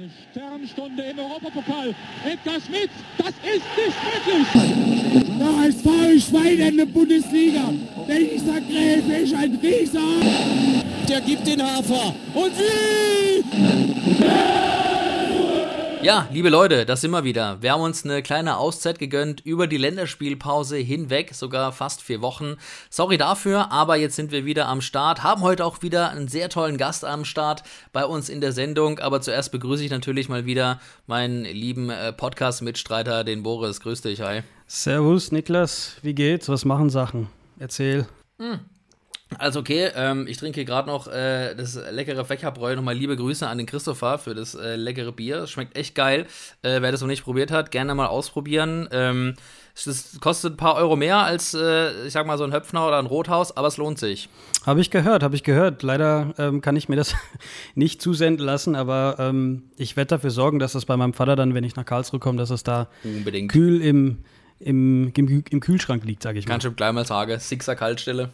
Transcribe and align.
Eine 0.00 0.08
Sternstunde 0.30 1.02
im 1.02 1.18
Europapokal. 1.18 1.94
Edgar 2.24 2.58
Schmidt, 2.58 2.88
das 3.18 3.28
ist 3.28 3.66
nicht 3.76 3.98
möglich. 4.26 5.28
Der 5.38 5.56
HSV 5.58 6.26
Schwein 6.26 6.58
in 6.58 6.76
der 6.78 6.86
Bundesliga. 6.86 7.74
Dieser 8.08 8.60
Gräfe 8.62 9.12
ist 9.12 9.34
ein 9.34 9.58
Rieser. 9.62 10.00
Der 11.06 11.20
gibt 11.20 11.46
den 11.46 11.62
Hafer. 11.62 12.14
Und 12.32 12.52
wie? 12.56 13.44
Ja, 14.24 14.69
liebe 16.30 16.48
Leute, 16.48 16.86
das 16.86 17.02
sind 17.02 17.10
wir 17.10 17.24
wieder. 17.24 17.60
Wir 17.60 17.72
haben 17.72 17.82
uns 17.82 18.04
eine 18.04 18.22
kleine 18.22 18.56
Auszeit 18.56 18.98
gegönnt 18.98 19.40
über 19.44 19.66
die 19.66 19.76
Länderspielpause 19.76 20.78
hinweg, 20.78 21.34
sogar 21.34 21.72
fast 21.72 22.00
vier 22.00 22.22
Wochen. 22.22 22.56
Sorry 22.88 23.18
dafür, 23.18 23.70
aber 23.70 23.96
jetzt 23.96 24.16
sind 24.16 24.32
wir 24.32 24.46
wieder 24.46 24.66
am 24.66 24.80
Start, 24.80 25.22
haben 25.22 25.42
heute 25.42 25.64
auch 25.64 25.82
wieder 25.82 26.10
einen 26.10 26.26
sehr 26.26 26.48
tollen 26.48 26.78
Gast 26.78 27.04
am 27.04 27.26
Start 27.26 27.64
bei 27.92 28.06
uns 28.06 28.30
in 28.30 28.40
der 28.40 28.52
Sendung. 28.52 28.98
Aber 28.98 29.20
zuerst 29.20 29.52
begrüße 29.52 29.84
ich 29.84 29.90
natürlich 29.90 30.30
mal 30.30 30.46
wieder 30.46 30.80
meinen 31.06 31.44
lieben 31.44 31.90
äh, 31.90 32.14
Podcast-Mitstreiter, 32.14 33.22
den 33.22 33.42
Boris. 33.42 33.80
Grüß 33.80 34.00
dich, 34.00 34.22
hi. 34.22 34.42
Servus, 34.66 35.32
Niklas. 35.32 35.96
Wie 36.00 36.14
geht's? 36.14 36.48
Was 36.48 36.64
machen 36.64 36.88
Sachen? 36.88 37.28
Erzähl. 37.58 38.06
Hm. 38.38 38.60
Also 39.38 39.60
okay, 39.60 39.90
ähm, 39.94 40.26
ich 40.26 40.36
trinke 40.38 40.64
gerade 40.64 40.88
noch 40.88 41.06
äh, 41.06 41.54
das 41.54 41.78
leckere 41.90 42.24
Fächerbräu. 42.24 42.74
Nochmal 42.74 42.96
liebe 42.96 43.16
Grüße 43.16 43.46
an 43.46 43.58
den 43.58 43.66
Christopher 43.66 44.18
für 44.18 44.34
das 44.34 44.54
äh, 44.54 44.76
leckere 44.76 45.12
Bier. 45.12 45.46
Schmeckt 45.46 45.76
echt 45.76 45.94
geil. 45.94 46.26
Äh, 46.62 46.82
wer 46.82 46.92
das 46.92 47.00
noch 47.00 47.08
nicht 47.08 47.24
probiert 47.24 47.50
hat, 47.50 47.70
gerne 47.70 47.94
mal 47.94 48.06
ausprobieren. 48.06 48.88
Ähm, 48.92 49.34
es 49.74 50.18
kostet 50.20 50.54
ein 50.54 50.56
paar 50.56 50.74
Euro 50.74 50.96
mehr 50.96 51.18
als, 51.18 51.54
äh, 51.54 52.06
ich 52.06 52.12
sag 52.12 52.26
mal, 52.26 52.36
so 52.36 52.44
ein 52.44 52.52
Höpfner 52.52 52.86
oder 52.86 52.98
ein 52.98 53.06
Rothaus, 53.06 53.56
aber 53.56 53.68
es 53.68 53.76
lohnt 53.76 53.98
sich. 53.98 54.28
Habe 54.66 54.80
ich 54.80 54.90
gehört, 54.90 55.22
habe 55.22 55.36
ich 55.36 55.42
gehört. 55.42 55.82
Leider 55.82 56.34
ähm, 56.38 56.60
kann 56.60 56.76
ich 56.76 56.88
mir 56.88 56.96
das 56.96 57.14
nicht 57.74 58.02
zusenden 58.02 58.44
lassen, 58.44 58.74
aber 58.74 59.16
ähm, 59.18 59.62
ich 59.76 59.96
werde 59.96 60.08
dafür 60.08 60.30
sorgen, 60.30 60.58
dass 60.58 60.72
das 60.72 60.84
bei 60.84 60.96
meinem 60.96 61.14
Vater 61.14 61.36
dann, 61.36 61.54
wenn 61.54 61.64
ich 61.64 61.76
nach 61.76 61.84
Karlsruhe 61.84 62.20
komme, 62.20 62.36
dass 62.36 62.50
es 62.50 62.62
da 62.62 62.88
Unbedingt. 63.04 63.50
kühl 63.50 63.80
im, 63.80 64.18
im, 64.58 65.12
im, 65.14 65.44
im 65.48 65.60
Kühlschrank 65.60 66.04
liegt, 66.04 66.22
sage 66.22 66.38
ich 66.38 66.46
mal. 66.46 66.52
Kannst 66.52 66.66
du 66.66 66.72
gleich 66.72 66.92
mal 66.92 67.06
sagen, 67.06 67.38
Sixer 67.38 67.76
Kaltstelle. 67.76 68.30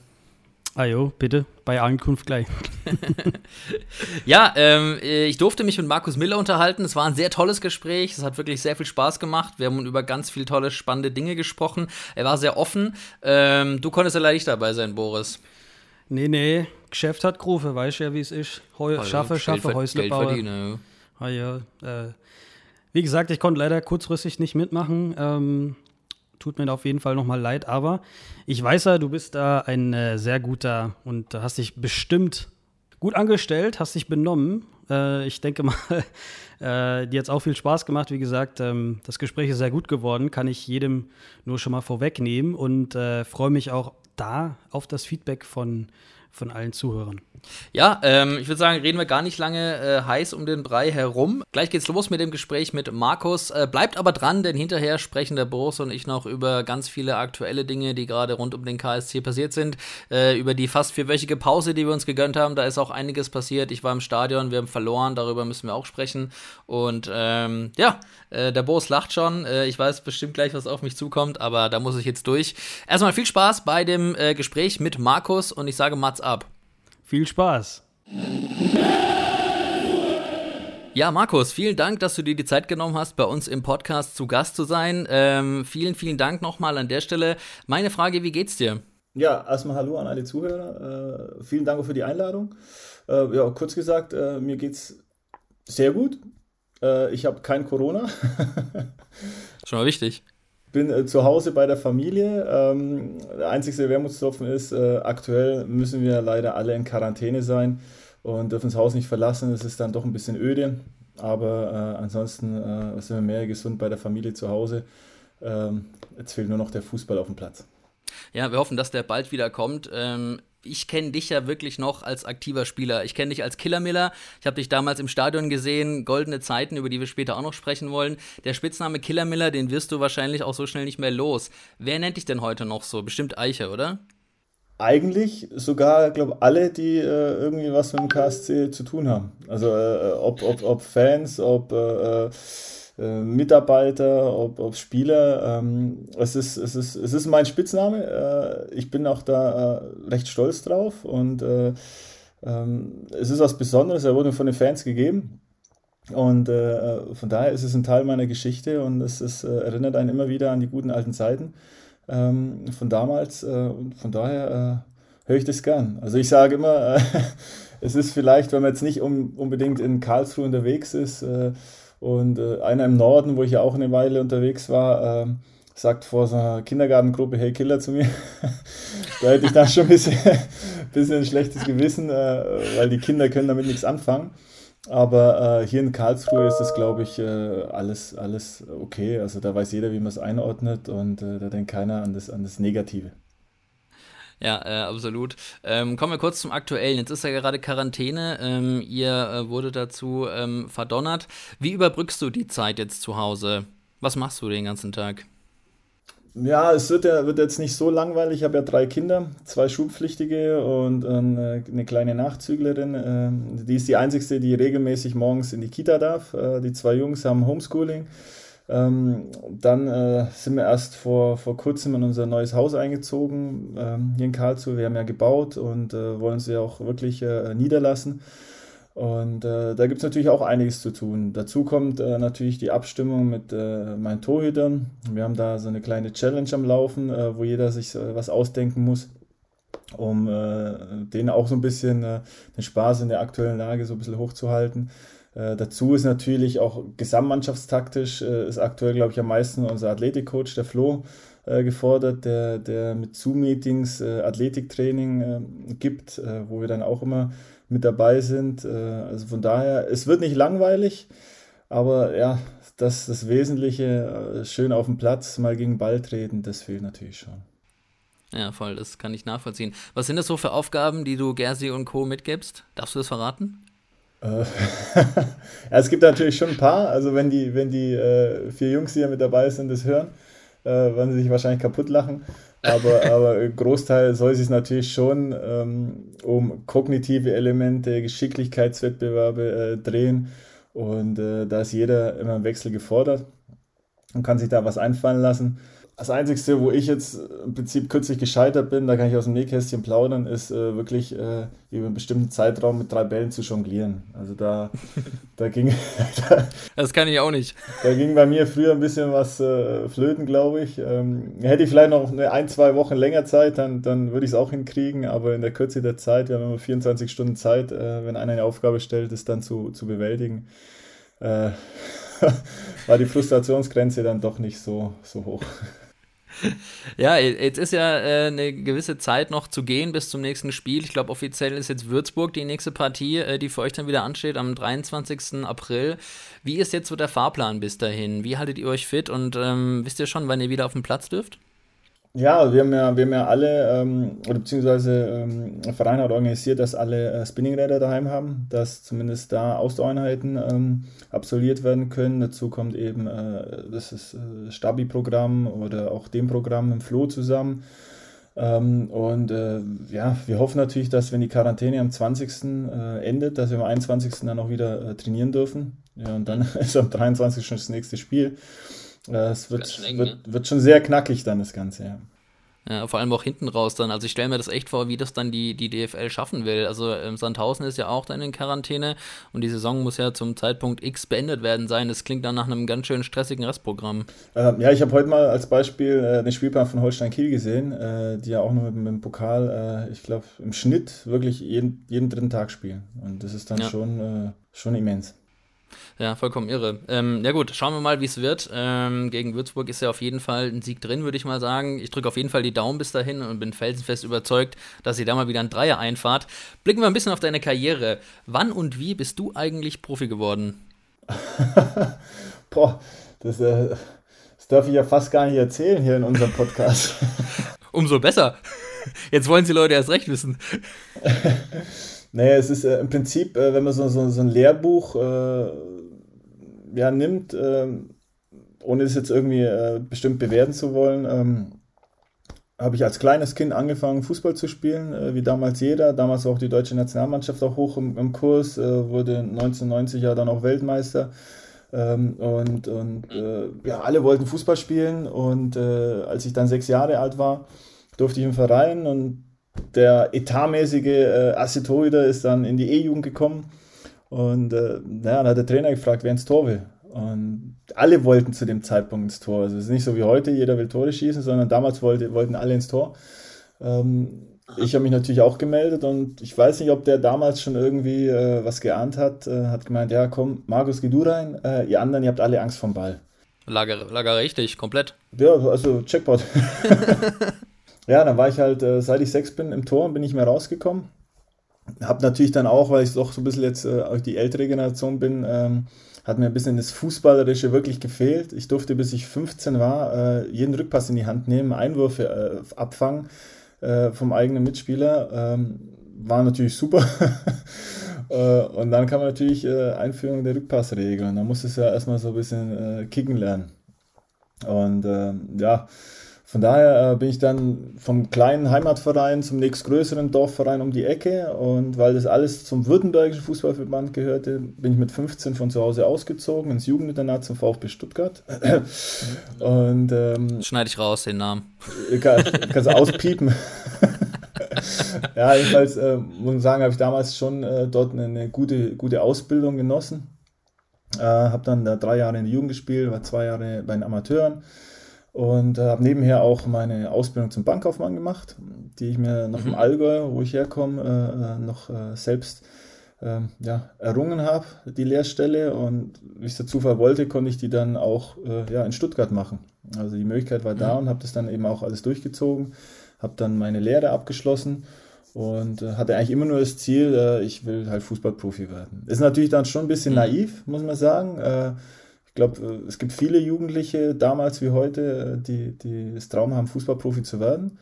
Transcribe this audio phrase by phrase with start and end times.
[0.79, 2.47] Ah jo, bitte, bei Ankunft gleich.
[4.27, 6.85] ja, ähm, ich durfte mich mit Markus Miller unterhalten.
[6.85, 8.13] Es war ein sehr tolles Gespräch.
[8.13, 9.55] Es hat wirklich sehr viel Spaß gemacht.
[9.57, 11.87] Wir haben über ganz viele tolle, spannende Dinge gesprochen.
[12.15, 12.95] Er war sehr offen.
[13.23, 15.41] Ähm, du konntest ja leider nicht dabei sein, Boris.
[16.11, 18.61] Nee, nee, Geschäft hat Grufe, weißt du ja, wie es ist.
[18.79, 20.79] Heu also, schaffe, schaffe, Häusle bauen.
[21.19, 22.13] Ah, ja, äh,
[22.93, 25.15] wie gesagt, ich konnte leider kurzfristig nicht mitmachen.
[25.19, 25.77] Ähm,
[26.39, 28.01] tut mir auf jeden Fall nochmal leid, aber
[28.47, 32.49] ich weiß ja, du bist da ein äh, sehr guter und hast dich bestimmt
[33.01, 34.65] gut angestellt, hast dich benommen.
[34.91, 35.75] Äh, ich denke mal,
[36.61, 38.11] äh, dir hat es auch viel Spaß gemacht.
[38.11, 41.11] Wie gesagt, ähm, das Gespräch ist sehr gut geworden, kann ich jedem
[41.45, 45.89] nur schon mal vorwegnehmen und äh, freue mich auch da auf das Feedback von,
[46.37, 47.21] von allen Zuhörern.
[47.73, 50.91] Ja, ähm, ich würde sagen, reden wir gar nicht lange äh, heiß um den Brei
[50.91, 51.45] herum.
[51.53, 53.51] Gleich geht's los mit dem Gespräch mit Markus.
[53.51, 57.17] Äh, bleibt aber dran, denn hinterher sprechen der Boris und ich noch über ganz viele
[57.17, 59.77] aktuelle Dinge, die gerade rund um den KSC passiert sind.
[60.11, 62.57] Äh, über die fast vierwöchige Pause, die wir uns gegönnt haben.
[62.57, 63.71] Da ist auch einiges passiert.
[63.71, 66.33] Ich war im Stadion, wir haben verloren, darüber müssen wir auch sprechen.
[66.67, 69.45] Und ähm, ja, äh, der Boris lacht schon.
[69.45, 72.55] Äh, ich weiß bestimmt gleich, was auf mich zukommt, aber da muss ich jetzt durch.
[72.87, 76.45] Erstmal viel Spaß bei dem äh, Gespräch mit Markus und ich sage Mats ab.
[77.05, 77.83] Viel Spaß.
[80.95, 84.17] Ja, Markus, vielen Dank, dass du dir die Zeit genommen hast, bei uns im Podcast
[84.17, 85.07] zu Gast zu sein.
[85.11, 87.37] Ähm, vielen, vielen Dank nochmal an der Stelle.
[87.67, 88.81] Meine Frage, wie geht's dir?
[89.15, 91.39] Ja, erstmal Hallo an alle Zuhörer.
[91.39, 92.55] Äh, vielen Dank für die Einladung.
[93.09, 94.99] Äh, ja, kurz gesagt, äh, mir geht's
[95.65, 96.19] sehr gut.
[96.83, 98.09] Äh, ich habe kein Corona.
[99.67, 100.25] Schon mal wichtig
[100.77, 102.47] bin äh, zu Hause bei der Familie.
[102.47, 107.81] Ähm, der einzige Wermutstropfen ist, äh, aktuell müssen wir leider alle in Quarantäne sein
[108.23, 109.51] und dürfen das Haus nicht verlassen.
[109.55, 110.81] Es ist dann doch ein bisschen öde.
[111.17, 114.85] Aber äh, ansonsten äh, sind wir mehr gesund bei der Familie zu Hause.
[115.41, 115.87] Ähm,
[116.19, 117.65] jetzt fehlt nur noch der Fußball auf dem Platz.
[118.35, 119.89] Ja, wir hoffen, dass der bald wieder kommt.
[119.95, 123.05] Ähm, ich kenne dich ja wirklich noch als aktiver Spieler.
[123.05, 124.13] Ich kenne dich als Killer Miller.
[124.41, 127.53] Ich habe dich damals im Stadion gesehen, goldene Zeiten, über die wir später auch noch
[127.53, 128.17] sprechen wollen.
[128.45, 131.51] Der Spitzname Killer Miller, den wirst du wahrscheinlich auch so schnell nicht mehr los.
[131.79, 133.03] Wer nennt dich denn heute noch so?
[133.03, 134.01] Bestimmt Eiche, oder?
[134.79, 139.33] Eigentlich sogar, glaube alle, die äh, irgendwie was mit dem KSC zu tun haben.
[139.49, 142.29] Also äh, ob, ob, ob Fans, ob äh,
[142.99, 145.59] äh äh, Mitarbeiter, ob, ob Spieler.
[145.59, 148.05] Ähm, es, ist, es, ist, es ist mein Spitzname.
[148.71, 151.73] Äh, ich bin auch da äh, recht stolz drauf und äh,
[152.43, 154.05] ähm, es ist was Besonderes.
[154.05, 155.41] Er wurde von den Fans gegeben.
[156.13, 160.09] Und äh, von daher ist es ein Teil meiner Geschichte und es ist, erinnert einen
[160.09, 161.55] immer wieder an die guten alten Zeiten
[162.09, 163.43] ähm, von damals.
[163.43, 164.85] und von daher
[165.25, 165.99] höre ich das gern.
[166.03, 166.99] Also ich sage immer,
[167.81, 171.25] es ist vielleicht, wenn man jetzt nicht um, unbedingt in Karlsruhe unterwegs ist,
[172.01, 175.27] und äh, einer im Norden, wo ich ja auch eine Weile unterwegs war, äh,
[175.75, 178.07] sagt vor so Kindergartengruppe, hey Killer zu mir.
[179.23, 180.17] da hätte ich dann schon ein bisschen,
[180.93, 182.45] bisschen ein schlechtes Gewissen, äh,
[182.77, 184.31] weil die Kinder können damit nichts anfangen.
[184.89, 189.19] Aber äh, hier in Karlsruhe ist das, glaube ich, äh, alles, alles okay.
[189.19, 192.31] Also da weiß jeder, wie man es einordnet und äh, da denkt keiner an das,
[192.31, 193.11] an das Negative.
[194.41, 195.35] Ja, äh, absolut.
[195.65, 196.99] Ähm, kommen wir kurz zum Aktuellen.
[196.99, 198.39] Jetzt ist ja gerade Quarantäne.
[198.41, 201.27] Ähm, ihr äh, wurde dazu ähm, verdonnert.
[201.59, 203.65] Wie überbrückst du die Zeit jetzt zu Hause?
[204.01, 205.25] Was machst du den ganzen Tag?
[206.35, 208.39] Ja, es wird, ja, wird jetzt nicht so langweilig.
[208.39, 212.95] Ich habe ja drei Kinder, zwei Schulpflichtige und äh, eine kleine Nachzüglerin.
[212.95, 216.35] Ähm, die ist die einzige, die regelmäßig morgens in die Kita darf.
[216.35, 218.07] Äh, die zwei Jungs haben Homeschooling.
[218.69, 224.15] Ähm, dann äh, sind wir erst vor, vor kurzem in unser neues Haus eingezogen, ähm,
[224.17, 224.77] hier in Karlsruhe.
[224.77, 228.23] Wir haben ja gebaut und äh, wollen sie auch wirklich äh, niederlassen.
[228.95, 231.33] Und äh, da gibt es natürlich auch einiges zu tun.
[231.33, 234.87] Dazu kommt äh, natürlich die Abstimmung mit äh, meinen Torhütern.
[235.13, 239.11] Wir haben da so eine kleine Challenge am Laufen, wo jeder sich was ausdenken muss,
[239.97, 244.19] um denen auch so ein bisschen den Spaß in der aktuellen Lage so ein bisschen
[244.19, 244.91] hochzuhalten.
[245.37, 251.05] Dazu ist natürlich auch gesamtmannschaftstaktisch, ist aktuell, glaube ich, am meisten unser Athletikcoach, der Flo,
[251.45, 256.19] gefordert, der, der mit Zoom-Meetings Athletiktraining gibt,
[256.49, 257.31] wo wir dann auch immer
[257.69, 258.65] mit dabei sind.
[258.65, 261.09] Äh, also von daher, es wird nicht langweilig,
[261.69, 262.39] aber ja,
[262.77, 267.19] das, das Wesentliche, äh, schön auf dem Platz mal gegen Ball treten, das fehlt natürlich
[267.19, 267.43] schon.
[268.33, 269.73] Ja, voll, das kann ich nachvollziehen.
[269.95, 272.05] Was sind das so für Aufgaben, die du Gersi und Co.
[272.05, 272.65] mitgibst?
[272.75, 273.66] Darfst du das verraten?
[274.21, 274.27] Äh,
[274.97, 276.89] ja, es gibt natürlich schon ein paar.
[276.89, 280.09] Also wenn die, wenn die äh, vier Jungs, die ja mit dabei sind, das hören,
[280.65, 282.25] äh, werden sie sich wahrscheinlich kaputt lachen
[282.67, 290.29] aber, aber Großteil soll sich natürlich schon ähm, um kognitive Elemente, Geschicklichkeitswettbewerbe äh, drehen.
[290.73, 293.25] Und äh, da ist jeder immer im Wechsel gefordert
[294.15, 295.59] und kann sich da was einfallen lassen.
[295.99, 299.33] Das Einzige, wo ich jetzt im Prinzip kürzlich gescheitert bin, da kann ich aus dem
[299.33, 304.03] Nähkästchen plaudern, ist äh, wirklich äh, über einen bestimmten Zeitraum mit drei Bällen zu jonglieren.
[304.13, 304.71] Also da,
[305.37, 305.69] da ging.
[306.29, 307.57] da, das kann ich auch nicht.
[307.83, 310.79] Da ging bei mir früher ein bisschen was äh, flöten, glaube ich.
[310.79, 314.33] Ähm, hätte ich vielleicht noch eine ein, zwei Wochen länger Zeit, dann, dann würde ich
[314.33, 317.73] es auch hinkriegen, aber in der Kürze der Zeit, wir haben immer 24 Stunden Zeit,
[317.73, 320.49] äh, wenn einer eine Aufgabe stellt, das dann zu, zu bewältigen.
[321.21, 321.53] Äh,
[322.87, 325.43] war die Frustrationsgrenze dann doch nicht so, so hoch.
[326.97, 330.85] Ja, jetzt ist ja äh, eine gewisse Zeit noch zu gehen bis zum nächsten Spiel.
[330.85, 334.03] Ich glaube, offiziell ist jetzt Würzburg die nächste Partie, äh, die für euch dann wieder
[334.03, 335.45] ansteht am 23.
[335.45, 335.99] April.
[336.43, 338.25] Wie ist jetzt so der Fahrplan bis dahin?
[338.25, 340.83] Wie haltet ihr euch fit und ähm, wisst ihr schon, wann ihr wieder auf den
[340.83, 341.39] Platz dürft?
[342.17, 346.11] Ja, wir haben ja, wir haben ja alle, ähm, oder beziehungsweise ähm, der Verein hat
[346.11, 352.21] organisiert, dass alle äh, Spinningräder daheim haben, dass zumindest da Ausdauereinheiten ähm, absolviert werden können.
[352.21, 357.65] Dazu kommt eben äh, das äh, Stabi-Programm oder auch dem Programm im Floh zusammen.
[358.35, 359.61] Ähm, und äh,
[359.91, 362.45] ja, wir hoffen natürlich, dass wenn die Quarantäne am 20.
[362.45, 364.21] Äh, endet, dass wir am 21.
[364.21, 365.77] dann auch wieder äh, trainieren dürfen.
[365.97, 367.47] Ja, und dann ist am 23.
[367.47, 368.39] schon das nächste Spiel.
[369.09, 370.33] Es wird, eng, wird, ne?
[370.33, 371.99] wird schon sehr knackig dann das Ganze, ja.
[372.69, 373.93] Ja, vor allem auch hinten raus dann.
[373.93, 376.67] Also ich stelle mir das echt vor, wie das dann die, die DFL schaffen will.
[376.67, 378.97] Also ähm, Sandhausen ist ja auch dann in Quarantäne
[379.33, 381.87] und die Saison muss ja zum Zeitpunkt X beendet werden sein.
[381.87, 384.05] Das klingt dann nach einem ganz schön stressigen Restprogramm.
[384.35, 387.71] Ähm, ja, ich habe heute mal als Beispiel äh, den Spielplan von Holstein Kiel gesehen,
[387.71, 391.39] äh, die ja auch nur mit, mit dem Pokal, äh, ich glaube, im Schnitt wirklich
[391.39, 392.83] jeden, jeden dritten Tag spielen.
[393.01, 393.71] Und das ist dann ja.
[393.71, 395.15] schon, äh, schon immens.
[395.99, 396.81] Ja, vollkommen irre.
[396.89, 398.51] Ähm, ja gut, schauen wir mal, wie es wird.
[398.53, 401.79] Ähm, gegen Würzburg ist ja auf jeden Fall ein Sieg drin, würde ich mal sagen.
[401.79, 405.07] Ich drücke auf jeden Fall die Daumen bis dahin und bin felsenfest überzeugt, dass ihr
[405.07, 406.27] da mal wieder ein Dreier einfahrt.
[406.65, 407.99] Blicken wir ein bisschen auf deine Karriere.
[408.27, 410.61] Wann und wie bist du eigentlich Profi geworden?
[412.51, 412.81] Boah,
[413.21, 413.71] das, äh,
[414.37, 416.95] das darf ich ja fast gar nicht erzählen hier in unserem Podcast.
[417.73, 418.37] Umso besser.
[419.11, 420.39] Jetzt wollen sie Leute erst recht wissen.
[422.17, 425.51] Naja, es ist äh, im Prinzip, äh, wenn man so, so, so ein Lehrbuch äh,
[426.75, 427.67] ja, nimmt, äh,
[428.65, 431.61] ohne es jetzt irgendwie äh, bestimmt bewerten zu wollen, ähm,
[432.59, 435.93] habe ich als kleines Kind angefangen, Fußball zu spielen, äh, wie damals jeder.
[435.93, 440.43] Damals auch die deutsche Nationalmannschaft auch hoch im, im Kurs, wurde 1990 ja dann auch
[440.43, 441.11] Weltmeister.
[441.71, 443.09] Ähm, und und
[443.63, 445.07] ja, alle wollten Fußball spielen.
[445.07, 447.47] Und als ich dann sechs Jahre alt war,
[447.99, 449.26] durfte ich im Verein und
[449.75, 453.51] der etatmäßige äh, Assetoider ist dann in die E-Jugend gekommen
[454.09, 456.63] und äh, naja, dann hat der Trainer gefragt, wer ins Tor will.
[456.89, 459.43] Und alle wollten zu dem Zeitpunkt ins Tor.
[459.43, 462.35] Also es ist nicht so wie heute, jeder will Tore schießen, sondern damals wollte, wollten
[462.35, 462.95] alle ins Tor.
[463.61, 467.57] Ähm, ich habe mich natürlich auch gemeldet und ich weiß nicht, ob der damals schon
[467.57, 469.27] irgendwie äh, was geahnt hat.
[469.27, 472.41] Äh, hat gemeint, ja komm, Markus, geh du rein, äh, ihr anderen, ihr habt alle
[472.41, 473.01] Angst vom Ball.
[473.47, 474.95] Lager, lager richtig, komplett.
[475.19, 476.23] Ja, also Checkpot.
[477.87, 480.27] ja, dann war ich halt, äh, seit ich sechs bin im Tor, bin ich mehr
[480.27, 480.89] rausgekommen.
[481.81, 484.99] Hab natürlich dann auch, weil ich doch so ein bisschen jetzt äh, die ältere Generation
[484.99, 485.67] bin, ähm,
[486.05, 488.33] hat mir ein bisschen das Fußballerische wirklich gefehlt.
[488.33, 492.55] Ich durfte, bis ich 15 war, äh, jeden Rückpass in die Hand nehmen, Einwürfe äh,
[492.55, 493.09] abfangen
[493.61, 495.11] äh, vom eigenen Mitspieler.
[495.13, 495.61] Ähm,
[495.99, 496.87] war natürlich super.
[498.09, 501.09] Äh, und dann kam natürlich äh, Einführung der Rückpassregel.
[501.09, 503.51] Und da musste es ja erstmal so ein bisschen kicken lernen.
[504.47, 505.67] Und ähm, ja,
[506.29, 511.33] von daher äh, bin ich dann vom kleinen Heimatverein zum nächstgrößeren Dorfverein um die Ecke
[511.35, 515.87] und weil das alles zum Württembergischen Fußballverband gehörte, bin ich mit 15 von zu Hause
[515.87, 518.25] ausgezogen ins Jugendinternat zum VfB Stuttgart.
[519.39, 521.43] und ähm, schneide ich raus den Namen.
[522.01, 523.33] Kann, kannst du auspiepen.
[525.15, 528.75] ja, jedenfalls äh, muss ich sagen, habe ich damals schon äh, dort eine, eine, gute,
[528.75, 530.09] gute Ausbildung genossen.
[530.99, 533.85] Äh, habe dann da drei Jahre in der Jugend gespielt, war zwei Jahre bei den
[533.85, 534.43] Amateuren
[535.17, 538.37] und äh, habe nebenher auch meine Ausbildung zum Bankkaufmann gemacht,
[538.79, 539.49] die ich mir noch mhm.
[539.49, 542.45] im Allgäu, wo ich herkomme, äh, äh, noch selbst
[543.01, 545.55] ähm, ja, errungen habe, die Lehrstelle.
[545.55, 548.17] Und wie es der Zufall wollte, konnte ich die dann auch
[548.51, 549.39] ja, in Stuttgart machen.
[549.79, 550.81] Also die Möglichkeit war da mhm.
[550.81, 552.53] und habe das dann eben auch alles durchgezogen,
[552.99, 554.65] habe dann meine Lehre abgeschlossen
[555.15, 558.85] und äh, hatte eigentlich immer nur das Ziel, äh, ich will halt Fußballprofi werden.
[558.87, 560.01] Ist natürlich dann schon ein bisschen mhm.
[560.01, 561.57] naiv, muss man sagen.
[562.17, 566.33] Ich glaube, äh, es gibt viele Jugendliche, damals wie heute, äh, die, die das Traum
[566.33, 567.59] haben, Fußballprofi zu werden.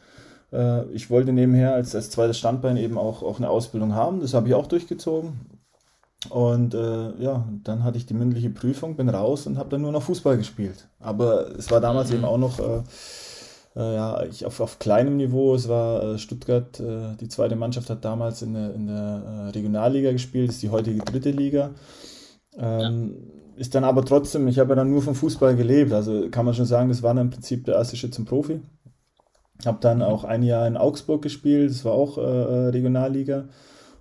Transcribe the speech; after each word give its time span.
Äh, 0.52 0.84
ich 0.92 1.10
wollte 1.10 1.32
nebenher 1.32 1.74
als, 1.74 1.96
als 1.96 2.08
zweites 2.08 2.38
Standbein 2.38 2.76
eben 2.76 2.96
auch, 2.96 3.24
auch 3.24 3.38
eine 3.38 3.50
Ausbildung 3.50 3.96
haben. 3.96 4.20
Das 4.20 4.32
habe 4.32 4.46
ich 4.46 4.54
auch 4.54 4.68
durchgezogen. 4.68 5.32
Und 6.30 6.72
äh, 6.74 7.20
ja, 7.20 7.48
dann 7.64 7.82
hatte 7.82 7.98
ich 7.98 8.06
die 8.06 8.14
mündliche 8.14 8.48
Prüfung, 8.48 8.94
bin 8.94 9.08
raus 9.08 9.48
und 9.48 9.58
habe 9.58 9.70
dann 9.70 9.82
nur 9.82 9.90
noch 9.90 10.04
Fußball 10.04 10.36
gespielt. 10.36 10.86
Aber 11.00 11.48
es 11.58 11.72
war 11.72 11.80
damals 11.80 12.10
mhm. 12.10 12.18
eben 12.18 12.24
auch 12.24 12.38
noch 12.38 12.60
äh, 12.60 12.82
äh, 13.74 13.94
ja, 13.96 14.22
ich 14.22 14.46
auf, 14.46 14.60
auf 14.60 14.78
kleinem 14.78 15.16
Niveau. 15.16 15.56
Es 15.56 15.68
war 15.68 16.16
Stuttgart, 16.16 16.80
die 16.80 17.28
zweite 17.28 17.56
Mannschaft 17.56 17.90
hat 17.90 18.04
damals 18.04 18.40
in 18.42 18.54
der, 18.54 18.72
in 18.72 18.86
der 18.86 19.50
Regionalliga 19.52 20.12
gespielt, 20.12 20.50
das 20.50 20.54
ist 20.54 20.62
die 20.62 20.70
heutige 20.70 21.00
dritte 21.00 21.32
Liga. 21.32 21.72
Ähm, 22.56 23.16
ja. 23.16 23.43
Ist 23.56 23.74
dann 23.74 23.84
aber 23.84 24.04
trotzdem, 24.04 24.48
ich 24.48 24.58
habe 24.58 24.70
ja 24.70 24.76
dann 24.76 24.90
nur 24.90 25.02
vom 25.02 25.14
Fußball 25.14 25.54
gelebt, 25.54 25.92
also 25.92 26.28
kann 26.30 26.44
man 26.44 26.54
schon 26.54 26.66
sagen, 26.66 26.88
das 26.88 27.02
war 27.02 27.14
dann 27.14 27.26
im 27.26 27.30
Prinzip 27.30 27.64
der 27.64 27.76
erste 27.76 27.96
Schritt 27.96 28.14
zum 28.14 28.24
Profi. 28.24 28.60
Habe 29.64 29.78
dann 29.80 30.02
auch 30.02 30.24
ein 30.24 30.42
Jahr 30.42 30.66
in 30.66 30.76
Augsburg 30.76 31.22
gespielt, 31.22 31.70
das 31.70 31.84
war 31.84 31.92
auch 31.92 32.18
äh, 32.18 32.20
Regionalliga 32.20 33.48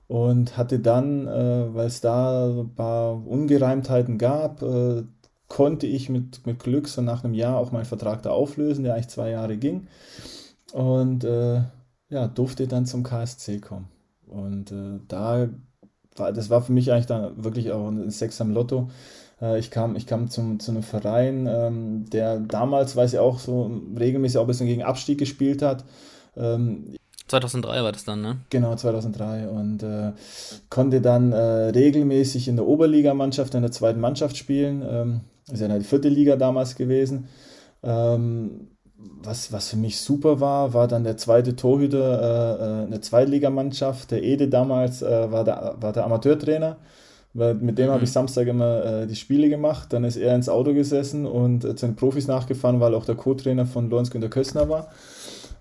und 0.08 0.58
hatte 0.58 0.80
dann, 0.80 1.28
äh, 1.28 1.74
weil 1.74 1.88
es 1.88 2.02
da 2.02 2.50
ein 2.50 2.76
paar 2.76 3.26
Ungereimtheiten 3.26 4.18
gab, 4.18 4.62
äh, 4.62 5.04
konnte 5.48 5.88
ich 5.88 6.10
mit, 6.10 6.46
mit 6.46 6.60
Glück 6.60 6.88
so 6.88 7.02
nach 7.02 7.24
einem 7.24 7.34
Jahr 7.34 7.58
auch 7.58 7.72
meinen 7.72 7.86
Vertrag 7.86 8.22
da 8.24 8.32
auflösen, 8.32 8.84
der 8.84 8.96
eigentlich 8.96 9.10
zwei 9.10 9.30
Jahre 9.30 9.58
ging. 9.58 9.88
Und 10.74 11.24
äh, 11.24 11.62
ja, 12.10 12.28
durfte 12.28 12.68
dann 12.68 12.86
zum 12.86 13.04
KSC 13.04 13.60
kommen. 13.60 13.90
Und 14.28 14.72
äh, 14.72 15.00
da 15.08 15.50
war, 16.16 16.32
das 16.32 16.50
war 16.50 16.62
für 16.62 16.72
mich 16.72 16.92
eigentlich 16.92 17.06
dann 17.06 17.44
wirklich 17.44 17.72
auch 17.72 17.88
ein 17.88 18.10
Sex 18.10 18.42
am 18.42 18.52
Lotto. 18.52 18.90
Äh, 19.44 19.60
ich 19.60 19.70
kam, 19.70 19.96
ich 19.96 20.08
kam 20.08 20.30
zum, 20.30 20.60
zu 20.60 20.72
einem 20.72 20.84
Verein, 20.84 21.48
ähm, 21.52 22.10
der 22.10 22.40
damals, 22.40 22.96
weiß 22.96 23.14
ich 23.14 23.20
auch, 23.20 23.40
so 23.40 23.82
regelmäßig 24.00 24.38
auch 24.38 24.44
ein 24.44 24.48
bisschen 24.48 24.68
gegen 24.68 24.84
Abstieg 24.84 25.20
gespielt 25.20 25.62
hat. 25.62 25.84
Ähm, 26.38 26.96
2003 27.28 27.84
war 27.84 27.92
das 27.92 28.04
dann, 28.04 28.22
ne? 28.22 28.38
Genau, 28.50 28.76
2003 28.76 29.48
und 29.48 29.84
äh, 29.84 30.12
konnte 30.70 31.02
dann 31.02 31.32
äh, 31.32 31.70
regelmäßig 31.70 32.48
in 32.48 32.58
der 32.58 32.66
Oberligamannschaft, 32.68 33.56
in 33.56 33.62
der 33.62 33.72
zweiten 33.72 34.00
Mannschaft 34.00 34.38
spielen. 34.38 34.84
Ähm, 34.88 35.22
ist 35.52 35.60
ja 35.62 35.68
die 35.68 35.84
vierte 35.84 36.10
Liga 36.10 36.36
damals 36.36 36.76
gewesen. 36.76 37.28
Ähm, 37.82 38.68
was, 38.96 39.52
was 39.52 39.70
für 39.70 39.78
mich 39.78 40.00
super 40.00 40.40
war, 40.40 40.74
war 40.74 40.88
dann 40.88 41.04
der 41.04 41.18
zweite 41.18 41.56
Torhüter 41.56 42.22
äh, 42.22 42.84
äh 42.84 42.86
eine 42.86 43.02
Zweitligamannschaft. 43.02 44.12
Der 44.12 44.24
Ede 44.24 44.48
damals 44.48 45.02
äh, 45.02 45.32
war, 45.32 45.44
der, 45.44 45.76
war 45.80 45.92
der 45.92 46.06
Amateurtrainer. 46.06 46.78
Weil 47.34 47.56
mit 47.56 47.78
dem 47.78 47.88
mhm. 47.88 47.94
habe 47.94 48.04
ich 48.04 48.12
Samstag 48.12 48.48
immer 48.48 48.86
äh, 48.86 49.08
die 49.08 49.16
Spiele 49.16 49.50
gemacht. 49.50 49.92
Dann 49.92 50.04
ist 50.04 50.18
er 50.18 50.36
ins 50.36 50.50
Auto 50.50 50.74
gesessen 50.74 51.26
und 51.26 51.66
äh, 51.66 51.76
zu 51.76 51.88
den 51.88 51.96
Profis 51.96 52.28
nachgefahren, 52.28 52.80
weil 52.80 52.94
auch 52.94 53.06
der 53.06 53.16
Co-Trainer 53.16 53.66
von 53.66 53.90
Lorenz 53.90 54.12
Günter 54.12 54.30
Köstner 54.30 54.70
war. 54.70 54.90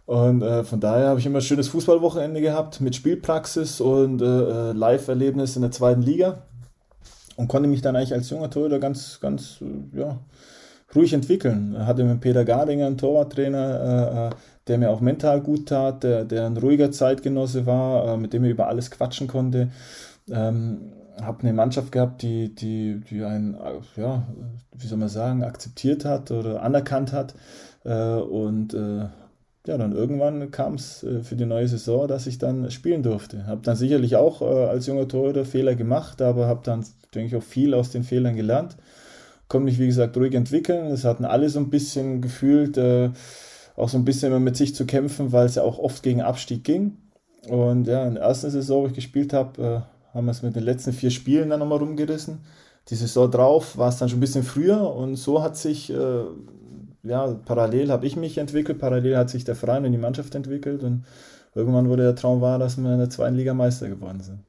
Und 0.05 0.43
äh, 0.43 0.64
von 0.64 0.81
daher 0.81 1.09
habe 1.09 1.21
ich 1.21 1.26
immer 1.26 1.38
ein 1.38 1.43
schönes 1.43 1.69
Fußballwochenende 1.69 2.41
gehabt 2.41 2.81
mit 2.81 2.95
Spielpraxis 2.95 3.81
und 3.81 4.21
äh, 4.21 4.25
äh 4.71 4.73
Live-Erlebnis 4.73 5.57
in 5.57 5.62
der 5.62 5.71
zweiten 5.71 6.02
Liga 6.02 6.43
und 7.37 7.49
konnte 7.49 7.69
mich 7.69 7.83
dann 7.83 7.97
eigentlich 7.97 8.12
als 8.12 8.29
junger 8.29 8.50
Torhüter 8.50 8.79
ganz, 8.79 9.21
ganz 9.21 9.61
äh, 9.62 9.99
ja, 9.99 10.19
ruhig 10.95 11.12
entwickeln. 11.12 11.76
Hatte 11.87 12.05
mit 12.05 12.21
Peter 12.21 12.45
Gardinger 12.45 12.87
einen 12.87 12.99
Torwarttrainer, 12.99 14.31
äh, 14.33 14.37
der 14.67 14.79
mir 14.79 14.91
auch 14.91 15.00
mental 15.00 15.41
gut 15.41 15.69
tat, 15.69 16.02
der, 16.02 16.25
der 16.25 16.47
ein 16.47 16.57
ruhiger 16.57 16.91
Zeitgenosse 16.91 17.64
war, 17.64 18.09
äh, 18.14 18.17
mit 18.17 18.33
dem 18.33 18.45
ich 18.45 18.50
über 18.50 18.69
alles 18.69 18.91
quatschen 18.91 19.29
konnte. 19.29 19.71
Ähm, 20.31 20.93
habe 21.21 21.42
eine 21.42 21.52
Mannschaft 21.52 21.92
gehabt, 21.92 22.23
die, 22.23 22.54
die, 22.54 23.00
die 23.11 23.23
einen, 23.23 23.57
ja, 23.97 24.26
wie 24.75 24.87
soll 24.87 24.99
man 24.99 25.09
sagen, 25.09 25.45
akzeptiert 25.45 26.04
hat 26.04 26.31
oder 26.31 26.62
anerkannt 26.62 27.12
hat. 27.12 27.35
Äh, 27.85 28.16
und 28.16 28.75
äh, 28.75 29.07
ja, 29.66 29.78
dann 29.78 29.92
irgendwann 29.92 30.50
kam 30.50 30.75
es 30.75 31.02
äh, 31.02 31.23
für 31.23 31.37
die 31.37 31.47
neue 31.47 31.69
Saison, 31.69 32.09
dass 32.09 32.26
ich 32.26 32.38
dann 32.38 32.71
spielen 32.71 33.02
durfte. 33.02 33.47
Habe 33.47 33.62
dann 33.62 33.76
sicherlich 33.76 34.16
auch 34.16 34.42
als 34.42 34.87
junger 34.87 35.07
Torhüter 35.07 35.45
Fehler 35.45 35.75
gemacht, 35.75 36.23
aber 36.23 36.47
habe 36.47 36.62
dann, 36.64 36.85
denke 37.14 37.28
ich, 37.37 37.42
auch 37.42 37.47
viel 37.47 37.75
aus 37.75 37.90
den 37.90 38.04
Fehlern 38.04 38.35
gelernt. 38.35 38.76
Konnte 39.49 39.66
mich, 39.66 39.78
wie 39.78 39.87
gesagt, 39.87 40.16
ruhig 40.16 40.35
entwickeln. 40.35 40.87
Es 40.87 41.04
hatten 41.04 41.25
alle 41.25 41.49
so 41.50 41.61
ein 41.61 41.69
bisschen 41.69 42.23
gefühlt, 42.23 42.78
auch 43.76 43.88
so 43.90 43.99
ein 43.99 44.04
bisschen 44.07 44.28
immer 44.28 44.40
mit 44.40 44.57
sich 44.57 44.75
zu 44.75 44.87
kämpfen, 44.87 45.31
weil 45.31 45.45
es 45.45 45.57
ja 45.57 45.62
auch 45.62 45.78
oft 45.78 46.02
gegen 46.02 46.23
Abstieg 46.23 46.64
ging. 46.64 46.97
Und 47.49 47.87
ja, 47.87 48.07
in 48.07 48.14
der 48.14 48.23
ersten 48.23 48.50
Saison, 48.50 48.85
wo 48.85 48.87
ich 48.87 48.95
gespielt 48.95 49.35
habe, 49.35 49.85
haben 50.12 50.26
wir 50.26 50.33
es 50.33 50.42
mit 50.42 50.57
den 50.57 50.64
letzten 50.64 50.92
vier 50.92 51.11
Spielen 51.11 51.50
dann 51.50 51.61
nochmal 51.61 51.78
rumgerissen. 51.78 52.40
Die 52.88 52.97
Saison 52.97 53.31
drauf 53.31 53.78
war 53.78 53.88
es 53.88 53.99
dann 53.99 54.09
schon 54.09 54.19
ein 54.19 54.21
bisschen 54.21 54.42
früher 54.42 54.92
und 54.95 55.16
so 55.16 55.42
hat 55.42 55.57
sich 55.57 55.90
äh, 55.90 56.25
ja, 57.02 57.35
parallel 57.45 57.90
habe 57.90 58.07
ich 58.07 58.16
mich 58.16 58.38
entwickelt, 58.38 58.78
parallel 58.78 59.16
hat 59.16 59.31
sich 59.31 59.45
der 59.45 59.57
Verein 59.57 59.85
und 59.85 59.92
die 59.92 59.99
Mannschaft 59.99 60.35
entwickelt 60.35 60.83
und 60.83 61.04
irgendwann 61.54 61.88
wurde 61.88 62.04
der 62.04 62.14
Traum 62.14 62.40
wahr, 62.40 62.59
dass 62.59 62.76
wir 62.76 62.92
in 62.92 62.99
der 62.99 63.11
zweiten 63.11 63.37
Liga 63.37 63.54
Meister 63.54 63.88
geworden 63.88 64.21
sind. 64.21 64.40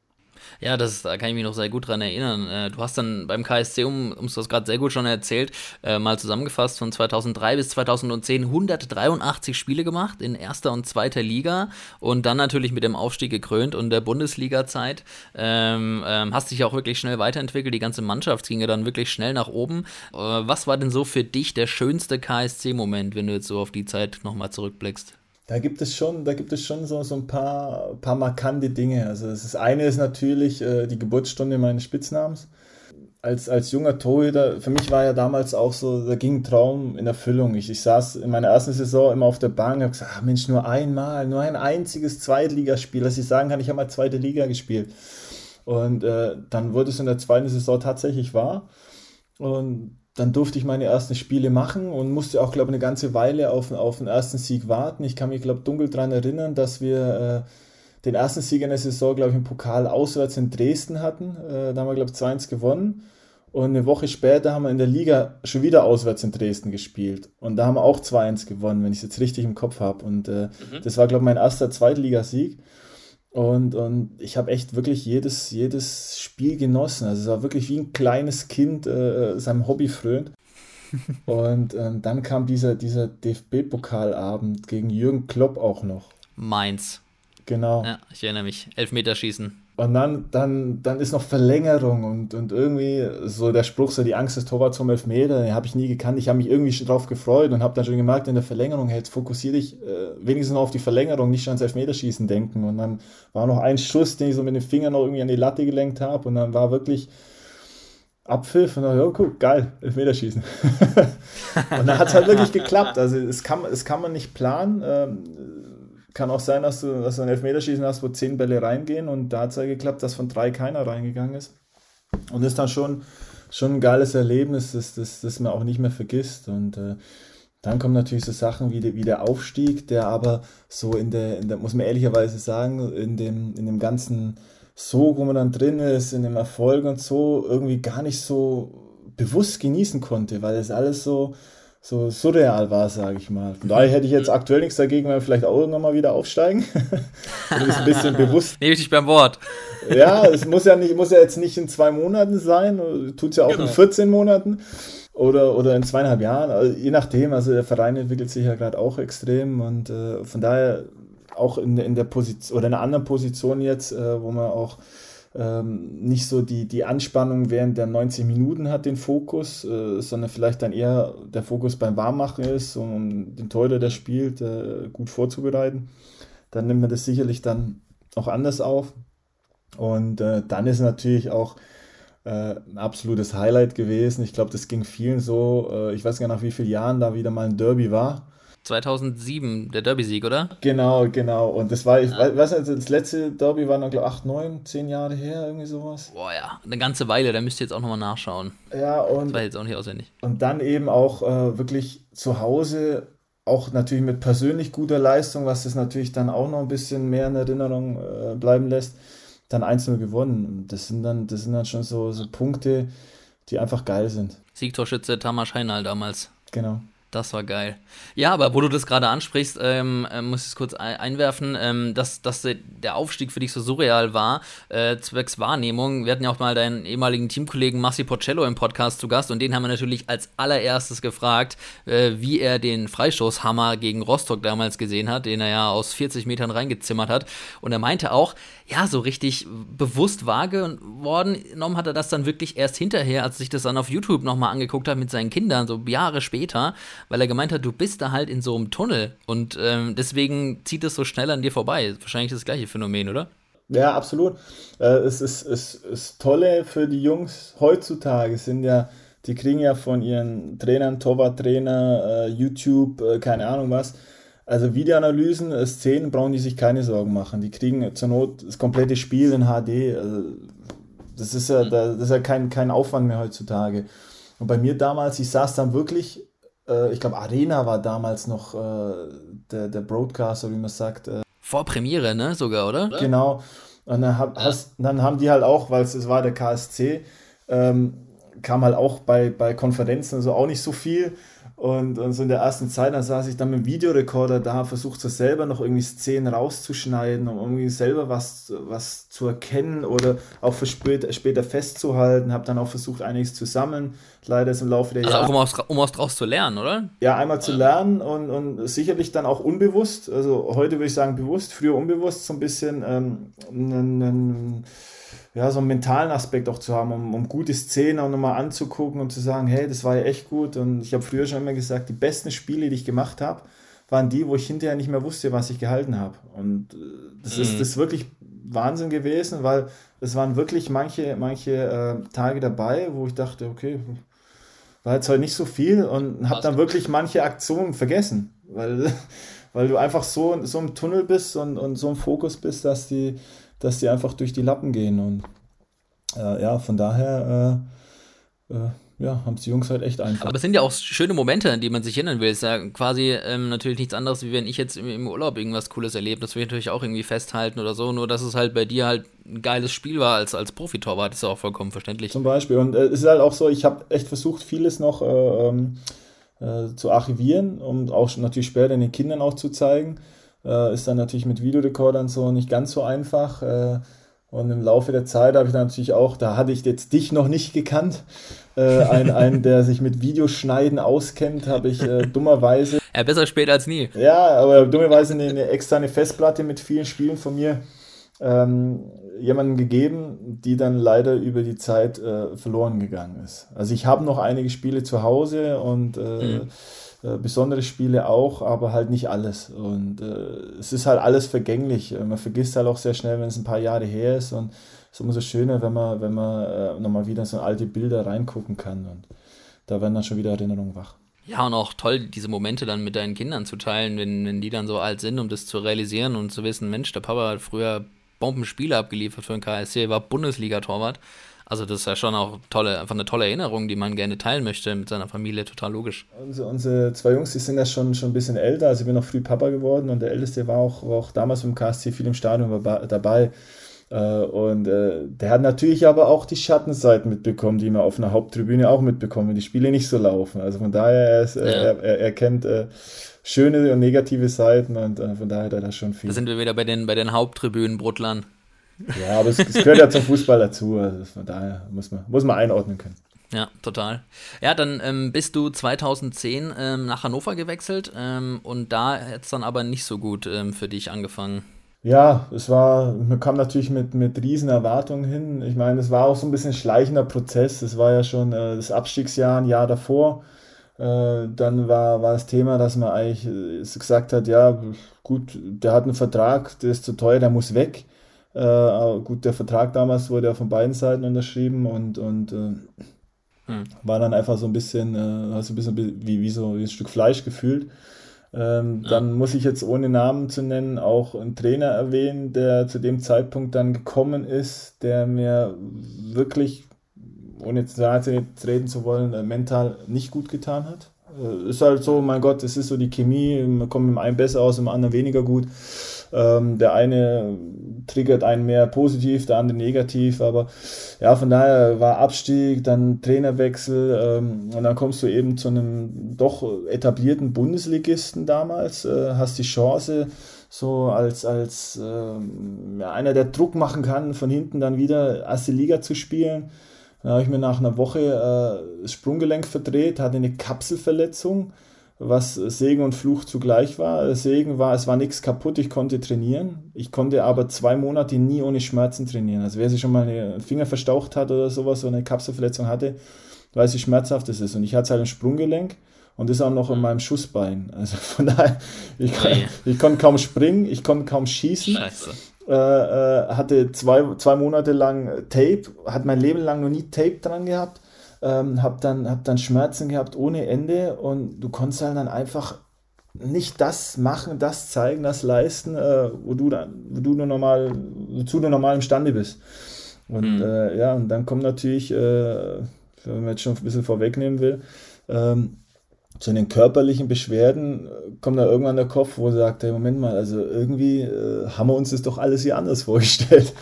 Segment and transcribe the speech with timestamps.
[0.59, 2.47] Ja, das da kann ich mich noch sehr gut dran erinnern.
[2.47, 5.51] Äh, du hast dann beim KSC, um, um das gerade sehr gut schon erzählt,
[5.83, 11.69] äh, mal zusammengefasst, von 2003 bis 2010 183 Spiele gemacht in erster und zweiter Liga
[12.00, 15.03] und dann natürlich mit dem Aufstieg gekrönt und der Bundesliga-Zeit.
[15.35, 19.12] Ähm, ähm, hast dich auch wirklich schnell weiterentwickelt, die ganze Mannschaft ging ja dann wirklich
[19.12, 19.85] schnell nach oben.
[20.13, 23.71] Äh, was war denn so für dich der schönste KSC-Moment, wenn du jetzt so auf
[23.71, 25.13] die Zeit nochmal zurückblickst?
[25.47, 29.07] Da gibt es schon, da gibt es schon so, so ein paar, paar markante Dinge.
[29.07, 32.47] Also das eine ist natürlich äh, die Geburtsstunde meines Spitznamens.
[33.21, 36.97] Als, als junger Torhüter, für mich war ja damals auch so, da ging ein Traum
[36.97, 37.55] in Erfüllung.
[37.55, 40.21] Ich, ich saß in meiner ersten Saison immer auf der Bank und habe gesagt, ach
[40.21, 44.17] Mensch, nur einmal, nur ein einziges Zweitligaspiel, dass ich sagen kann, ich habe mal zweite
[44.17, 44.91] Liga gespielt.
[45.65, 48.69] Und äh, dann wurde es in der zweiten Saison tatsächlich wahr.
[49.39, 53.13] Und dann durfte ich meine ersten Spiele machen und musste auch, glaube ich, eine ganze
[53.13, 55.03] Weile auf, auf den ersten Sieg warten.
[55.03, 57.50] Ich kann mich, glaube ich, dunkel daran erinnern, dass wir äh,
[58.05, 61.36] den ersten Sieg in der Saison, glaube ich, im Pokal auswärts in Dresden hatten.
[61.50, 63.03] Äh, da haben wir, glaube ich, 2-1 gewonnen.
[63.51, 67.29] Und eine Woche später haben wir in der Liga schon wieder auswärts in Dresden gespielt.
[67.39, 70.05] Und da haben wir auch 2-1 gewonnen, wenn ich es jetzt richtig im Kopf habe.
[70.05, 70.82] Und äh, mhm.
[70.84, 72.60] das war, glaube ich, mein erster Zweitligasieg.
[73.33, 77.07] Und, und ich habe echt wirklich jedes, jedes Spiel genossen.
[77.07, 80.31] Also es war wirklich wie ein kleines Kind äh, seinem Hobby frönt.
[81.25, 86.11] und äh, dann kam dieser, dieser DFB-Pokalabend gegen Jürgen Klopp auch noch.
[86.35, 87.01] Mainz.
[87.47, 87.83] Genau.
[87.83, 88.69] Ja, ich erinnere mich.
[88.75, 89.62] Elfmeterschießen.
[89.75, 94.13] Und dann, dann, dann ist noch Verlängerung und, und irgendwie so der Spruch, so die
[94.13, 96.20] Angst des Torwarts zum Elfmeter, den habe ich nie gekannt.
[96.20, 98.88] Ich habe mich irgendwie schon drauf gefreut und habe dann schon gemerkt, in der Verlängerung,
[98.88, 102.65] hey, jetzt fokussiere dich äh, wenigstens noch auf die Verlängerung, nicht schon ans Elfmeterschießen denken.
[102.65, 103.00] Und dann
[103.34, 105.65] war noch ein Schuss, den ich so mit den Fingern noch irgendwie an die Latte
[105.65, 107.10] gelenkt habe und dann war wirklich
[108.25, 110.44] Abpfiff und dann, ja, guck, geil, Elfmeterschießen.
[111.80, 113.00] und dann hat es halt wirklich geklappt.
[113.00, 114.84] Also es kann, es kann man nicht planen.
[114.86, 115.18] Ähm,
[116.13, 119.29] kann auch sein, dass du, dass du ein Elfmeterschießen hast, wo zehn Bälle reingehen und
[119.29, 121.55] da hat es ja geklappt, dass von drei keiner reingegangen ist.
[122.32, 123.03] Und das ist dann schon,
[123.50, 126.48] schon ein geiles Erlebnis, das, das, das man auch nicht mehr vergisst.
[126.48, 126.96] Und äh,
[127.62, 131.39] dann kommen natürlich so Sachen wie, de, wie der Aufstieg, der aber so in der,
[131.39, 134.36] in der, muss man ehrlicherweise sagen, in dem, in dem ganzen
[134.75, 139.01] Sog, wo man dann drin ist, in dem Erfolg und so, irgendwie gar nicht so
[139.15, 141.36] bewusst genießen konnte, weil es alles so,
[141.85, 143.55] so surreal war, sage ich mal.
[143.55, 146.13] Von daher hätte ich jetzt aktuell nichts dagegen, wenn wir vielleicht auch irgendwann mal wieder
[146.13, 146.63] aufsteigen.
[147.49, 148.55] das ist ein bisschen bewusst.
[148.61, 149.37] Nehme ich dich beim Wort.
[149.93, 152.79] ja, es muss ja, nicht, muss ja jetzt nicht in zwei Monaten sein,
[153.17, 153.63] tut es ja auch genau.
[153.63, 154.59] in 14 Monaten
[155.11, 157.33] oder, oder in zweieinhalb Jahren, also je nachdem.
[157.33, 160.85] Also der Verein entwickelt sich ja gerade auch extrem und äh, von daher
[161.35, 164.77] auch in, in der Position oder in einer anderen Position jetzt, äh, wo man auch
[165.35, 170.29] ähm, nicht so die, die Anspannung während der 90 Minuten hat, den Fokus, äh, sondern
[170.29, 175.09] vielleicht dann eher der Fokus beim Warmmachen ist, um den Torhüter, der spielt, äh, gut
[175.09, 175.89] vorzubereiten.
[176.51, 177.81] Dann nimmt man das sicherlich dann
[178.15, 178.93] auch anders auf.
[179.77, 181.55] Und äh, dann ist natürlich auch
[182.25, 184.23] äh, ein absolutes Highlight gewesen.
[184.23, 185.69] Ich glaube, das ging vielen so.
[185.71, 188.27] Äh, ich weiß gar nicht, nach wie vielen Jahren da wieder mal ein Derby war.
[188.63, 190.50] 2007, der Derby-Sieg, oder?
[190.62, 191.50] Genau, genau.
[191.50, 192.36] Und das war, ich ja.
[192.36, 195.65] weiß nicht, das letzte Derby war noch, glaube ich, 8, 9, 10 Jahre her, irgendwie
[195.65, 196.12] sowas.
[196.13, 198.53] Boah, ja, eine ganze Weile, da müsst ihr jetzt auch nochmal nachschauen.
[198.74, 199.27] Ja, und.
[199.27, 200.12] Das war jetzt auch nicht auswendig.
[200.22, 203.08] Und dann eben auch äh, wirklich zu Hause,
[203.46, 207.27] auch natürlich mit persönlich guter Leistung, was das natürlich dann auch noch ein bisschen mehr
[207.27, 208.96] in Erinnerung äh, bleiben lässt,
[209.50, 210.65] dann 1-0 gewonnen.
[210.70, 212.88] Das sind dann, das sind dann schon so, so Punkte,
[213.50, 214.38] die einfach geil sind.
[214.53, 216.29] Siegtorschütze Tamas Heinal damals.
[216.51, 216.82] Genau.
[217.13, 217.77] Das war geil.
[218.15, 221.55] Ja, aber wo du das gerade ansprichst, ähm, äh, muss ich es kurz ein einwerfen,
[221.60, 226.05] ähm, dass, dass der Aufstieg für dich so surreal war, äh, zwecks Wahrnehmung.
[226.05, 229.39] Wir hatten ja auch mal deinen ehemaligen Teamkollegen Massi Porcello im Podcast zu Gast und
[229.39, 231.55] den haben wir natürlich als allererstes gefragt,
[231.86, 236.25] äh, wie er den Freistoßhammer gegen Rostock damals gesehen hat, den er ja aus 40
[236.25, 237.27] Metern reingezimmert hat.
[237.61, 238.33] Und er meinte auch,
[238.74, 243.50] ja, so richtig bewusst wahrgenommen genommen hat er das dann wirklich erst hinterher, als sich
[243.50, 246.74] das dann auf YouTube nochmal angeguckt hat mit seinen Kindern, so Jahre später
[247.09, 250.62] weil er gemeint hat, du bist da halt in so einem Tunnel und ähm, deswegen
[250.66, 251.96] zieht es so schnell an dir vorbei.
[252.00, 253.27] Wahrscheinlich das gleiche Phänomen, oder?
[253.70, 254.38] Ja, absolut.
[254.79, 258.90] Äh, es ist, es ist Tolle für die Jungs heutzutage, sind ja,
[259.25, 263.94] die kriegen ja von ihren Trainern, Torwarttrainer, äh, YouTube, äh, keine Ahnung was,
[264.46, 267.42] also Videoanalysen, äh, Szenen brauchen die sich keine Sorgen machen.
[267.42, 269.98] Die kriegen zur Not das komplette Spiel in HD.
[269.98, 270.24] Also
[271.18, 271.70] das ist ja, mhm.
[271.70, 273.86] das ist ja kein, kein Aufwand mehr heutzutage.
[274.40, 276.22] Und bei mir damals, ich saß dann wirklich
[276.68, 279.10] äh, ich glaube, Arena war damals noch äh,
[279.51, 281.08] der, der Broadcaster, wie man sagt.
[281.08, 281.22] Äh.
[281.40, 282.90] Vor Premiere, ne, sogar, oder?
[283.00, 283.42] Genau.
[283.86, 287.03] Und dann, hab, hast, dann haben die halt auch, weil es war der KSC,
[287.50, 287.96] ähm,
[288.42, 291.18] kam halt auch bei, bei Konferenzen so auch nicht so viel.
[291.55, 294.66] Und, und so in der ersten Zeit, dann saß ich dann mit dem Videorekorder da,
[294.66, 300.18] versucht so selber noch irgendwie Szenen rauszuschneiden, um irgendwie selber was, was zu erkennen oder
[300.42, 302.33] auch für später, später festzuhalten.
[302.33, 303.94] Habe dann auch versucht, einiges zu sammeln.
[304.25, 305.25] Leider ist im Laufe der also Jahre.
[305.25, 306.89] Auch um aus, um aus draus zu lernen, oder?
[307.01, 310.11] Ja, einmal zu lernen und, und sicherlich dann auch unbewusst.
[310.11, 314.66] Also heute würde ich sagen bewusst, früher unbewusst, so ein bisschen ähm, einen, einen
[315.35, 319.01] ja, so einen mentalen Aspekt auch zu haben, um, um gute Szenen auch nochmal anzugucken
[319.01, 320.57] und zu sagen, hey, das war ja echt gut.
[320.57, 323.41] Und ich habe früher schon immer gesagt, die besten Spiele, die ich gemacht habe,
[323.89, 326.15] waren die, wo ich hinterher nicht mehr wusste, was ich gehalten habe.
[326.35, 326.77] Und äh,
[327.24, 327.43] das, mhm.
[327.43, 328.05] ist, das ist wirklich
[328.43, 329.67] Wahnsinn gewesen, weil
[330.00, 333.79] es waren wirklich manche, manche äh, Tage dabei, wo ich dachte, okay,
[334.83, 338.91] war jetzt heute nicht so viel und habe dann wirklich manche Aktionen vergessen, weil,
[339.53, 342.87] weil du einfach so, so im Tunnel bist und, und so im Fokus bist, dass
[342.87, 343.15] die,
[343.63, 344.99] dass die einfach durch die Lappen gehen.
[344.99, 345.23] Und
[346.17, 347.61] äh, ja, von daher
[348.49, 350.25] äh, äh, ja, haben es die Jungs halt echt einfach.
[350.25, 352.29] Aber es sind ja auch schöne Momente, an die man sich erinnern will.
[352.29, 355.37] Es ist ja quasi ähm, natürlich nichts anderes, wie wenn ich jetzt im, im, Urlaub
[355.37, 356.21] irgendwas Cooles erlebe.
[356.21, 357.91] Das will ich natürlich auch irgendwie festhalten oder so.
[357.91, 361.23] Nur, dass es halt bei dir halt ein geiles Spiel war als, als Profitorwart, ist
[361.23, 362.11] ja auch vollkommen verständlich.
[362.11, 362.57] Zum Beispiel.
[362.57, 365.77] Und äh, es ist halt auch so, ich habe echt versucht, vieles noch äh, ähm,
[366.39, 369.99] äh, zu archivieren, um auch natürlich später den Kindern auch zu zeigen.
[370.46, 373.42] Äh, ist dann natürlich mit Videorekordern so nicht ganz so einfach.
[373.42, 373.79] Äh,
[374.34, 377.12] und im Laufe der Zeit habe ich dann natürlich auch, da hatte ich jetzt dich
[377.12, 378.01] noch nicht gekannt,
[378.56, 382.79] äh, einen, einen, der sich mit Videoschneiden auskennt, habe ich äh, dummerweise.
[382.96, 383.90] Ja, besser spät als nie.
[383.96, 387.62] Ja, aber dummerweise eine, eine externe Festplatte mit vielen Spielen von mir
[388.22, 393.48] ähm, jemanden gegeben, die dann leider über die Zeit äh, verloren gegangen ist.
[393.56, 396.50] Also ich habe noch einige Spiele zu Hause und äh, mhm.
[397.03, 399.50] Äh, besondere Spiele auch, aber halt nicht alles.
[399.50, 401.92] Und äh, es ist halt alles vergänglich.
[401.92, 404.51] Man vergisst halt auch sehr schnell, wenn es ein paar Jahre her ist und
[404.92, 408.55] es ist umso schöner, wenn man, wenn man äh, nochmal wieder so alte Bilder reingucken
[408.55, 409.07] kann und
[409.66, 410.96] da werden dann schon wieder Erinnerungen wach.
[411.25, 414.50] Ja, und auch toll, diese Momente dann mit deinen Kindern zu teilen, wenn, wenn die
[414.50, 417.42] dann so alt sind, um das zu realisieren und zu wissen, Mensch, der Papa hat
[417.42, 417.85] früher
[418.20, 421.00] Bombenspiele abgeliefert für den KSC, war Bundesliga-Torwart.
[421.46, 424.44] Also das ist ja schon auch tolle, einfach eine tolle Erinnerung, die man gerne teilen
[424.44, 426.08] möchte mit seiner Familie, total logisch.
[426.22, 428.96] Unsere, unsere zwei Jungs, die sind ja schon, schon ein bisschen älter, also ich bin
[428.96, 432.08] noch früh Papa geworden und der Älteste war auch, war auch damals im KSC viel
[432.08, 433.32] im Stadion dabei.
[433.90, 438.12] Äh, und äh, der hat natürlich aber auch die Schattenseiten mitbekommen, die man auf einer
[438.12, 440.42] Haupttribüne auch mitbekommt, wenn die Spiele nicht so laufen.
[440.42, 441.44] Also von daher, er, ist, ja.
[441.44, 442.66] er, er, er, kennt äh,
[443.22, 446.10] schöne und negative Seiten und von daher hat er da schon viel.
[446.10, 448.25] Da sind wir wieder bei den, bei den Haupttribünen, Bruttlern.
[449.00, 450.77] Ja, aber es, es, gehört ja zum Fußball dazu.
[450.77, 452.96] Also von daher muss man, muss man einordnen können.
[453.31, 454.03] Ja, total.
[454.42, 459.29] Ja, dann ähm, bist du 2010 ähm, nach Hannover gewechselt ähm, und da hat es
[459.29, 461.44] dann aber nicht so gut ähm, für dich angefangen.
[461.81, 465.42] Ja, es war, man kam natürlich mit, mit riesen Erwartungen hin.
[465.42, 467.62] Ich meine, es war auch so ein bisschen ein schleichender Prozess.
[467.62, 470.24] Es war ja schon äh, das Abstiegsjahr, ein Jahr davor.
[470.77, 474.62] Äh, dann war, war das Thema, dass man eigentlich äh, gesagt hat, ja,
[475.03, 477.83] gut, der hat einen Vertrag, der ist zu teuer, der muss weg.
[478.33, 482.53] Äh, gut, der Vertrag damals wurde ja von beiden Seiten unterschrieben und, und äh,
[483.46, 483.63] hm.
[483.83, 486.67] war dann einfach so ein bisschen, äh, so ein bisschen wie, wie so wie ein
[486.67, 487.69] Stück Fleisch gefühlt.
[488.33, 488.89] Ähm, ja.
[488.89, 493.00] Dann muss ich jetzt ohne Namen zu nennen auch einen Trainer erwähnen, der zu dem
[493.00, 495.55] Zeitpunkt dann gekommen ist, der mir
[496.11, 496.65] wirklich,
[497.39, 500.89] ohne jetzt reden zu wollen, äh, mental nicht gut getan hat.
[501.22, 504.00] Äh, ist halt so, mein Gott, es ist so die Chemie, man kommt mit dem
[504.00, 505.46] einen besser aus, mit dem anderen weniger gut.
[506.13, 507.37] Ähm, der eine
[507.87, 510.47] triggert einen mehr positiv, der andere negativ, aber
[510.99, 516.15] ja, von daher war Abstieg, dann Trainerwechsel ähm, und dann kommst du eben zu einem
[516.15, 520.07] doch etablierten Bundesligisten damals, äh, hast die Chance,
[520.49, 525.51] so als, als ähm, ja, einer, der Druck machen kann, von hinten dann wieder erste
[525.51, 526.51] Liga zu spielen.
[527.01, 531.51] Dann habe ich mir nach einer Woche äh, das Sprunggelenk verdreht, hatte eine Kapselverletzung
[532.00, 534.14] was Segen und Fluch zugleich war.
[534.16, 536.72] Segen war, es war nichts kaputt, ich konnte trainieren.
[536.74, 539.44] Ich konnte aber zwei Monate nie ohne Schmerzen trainieren.
[539.44, 542.96] Also wer sich schon mal einen Finger verstaucht hat oder sowas, so eine Kapselverletzung hatte,
[543.53, 544.56] weiß, wie schmerzhaft es ist.
[544.56, 545.75] Und ich hatte halt ein Sprunggelenk
[546.16, 547.72] und das auch noch in meinem Schussbein.
[547.75, 548.58] Also von daher,
[548.98, 549.27] ich, oh
[549.66, 551.75] ich konnte kaum springen, ich konnte kaum schießen.
[551.75, 552.10] Scheiße.
[552.48, 557.20] Äh, äh, hatte zwei, zwei Monate lang Tape, hat mein Leben lang noch nie Tape
[557.22, 557.79] dran gehabt
[558.24, 562.59] ähm, habe dann, hab dann Schmerzen gehabt ohne Ende und du konntest halt dann einfach
[563.14, 567.72] nicht das machen, das zeigen, das leisten, äh, wo, du dann, wo du nur normal,
[568.09, 569.40] wozu du normal imstande bist.
[570.07, 570.42] Und mhm.
[570.42, 574.62] äh, ja, und dann kommt natürlich, äh, wenn man jetzt schon ein bisschen vorwegnehmen will,
[575.09, 575.57] ähm,
[576.20, 577.88] zu den körperlichen Beschwerden
[578.22, 581.75] kommt da irgendwann der Kopf, wo sagt, hey, Moment mal, also irgendwie äh, haben wir
[581.75, 583.53] uns das doch alles hier anders vorgestellt.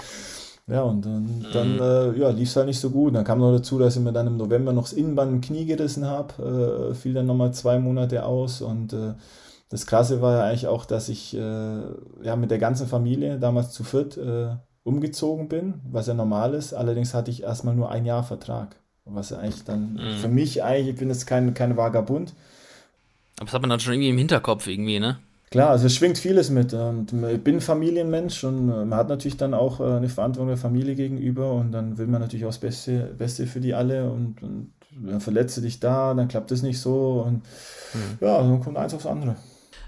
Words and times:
Ja, 0.71 0.83
und 0.83 1.05
dann, 1.05 1.23
mhm. 1.23 1.45
dann 1.51 1.79
äh, 1.79 2.17
ja, 2.17 2.29
lief 2.29 2.47
es 2.47 2.55
halt 2.55 2.67
nicht 2.67 2.79
so 2.79 2.91
gut. 2.91 3.13
Dann 3.13 3.25
kam 3.25 3.39
noch 3.39 3.51
dazu, 3.51 3.77
dass 3.77 3.97
ich 3.97 4.01
mir 4.01 4.13
dann 4.13 4.27
im 4.27 4.37
November 4.37 4.71
noch 4.71 4.83
das 4.83 4.93
Innenband 4.93 5.33
im 5.33 5.41
Knie 5.41 5.65
gerissen 5.65 6.05
habe. 6.05 6.91
Äh, 6.91 6.95
fiel 6.95 7.13
dann 7.13 7.25
nochmal 7.25 7.53
zwei 7.53 7.77
Monate 7.77 8.23
aus. 8.23 8.61
Und 8.61 8.93
äh, 8.93 9.13
das 9.67 9.85
Krasse 9.85 10.21
war 10.21 10.37
ja 10.37 10.43
eigentlich 10.45 10.67
auch, 10.67 10.85
dass 10.85 11.09
ich 11.09 11.35
äh, 11.35 11.81
ja, 12.23 12.37
mit 12.37 12.51
der 12.51 12.57
ganzen 12.57 12.87
Familie 12.87 13.37
damals 13.37 13.71
zu 13.71 13.83
viert 13.83 14.15
äh, 14.15 14.55
umgezogen 14.83 15.49
bin, 15.49 15.81
was 15.91 16.07
ja 16.07 16.13
normal 16.13 16.53
ist. 16.53 16.73
Allerdings 16.73 17.13
hatte 17.13 17.31
ich 17.31 17.43
erstmal 17.43 17.75
nur 17.75 17.91
ein 17.91 18.05
Jahr 18.05 18.23
Vertrag. 18.23 18.77
Was 19.03 19.31
ja 19.31 19.39
eigentlich 19.39 19.65
dann 19.65 19.95
mhm. 19.95 20.19
für 20.21 20.29
mich 20.29 20.63
eigentlich, 20.63 20.93
ich 20.93 20.99
bin 20.99 21.09
jetzt 21.09 21.27
kein, 21.27 21.53
kein 21.53 21.75
Vagabund. 21.75 22.33
Aber 23.35 23.45
das 23.45 23.53
hat 23.53 23.61
man 23.61 23.71
dann 23.71 23.79
schon 23.81 23.93
irgendwie 23.93 24.11
im 24.11 24.17
Hinterkopf 24.17 24.67
irgendwie, 24.67 25.01
ne? 25.01 25.17
Klar, 25.51 25.71
also 25.71 25.87
es 25.87 25.95
schwingt 25.95 26.17
vieles 26.17 26.49
mit. 26.49 26.73
Und 26.73 27.11
ich 27.11 27.43
bin 27.43 27.59
Familienmensch 27.59 28.45
und 28.45 28.69
äh, 28.69 28.85
man 28.85 28.95
hat 28.95 29.09
natürlich 29.09 29.35
dann 29.35 29.53
auch 29.53 29.81
äh, 29.81 29.83
eine 29.83 30.07
Verantwortung 30.07 30.47
der 30.47 30.57
Familie 30.57 30.95
gegenüber 30.95 31.51
und 31.51 31.73
dann 31.73 31.97
will 31.97 32.07
man 32.07 32.21
natürlich 32.21 32.45
auch 32.45 32.49
das 32.49 32.59
Beste, 32.59 33.13
Beste 33.17 33.45
für 33.45 33.59
die 33.59 33.73
alle 33.73 34.09
und, 34.09 34.41
und 34.41 34.71
dann 34.91 35.19
verletzt 35.19 35.57
du 35.57 35.61
dich 35.61 35.81
da, 35.81 36.13
dann 36.13 36.29
klappt 36.29 36.51
es 36.51 36.63
nicht 36.63 36.79
so 36.79 37.23
und 37.27 37.43
mhm. 37.93 38.17
ja, 38.21 38.37
dann 38.37 38.61
kommt 38.61 38.77
eins 38.77 38.93
aufs 38.93 39.05
andere. 39.05 39.35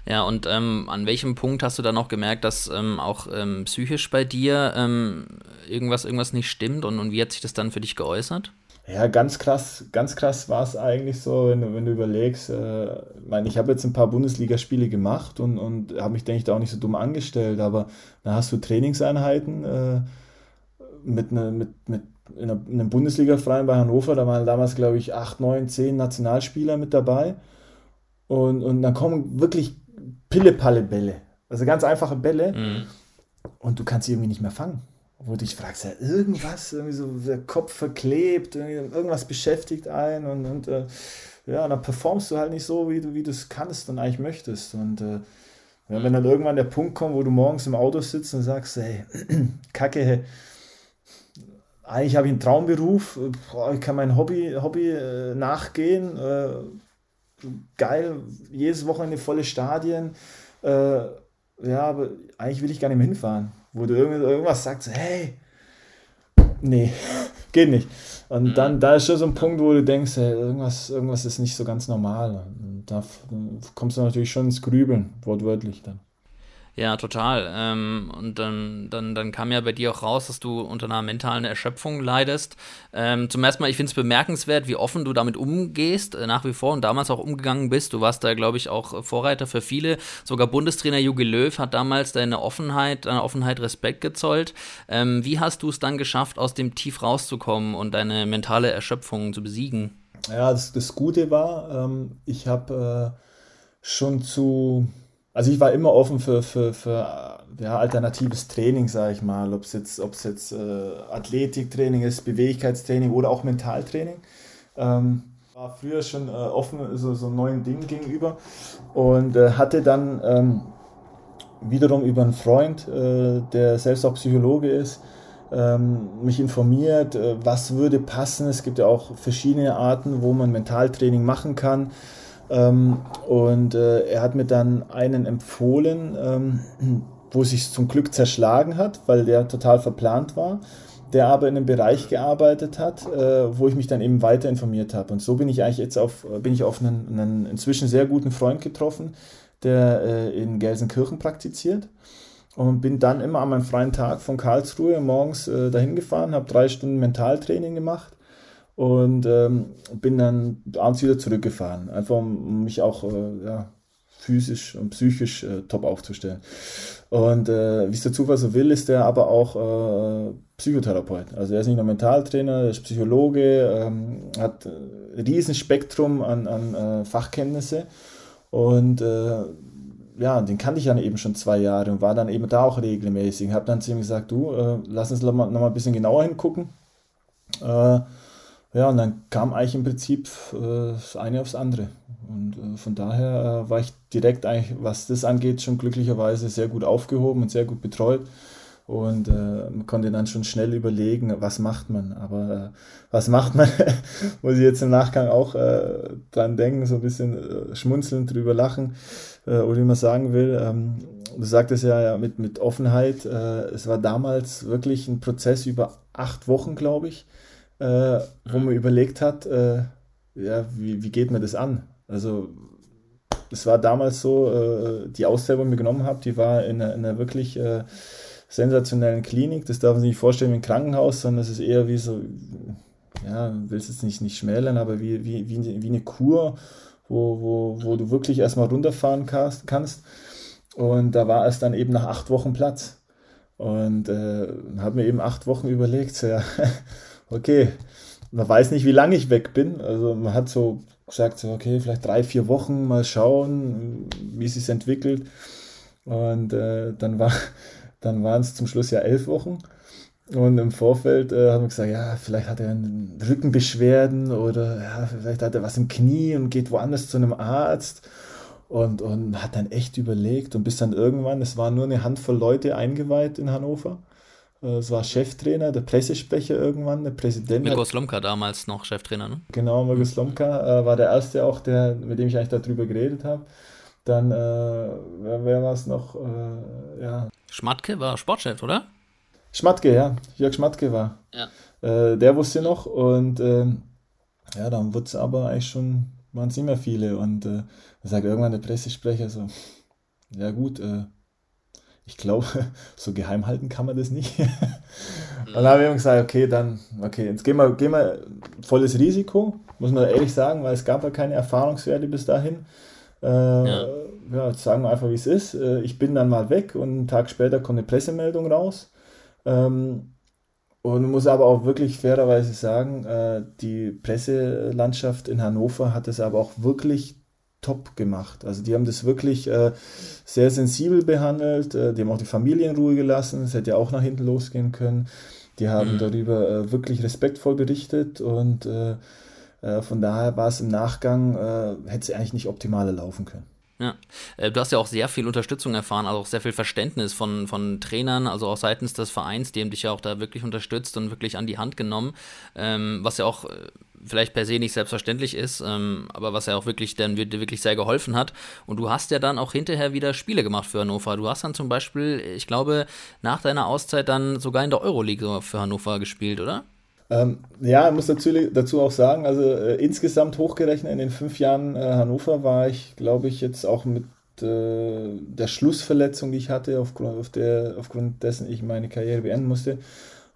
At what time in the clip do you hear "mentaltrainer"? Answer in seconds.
171.84-172.62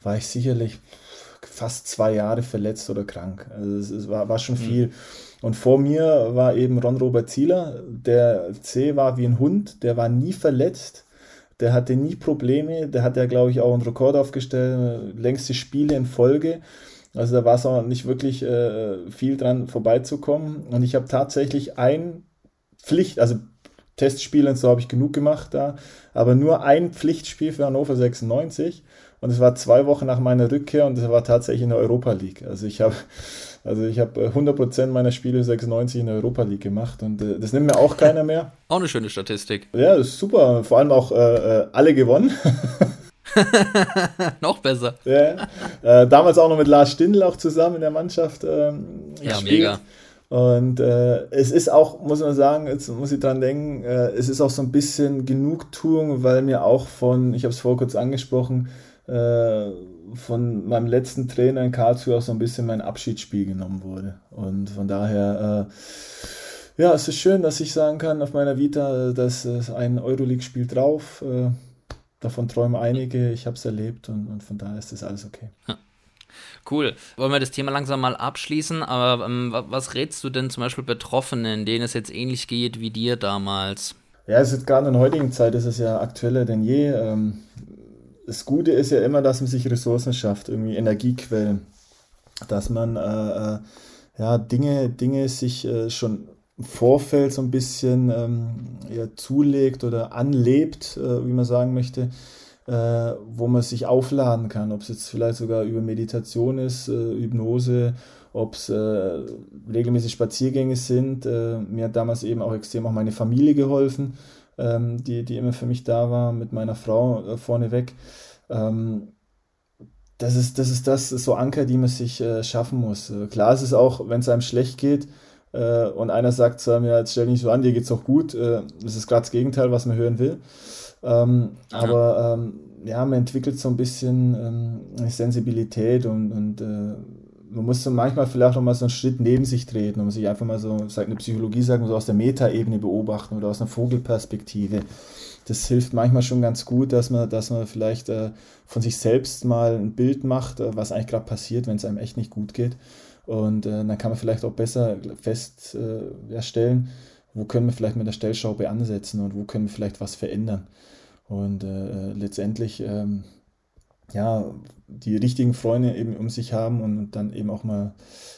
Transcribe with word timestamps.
war 0.02 0.16
ich 0.16 0.26
sicherlich 0.26 0.78
fast 1.59 1.88
zwei 1.88 2.14
Jahre 2.14 2.42
verletzt 2.42 2.88
oder 2.90 3.05
krank. 3.05 3.47
Also 3.55 3.77
es, 3.77 3.90
es 3.90 4.09
war, 4.09 4.29
war 4.29 4.38
schon 4.38 4.57
mhm. 4.57 4.61
viel. 4.61 4.90
Und 5.42 5.55
vor 5.55 5.79
mir 5.79 6.31
war 6.35 6.55
eben 6.55 6.79
Ron-Robert 6.79 7.29
Zieler, 7.29 7.83
der 7.88 8.53
C 8.61 8.97
war 8.97 9.16
wie 9.16 9.27
ein 9.27 9.38
Hund, 9.38 9.83
der 9.83 9.97
war 9.97 10.09
nie 10.09 10.33
verletzt 10.33 11.05
der 11.61 11.73
hatte 11.73 11.97
nie 11.97 12.14
Probleme, 12.14 12.88
der 12.88 13.03
hat 13.03 13.16
ja, 13.16 13.27
glaube 13.27 13.51
ich, 13.51 13.61
auch 13.61 13.73
einen 13.73 13.83
Rekord 13.83 14.16
aufgestellt, 14.16 15.18
längste 15.18 15.55
Spiele 15.55 15.97
in 15.97 16.07
Folge. 16.07 16.61
Also 17.14 17.35
da 17.35 17.44
war 17.44 17.57
es 17.57 17.66
auch 17.66 17.83
nicht 17.83 18.07
wirklich 18.07 18.42
äh, 18.42 19.11
viel 19.11 19.37
dran 19.37 19.66
vorbeizukommen. 19.66 20.64
Und 20.68 20.83
ich 20.83 20.94
habe 20.94 21.09
tatsächlich 21.09 21.79
ein 21.79 22.23
Pflicht, 22.81 23.18
also 23.18 23.37
Testspiele 23.97 24.51
und 24.51 24.57
so 24.57 24.68
habe 24.68 24.81
ich 24.81 24.87
genug 24.87 25.12
gemacht 25.12 25.53
da, 25.53 25.75
aber 26.14 26.37
nur 26.37 26.62
ein 26.62 26.92
Pflichtspiel 26.92 27.53
für 27.53 27.66
Hannover 27.66 27.97
96. 27.97 28.85
Und 29.20 29.31
es 29.31 29.40
war 29.40 29.54
zwei 29.54 29.87
Wochen 29.87 30.07
nach 30.07 30.20
meiner 30.20 30.50
Rückkehr 30.50 30.87
und 30.87 30.96
es 30.96 31.09
war 31.09 31.24
tatsächlich 31.24 31.62
in 31.62 31.70
der 31.70 31.78
Europa 31.78 32.12
League. 32.12 32.44
Also 32.48 32.66
ich 32.66 32.81
habe 32.81 32.94
also 33.64 33.85
ich 33.85 33.98
habe 33.98 34.28
100% 34.28 34.87
meiner 34.87 35.12
Spiele 35.12 35.42
96 35.42 36.00
in 36.00 36.07
der 36.07 36.14
Europa 36.16 36.42
League 36.42 36.62
gemacht 36.62 37.02
und 37.02 37.20
äh, 37.20 37.38
das 37.38 37.52
nimmt 37.52 37.66
mir 37.66 37.76
auch 37.76 37.96
keiner 37.96 38.24
mehr. 38.24 38.52
Auch 38.68 38.78
eine 38.78 38.88
schöne 38.88 39.11
Statistik. 39.11 39.68
Ja, 39.72 39.96
das 39.96 40.09
ist 40.09 40.18
super. 40.18 40.62
Vor 40.62 40.78
allem 40.78 40.92
auch 40.92 41.11
äh, 41.11 41.14
äh 41.14 41.66
alle 41.72 41.94
gewonnen. 41.94 42.31
noch 44.40 44.59
besser. 44.59 44.94
Ja, 45.04 45.48
äh, 45.83 46.07
damals 46.07 46.38
auch 46.38 46.48
noch 46.48 46.59
mit 46.59 46.66
Lars 46.66 46.92
Stindl 46.92 47.22
auch 47.22 47.37
zusammen 47.37 47.76
in 47.76 47.81
der 47.81 47.90
Mannschaft. 47.90 48.44
Ähm, 48.44 48.85
ja, 49.22 49.33
gespielt. 49.33 49.52
mega. 49.52 49.81
Und 50.28 50.81
äh, 50.81 51.24
es 51.31 51.50
ist 51.50 51.70
auch, 51.70 52.02
muss 52.02 52.20
man 52.20 52.35
sagen, 52.35 52.66
jetzt 52.66 52.88
muss 52.88 53.12
ich 53.12 53.20
dran 53.20 53.40
denken, 53.40 53.85
äh, 53.85 54.11
es 54.11 54.28
ist 54.28 54.42
auch 54.42 54.50
so 54.50 54.61
ein 54.61 54.70
bisschen 54.70 55.24
Genugtuung, 55.24 56.22
weil 56.22 56.42
mir 56.42 56.64
auch 56.64 56.87
von, 56.87 57.33
ich 57.33 57.44
habe 57.44 57.52
es 57.52 57.61
vor 57.61 57.78
kurz 57.78 57.94
angesprochen, 57.94 58.68
äh, 59.09 59.73
von 60.14 60.68
meinem 60.68 60.87
letzten 60.87 61.29
Trainer 61.29 61.62
in 61.62 61.73
Karlsruhe 61.73 62.16
auch 62.16 62.23
so 62.23 62.33
ein 62.33 62.38
bisschen 62.38 62.66
mein 62.66 62.81
Abschiedsspiel 62.81 63.47
genommen 63.47 63.83
wurde. 63.83 64.21
Und 64.31 64.71
von 64.71 64.87
daher, 64.87 65.68
äh, 65.68 66.83
ja, 66.83 66.92
es 66.92 67.09
ist 67.09 67.16
schön, 67.16 67.42
dass 67.42 67.61
ich 67.61 67.73
sagen 67.73 67.99
kann 67.99 68.23
auf 68.23 68.35
meiner 68.35 68.59
Vita, 68.59 69.12
dass 69.12 69.44
es 69.44 69.71
ein 69.71 69.99
Euroleague-Spiel 69.99 70.66
drauf. 70.66 71.23
Äh, 71.23 71.51
davon 72.21 72.49
träumen 72.49 72.81
einige, 72.81 73.31
ich 73.33 73.47
habe 73.47 73.57
es 73.57 73.64
erlebt 73.64 74.09
und, 74.09 74.27
und, 74.29 74.42
von 74.42 74.59
daher 74.59 74.79
ist 74.79 74.92
das 74.92 75.03
alles 75.03 75.25
okay. 75.25 75.49
Ja. 75.66 75.79
Cool. 76.71 76.94
Wollen 77.16 77.33
wir 77.33 77.40
das 77.40 77.51
Thema 77.51 77.71
langsam 77.71 78.01
mal 78.01 78.14
abschließen? 78.14 78.83
Aber 78.83 79.25
ähm, 79.25 79.55
was 79.68 79.94
rätst 79.94 80.23
du 80.23 80.29
denn 80.29 80.51
zum 80.51 80.62
Beispiel 80.62 80.85
Betroffenen, 80.85 81.64
denen 81.64 81.83
es 81.83 81.94
jetzt 81.94 82.14
ähnlich 82.14 82.47
geht 82.47 82.79
wie 82.79 82.90
dir 82.90 83.16
damals? 83.16 83.94
Ja, 84.27 84.38
es 84.40 84.53
ist 84.53 84.66
gerade 84.66 84.88
in 84.88 84.92
der 84.92 85.01
heutigen 85.01 85.33
Zeit 85.33 85.55
ist 85.55 85.64
es 85.64 85.79
ja 85.79 85.99
aktueller 85.99 86.44
denn 86.44 86.62
je. 86.62 86.88
Ähm, 86.88 87.38
das 88.28 88.44
Gute 88.44 88.72
ist 88.72 88.90
ja 88.90 89.00
immer, 89.00 89.22
dass 89.22 89.40
man 89.40 89.48
sich 89.48 89.70
Ressourcen 89.70 90.12
schafft, 90.12 90.50
irgendwie 90.50 90.76
Energiequellen, 90.76 91.62
dass 92.46 92.68
man 92.68 92.96
äh, 92.96 93.00
äh, 93.00 93.58
ja, 94.18 94.36
Dinge, 94.36 94.90
Dinge 94.90 95.26
sich 95.30 95.64
äh, 95.64 95.88
schon 95.88 96.28
im 96.58 96.64
Vorfeld 96.64 97.32
so 97.32 97.40
ein 97.40 97.50
bisschen 97.50 98.10
ähm, 98.10 98.48
ja, 98.94 99.06
zulegt 99.16 99.82
oder 99.82 100.12
anlebt, 100.12 100.98
äh, 100.98 101.26
wie 101.26 101.32
man 101.32 101.46
sagen 101.46 101.72
möchte, 101.72 102.10
äh, 102.66 103.12
wo 103.34 103.46
man 103.46 103.62
sich 103.62 103.86
aufladen 103.86 104.50
kann, 104.50 104.72
ob 104.72 104.82
es 104.82 104.88
jetzt 104.88 105.08
vielleicht 105.08 105.38
sogar 105.38 105.62
über 105.62 105.80
Meditation 105.80 106.58
ist, 106.58 106.88
äh, 106.88 106.92
Hypnose, 106.92 107.94
ob 108.34 108.56
es 108.56 108.70
regelmäßig 108.70 110.12
Spaziergänge 110.12 110.76
sind. 110.76 111.24
mir 111.24 111.84
hat 111.84 111.96
damals 111.96 112.22
eben 112.22 112.42
auch 112.42 112.52
extrem 112.52 112.86
auch 112.86 112.92
meine 112.92 113.10
Familie 113.10 113.54
geholfen 113.54 114.12
ähm, 114.59 115.03
die, 115.03 115.25
die 115.25 115.37
immer 115.37 115.53
für 115.53 115.66
mich 115.66 115.85
da 115.85 116.11
war, 116.11 116.33
mit 116.33 116.53
meiner 116.53 116.75
Frau 116.75 117.27
äh, 117.27 117.37
vorneweg. 117.37 117.94
Ähm, 118.51 119.09
das 120.18 120.35
ist, 120.35 120.59
das 120.59 120.68
ist 120.71 120.87
das, 120.88 121.11
so 121.11 121.35
Anker, 121.35 121.64
die 121.64 121.79
man 121.79 121.88
sich 121.88 122.21
äh, 122.21 122.42
schaffen 122.42 122.81
muss. 122.81 123.11
Äh, 123.11 123.29
klar 123.29 123.55
ist 123.55 123.62
es 123.62 123.73
auch, 123.73 124.09
wenn 124.09 124.21
es 124.21 124.29
einem 124.29 124.42
schlecht 124.42 124.79
geht 124.79 125.07
äh, 125.53 125.87
und 125.87 126.11
einer 126.11 126.33
sagt 126.33 126.61
zu 126.61 126.73
einem, 126.73 126.87
ja, 126.87 126.99
jetzt 126.99 127.12
stell 127.12 127.27
dich 127.27 127.35
nicht 127.35 127.42
so 127.42 127.51
an, 127.51 127.62
dir 127.62 127.73
geht's 127.73 127.92
auch 127.92 128.05
gut. 128.05 128.35
Äh, 128.35 128.62
das 128.83 128.97
ist 128.97 129.07
gerade 129.07 129.23
das 129.23 129.31
Gegenteil, 129.31 129.71
was 129.71 129.87
man 129.87 129.97
hören 129.97 130.18
will. 130.18 130.38
Ähm, 131.03 131.51
aber 131.73 132.35
ähm, 132.35 132.61
ja, 132.85 133.05
man 133.05 133.21
entwickelt 133.21 133.59
so 133.59 133.68
ein 133.68 133.77
bisschen 133.77 134.35
ähm, 134.97 135.09
Sensibilität 135.09 136.07
und, 136.07 136.33
und 136.33 136.61
äh, 136.61 136.94
man 137.50 137.64
muss 137.64 137.82
so 137.82 137.90
manchmal 137.90 138.26
vielleicht 138.26 138.56
auch 138.56 138.62
mal 138.62 138.74
so 138.74 138.84
einen 138.84 138.90
Schritt 138.90 139.20
neben 139.20 139.44
sich 139.44 139.66
treten 139.66 140.00
und 140.00 140.11
sich 140.11 140.28
einfach 140.28 140.46
mal 140.46 140.58
so, 140.58 140.88
sagt 140.88 141.08
eine 141.08 141.16
Psychologie 141.16 141.62
sagen, 141.62 141.87
so 141.87 141.96
aus 141.96 142.06
der 142.06 142.14
Metaebene 142.14 142.78
beobachten 142.78 143.37
oder 143.37 143.48
aus 143.48 143.61
einer 143.61 143.68
Vogelperspektive. 143.68 144.80
Das 145.46 145.66
hilft 145.66 145.94
manchmal 145.94 146.22
schon 146.22 146.42
ganz 146.42 146.64
gut, 146.64 146.92
dass 146.92 147.11
man, 147.11 147.28
dass 147.30 147.50
man 147.50 147.66
vielleicht 147.66 148.08
äh, 148.11 148.30
von 148.66 148.82
sich 148.82 148.98
selbst 148.98 149.44
mal 149.44 149.76
ein 149.76 149.92
Bild 149.92 150.24
macht, 150.24 150.61
äh, 150.61 150.76
was 150.76 150.92
eigentlich 150.92 151.06
gerade 151.06 151.24
passiert, 151.24 151.66
wenn 151.66 151.76
es 151.76 151.84
einem 151.84 151.98
echt 151.98 152.16
nicht 152.16 152.30
gut 152.30 152.52
geht. 152.54 152.76
Und 153.24 153.66
äh, 153.66 153.84
dann 153.84 153.98
kann 153.98 154.11
man 154.11 154.18
vielleicht 154.18 154.44
auch 154.44 154.52
besser 154.52 154.96
feststellen, 155.20 156.84
äh, 156.84 156.88
wo 157.34 157.44
können 157.44 157.66
wir 157.66 157.72
vielleicht 157.72 157.96
mit 157.96 158.06
der 158.06 158.12
Stellschraube 158.12 158.68
ansetzen 158.68 159.20
und 159.20 159.34
wo 159.34 159.44
können 159.44 159.66
wir 159.66 159.72
vielleicht 159.72 160.00
was 160.00 160.14
verändern. 160.14 160.66
Und 161.28 161.62
äh, 161.62 162.12
letztendlich 162.12 162.80
ähm, 162.80 163.24
ja, 164.12 164.55
die 164.87 165.16
richtigen 165.16 165.55
Freunde 165.55 165.94
eben 165.97 166.16
um 166.16 166.31
sich 166.31 166.53
haben 166.53 166.81
und 166.81 167.11
dann 167.12 167.33
eben 167.33 167.51
auch 167.51 167.62
mal 167.62 167.94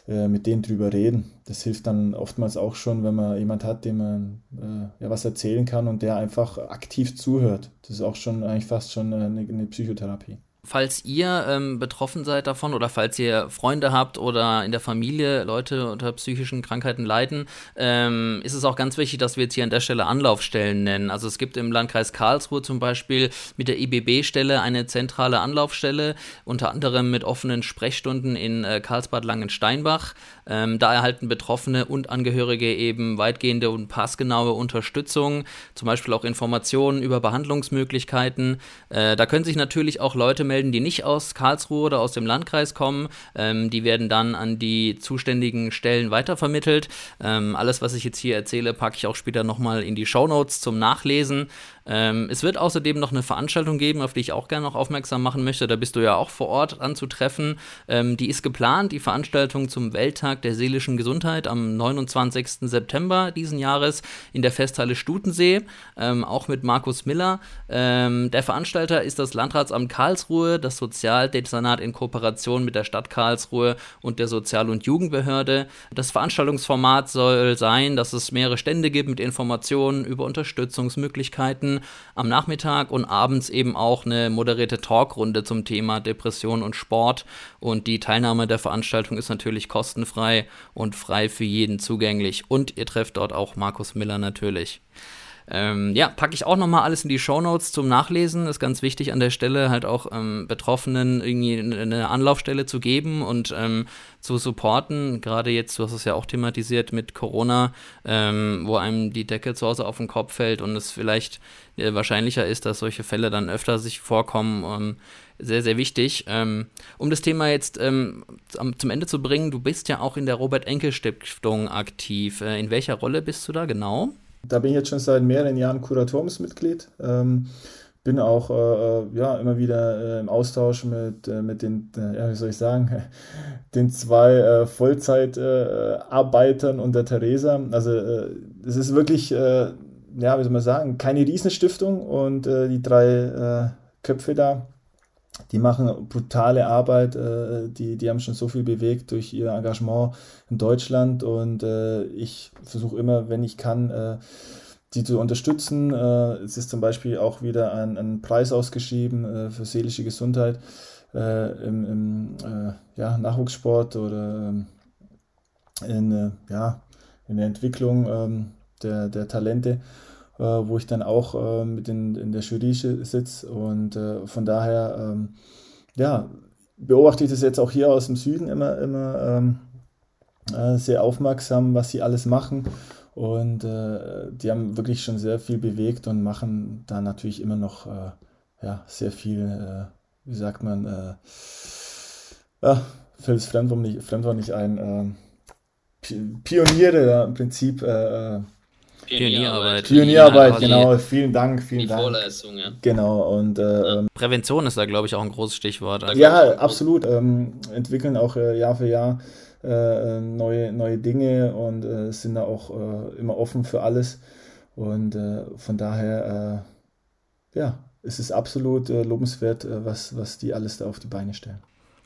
äh, 0.09 0.27
mit 0.27 0.47
denen 0.47 0.63
drüber 0.63 0.93
reden. 0.93 1.31
Das 1.45 1.63
hilft 1.63 1.87
dann 1.87 2.15
oftmals 2.15 2.57
auch 2.57 2.75
schon, 2.75 3.05
wenn 3.05 3.15
man 3.15 3.39
jemand 3.39 3.65
hat, 3.65 3.85
dem 3.85 3.99
man 3.99 4.43
äh, 4.57 5.05
ja 5.05 5.11
was 5.11 5.25
erzählen 5.25 5.65
kann 5.65 5.87
und 5.87 6.03
der 6.03 6.17
einfach 6.17 6.59
aktiv 6.59 7.17
zuhört. 7.17 7.71
Das 7.83 7.91
ist 7.91 8.03
auch 8.03 8.17
schon 8.17 8.43
eigentlich 8.43 8.67
fast 8.67 8.93
schon 8.93 9.13
eine, 9.13 9.27
eine 9.27 9.67
Psychotherapie. 9.67 10.39
Falls 10.63 11.05
ihr 11.07 11.47
ähm, 11.49 11.79
betroffen 11.79 12.25
seid 12.25 12.47
davon 12.47 12.75
oder 12.75 12.91
falls 12.91 13.19
ihr 13.19 13.49
Freunde 13.49 13.93
habt 13.93 14.19
oder 14.19 14.63
in 14.63 14.73
der 14.73 14.81
Familie 14.81 15.45
Leute 15.45 15.91
unter 15.91 16.13
psychischen 16.13 16.61
Krankheiten 16.61 17.07
leiden, 17.07 17.47
ähm, 17.77 18.43
ist 18.45 18.53
es 18.53 18.65
auch 18.65 18.77
ganz 18.77 18.99
wichtig, 18.99 19.19
dass 19.19 19.37
wir 19.37 19.45
jetzt 19.45 19.55
hier 19.55 19.65
an 19.65 19.71
der 19.71 19.81
Stelle 19.81 20.05
Anlaufstellen 20.05 20.85
nennen. 20.85 21.11
Also 21.11 21.29
es 21.29 21.39
gibt 21.39 21.57
im 21.57 21.73
Landkreis 21.73 22.13
Karlsruhe 22.13 22.61
zum 22.61 22.79
Beispiel 22.79 23.31
mit 23.57 23.69
der 23.69 23.79
IBB-Stelle 23.79 24.61
eine 24.61 24.87
zentrale 24.87 25.41
Anlaufstelle, 25.41 26.15
unter 26.45 26.71
anderem 26.71 27.11
mit 27.11 27.25
offenen 27.25 27.63
Sprechstunden 27.63 28.37
in 28.37 28.65
äh, 28.65 28.81
Karlsbad 28.81 29.25
Langensteinbach. 29.25 30.15
Ähm, 30.51 30.79
da 30.79 30.93
erhalten 30.93 31.29
Betroffene 31.29 31.87
und 31.87 32.11
Angehörige 32.11 32.75
eben 32.75 33.17
weitgehende 33.17 33.71
und 33.71 33.89
passgenaue 33.89 34.53
Unterstützung, 34.53 35.45
zum 35.75 35.87
Beispiel 35.87 36.13
auch 36.13 36.25
Informationen 36.25 37.03
über 37.03 37.21
Behandlungsmöglichkeiten. 37.21 38.61
Äh, 38.91 39.17
da 39.17 39.27
können 39.27 39.45
sich 39.45 39.57
natürlich 39.57 40.01
auch 40.01 40.15
Leute 40.15 40.45
melden, 40.45 40.73
die 40.73 40.81
nicht 40.81 41.05
aus 41.05 41.35
Karlsruhe 41.35 41.87
oder 41.87 42.01
aus 42.01 42.13
dem 42.13 42.27
Landkreis 42.27 42.75
kommen. 42.75 43.09
Ähm, 43.35 43.71
die 43.71 43.85
werden 43.85 44.09
dann 44.09 44.35
an 44.35 44.59
die 44.59 44.99
zuständigen 44.99 45.71
Stellen 45.71 46.11
weitervermittelt. 46.11 46.89
Ähm, 47.23 47.55
alles, 47.55 47.81
was 47.81 47.95
ich 47.95 48.05
jetzt 48.05 48.19
hier 48.19 48.35
erzähle, 48.35 48.75
packe 48.75 48.97
ich 48.97 49.07
auch 49.07 49.17
später 49.17 49.45
nochmal 49.45 49.83
in 49.83 49.95
die 49.95 50.07
Show 50.07 50.27
Notes 50.27 50.61
zum 50.61 50.79
Nachlesen. 50.79 51.49
Ähm, 51.91 52.29
es 52.31 52.45
wird 52.45 52.57
außerdem 52.57 52.99
noch 52.99 53.11
eine 53.11 53.25
Veranstaltung 53.25 53.77
geben, 53.77 54.01
auf 54.01 54.13
die 54.13 54.21
ich 54.21 54.33
auch 54.33 54.47
gerne 54.47 54.65
noch 54.65 54.77
aufmerksam 54.77 55.23
machen 55.23 55.43
möchte. 55.43 55.67
Da 55.67 55.75
bist 55.75 55.97
du 55.97 56.01
ja 56.01 56.15
auch 56.15 56.31
vor 56.31 56.49
Ort 56.49 56.81
anzutreffen. 56.81 57.59
Ähm, 57.89 58.17
die 58.17 58.31
ist 58.31 58.43
geplant, 58.43 58.93
die 58.93 59.01
Veranstaltung 59.01 59.69
zum 59.69 59.93
Welttag 59.93 60.43
der 60.43 60.55
seelischen 60.55 60.97
Gesundheit 60.97 61.49
am 61.49 61.77
29. 61.77 62.47
September 62.61 63.33
diesen 63.33 63.59
Jahres 63.59 64.03
in 64.33 64.43
der 64.43 64.53
Festhalle 64.53 64.95
Stutensee, 64.95 65.63
ähm, 65.97 66.25
auch 66.25 66.47
mit 66.47 66.63
Markus 66.63 67.07
Miller. 67.07 67.41
Ähm, 67.69 68.31
der 68.31 68.45
Veranstalter 68.45 69.03
ist 69.03 69.19
das 69.19 69.35
Landratsamt 69.35 69.89
Karlsruhe, 69.89 70.61
das 70.61 70.77
Sozialdezernat 70.77 71.81
in 71.81 71.93
Kooperation 71.93 72.65
mit 72.65 72.77
der 72.77 72.85
Stadt 72.85 73.11
Karlsruhe 73.11 73.77
und 74.01 74.21
der 74.21 74.29
Sozial- 74.29 74.71
und 74.71 74.87
Jugendbehörde. 74.87 75.67
Das 75.93 76.13
Veranstaltungsformat 76.13 77.09
soll 77.09 77.57
sein, 77.59 77.97
dass 77.97 78.13
es 78.13 78.31
mehrere 78.31 78.59
Stände 78.59 78.93
gibt 78.93 79.09
mit 79.09 79.19
Informationen 79.19 80.05
über 80.05 80.25
Unterstützungsmöglichkeiten 80.25 81.80
am 82.15 82.29
Nachmittag 82.29 82.91
und 82.91 83.05
abends 83.05 83.51
eben 83.51 83.77
auch 83.77 84.05
eine 84.05 84.31
moderierte 84.31 84.81
Talkrunde 84.81 85.45
zum 85.45 85.65
Thema 85.65 86.01
Depression 86.01 86.63
und 86.63 86.77
Sport. 86.77 87.25
Und 87.59 87.87
die 87.87 88.01
Teilnahme 88.01 88.47
der 88.47 88.59
Veranstaltung 88.59 89.19
ist 89.19 89.29
natürlich 89.29 89.69
kostenfrei 89.69 90.47
und 90.75 90.95
frei 90.95 91.29
für 91.29 91.45
jeden 91.45 91.79
zugänglich. 91.79 92.45
Und 92.49 92.77
ihr 92.77 92.87
trefft 92.87 93.17
dort 93.17 93.33
auch 93.33 93.57
Markus 93.57 93.95
Miller 93.95 94.19
natürlich. 94.19 94.81
Ähm, 95.49 95.95
ja, 95.95 96.09
packe 96.09 96.35
ich 96.35 96.47
auch 96.47 96.57
nochmal 96.57 96.83
alles 96.83 97.03
in 97.05 97.09
die 97.09 97.19
Shownotes 97.19 97.73
zum 97.73 97.89
Nachlesen. 97.89 98.47
Ist 98.47 98.61
ganz 98.61 98.83
wichtig 98.83 99.13
an 99.13 99.21
der 99.21 99.31
Stelle 99.31 99.71
halt 99.71 99.85
auch 99.85 100.07
ähm, 100.13 100.47
Betroffenen 100.49 101.21
irgendwie 101.21 101.59
eine 101.59 102.09
Anlaufstelle 102.09 102.67
zu 102.67 102.81
geben 102.81 103.23
und 103.23 103.55
ähm, 103.57 103.87
zu 104.21 104.39
supporten. 104.39 105.21
Gerade 105.21 105.51
jetzt, 105.51 105.79
du 105.79 105.85
hast 105.85 105.93
es 105.93 106.05
ja 106.05 106.15
auch 106.15 106.27
thematisiert 106.27 106.93
mit 106.93 107.15
Corona, 107.15 107.73
ähm, 108.05 108.63
wo 108.65 108.77
einem 108.77 109.13
die 109.13 109.27
Decke 109.27 109.55
zu 109.55 109.67
Hause 109.67 109.87
auf 109.87 109.97
den 109.97 110.09
Kopf 110.09 110.35
fällt 110.35 110.63
und 110.63 110.77
es 110.77 110.93
vielleicht 110.93 111.41
äh, 111.77 111.95
wahrscheinlicher 111.95 112.47
ist, 112.47 112.67
dass 112.67 112.79
solche 112.79 113.03
Fälle 113.03 113.31
dann 113.31 113.51
öfter 113.51 113.79
sich 113.79 114.01
vorkommen. 114.01 114.65
Ähm, 114.65 114.97
sehr, 115.43 115.63
sehr 115.63 115.77
wichtig. 115.77 116.27
Ähm, 116.29 116.67
um 116.99 117.11
das 117.11 117.23
Thema 117.23 117.49
jetzt 117.49 117.77
zum 117.77 118.91
Ende 118.91 119.07
zu 119.07 119.23
bringen, 119.23 119.51
du 119.51 119.59
bist 119.59 119.89
ja 119.89 120.01
auch 120.01 120.17
in 120.17 120.27
der 120.27 120.35
Robert-Enkel-Stiftung 120.35 121.69
aktiv. 121.69 122.43
Äh, 122.43 122.61
in 122.61 122.71
welcher 122.71 122.95
Rolle 122.95 123.23
bist 123.23 123.49
du 123.49 123.53
da 123.53 123.65
genau? 123.65 124.11
Da 124.47 124.59
bin 124.59 124.71
ich 124.71 124.77
jetzt 124.77 124.89
schon 124.89 124.99
seit 124.99 125.23
mehreren 125.23 125.57
Jahren 125.57 125.81
Kuratoriumsmitglied. 125.81 126.89
Ähm, 127.01 127.47
bin 128.03 128.19
auch 128.19 128.49
äh, 128.51 128.55
äh, 128.55 129.05
ja, 129.15 129.37
immer 129.37 129.59
wieder 129.59 130.17
äh, 130.17 130.21
im 130.21 130.31
Austausch 130.31 130.85
mit, 130.85 131.29
äh, 131.29 131.43
mit 131.43 131.63
den, 131.63 131.93
äh, 131.97 132.17
ja, 132.17 132.29
wie 132.31 132.35
soll 132.35 132.49
ich 132.49 132.57
sagen, 132.57 132.91
den 133.75 133.91
zwei 133.91 134.33
äh, 134.35 134.67
Vollzeitarbeitern 134.67 136.81
und 136.81 136.95
der 136.95 137.05
Theresa. 137.05 137.61
Also 137.71 137.93
es 138.67 138.77
ist 138.77 138.95
wirklich, 138.95 139.29
ja, 139.31 139.75
wie 140.17 140.43
soll 140.43 140.51
man 140.51 140.63
sagen, 140.63 140.99
keine 140.99 141.21
Riesenstiftung 141.21 142.01
und 142.01 142.47
die 142.47 142.83
drei 142.83 143.71
Köpfe 144.03 144.35
da 144.35 144.67
die 145.53 145.59
machen 145.59 146.09
brutale 146.09 146.67
Arbeit, 146.67 147.17
äh, 147.17 147.69
die, 147.69 147.97
die 147.97 148.09
haben 148.09 148.21
schon 148.21 148.35
so 148.35 148.49
viel 148.49 148.63
bewegt 148.63 149.11
durch 149.11 149.33
ihr 149.33 149.51
Engagement 149.51 150.15
in 150.49 150.59
Deutschland 150.59 151.23
und 151.23 151.63
äh, 151.63 152.05
ich 152.05 152.53
versuche 152.63 152.99
immer, 152.99 153.29
wenn 153.29 153.43
ich 153.43 153.57
kann, 153.57 153.91
äh, 153.91 154.19
die 154.95 155.05
zu 155.05 155.19
unterstützen. 155.21 155.93
Äh, 155.93 156.35
es 156.45 156.57
ist 156.57 156.71
zum 156.71 156.81
Beispiel 156.81 157.19
auch 157.19 157.43
wieder 157.43 157.75
ein, 157.75 157.97
ein 157.97 158.23
Preis 158.23 158.53
ausgeschrieben 158.53 159.25
äh, 159.25 159.51
für 159.51 159.65
seelische 159.65 160.05
Gesundheit 160.05 160.59
äh, 161.15 161.51
im, 161.65 161.85
im 161.85 162.37
ja, 162.97 163.19
Nachwuchssport 163.19 163.97
oder 163.97 164.49
ähm, 164.49 164.67
in, 165.87 166.33
ja, 166.49 166.81
in 167.29 167.37
der 167.37 167.47
Entwicklung 167.47 168.07
ähm, 168.09 168.51
der, 168.83 169.09
der 169.09 169.29
Talente. 169.29 169.81
Äh, 170.41 170.69
wo 170.69 170.79
ich 170.79 170.87
dann 170.87 171.03
auch 171.03 171.35
äh, 171.35 171.67
mit 171.67 171.87
in, 171.89 172.15
in 172.15 172.33
der 172.33 172.41
Jury 172.41 172.73
sitze. 172.73 173.47
Und 173.47 173.95
äh, 173.95 174.27
von 174.27 174.47
daher, 174.47 174.97
ähm, 174.99 175.35
ja, 175.97 176.31
beobachte 176.79 177.25
ich 177.25 177.31
das 177.31 177.43
jetzt 177.43 177.61
auch 177.61 177.71
hier 177.71 177.91
aus 177.91 178.07
dem 178.07 178.17
Süden 178.17 178.49
immer, 178.49 178.79
immer 178.79 179.21
ähm, 179.21 179.59
sehr 180.79 181.03
aufmerksam, 181.03 181.75
was 181.75 181.91
sie 181.91 182.01
alles 182.01 182.25
machen. 182.25 182.65
Und 183.15 183.65
äh, 183.65 184.33
die 184.33 184.51
haben 184.51 184.79
wirklich 184.79 185.05
schon 185.05 185.19
sehr 185.19 185.39
viel 185.39 185.59
bewegt 185.59 186.07
und 186.07 186.23
machen 186.23 186.85
da 186.87 187.03
natürlich 187.03 187.43
immer 187.43 187.57
noch 187.57 187.87
äh, 187.87 188.11
ja, 188.63 188.83
sehr 188.87 189.13
viel, 189.13 189.43
äh, 189.43 189.85
wie 190.25 190.35
sagt 190.35 190.63
man, 190.63 190.87
äh, 190.87 191.15
ja, 192.63 192.81
fällt 193.19 193.37
das 193.37 193.47
Fremdwort 193.47 193.81
nicht, 193.81 194.11
nicht 194.37 194.53
ein, 194.55 195.17
Pioniere 196.45 197.07
ja, 197.07 197.25
im 197.25 197.35
Prinzip 197.35 197.85
Pionierarbeit. 199.11 199.85
Pionierarbeit, 199.85 200.61
genau. 200.61 200.97
Vielen 200.99 201.33
Dank, 201.33 201.63
vielen 201.63 201.83
die 201.83 201.87
Dank. 201.87 202.01
Vorleistung, 202.01 202.59
ja. 202.59 202.73
Genau. 202.81 203.37
Und, 203.37 203.59
äh, 203.59 203.63
ähm, 203.63 204.09
Prävention 204.15 204.67
ist 204.67 204.77
da, 204.77 204.87
glaube 204.87 205.07
ich, 205.07 205.15
auch 205.15 205.23
ein 205.23 205.31
großes 205.31 205.57
Stichwort. 205.57 206.05
Ja, 206.17 206.55
absolut. 206.57 207.05
Ähm, 207.05 207.55
entwickeln 207.75 208.17
auch 208.17 208.37
äh, 208.37 208.59
Jahr 208.59 208.77
für 208.77 208.87
Jahr 208.87 209.21
äh, 209.63 209.69
äh 209.69 210.21
neue, 210.21 210.73
neue 210.73 210.99
Dinge 210.99 211.55
und 211.55 211.85
äh, 211.85 212.13
sind 212.13 212.35
da 212.37 212.45
auch 212.45 212.71
äh, 212.71 213.19
immer 213.19 213.37
offen 213.37 213.65
für 213.65 213.83
alles. 213.83 214.21
Und 214.77 215.19
von 215.57 215.77
daher, 215.77 216.65
ja, 217.55 217.79
es 218.03 218.19
ist 218.19 218.33
absolut 218.33 218.89
lobenswert, 218.89 219.67
was, 219.69 220.17
was 220.17 220.39
die 220.39 220.55
alles 220.55 220.79
da 220.79 220.87
auf 220.87 221.01
die 221.01 221.09
Beine 221.09 221.35
stellen. 221.35 221.59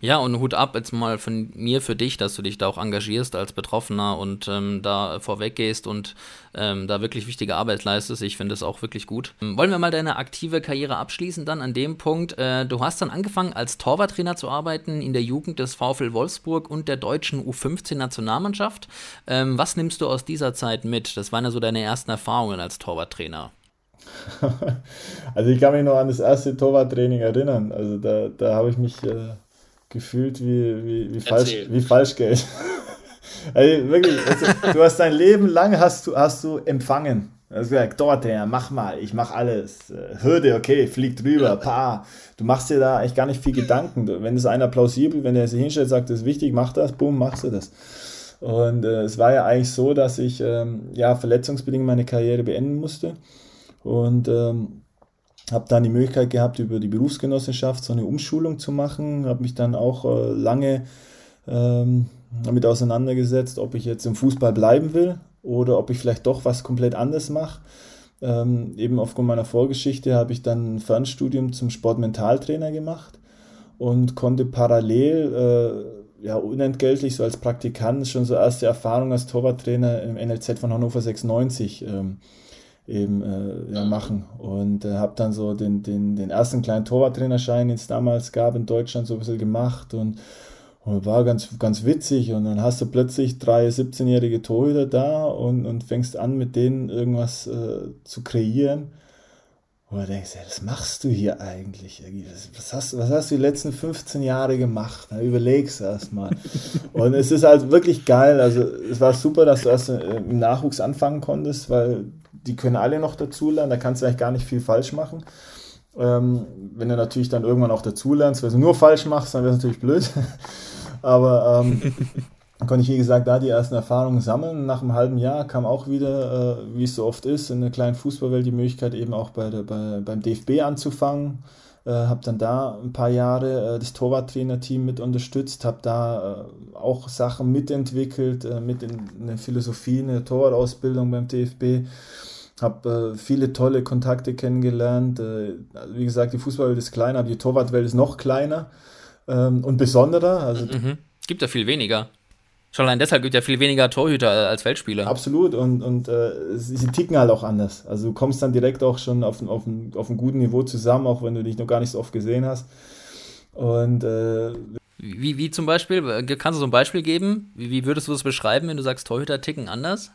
Ja, 0.04 0.18
und 0.18 0.38
Hut 0.38 0.52
ab 0.52 0.74
jetzt 0.74 0.92
mal 0.92 1.16
von 1.16 1.50
mir 1.54 1.80
für 1.80 1.96
dich, 1.96 2.18
dass 2.18 2.34
du 2.34 2.42
dich 2.42 2.58
da 2.58 2.66
auch 2.66 2.76
engagierst 2.76 3.34
als 3.34 3.54
Betroffener 3.54 4.18
und 4.18 4.46
ähm, 4.48 4.82
da 4.82 5.18
vorweggehst 5.18 5.86
und 5.86 6.14
ähm, 6.54 6.86
da 6.86 7.00
wirklich 7.00 7.26
wichtige 7.26 7.56
Arbeit 7.56 7.84
leistest. 7.84 8.20
Ich 8.20 8.36
finde 8.36 8.52
das 8.52 8.62
auch 8.62 8.82
wirklich 8.82 9.06
gut. 9.06 9.32
Ähm, 9.40 9.56
wollen 9.56 9.70
wir 9.70 9.78
mal 9.78 9.90
deine 9.90 10.16
aktive 10.16 10.60
Karriere 10.60 10.98
abschließen 10.98 11.46
dann 11.46 11.62
an 11.62 11.72
dem 11.72 11.96
Punkt. 11.96 12.36
Äh, 12.36 12.66
du 12.66 12.80
hast 12.80 13.00
dann 13.00 13.08
angefangen 13.08 13.54
als 13.54 13.78
Torwarttrainer 13.78 14.36
zu 14.36 14.50
arbeiten 14.50 15.00
in 15.00 15.14
der 15.14 15.22
Jugend 15.22 15.58
des 15.58 15.74
VfL 15.74 16.12
Wolfsburg 16.12 16.70
und 16.70 16.86
der 16.86 16.98
deutschen 16.98 17.42
U15-Nationalmannschaft. 17.42 18.88
Ähm, 19.26 19.56
was 19.56 19.74
nimmst 19.74 20.02
du 20.02 20.08
aus 20.08 20.26
dieser 20.26 20.52
Zeit 20.52 20.84
mit? 20.84 21.16
Das 21.16 21.32
waren 21.32 21.44
ja 21.44 21.50
so 21.50 21.60
deine 21.60 21.80
ersten 21.80 22.10
Erfahrungen 22.10 22.60
als 22.60 22.78
Torwarttrainer. 22.78 23.52
Also 25.34 25.50
ich 25.50 25.58
kann 25.58 25.72
mich 25.72 25.82
noch 25.82 25.96
an 25.96 26.08
das 26.08 26.20
erste 26.20 26.54
Torwarttraining 26.54 27.20
erinnern. 27.20 27.72
Also 27.72 27.96
da, 27.96 28.28
da 28.28 28.54
habe 28.54 28.68
ich 28.68 28.76
mich... 28.76 29.02
Äh 29.02 29.36
gefühlt 29.94 30.40
wie, 30.40 30.84
wie, 30.84 31.14
wie, 31.14 31.20
falsch, 31.20 31.56
wie 31.70 31.80
Falschgeld. 31.80 32.44
also 33.54 33.88
wirklich, 33.88 34.18
also, 34.28 34.72
du 34.74 34.82
hast 34.82 34.98
dein 34.98 35.14
Leben 35.14 35.46
lang 35.46 35.78
hast 35.78 36.06
du, 36.06 36.16
hast 36.16 36.44
du 36.44 36.58
empfangen. 36.58 37.30
Du 37.48 37.56
hast 37.56 37.70
gesagt, 37.70 38.00
dort 38.00 38.24
her, 38.24 38.46
mach 38.46 38.70
mal, 38.70 38.98
ich 38.98 39.14
mach 39.14 39.30
alles. 39.30 39.92
Hürde, 40.22 40.56
okay, 40.56 40.88
flieg 40.88 41.16
drüber, 41.16 41.56
pa. 41.56 42.04
Du 42.36 42.44
machst 42.44 42.68
dir 42.68 42.80
da 42.80 42.98
eigentlich 42.98 43.14
gar 43.14 43.26
nicht 43.26 43.42
viel 43.42 43.52
Gedanken. 43.52 44.08
Wenn 44.08 44.36
es 44.36 44.44
einer 44.44 44.66
plausibel, 44.66 45.22
wenn 45.22 45.36
er 45.36 45.46
sich 45.46 45.60
hinstellt, 45.60 45.88
sagt, 45.88 46.10
das 46.10 46.20
ist 46.20 46.24
wichtig, 46.24 46.52
mach 46.52 46.72
das, 46.72 46.92
boom, 46.92 47.16
machst 47.16 47.44
du 47.44 47.50
das. 47.50 47.70
Und 48.40 48.84
äh, 48.84 49.02
es 49.02 49.18
war 49.18 49.32
ja 49.32 49.46
eigentlich 49.46 49.70
so, 49.70 49.94
dass 49.94 50.18
ich 50.18 50.40
ähm, 50.40 50.90
ja 50.94 51.14
verletzungsbedingt 51.14 51.84
meine 51.84 52.04
Karriere 52.04 52.42
beenden 52.42 52.74
musste. 52.74 53.14
Und 53.84 54.26
ähm, 54.28 54.83
habe 55.52 55.66
dann 55.68 55.82
die 55.82 55.90
Möglichkeit 55.90 56.30
gehabt, 56.30 56.58
über 56.58 56.80
die 56.80 56.88
Berufsgenossenschaft 56.88 57.84
so 57.84 57.92
eine 57.92 58.04
Umschulung 58.04 58.58
zu 58.58 58.72
machen, 58.72 59.26
habe 59.26 59.42
mich 59.42 59.54
dann 59.54 59.74
auch 59.74 60.04
äh, 60.04 60.32
lange 60.32 60.84
ähm, 61.46 62.06
damit 62.42 62.66
auseinandergesetzt, 62.66 63.58
ob 63.58 63.74
ich 63.74 63.84
jetzt 63.84 64.06
im 64.06 64.14
Fußball 64.14 64.52
bleiben 64.52 64.94
will 64.94 65.18
oder 65.42 65.78
ob 65.78 65.90
ich 65.90 65.98
vielleicht 65.98 66.26
doch 66.26 66.44
was 66.44 66.62
komplett 66.62 66.94
anderes 66.94 67.30
mache. 67.30 67.60
Ähm, 68.22 68.74
eben 68.78 68.98
aufgrund 68.98 69.28
meiner 69.28 69.44
Vorgeschichte 69.44 70.14
habe 70.14 70.32
ich 70.32 70.42
dann 70.42 70.76
ein 70.76 70.78
Fernstudium 70.78 71.52
zum 71.52 71.68
Sportmentaltrainer 71.68 72.72
gemacht 72.72 73.18
und 73.76 74.14
konnte 74.14 74.46
parallel 74.46 75.94
äh, 76.22 76.26
ja, 76.26 76.36
unentgeltlich, 76.36 77.16
so 77.16 77.22
als 77.22 77.36
Praktikant, 77.36 78.08
schon 78.08 78.24
so 78.24 78.34
erste 78.34 78.64
Erfahrungen 78.64 79.12
als 79.12 79.26
Torwarttrainer 79.26 80.02
im 80.02 80.14
NLZ 80.14 80.58
von 80.58 80.72
Hannover 80.72 81.02
96 81.02 81.82
ähm, 81.82 82.16
eben 82.86 83.22
äh, 83.22 83.74
ja, 83.74 83.84
machen. 83.84 84.24
Und 84.38 84.84
äh, 84.84 84.94
habe 84.94 85.14
dann 85.16 85.32
so 85.32 85.54
den, 85.54 85.82
den, 85.82 86.16
den 86.16 86.30
ersten 86.30 86.62
kleinen 86.62 86.84
Torwarttrainerschein, 86.84 87.68
den 87.68 87.76
es 87.76 87.86
damals 87.86 88.32
gab 88.32 88.56
in 88.56 88.66
Deutschland, 88.66 89.06
so 89.06 89.14
ein 89.14 89.20
bisschen 89.20 89.38
gemacht 89.38 89.94
und, 89.94 90.18
und 90.84 91.06
war 91.06 91.24
ganz, 91.24 91.58
ganz 91.58 91.84
witzig. 91.84 92.32
Und 92.32 92.44
dann 92.44 92.60
hast 92.60 92.80
du 92.80 92.86
plötzlich 92.86 93.38
drei 93.38 93.68
17-jährige 93.68 94.42
Torhüter 94.42 94.86
da 94.86 95.24
und, 95.24 95.66
und 95.66 95.84
fängst 95.84 96.16
an, 96.16 96.36
mit 96.36 96.56
denen 96.56 96.90
irgendwas 96.90 97.46
äh, 97.46 97.88
zu 98.04 98.22
kreieren. 98.22 98.88
Und 99.94 100.00
du 100.00 100.06
denkst, 100.08 100.34
ja, 100.34 100.40
was 100.44 100.60
machst 100.60 101.04
du 101.04 101.08
hier 101.08 101.40
eigentlich? 101.40 102.02
Was 102.56 102.72
hast, 102.72 102.98
was 102.98 103.10
hast 103.10 103.30
du 103.30 103.36
die 103.36 103.42
letzten 103.42 103.72
15 103.72 104.24
Jahre 104.24 104.58
gemacht? 104.58 105.06
Dann 105.10 105.20
überlegst 105.20 105.78
du 105.78 105.84
erst 105.84 106.12
mal. 106.12 106.30
Und 106.92 107.14
es 107.14 107.30
ist 107.30 107.44
halt 107.44 107.70
wirklich 107.70 108.04
geil. 108.04 108.40
Also 108.40 108.62
es 108.62 109.00
war 109.00 109.12
super, 109.12 109.44
dass 109.44 109.62
du 109.62 109.68
erst 109.68 109.90
äh, 109.90 110.16
im 110.16 110.40
Nachwuchs 110.40 110.80
anfangen 110.80 111.20
konntest, 111.20 111.70
weil 111.70 112.06
die 112.32 112.56
können 112.56 112.74
alle 112.74 112.98
noch 112.98 113.14
dazulernen, 113.14 113.70
da 113.70 113.76
kannst 113.76 114.02
du 114.02 114.06
eigentlich 114.06 114.18
gar 114.18 114.32
nicht 114.32 114.44
viel 114.44 114.60
falsch 114.60 114.92
machen. 114.92 115.24
Ähm, 115.96 116.44
wenn 116.74 116.88
du 116.88 116.96
natürlich 116.96 117.28
dann 117.28 117.44
irgendwann 117.44 117.70
auch 117.70 117.82
dazulernst, 117.82 118.42
wenn 118.42 118.50
du 118.50 118.58
nur 118.58 118.74
falsch 118.74 119.06
machst, 119.06 119.32
dann 119.36 119.44
wäre 119.44 119.52
es 119.52 119.58
natürlich 119.58 119.78
blöd. 119.78 120.10
Aber 121.02 121.62
ähm, 121.64 121.94
konnte 122.60 122.82
ich, 122.82 122.88
wie 122.88 122.96
gesagt, 122.96 123.26
da 123.26 123.38
die 123.38 123.48
ersten 123.48 123.74
Erfahrungen 123.74 124.20
sammeln. 124.20 124.66
Nach 124.66 124.80
einem 124.80 124.92
halben 124.92 125.18
Jahr 125.18 125.46
kam 125.46 125.66
auch 125.66 125.88
wieder, 125.88 126.58
äh, 126.58 126.76
wie 126.76 126.84
es 126.84 126.94
so 126.94 127.04
oft 127.04 127.26
ist, 127.26 127.50
in 127.50 127.60
der 127.60 127.70
kleinen 127.70 127.94
Fußballwelt 127.96 128.46
die 128.46 128.52
Möglichkeit, 128.52 128.94
eben 128.94 129.12
auch 129.12 129.30
bei 129.30 129.50
der, 129.50 129.62
bei, 129.62 130.00
beim 130.04 130.22
DFB 130.22 130.62
anzufangen. 130.62 131.42
Äh, 131.84 131.90
habe 131.90 132.20
dann 132.24 132.38
da 132.38 132.78
ein 132.82 132.92
paar 132.92 133.10
Jahre 133.10 133.74
äh, 133.74 133.78
das 133.78 133.92
Torwarttrainerteam 133.92 134.84
mit 134.84 135.00
unterstützt, 135.00 135.64
habe 135.64 135.78
da 135.82 136.46
äh, 136.72 136.76
auch 136.76 137.08
Sachen 137.08 137.52
mitentwickelt, 137.52 138.44
äh, 138.44 138.60
mit 138.60 138.82
in 138.82 139.02
eine 139.20 139.36
Philosophie, 139.36 139.98
eine 139.98 140.24
Torwartausbildung 140.24 141.10
beim 141.10 141.28
DFB 141.28 141.86
habe 142.60 143.12
äh, 143.14 143.18
viele 143.18 143.52
tolle 143.52 143.82
Kontakte 143.82 144.34
kennengelernt. 144.34 145.18
Äh, 145.18 145.54
wie 145.94 146.04
gesagt, 146.04 146.32
die 146.32 146.38
Fußballwelt 146.38 146.78
ist 146.78 146.92
kleiner, 146.92 147.20
aber 147.20 147.28
die 147.28 147.38
Torwartwelt 147.38 147.84
ist 147.84 147.94
noch 147.94 148.16
kleiner 148.16 148.70
ähm, 149.28 149.64
und 149.64 149.76
besonderer. 149.76 150.40
Also, 150.40 150.66
mhm. 150.66 150.98
Gibt 151.26 151.42
da 151.42 151.48
viel 151.48 151.66
weniger. 151.66 152.08
Schon 152.74 152.86
allein 152.86 152.98
deshalb 152.98 153.22
gibt 153.22 153.36
es 153.36 153.38
ja 153.38 153.40
viel 153.40 153.60
weniger 153.60 153.88
Torhüter 153.88 154.48
als 154.48 154.62
Feldspieler. 154.62 155.06
Absolut 155.06 155.54
und, 155.54 155.80
und 155.80 156.08
äh, 156.08 156.32
sie 156.56 156.88
ticken 156.88 157.16
halt 157.16 157.30
auch 157.30 157.44
anders. 157.44 157.86
Also 157.86 158.08
du 158.08 158.12
kommst 158.12 158.42
dann 158.42 158.52
direkt 158.52 158.82
auch 158.82 158.98
schon 158.98 159.22
auf, 159.22 159.40
auf, 159.46 159.62
auf 159.94 160.10
einem 160.10 160.18
guten 160.18 160.38
Niveau 160.38 160.64
zusammen, 160.64 161.06
auch 161.06 161.22
wenn 161.22 161.36
du 161.36 161.44
dich 161.44 161.56
noch 161.56 161.68
gar 161.68 161.78
nicht 161.78 161.90
so 161.90 162.00
oft 162.00 162.12
gesehen 162.12 162.44
hast. 162.44 162.66
Und 163.52 164.02
äh, 164.02 164.54
wie, 164.98 165.38
wie 165.38 165.52
zum 165.52 165.66
Beispiel, 165.66 166.02
kannst 166.36 166.56
du 166.56 166.62
so 166.62 166.66
ein 166.66 166.72
Beispiel 166.72 167.02
geben? 167.02 167.52
Wie, 167.54 167.70
wie 167.70 167.84
würdest 167.86 168.08
du 168.08 168.12
das 168.12 168.24
beschreiben, 168.24 168.66
wenn 168.66 168.76
du 168.76 168.82
sagst, 168.82 169.06
Torhüter 169.06 169.40
ticken 169.40 169.68
anders? 169.68 170.10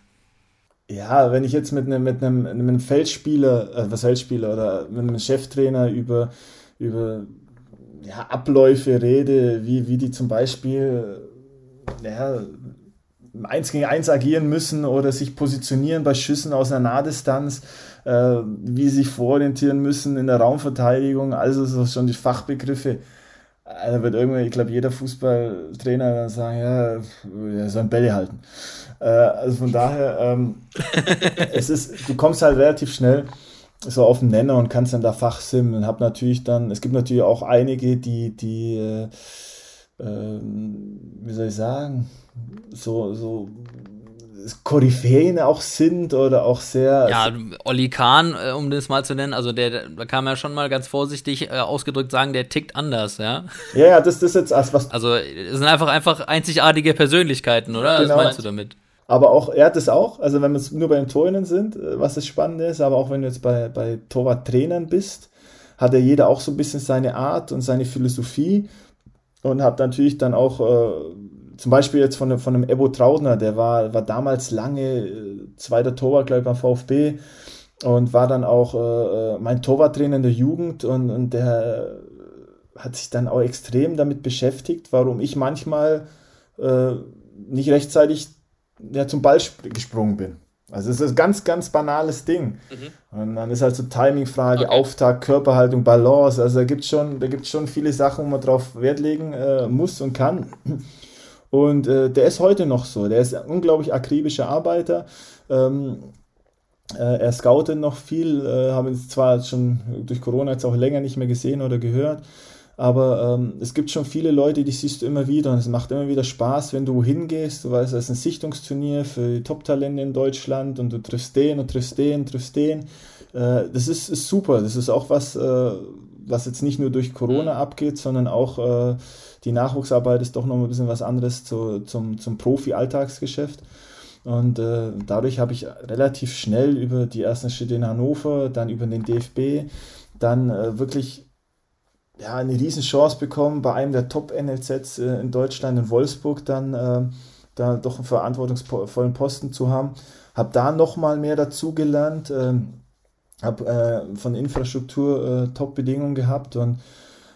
Ja, 0.92 1.32
wenn 1.32 1.46
ich 1.46 1.54
jetzt 1.54 1.72
mit 1.72 1.86
einem, 1.86 2.04
mit 2.04 2.22
einem, 2.22 2.46
einem 2.46 2.82
Feldspieler, 2.82 3.74
äh, 3.74 3.90
was 3.90 4.02
Feldspieler 4.02 4.52
oder 4.52 4.86
mit 4.90 5.00
einem 5.00 5.18
Cheftrainer 5.18 5.88
über, 5.88 6.34
über 6.78 7.22
ja, 8.04 8.28
Abläufe 8.28 9.02
rede, 9.02 9.66
wie, 9.66 9.88
wie 9.88 9.96
die 9.96 10.12
zum 10.12 10.28
Beispiel 10.28 11.29
ja, 12.04 12.42
1 13.44 13.72
gegen 13.72 13.86
1 13.86 14.10
agieren 14.10 14.50
müssen 14.50 14.86
oder 14.86 15.12
sich 15.12 15.36
positionieren 15.36 16.04
bei 16.04 16.14
Schüssen 16.14 16.54
aus 16.54 16.72
einer 16.72 16.82
Nahdistanz, 16.82 17.62
äh, 18.06 18.12
wie 18.12 18.90
sie 18.90 18.98
sich 18.98 19.08
vororientieren 19.08 19.80
müssen 19.80 20.18
in 20.18 20.28
der 20.28 20.38
Raumverteidigung, 20.38 21.34
also 21.34 21.66
so 21.66 21.86
schon 21.86 22.08
die 22.08 22.14
Fachbegriffe. 22.14 23.00
Da 23.66 24.02
wird 24.02 24.16
irgendwann, 24.16 24.44
ich 24.44 24.52
glaube, 24.52 24.72
jeder 24.72 24.90
Fußballtrainer 24.90 26.30
sagen, 26.30 26.58
ja, 26.58 26.98
er 27.56 27.70
soll 27.70 27.84
Bälle 27.84 28.14
halten. 28.14 28.40
Äh, 29.00 29.06
also 29.06 29.58
von 29.58 29.72
daher, 29.72 30.18
ähm, 30.20 30.56
es 31.54 31.70
ist, 31.70 32.10
du 32.10 32.16
kommst 32.16 32.42
halt 32.42 32.58
relativ 32.58 32.94
schnell 32.94 33.26
so 33.82 34.06
auf 34.06 34.20
den 34.20 34.30
Nenner 34.30 34.58
und 34.58 34.70
kannst 34.70 34.94
dann 34.94 35.02
da 35.02 35.14
Fachsimmen 35.14 35.74
und 35.74 35.88
hab 35.88 36.00
natürlich 36.00 36.44
dann, 36.44 36.72
es 36.72 36.82
gibt 36.82 36.94
natürlich 36.94 37.24
auch 37.24 37.44
einige, 37.44 37.96
die, 37.98 38.36
die, 38.36 38.78
äh, 38.78 39.08
äh, 40.00 40.40
wie 41.24 41.34
soll 41.34 41.48
ich 41.48 41.56
sagen, 41.56 42.10
so, 42.72 43.14
so 43.14 43.50
Koryphäen 44.64 45.40
auch 45.40 45.62
sind 45.62 46.14
oder 46.14 46.44
auch 46.44 46.62
sehr. 46.62 47.08
Ja, 47.10 47.32
Olli 47.66 47.90
Kahn, 47.90 48.34
äh, 48.34 48.52
um 48.52 48.70
das 48.70 48.90
mal 48.90 49.04
zu 49.04 49.16
nennen, 49.16 49.34
also 49.34 49.52
der, 49.52 49.90
da 49.90 50.06
kann 50.06 50.24
man 50.24 50.34
ja 50.34 50.38
schon 50.38 50.54
mal 50.54 50.70
ganz 50.70 50.88
vorsichtig 50.88 51.50
äh, 51.50 51.60
ausgedrückt 51.60 52.12
sagen, 52.12 52.34
der 52.34 52.50
tickt 52.50 52.76
anders, 52.76 53.18
ja. 53.18 53.46
Ja, 53.74 53.88
ja, 53.88 54.02
das, 54.02 54.20
das 54.20 54.36
ist 54.36 54.52
jetzt 54.52 54.74
was. 54.74 54.92
Also, 54.92 55.16
es 55.16 55.58
sind 55.58 55.68
einfach, 55.68 55.88
einfach 55.88 56.22
einzigartige 56.22 56.94
Persönlichkeiten, 56.94 57.76
oder? 57.76 58.00
Genau. 58.00 58.16
Was 58.16 58.24
meinst 58.24 58.40
du 58.40 58.44
damit? 58.44 58.76
Aber 59.08 59.32
auch, 59.32 59.50
er 59.50 59.66
hat 59.66 59.76
es 59.76 59.90
auch, 59.90 60.20
also 60.20 60.42
wenn 60.42 60.54
wir 60.54 60.62
nur 60.72 60.88
bei 60.88 60.98
den 60.98 61.08
Torhütern 61.08 61.46
sind, 61.46 61.76
äh, 61.76 62.00
was 62.00 62.16
das 62.16 62.26
Spannende 62.26 62.66
ist, 62.66 62.82
aber 62.82 62.96
auch 62.96 63.10
wenn 63.10 63.22
du 63.22 63.28
jetzt 63.28 63.42
bei, 63.42 63.68
bei 63.70 64.00
Torwarttrainern 64.10 64.88
bist, 64.88 65.30
hat 65.78 65.94
ja 65.94 66.00
jeder 66.00 66.28
auch 66.28 66.42
so 66.42 66.52
ein 66.52 66.58
bisschen 66.58 66.80
seine 66.80 67.16
Art 67.16 67.52
und 67.52 67.62
seine 67.62 67.86
Philosophie 67.86 68.70
und 69.44 69.62
hat 69.62 69.80
natürlich 69.80 70.18
dann 70.18 70.34
auch, 70.34 70.60
äh, 70.60 71.16
zum 71.58 71.70
Beispiel 71.70 72.00
jetzt 72.00 72.16
von, 72.16 72.38
von 72.40 72.56
einem 72.56 72.70
Ebo 72.70 72.88
Traudner, 72.90 73.38
der 73.38 73.56
war, 73.58 73.94
war 73.94 74.02
damals 74.02 74.52
lange 74.52 74.82
äh, 74.82 75.56
zweiter 75.56 75.96
Torwart, 75.96 76.28
glaube 76.28 76.40
ich, 76.40 76.46
beim 76.46 76.56
VfB 76.56 77.20
und 77.84 78.14
war 78.14 78.28
dann 78.28 78.44
auch 78.44 78.76
äh, 78.76 79.36
äh, 79.36 79.40
mein 79.40 79.62
Torwarttrainer 79.62 80.18
in 80.18 80.24
der 80.24 80.32
Jugend 80.32 80.84
und, 80.84 81.10
und 81.10 81.32
der 81.32 82.02
hat 82.76 82.96
sich 82.96 83.10
dann 83.10 83.28
auch 83.28 83.42
extrem 83.42 83.98
damit 83.98 84.24
beschäftigt, 84.24 84.92
warum 84.92 85.20
ich 85.20 85.36
manchmal 85.36 86.08
äh, 86.58 86.92
nicht 87.50 87.70
rechtzeitig 87.70 88.30
ja, 88.92 89.08
zum 89.08 89.22
Ball 89.22 89.40
gesprungen 89.64 90.18
bin. 90.18 90.38
Also 90.72 90.90
es 90.90 91.02
ist 91.02 91.12
ein 91.12 91.16
ganz, 91.16 91.44
ganz 91.44 91.70
banales 91.70 92.26
Ding. 92.26 92.58
Mhm. 92.70 93.20
Und 93.20 93.36
dann 93.36 93.52
ist 93.52 93.62
halt 93.62 93.76
so 93.76 93.84
Timingfrage, 93.84 94.66
okay. 94.66 94.80
Auftakt, 94.80 95.24
Körperhaltung, 95.24 95.84
Balance. 95.84 96.42
Also 96.42 96.60
da 96.60 96.66
gibt 96.66 96.82
es 96.82 96.90
schon, 96.90 97.20
schon 97.44 97.68
viele 97.68 97.92
Sachen, 97.94 98.26
wo 98.26 98.30
man 98.30 98.42
drauf 98.42 98.76
Wert 98.76 99.00
legen 99.00 99.34
äh, 99.34 99.68
muss 99.68 100.02
und 100.02 100.14
kann. 100.14 100.48
Und 101.52 101.88
äh, 101.88 102.10
der 102.10 102.26
ist 102.26 102.40
heute 102.40 102.66
noch 102.66 102.86
so. 102.86 103.08
Der 103.08 103.20
ist 103.20 103.34
ein 103.34 103.48
unglaublich 103.48 103.94
akribischer 103.94 104.48
Arbeiter. 104.48 105.06
Ähm, 105.50 105.98
äh, 106.98 107.20
er 107.20 107.32
scoutet 107.32 107.80
noch 107.80 107.96
viel, 107.96 108.46
äh, 108.46 108.72
haben 108.72 108.88
es 108.88 109.10
zwar 109.10 109.42
schon 109.42 109.80
durch 110.06 110.22
Corona 110.22 110.52
jetzt 110.52 110.66
auch 110.66 110.76
länger 110.76 111.02
nicht 111.02 111.18
mehr 111.18 111.28
gesehen 111.28 111.62
oder 111.62 111.78
gehört, 111.78 112.24
aber 112.80 113.36
ähm, 113.38 113.56
es 113.60 113.74
gibt 113.74 113.92
schon 113.92 114.06
viele 114.06 114.32
Leute, 114.32 114.64
die 114.64 114.72
siehst 114.72 115.02
du 115.02 115.06
immer 115.06 115.28
wieder 115.28 115.52
und 115.52 115.58
es 115.58 115.68
macht 115.68 115.92
immer 115.92 116.08
wieder 116.08 116.24
Spaß, 116.24 116.72
wenn 116.72 116.86
du 116.86 117.04
hingehst. 117.04 117.66
Du 117.66 117.72
weißt, 117.72 117.92
es 117.92 118.06
ist 118.06 118.10
ein 118.10 118.16
Sichtungsturnier 118.16 119.04
für 119.04 119.36
die 119.36 119.44
Top-Talente 119.44 120.02
in 120.02 120.14
Deutschland 120.14 120.80
und 120.80 120.90
du 120.94 121.00
triffst 121.00 121.36
den 121.36 121.60
und 121.60 121.70
triffst 121.70 121.98
den, 121.98 122.26
triffst 122.26 122.56
den. 122.56 122.86
Äh, 123.34 123.66
das 123.74 123.90
ist, 123.90 124.08
ist, 124.08 124.30
super. 124.30 124.62
Das 124.62 124.78
ist 124.78 124.88
auch 124.88 125.10
was, 125.10 125.36
äh, 125.36 125.72
was 126.26 126.46
jetzt 126.46 126.64
nicht 126.64 126.80
nur 126.80 126.90
durch 126.90 127.14
Corona 127.14 127.56
mhm. 127.56 127.60
abgeht, 127.60 127.98
sondern 127.98 128.28
auch 128.28 128.60
äh, 128.60 128.96
die 129.44 129.52
Nachwuchsarbeit 129.52 130.22
ist 130.22 130.38
doch 130.38 130.46
noch 130.46 130.56
ein 130.56 130.70
bisschen 130.70 130.88
was 130.88 131.02
anderes 131.02 131.44
zu, 131.44 131.82
zum, 131.82 132.18
zum 132.18 132.38
Profi-Alltagsgeschäft. 132.38 133.60
Und 134.24 134.58
äh, 134.58 134.92
dadurch 135.06 135.40
habe 135.40 135.52
ich 135.52 135.68
relativ 135.68 136.34
schnell 136.34 136.78
über 136.78 137.08
die 137.08 137.24
ersten 137.24 137.50
Schritte 137.50 137.76
in 137.76 137.86
Hannover, 137.86 138.48
dann 138.48 138.70
über 138.70 138.88
den 138.88 139.04
DFB, 139.04 139.70
dann 140.18 140.50
äh, 140.50 140.80
wirklich 140.80 141.26
ja, 142.20 142.36
eine 142.36 142.54
Riesenchance 142.54 143.18
bekommen, 143.18 143.62
bei 143.62 143.74
einem 143.74 143.92
der 143.92 144.10
Top-NLZs 144.10 145.00
äh, 145.00 145.20
in 145.20 145.32
Deutschland, 145.32 145.80
in 145.80 145.90
Wolfsburg, 145.90 146.46
dann 146.46 146.74
äh, 146.74 147.02
da 147.56 147.76
doch 147.78 147.96
einen 147.96 148.06
verantwortungsvollen 148.06 149.14
Posten 149.14 149.52
zu 149.54 149.70
haben. 149.70 149.92
Habe 150.36 150.50
da 150.54 150.72
nochmal 150.72 151.18
mehr 151.18 151.36
dazugelernt, 151.36 152.30
äh, 152.30 152.54
habe 153.42 153.66
äh, 153.66 154.16
von 154.16 154.36
Infrastruktur 154.36 155.44
äh, 155.44 155.48
Top-Bedingungen 155.54 156.16
gehabt 156.16 156.56
und 156.56 156.80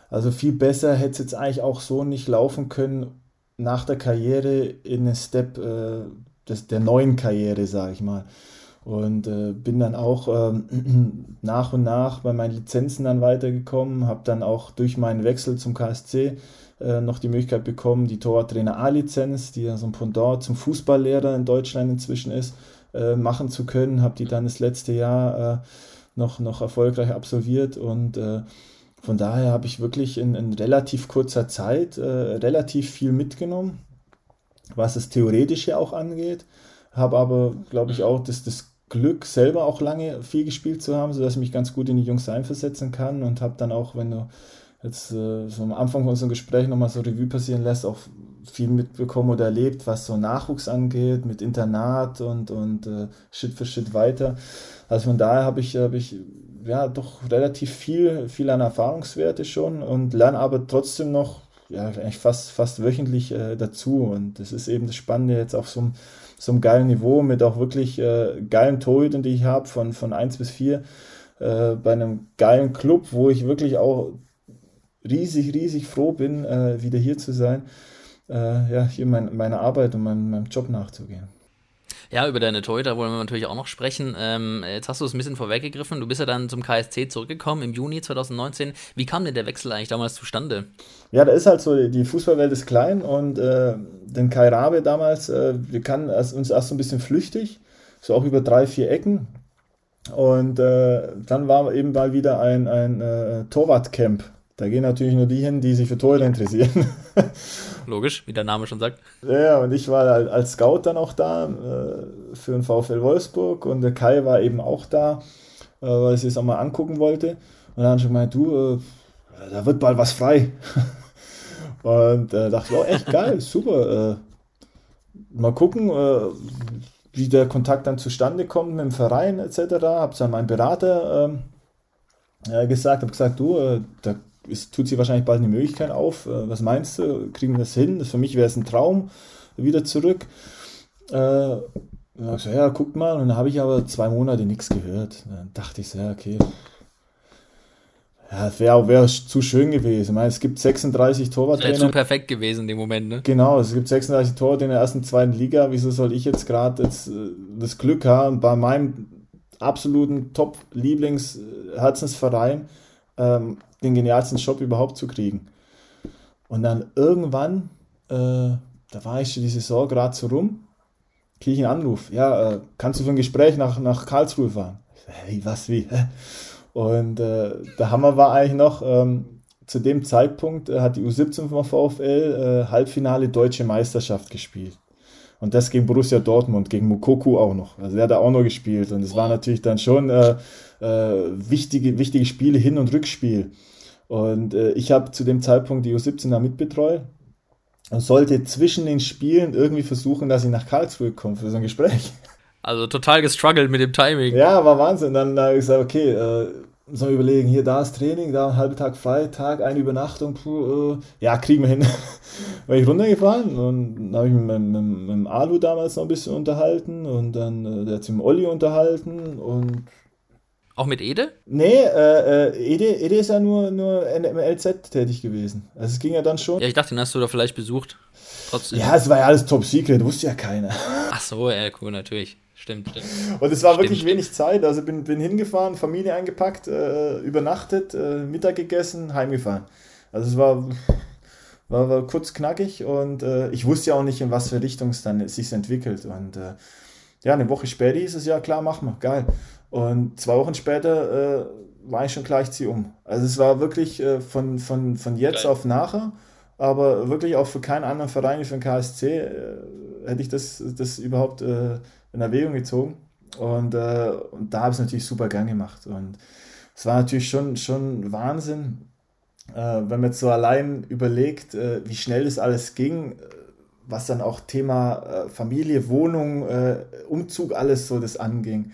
also 0.09 0.29
viel 0.29 0.51
besser 0.51 0.93
hätte 0.93 1.11
es 1.11 1.17
jetzt 1.17 1.35
eigentlich 1.35 1.61
auch 1.61 1.81
so 1.81 2.03
nicht 2.03 2.27
laufen 2.27 2.69
können 2.69 3.19
nach 3.57 3.85
der 3.85 3.97
Karriere 3.97 4.63
in 4.63 5.07
einen 5.07 5.15
Step 5.15 5.57
äh, 5.57 6.01
des, 6.47 6.67
der 6.67 6.79
neuen 6.79 7.15
Karriere, 7.15 7.65
sage 7.65 7.93
ich 7.93 8.01
mal. 8.01 8.25
Und 8.85 9.27
äh, 9.27 9.53
bin 9.53 9.79
dann 9.79 9.95
auch 9.95 10.27
ähm, 10.27 11.37
nach 11.41 11.73
und 11.73 11.83
nach 11.83 12.19
bei 12.19 12.33
meinen 12.33 12.53
Lizenzen 12.53 13.05
dann 13.05 13.21
weitergekommen, 13.21 14.07
habe 14.07 14.21
dann 14.23 14.43
auch 14.43 14.71
durch 14.71 14.97
meinen 14.97 15.23
Wechsel 15.23 15.57
zum 15.57 15.73
KSC 15.73 16.37
äh, 16.81 16.99
noch 16.99 17.19
die 17.19 17.29
Möglichkeit 17.29 17.63
bekommen, 17.63 18.07
die 18.07 18.19
Torwarttrainer 18.19 18.77
A-Lizenz, 18.77 19.53
die 19.53 19.63
ja 19.63 19.77
so 19.77 19.85
ein 19.85 19.93
Pendant 19.93 20.43
zum 20.43 20.55
Fußballlehrer 20.55 21.33
in 21.35 21.45
Deutschland 21.45 21.91
inzwischen 21.91 22.31
ist, 22.31 22.55
äh, 22.93 23.15
machen 23.15 23.49
zu 23.49 23.65
können. 23.65 24.01
Habe 24.01 24.15
die 24.17 24.25
dann 24.25 24.43
das 24.43 24.59
letzte 24.59 24.91
Jahr 24.91 25.53
äh, 25.53 25.57
noch, 26.15 26.39
noch 26.39 26.61
erfolgreich 26.61 27.11
absolviert. 27.11 27.77
Und 27.77 28.17
äh, 28.17 28.41
von 29.01 29.17
daher 29.17 29.51
habe 29.51 29.65
ich 29.65 29.79
wirklich 29.79 30.17
in, 30.17 30.35
in 30.35 30.53
relativ 30.53 31.07
kurzer 31.07 31.47
Zeit 31.47 31.97
äh, 31.97 32.03
relativ 32.03 32.89
viel 32.89 33.13
mitgenommen, 33.13 33.79
was 34.75 34.95
das 34.95 35.09
Theoretische 35.09 35.77
auch 35.77 35.93
angeht. 35.93 36.45
Habe 36.91 37.17
aber, 37.17 37.55
glaube 37.69 37.91
ich, 37.91 38.03
auch 38.03 38.23
das, 38.23 38.43
das 38.43 38.72
Glück, 38.93 39.25
selber 39.25 39.65
auch 39.65 39.81
lange 39.81 40.21
viel 40.21 40.45
gespielt 40.45 40.83
zu 40.83 40.95
haben, 40.95 41.13
sodass 41.13 41.33
ich 41.33 41.39
mich 41.39 41.51
ganz 41.51 41.73
gut 41.73 41.89
in 41.89 41.97
die 41.97 42.03
Jungs 42.03 42.29
einversetzen 42.29 42.91
kann 42.91 43.23
und 43.23 43.41
habe 43.41 43.55
dann 43.57 43.71
auch, 43.71 43.95
wenn 43.95 44.11
du 44.11 44.27
jetzt 44.83 45.11
äh, 45.11 45.49
so 45.49 45.63
am 45.63 45.73
Anfang 45.73 46.03
von 46.03 46.09
unserem 46.09 46.29
Gespräch 46.29 46.67
nochmal 46.67 46.89
so 46.89 47.01
Revue 47.01 47.25
passieren 47.25 47.63
lässt, 47.63 47.87
auch 47.87 47.97
viel 48.51 48.67
mitbekommen 48.67 49.31
oder 49.31 49.45
erlebt, 49.45 49.87
was 49.87 50.05
so 50.05 50.15
Nachwuchs 50.15 50.67
angeht, 50.67 51.25
mit 51.25 51.41
Internat 51.41 52.21
und, 52.21 52.51
und 52.51 52.85
äh, 52.85 53.07
Schritt 53.31 53.53
für 53.53 53.65
Schritt 53.65 53.95
weiter. 53.95 54.35
Also 54.89 55.09
von 55.09 55.17
daher 55.17 55.43
habe 55.43 55.59
ich, 55.59 55.75
hab 55.75 55.93
ich 55.93 56.17
ja 56.63 56.87
doch 56.87 57.31
relativ 57.31 57.71
viel, 57.71 58.29
viel 58.29 58.51
an 58.51 58.61
Erfahrungswerte 58.61 59.43
schon 59.43 59.81
und 59.81 60.13
lerne 60.13 60.37
aber 60.37 60.67
trotzdem 60.67 61.11
noch 61.11 61.41
ja, 61.69 61.87
eigentlich 61.87 62.19
fast, 62.19 62.51
fast 62.51 62.83
wöchentlich 62.83 63.31
äh, 63.31 63.55
dazu. 63.55 64.03
Und 64.03 64.39
das 64.39 64.51
ist 64.51 64.67
eben 64.67 64.85
das 64.85 64.95
Spannende 64.95 65.35
jetzt 65.35 65.55
auf 65.55 65.67
so 65.67 65.79
einem 65.79 65.93
so 66.43 66.51
einem 66.51 66.59
geilen 66.59 66.87
Niveau 66.87 67.21
mit 67.21 67.41
auch 67.41 67.57
wirklich 67.57 67.99
äh, 67.99 68.41
geilen 68.49 68.81
Torhütern, 68.81 69.23
die 69.23 69.33
ich 69.33 69.45
habe, 69.45 69.65
von, 69.65 69.93
von 69.93 70.11
1 70.11 70.37
bis 70.37 70.49
4, 70.49 70.83
äh, 71.39 71.75
bei 71.75 71.93
einem 71.93 72.27
geilen 72.35 72.73
Club, 72.73 73.07
wo 73.11 73.29
ich 73.29 73.47
wirklich 73.47 73.77
auch 73.77 74.11
riesig, 75.05 75.53
riesig 75.53 75.87
froh 75.87 76.11
bin, 76.11 76.43
äh, 76.43 76.83
wieder 76.83 76.99
hier 76.99 77.17
zu 77.17 77.31
sein, 77.31 77.63
äh, 78.29 78.73
ja, 78.73 78.85
hier 78.85 79.05
mein, 79.05 79.33
meiner 79.37 79.61
Arbeit 79.61 79.95
und 79.95 80.03
meinem, 80.03 80.31
meinem 80.31 80.45
Job 80.45 80.67
nachzugehen. 80.67 81.29
Ja, 82.13 82.27
über 82.27 82.39
deine 82.39 82.61
Torhüter 82.61 82.95
wollen 82.95 83.11
wir 83.11 83.17
natürlich 83.17 83.47
auch 83.47 83.55
noch 83.55 83.65
sprechen. 83.65 84.15
Ähm, 84.19 84.63
jetzt 84.67 84.87
hast 84.87 85.01
du 85.01 85.05
es 85.05 85.15
ein 85.15 85.17
bisschen 85.17 85.35
vorweggegriffen. 85.35 85.99
Du 85.99 86.05
bist 86.05 86.19
ja 86.19 86.27
dann 86.27 86.47
zum 86.47 86.61
KSC 86.61 87.07
zurückgekommen 87.07 87.63
im 87.63 87.73
Juni 87.73 88.01
2019. 88.01 88.73
Wie 88.93 89.07
kam 89.07 89.25
denn 89.25 89.33
der 89.33 89.47
Wechsel 89.47 89.71
eigentlich 89.71 89.87
damals 89.87 90.13
zustande? 90.13 90.65
Ja, 91.11 91.25
da 91.25 91.31
ist 91.31 91.47
halt 91.47 91.61
so, 91.61 91.87
die 91.87 92.05
Fußballwelt 92.05 92.51
ist 92.51 92.67
klein 92.67 93.01
und 93.01 93.39
äh, 93.39 93.73
den 94.05 94.29
Kai 94.29 94.49
Rabe 94.49 94.83
damals, 94.83 95.29
äh, 95.29 95.55
wir 95.57 95.81
kannten 95.81 96.11
uns 96.11 96.51
erst 96.51 96.67
so 96.67 96.75
ein 96.75 96.77
bisschen 96.77 96.99
flüchtig, 96.99 97.59
so 97.99 98.13
auch 98.13 98.25
über 98.25 98.41
drei, 98.41 98.67
vier 98.67 98.91
Ecken. 98.91 99.27
Und 100.15 100.59
äh, 100.59 101.07
dann 101.25 101.47
war 101.47 101.73
eben 101.73 101.93
mal 101.93 102.13
wieder 102.13 102.39
ein, 102.39 102.67
ein 102.67 103.01
äh, 103.01 103.45
Torwartcamp 103.49 104.23
da 104.55 104.69
gehen 104.69 104.83
natürlich 104.83 105.15
nur 105.15 105.25
die 105.25 105.41
hin, 105.41 105.61
die 105.61 105.73
sich 105.73 105.87
für 105.87 105.97
Tore 105.97 106.23
interessieren. 106.23 106.85
Logisch, 107.87 108.25
wie 108.27 108.33
der 108.33 108.43
Name 108.43 108.67
schon 108.67 108.79
sagt. 108.79 108.99
Ja, 109.23 109.57
und 109.57 109.71
ich 109.71 109.87
war 109.87 110.05
als 110.31 110.51
Scout 110.51 110.81
dann 110.83 110.95
auch 110.95 111.13
da 111.13 111.45
äh, 111.45 112.35
für 112.35 112.51
den 112.51 112.61
VfL 112.61 113.01
Wolfsburg 113.01 113.65
und 113.65 113.81
der 113.81 113.93
Kai 113.93 114.23
war 114.25 114.41
eben 114.41 114.61
auch 114.61 114.85
da, 114.85 115.23
äh, 115.81 115.87
weil 115.87 116.13
ich 116.13 116.23
es 116.23 116.37
auch 116.37 116.43
mal 116.43 116.59
angucken 116.59 116.99
wollte. 116.99 117.37
Und 117.75 117.83
dann 117.83 117.97
schon 117.97 118.09
gemeint, 118.09 118.35
du, 118.35 118.75
äh, 118.75 118.79
da 119.49 119.65
wird 119.65 119.79
bald 119.79 119.97
was 119.97 120.11
frei. 120.11 120.51
und 121.83 122.31
äh, 122.31 122.51
dachte 122.51 122.73
ich, 122.73 122.79
oh, 122.79 122.83
echt 122.83 123.07
geil, 123.07 123.41
super. 123.41 124.11
Äh, 124.11 124.15
mal 125.31 125.53
gucken, 125.53 125.89
äh, 125.89 126.19
wie 127.11 127.27
der 127.27 127.47
Kontakt 127.47 127.87
dann 127.87 127.97
zustande 127.97 128.45
kommt 128.45 128.75
mit 128.75 128.85
dem 128.85 128.91
Verein 128.91 129.39
etc. 129.39 129.57
Habe 129.81 130.13
es 130.13 130.21
an 130.21 130.29
meinen 130.29 130.47
Berater 130.47 131.25
ähm, 131.25 131.39
äh, 132.51 132.67
gesagt, 132.67 133.01
habe 133.01 133.11
gesagt, 133.11 133.39
du, 133.39 133.81
da 134.03 134.15
ist, 134.47 134.73
tut 134.73 134.87
sich 134.87 134.97
wahrscheinlich 134.97 135.25
bald 135.25 135.39
eine 135.39 135.47
Möglichkeit 135.47 135.91
auf. 135.91 136.25
Äh, 136.25 136.49
was 136.49 136.61
meinst 136.61 136.99
du? 136.99 137.29
Kriegen 137.31 137.53
wir 137.53 137.59
das 137.59 137.73
hin? 137.73 137.99
Das 137.99 138.09
für 138.09 138.17
mich 138.17 138.35
wäre 138.35 138.47
es 138.47 138.55
ein 138.55 138.65
Traum, 138.65 139.09
wieder 139.57 139.83
zurück. 139.83 140.25
Äh, 141.11 141.55
ich 141.55 141.61
so, 142.37 142.49
ja, 142.49 142.69
guckt 142.69 142.95
mal. 142.95 143.13
Und 143.13 143.27
dann 143.27 143.37
habe 143.37 143.49
ich 143.49 143.59
aber 143.59 143.85
zwei 143.85 144.07
Monate 144.09 144.45
nichts 144.45 144.69
gehört. 144.69 145.23
Dann 145.29 145.49
dachte 145.53 145.81
ich 145.81 145.89
so, 145.89 145.97
ja, 145.97 146.11
okay. 146.11 146.37
Ja, 148.31 148.51
wäre 148.57 148.87
wär 148.87 149.05
zu 149.07 149.41
schön 149.41 149.71
gewesen. 149.71 150.11
Ich 150.11 150.15
meine, 150.15 150.27
es 150.27 150.39
gibt 150.39 150.59
36 150.59 151.29
Torwarttrainer. 151.29 151.73
Wäre 151.73 151.87
zu 151.87 151.91
perfekt 151.91 152.27
gewesen 152.27 152.61
in 152.61 152.69
dem 152.69 152.77
Moment, 152.77 153.07
ne? 153.07 153.21
Genau, 153.23 153.59
es 153.59 153.73
gibt 153.73 153.87
36 153.87 154.35
Torwarttrainer 154.35 154.73
in 154.73 154.75
der 154.75 154.81
ersten, 154.81 155.03
zweiten 155.03 155.33
Liga. 155.33 155.71
Wieso 155.71 155.91
soll 155.91 156.13
ich 156.13 156.25
jetzt 156.25 156.47
gerade 156.47 156.83
das 156.83 157.77
Glück 157.77 158.05
haben, 158.05 158.39
bei 158.39 158.55
meinem 158.55 159.07
absoluten 159.59 160.33
Top-Lieblings-Herzensverein 160.33 162.67
ähm, 163.17 163.57
den 163.83 163.95
genialsten 163.95 164.37
Job 164.37 164.61
überhaupt 164.61 164.97
zu 164.97 165.07
kriegen? 165.07 165.47
Und 166.47 166.63
dann 166.63 166.91
irgendwann, 166.95 167.69
äh, 168.09 168.15
da 168.91 169.03
war 169.03 169.21
ich 169.21 169.33
schon 169.33 169.43
die 169.43 169.49
Saison 169.49 169.87
gerade 169.87 170.15
so 170.15 170.27
rum, 170.27 170.59
kriege 171.39 171.55
ich 171.55 171.65
einen 171.65 171.81
Anruf. 171.81 172.11
Ja, 172.11 172.51
äh, 172.51 172.59
kannst 172.77 172.99
du 172.99 173.03
für 173.03 173.09
ein 173.09 173.15
Gespräch 173.15 173.57
nach, 173.57 173.79
nach 173.79 174.05
Karlsruhe 174.05 174.49
fahren? 174.49 174.79
Hey, 175.05 175.41
was, 175.43 175.67
wie? 175.69 175.87
Und 176.73 177.19
äh, 177.19 177.51
der 177.77 177.91
Hammer 177.91 178.17
war 178.17 178.33
eigentlich 178.33 178.53
noch, 178.53 178.81
ähm, 178.83 179.25
zu 179.67 179.79
dem 179.79 180.03
Zeitpunkt 180.03 180.69
äh, 180.69 180.79
hat 180.79 180.95
die 180.95 181.01
U17 181.01 181.49
vom 181.49 181.63
VfL 181.63 182.65
äh, 182.65 182.71
Halbfinale 182.71 183.29
Deutsche 183.29 183.63
Meisterschaft 183.63 184.29
gespielt. 184.29 184.77
Und 185.39 185.53
das 185.53 185.69
gegen 185.69 185.85
Borussia 185.85 186.19
Dortmund, 186.19 186.69
gegen 186.69 186.87
Mukoku 186.87 187.37
auch 187.37 187.53
noch. 187.53 187.77
Also 187.77 187.95
der 187.95 188.03
hat 188.03 188.11
da 188.11 188.17
auch 188.17 188.31
noch 188.31 188.43
gespielt. 188.43 188.91
Und 188.91 189.03
es 189.03 189.13
war 189.13 189.27
natürlich 189.27 189.61
dann 189.61 189.77
schon 189.77 190.09
äh, 190.09 190.35
äh, 190.79 191.31
wichtige, 191.35 191.97
wichtige 191.97 192.25
Spiele, 192.25 192.57
Hin- 192.57 192.77
und 192.77 192.93
Rückspiel. 192.93 193.51
Und 194.13 194.53
äh, 194.53 194.73
ich 194.73 194.91
habe 194.91 195.09
zu 195.09 195.23
dem 195.23 195.41
Zeitpunkt 195.41 195.87
die 195.87 195.95
U17 195.95 196.29
da 196.29 196.37
mitbetreut 196.37 197.01
und 197.89 197.99
sollte 197.99 198.43
zwischen 198.43 198.85
den 198.85 198.99
Spielen 198.99 199.55
irgendwie 199.55 199.81
versuchen, 199.81 200.29
dass 200.29 200.43
ich 200.43 200.51
nach 200.51 200.67
Karlsruhe 200.67 201.13
komme 201.13 201.35
für 201.35 201.49
so 201.49 201.57
ein 201.57 201.63
Gespräch. 201.63 202.11
Also 202.61 202.85
total 202.85 203.23
gestruggelt 203.23 203.71
mit 203.71 203.81
dem 203.81 203.91
Timing. 203.91 204.35
Ja, 204.35 204.63
war 204.63 204.77
Wahnsinn. 204.77 205.15
Dann 205.15 205.39
habe 205.39 205.53
ich 205.53 205.61
gesagt, 205.61 205.83
okay, 205.83 206.11
äh, 206.11 206.47
so 206.91 207.09
überlegen, 207.09 207.49
hier, 207.49 207.63
da 207.63 207.81
ist 207.81 207.97
Training, 207.97 208.31
da 208.31 208.49
ein 208.49 208.55
halber 208.55 208.75
Tag 208.75 208.95
frei, 208.95 209.25
Tag, 209.27 209.63
eine 209.63 209.79
Übernachtung, 209.79 210.35
puh, 210.35 210.93
äh, 210.93 210.97
ja, 211.19 211.35
kriegen 211.37 211.63
wir 211.63 211.69
hin. 211.69 211.83
Bin 212.67 212.77
ich 212.77 212.87
runtergefahren 212.87 213.57
und 213.57 213.95
dann 213.95 214.15
habe 214.15 214.27
ich 214.27 214.33
mich 214.33 214.43
mit, 214.43 214.59
mit, 214.59 214.81
mit, 214.81 215.09
dem 215.09 215.25
Alu 215.25 215.57
damals 215.57 215.95
noch 215.95 216.03
ein 216.03 216.07
bisschen 216.09 216.35
unterhalten 216.35 217.07
und 217.07 217.31
dann 217.31 217.65
äh, 217.65 217.85
der 217.85 217.95
hat 217.95 218.03
sich 218.03 218.13
mit 218.13 218.23
Olli 218.23 218.45
unterhalten 218.45 219.39
und 219.39 219.85
auch 220.75 220.85
mit 220.85 221.01
Ede? 221.01 221.33
Nee, 221.45 221.83
äh, 221.83 222.49
äh, 222.49 222.57
Ede, 222.57 222.85
Ede 222.85 223.15
ist 223.15 223.29
ja 223.29 223.39
nur, 223.39 223.69
nur 223.71 224.07
im 224.09 224.37
LZ 224.37 224.89
tätig 224.89 225.21
gewesen. 225.21 225.67
Also 225.75 225.93
es 225.93 225.99
ging 225.99 226.13
ja 226.13 226.21
dann 226.21 226.37
schon. 226.37 226.59
Ja, 226.61 226.67
ich 226.67 226.73
dachte, 226.73 226.89
den 226.89 226.99
hast 226.99 227.13
du 227.13 227.19
da 227.19 227.27
vielleicht 227.27 227.55
besucht. 227.55 227.97
Trotzdem. 228.49 228.79
Ja, 228.79 228.95
es 228.95 229.07
war 229.09 229.19
ja 229.19 229.25
alles 229.25 229.45
top 229.45 229.65
secret, 229.65 230.03
wusste 230.03 230.27
ja 230.27 230.33
keiner. 230.33 230.69
Ach 231.11 231.21
so, 231.21 231.49
ja, 231.49 231.69
cool, 231.81 231.91
natürlich. 231.91 232.37
Stimmt, 232.55 232.89
stimmt. 232.89 233.05
Und 233.41 233.51
es 233.51 233.61
war 233.61 233.73
stimmt, 233.73 233.83
wirklich 233.83 233.99
stimmt. 233.99 234.11
wenig 234.11 234.31
Zeit. 234.31 234.63
Also 234.63 234.83
bin, 234.83 235.03
bin 235.03 235.19
hingefahren, 235.19 235.75
Familie 235.75 236.15
eingepackt, 236.15 236.67
äh, 236.67 237.17
übernachtet, 237.19 237.93
äh, 237.93 238.19
Mittag 238.19 238.55
gegessen, 238.55 239.13
heimgefahren. 239.13 239.65
Also 240.11 240.29
es 240.29 240.37
war, 240.37 240.69
war, 241.67 241.89
war 241.89 242.07
kurz 242.07 242.33
knackig 242.33 242.85
und 242.85 243.21
äh, 243.21 243.49
ich 243.49 243.65
wusste 243.65 243.89
ja 243.89 243.95
auch 243.95 244.03
nicht, 244.03 244.21
in 244.21 244.31
was 244.31 244.49
für 244.49 244.61
Richtung 244.61 244.89
es 244.89 245.01
dann 245.01 245.27
sich 245.27 245.51
entwickelt. 245.51 246.05
Und 246.05 246.37
äh, 246.37 246.53
ja, 247.23 247.33
eine 247.33 247.49
Woche 247.49 247.67
später 247.67 247.99
hieß 247.99 248.15
es 248.15 248.25
ja, 248.25 248.39
klar, 248.39 248.61
machen 248.61 248.87
wir, 248.87 248.97
geil. 248.99 249.25
Und 249.73 250.19
zwei 250.19 250.35
Wochen 250.35 250.53
später 250.53 251.41
äh, 251.41 251.45
war 251.85 252.05
ich 252.05 252.13
schon 252.13 252.23
klar, 252.23 252.41
ich 252.41 252.51
ziehe 252.51 252.69
um. 252.69 252.93
Also 253.03 253.25
es 253.25 253.37
war 253.37 253.59
wirklich 253.59 253.99
äh, 254.01 254.21
von, 254.21 254.59
von, 254.59 254.97
von 254.97 255.17
jetzt 255.17 255.43
geil. 255.43 255.51
auf 255.51 255.65
nachher 255.65 256.11
aber 256.57 257.09
wirklich 257.09 257.35
auch 257.35 257.47
für 257.47 257.59
keinen 257.59 257.83
anderen 257.83 258.09
Verein 258.09 258.39
wie 258.39 258.45
für 258.45 258.55
den 258.55 258.61
KSC 258.61 259.19
äh, 259.19 259.57
hätte 260.05 260.21
ich 260.21 260.29
das, 260.29 260.63
das 260.77 260.99
überhaupt 260.99 261.41
äh, 261.41 261.79
in 262.13 262.21
Erwägung 262.21 262.53
gezogen. 262.53 262.97
Und, 263.37 263.73
äh, 263.73 264.11
und 264.31 264.53
da 264.53 264.61
habe 264.61 264.69
ich 264.69 264.75
es 264.75 264.79
natürlich 264.79 265.05
super 265.05 265.27
gern 265.27 265.47
gemacht. 265.47 265.87
Und 265.87 266.17
es 266.75 266.85
war 266.85 266.97
natürlich 267.01 267.29
schon, 267.29 267.57
schon 267.57 268.11
Wahnsinn, 268.11 268.87
äh, 269.53 269.55
wenn 269.55 269.99
man 269.99 270.05
jetzt 270.05 270.19
so 270.19 270.29
allein 270.29 270.83
überlegt, 270.83 271.53
wie 271.53 271.95
schnell 271.95 272.25
das 272.25 272.39
alles 272.39 272.75
ging, 272.75 273.15
was 273.85 274.07
dann 274.07 274.21
auch 274.21 274.39
Thema 274.39 275.27
Familie, 275.27 275.89
Wohnung, 275.89 276.47
Umzug, 277.09 277.53
alles 277.53 277.87
so 277.87 277.99
das 277.99 278.15
anging. 278.15 278.71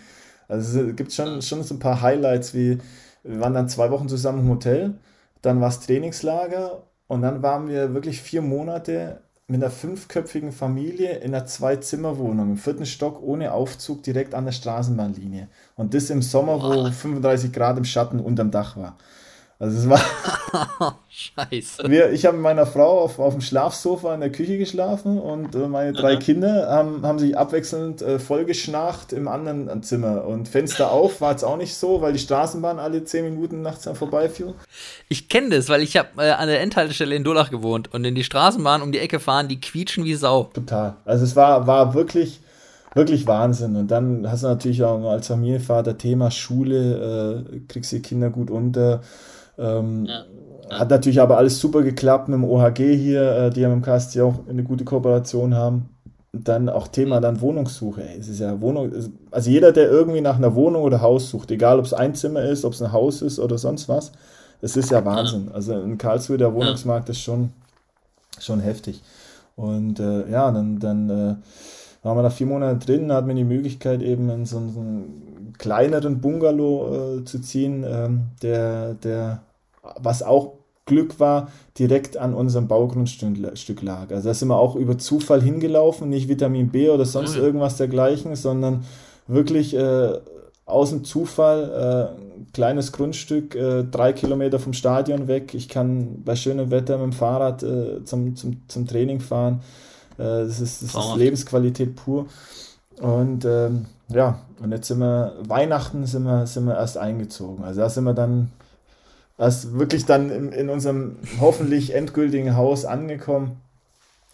Also 0.49 0.81
es 0.81 0.95
gibt 0.97 1.13
schon, 1.13 1.41
schon 1.41 1.63
so 1.63 1.75
ein 1.75 1.79
paar 1.79 2.01
Highlights, 2.01 2.53
wie 2.53 2.79
wir 3.23 3.39
waren 3.39 3.53
dann 3.53 3.69
zwei 3.69 3.91
Wochen 3.91 4.09
zusammen 4.09 4.39
im 4.39 4.49
Hotel, 4.49 4.95
dann 5.41 5.61
war 5.61 5.69
es 5.69 5.79
Trainingslager 5.79 6.83
und 7.07 7.21
dann 7.21 7.41
waren 7.41 7.69
wir 7.69 7.93
wirklich 7.93 8.21
vier 8.21 8.41
Monate 8.41 9.21
mit 9.47 9.63
einer 9.63 9.71
fünfköpfigen 9.71 10.51
Familie 10.51 11.17
in 11.17 11.33
einer 11.33 11.45
Zwei-Zimmer-Wohnung 11.45 12.51
im 12.51 12.57
vierten 12.57 12.85
Stock 12.85 13.21
ohne 13.23 13.51
Aufzug 13.51 14.03
direkt 14.03 14.35
an 14.35 14.45
der 14.45 14.51
Straßenbahnlinie. 14.51 15.47
Und 15.75 15.95
das 15.95 16.11
im 16.11 16.21
Sommer, 16.21 16.61
wo 16.61 16.91
35 16.91 17.51
Grad 17.51 17.77
im 17.79 17.83
Schatten 17.83 18.19
unterm 18.19 18.51
Dach 18.51 18.77
war. 18.77 18.95
Also 19.61 19.77
es 19.77 19.89
war. 19.89 19.99
Scheiße. 21.09 21.89
Wir, 21.89 22.13
ich 22.13 22.25
habe 22.25 22.37
mit 22.37 22.43
meiner 22.43 22.65
Frau 22.65 23.01
auf, 23.01 23.19
auf 23.19 23.33
dem 23.33 23.41
Schlafsofa 23.41 24.13
in 24.13 24.21
der 24.21 24.31
Küche 24.31 24.57
geschlafen 24.57 25.19
und 25.19 25.53
äh, 25.53 25.67
meine 25.67 25.91
drei 25.91 26.15
mhm. 26.15 26.19
Kinder 26.19 26.69
haben, 26.69 27.05
haben 27.05 27.19
sich 27.19 27.37
abwechselnd 27.37 28.01
äh, 28.01 28.19
vollgeschnarcht 28.19 29.11
im 29.11 29.27
anderen 29.27 29.83
Zimmer. 29.83 30.23
Und 30.23 30.47
Fenster 30.47 30.91
auf 30.91 31.19
war 31.19 31.35
es 31.35 31.43
auch 31.43 31.57
nicht 31.57 31.75
so, 31.75 32.01
weil 32.01 32.13
die 32.13 32.19
Straßenbahn 32.19 32.79
alle 32.79 33.03
zehn 33.03 33.25
Minuten 33.25 33.61
nachts 33.61 33.83
dann 33.83 33.95
vorbeifuhr. 33.95 34.55
Ich 35.09 35.27
kenne 35.27 35.49
das, 35.49 35.67
weil 35.67 35.83
ich 35.83 35.97
habe 35.97 36.07
äh, 36.23 36.31
an 36.31 36.47
der 36.47 36.61
Endhaltestelle 36.61 37.13
in 37.13 37.25
Dolach 37.25 37.51
gewohnt 37.51 37.93
und 37.93 38.05
in 38.05 38.15
die 38.15 38.23
Straßenbahn 38.23 38.81
um 38.81 38.93
die 38.93 38.99
Ecke 38.99 39.19
fahren, 39.19 39.49
die 39.49 39.59
quietschen 39.59 40.05
wie 40.05 40.15
Sau. 40.15 40.45
Total. 40.53 40.95
Also 41.03 41.25
es 41.25 41.35
war, 41.35 41.67
war 41.67 41.93
wirklich 41.93 42.39
wirklich 42.95 43.27
Wahnsinn. 43.27 43.75
Und 43.75 43.91
dann 43.91 44.29
hast 44.29 44.43
du 44.43 44.47
natürlich 44.47 44.83
auch 44.83 45.03
als 45.09 45.27
Familienvater 45.27 45.97
Thema 45.97 46.31
Schule, 46.31 47.43
äh, 47.53 47.59
kriegst 47.67 47.91
die 47.91 48.01
Kinder 48.01 48.29
gut 48.29 48.49
unter. 48.49 49.01
Ähm, 49.59 50.05
ja. 50.05 50.25
Hat 50.69 50.89
natürlich 50.89 51.19
aber 51.19 51.37
alles 51.37 51.59
super 51.59 51.81
geklappt 51.81 52.29
mit 52.29 52.35
dem 52.35 52.43
OHG 52.43 52.95
hier, 52.95 53.31
äh, 53.31 53.49
die 53.49 53.61
ja 53.61 53.69
mit 53.69 53.77
dem 53.77 53.81
KSC 53.81 54.21
auch 54.21 54.35
eine 54.47 54.63
gute 54.63 54.85
Kooperation 54.85 55.55
haben. 55.55 55.89
Dann 56.31 56.69
auch 56.69 56.87
Thema 56.87 57.17
mhm. 57.17 57.21
dann 57.23 57.41
Wohnungssuche. 57.41 58.07
Ey. 58.07 58.19
Es 58.19 58.27
ist 58.27 58.39
ja 58.39 58.61
Wohnung, 58.61 58.91
also 59.31 59.49
jeder, 59.49 59.71
der 59.71 59.89
irgendwie 59.89 60.21
nach 60.21 60.37
einer 60.37 60.53
Wohnung 60.53 60.83
oder 60.83 61.01
Haus 61.01 61.29
sucht, 61.29 61.49
egal 61.49 61.79
ob 61.79 61.85
es 61.85 61.93
ein 61.93 62.13
Zimmer 62.13 62.43
ist, 62.43 62.65
ob 62.65 62.73
es 62.73 62.81
ein 62.81 62.91
Haus 62.91 63.21
ist 63.21 63.39
oder 63.39 63.57
sonst 63.57 63.89
was, 63.89 64.11
das 64.61 64.77
ist 64.77 64.91
ja 64.91 65.03
Wahnsinn. 65.03 65.49
Also 65.53 65.73
in 65.79 65.97
Karlsruhe 65.97 66.37
der 66.37 66.53
Wohnungsmarkt 66.53 67.09
ist 67.09 67.21
schon, 67.21 67.51
schon 68.39 68.59
heftig. 68.59 69.01
Und 69.55 69.99
äh, 69.99 70.29
ja, 70.29 70.51
dann, 70.51 70.79
dann 70.79 71.09
äh, 71.09 71.35
waren 72.03 72.17
wir 72.17 72.23
da 72.23 72.29
vier 72.29 72.47
Monate 72.47 72.85
drin, 72.85 73.11
hatten 73.11 73.27
wir 73.27 73.35
die 73.35 73.43
Möglichkeit 73.43 74.01
eben 74.01 74.29
in 74.29 74.45
so, 74.45 74.61
so 74.69 74.79
einen 74.79 75.53
kleineren 75.57 76.21
Bungalow 76.21 77.19
äh, 77.19 77.25
zu 77.25 77.41
ziehen, 77.41 77.83
ähm, 77.87 78.27
der, 78.41 78.93
der 78.93 79.41
was 79.99 80.23
auch 80.23 80.53
Glück 80.85 81.19
war, 81.19 81.49
direkt 81.77 82.17
an 82.17 82.33
unserem 82.33 82.67
Baugrundstück 82.67 83.81
lag. 83.81 84.11
Also 84.11 84.27
da 84.29 84.33
sind 84.33 84.47
wir 84.49 84.57
auch 84.57 84.75
über 84.75 84.97
Zufall 84.97 85.41
hingelaufen, 85.41 86.09
nicht 86.09 86.27
Vitamin 86.27 86.69
B 86.69 86.89
oder 86.89 87.05
sonst 87.05 87.37
irgendwas 87.37 87.77
dergleichen, 87.77 88.35
sondern 88.35 88.83
wirklich 89.27 89.75
äh, 89.75 90.19
aus 90.65 90.89
dem 90.89 91.03
Zufall, 91.03 92.15
äh, 92.17 92.51
kleines 92.53 92.91
Grundstück, 92.91 93.55
äh, 93.55 93.83
drei 93.83 94.13
Kilometer 94.13 94.59
vom 94.59 94.73
Stadion 94.73 95.27
weg. 95.27 95.53
Ich 95.53 95.69
kann 95.69 96.23
bei 96.23 96.35
schönem 96.35 96.71
Wetter 96.71 96.97
mit 96.97 97.05
dem 97.05 97.13
Fahrrad 97.13 97.63
äh, 97.63 98.03
zum, 98.03 98.35
zum, 98.35 98.61
zum 98.67 98.87
Training 98.87 99.19
fahren. 99.19 99.61
Äh, 100.17 100.23
das 100.45 100.59
ist, 100.59 100.83
das 100.83 100.95
ist 100.95 101.15
Lebensqualität 101.15 101.95
pur. 101.95 102.25
Und 102.99 103.45
ähm, 103.45 103.85
ja, 104.09 104.39
und 104.61 104.71
jetzt 104.71 104.87
sind 104.87 104.99
wir, 104.99 105.33
Weihnachten 105.47 106.05
sind 106.05 106.23
wir, 106.23 106.45
sind 106.47 106.65
wir 106.65 106.75
erst 106.75 106.97
eingezogen. 106.97 107.63
Also 107.63 107.81
da 107.81 107.89
sind 107.89 108.03
wir 108.03 108.13
dann 108.13 108.51
was 109.39 109.73
wirklich 109.73 110.05
dann 110.05 110.29
in, 110.29 110.51
in 110.51 110.69
unserem 110.69 111.15
hoffentlich 111.39 111.95
endgültigen 111.95 112.57
Haus 112.57 112.83
angekommen. 112.83 113.61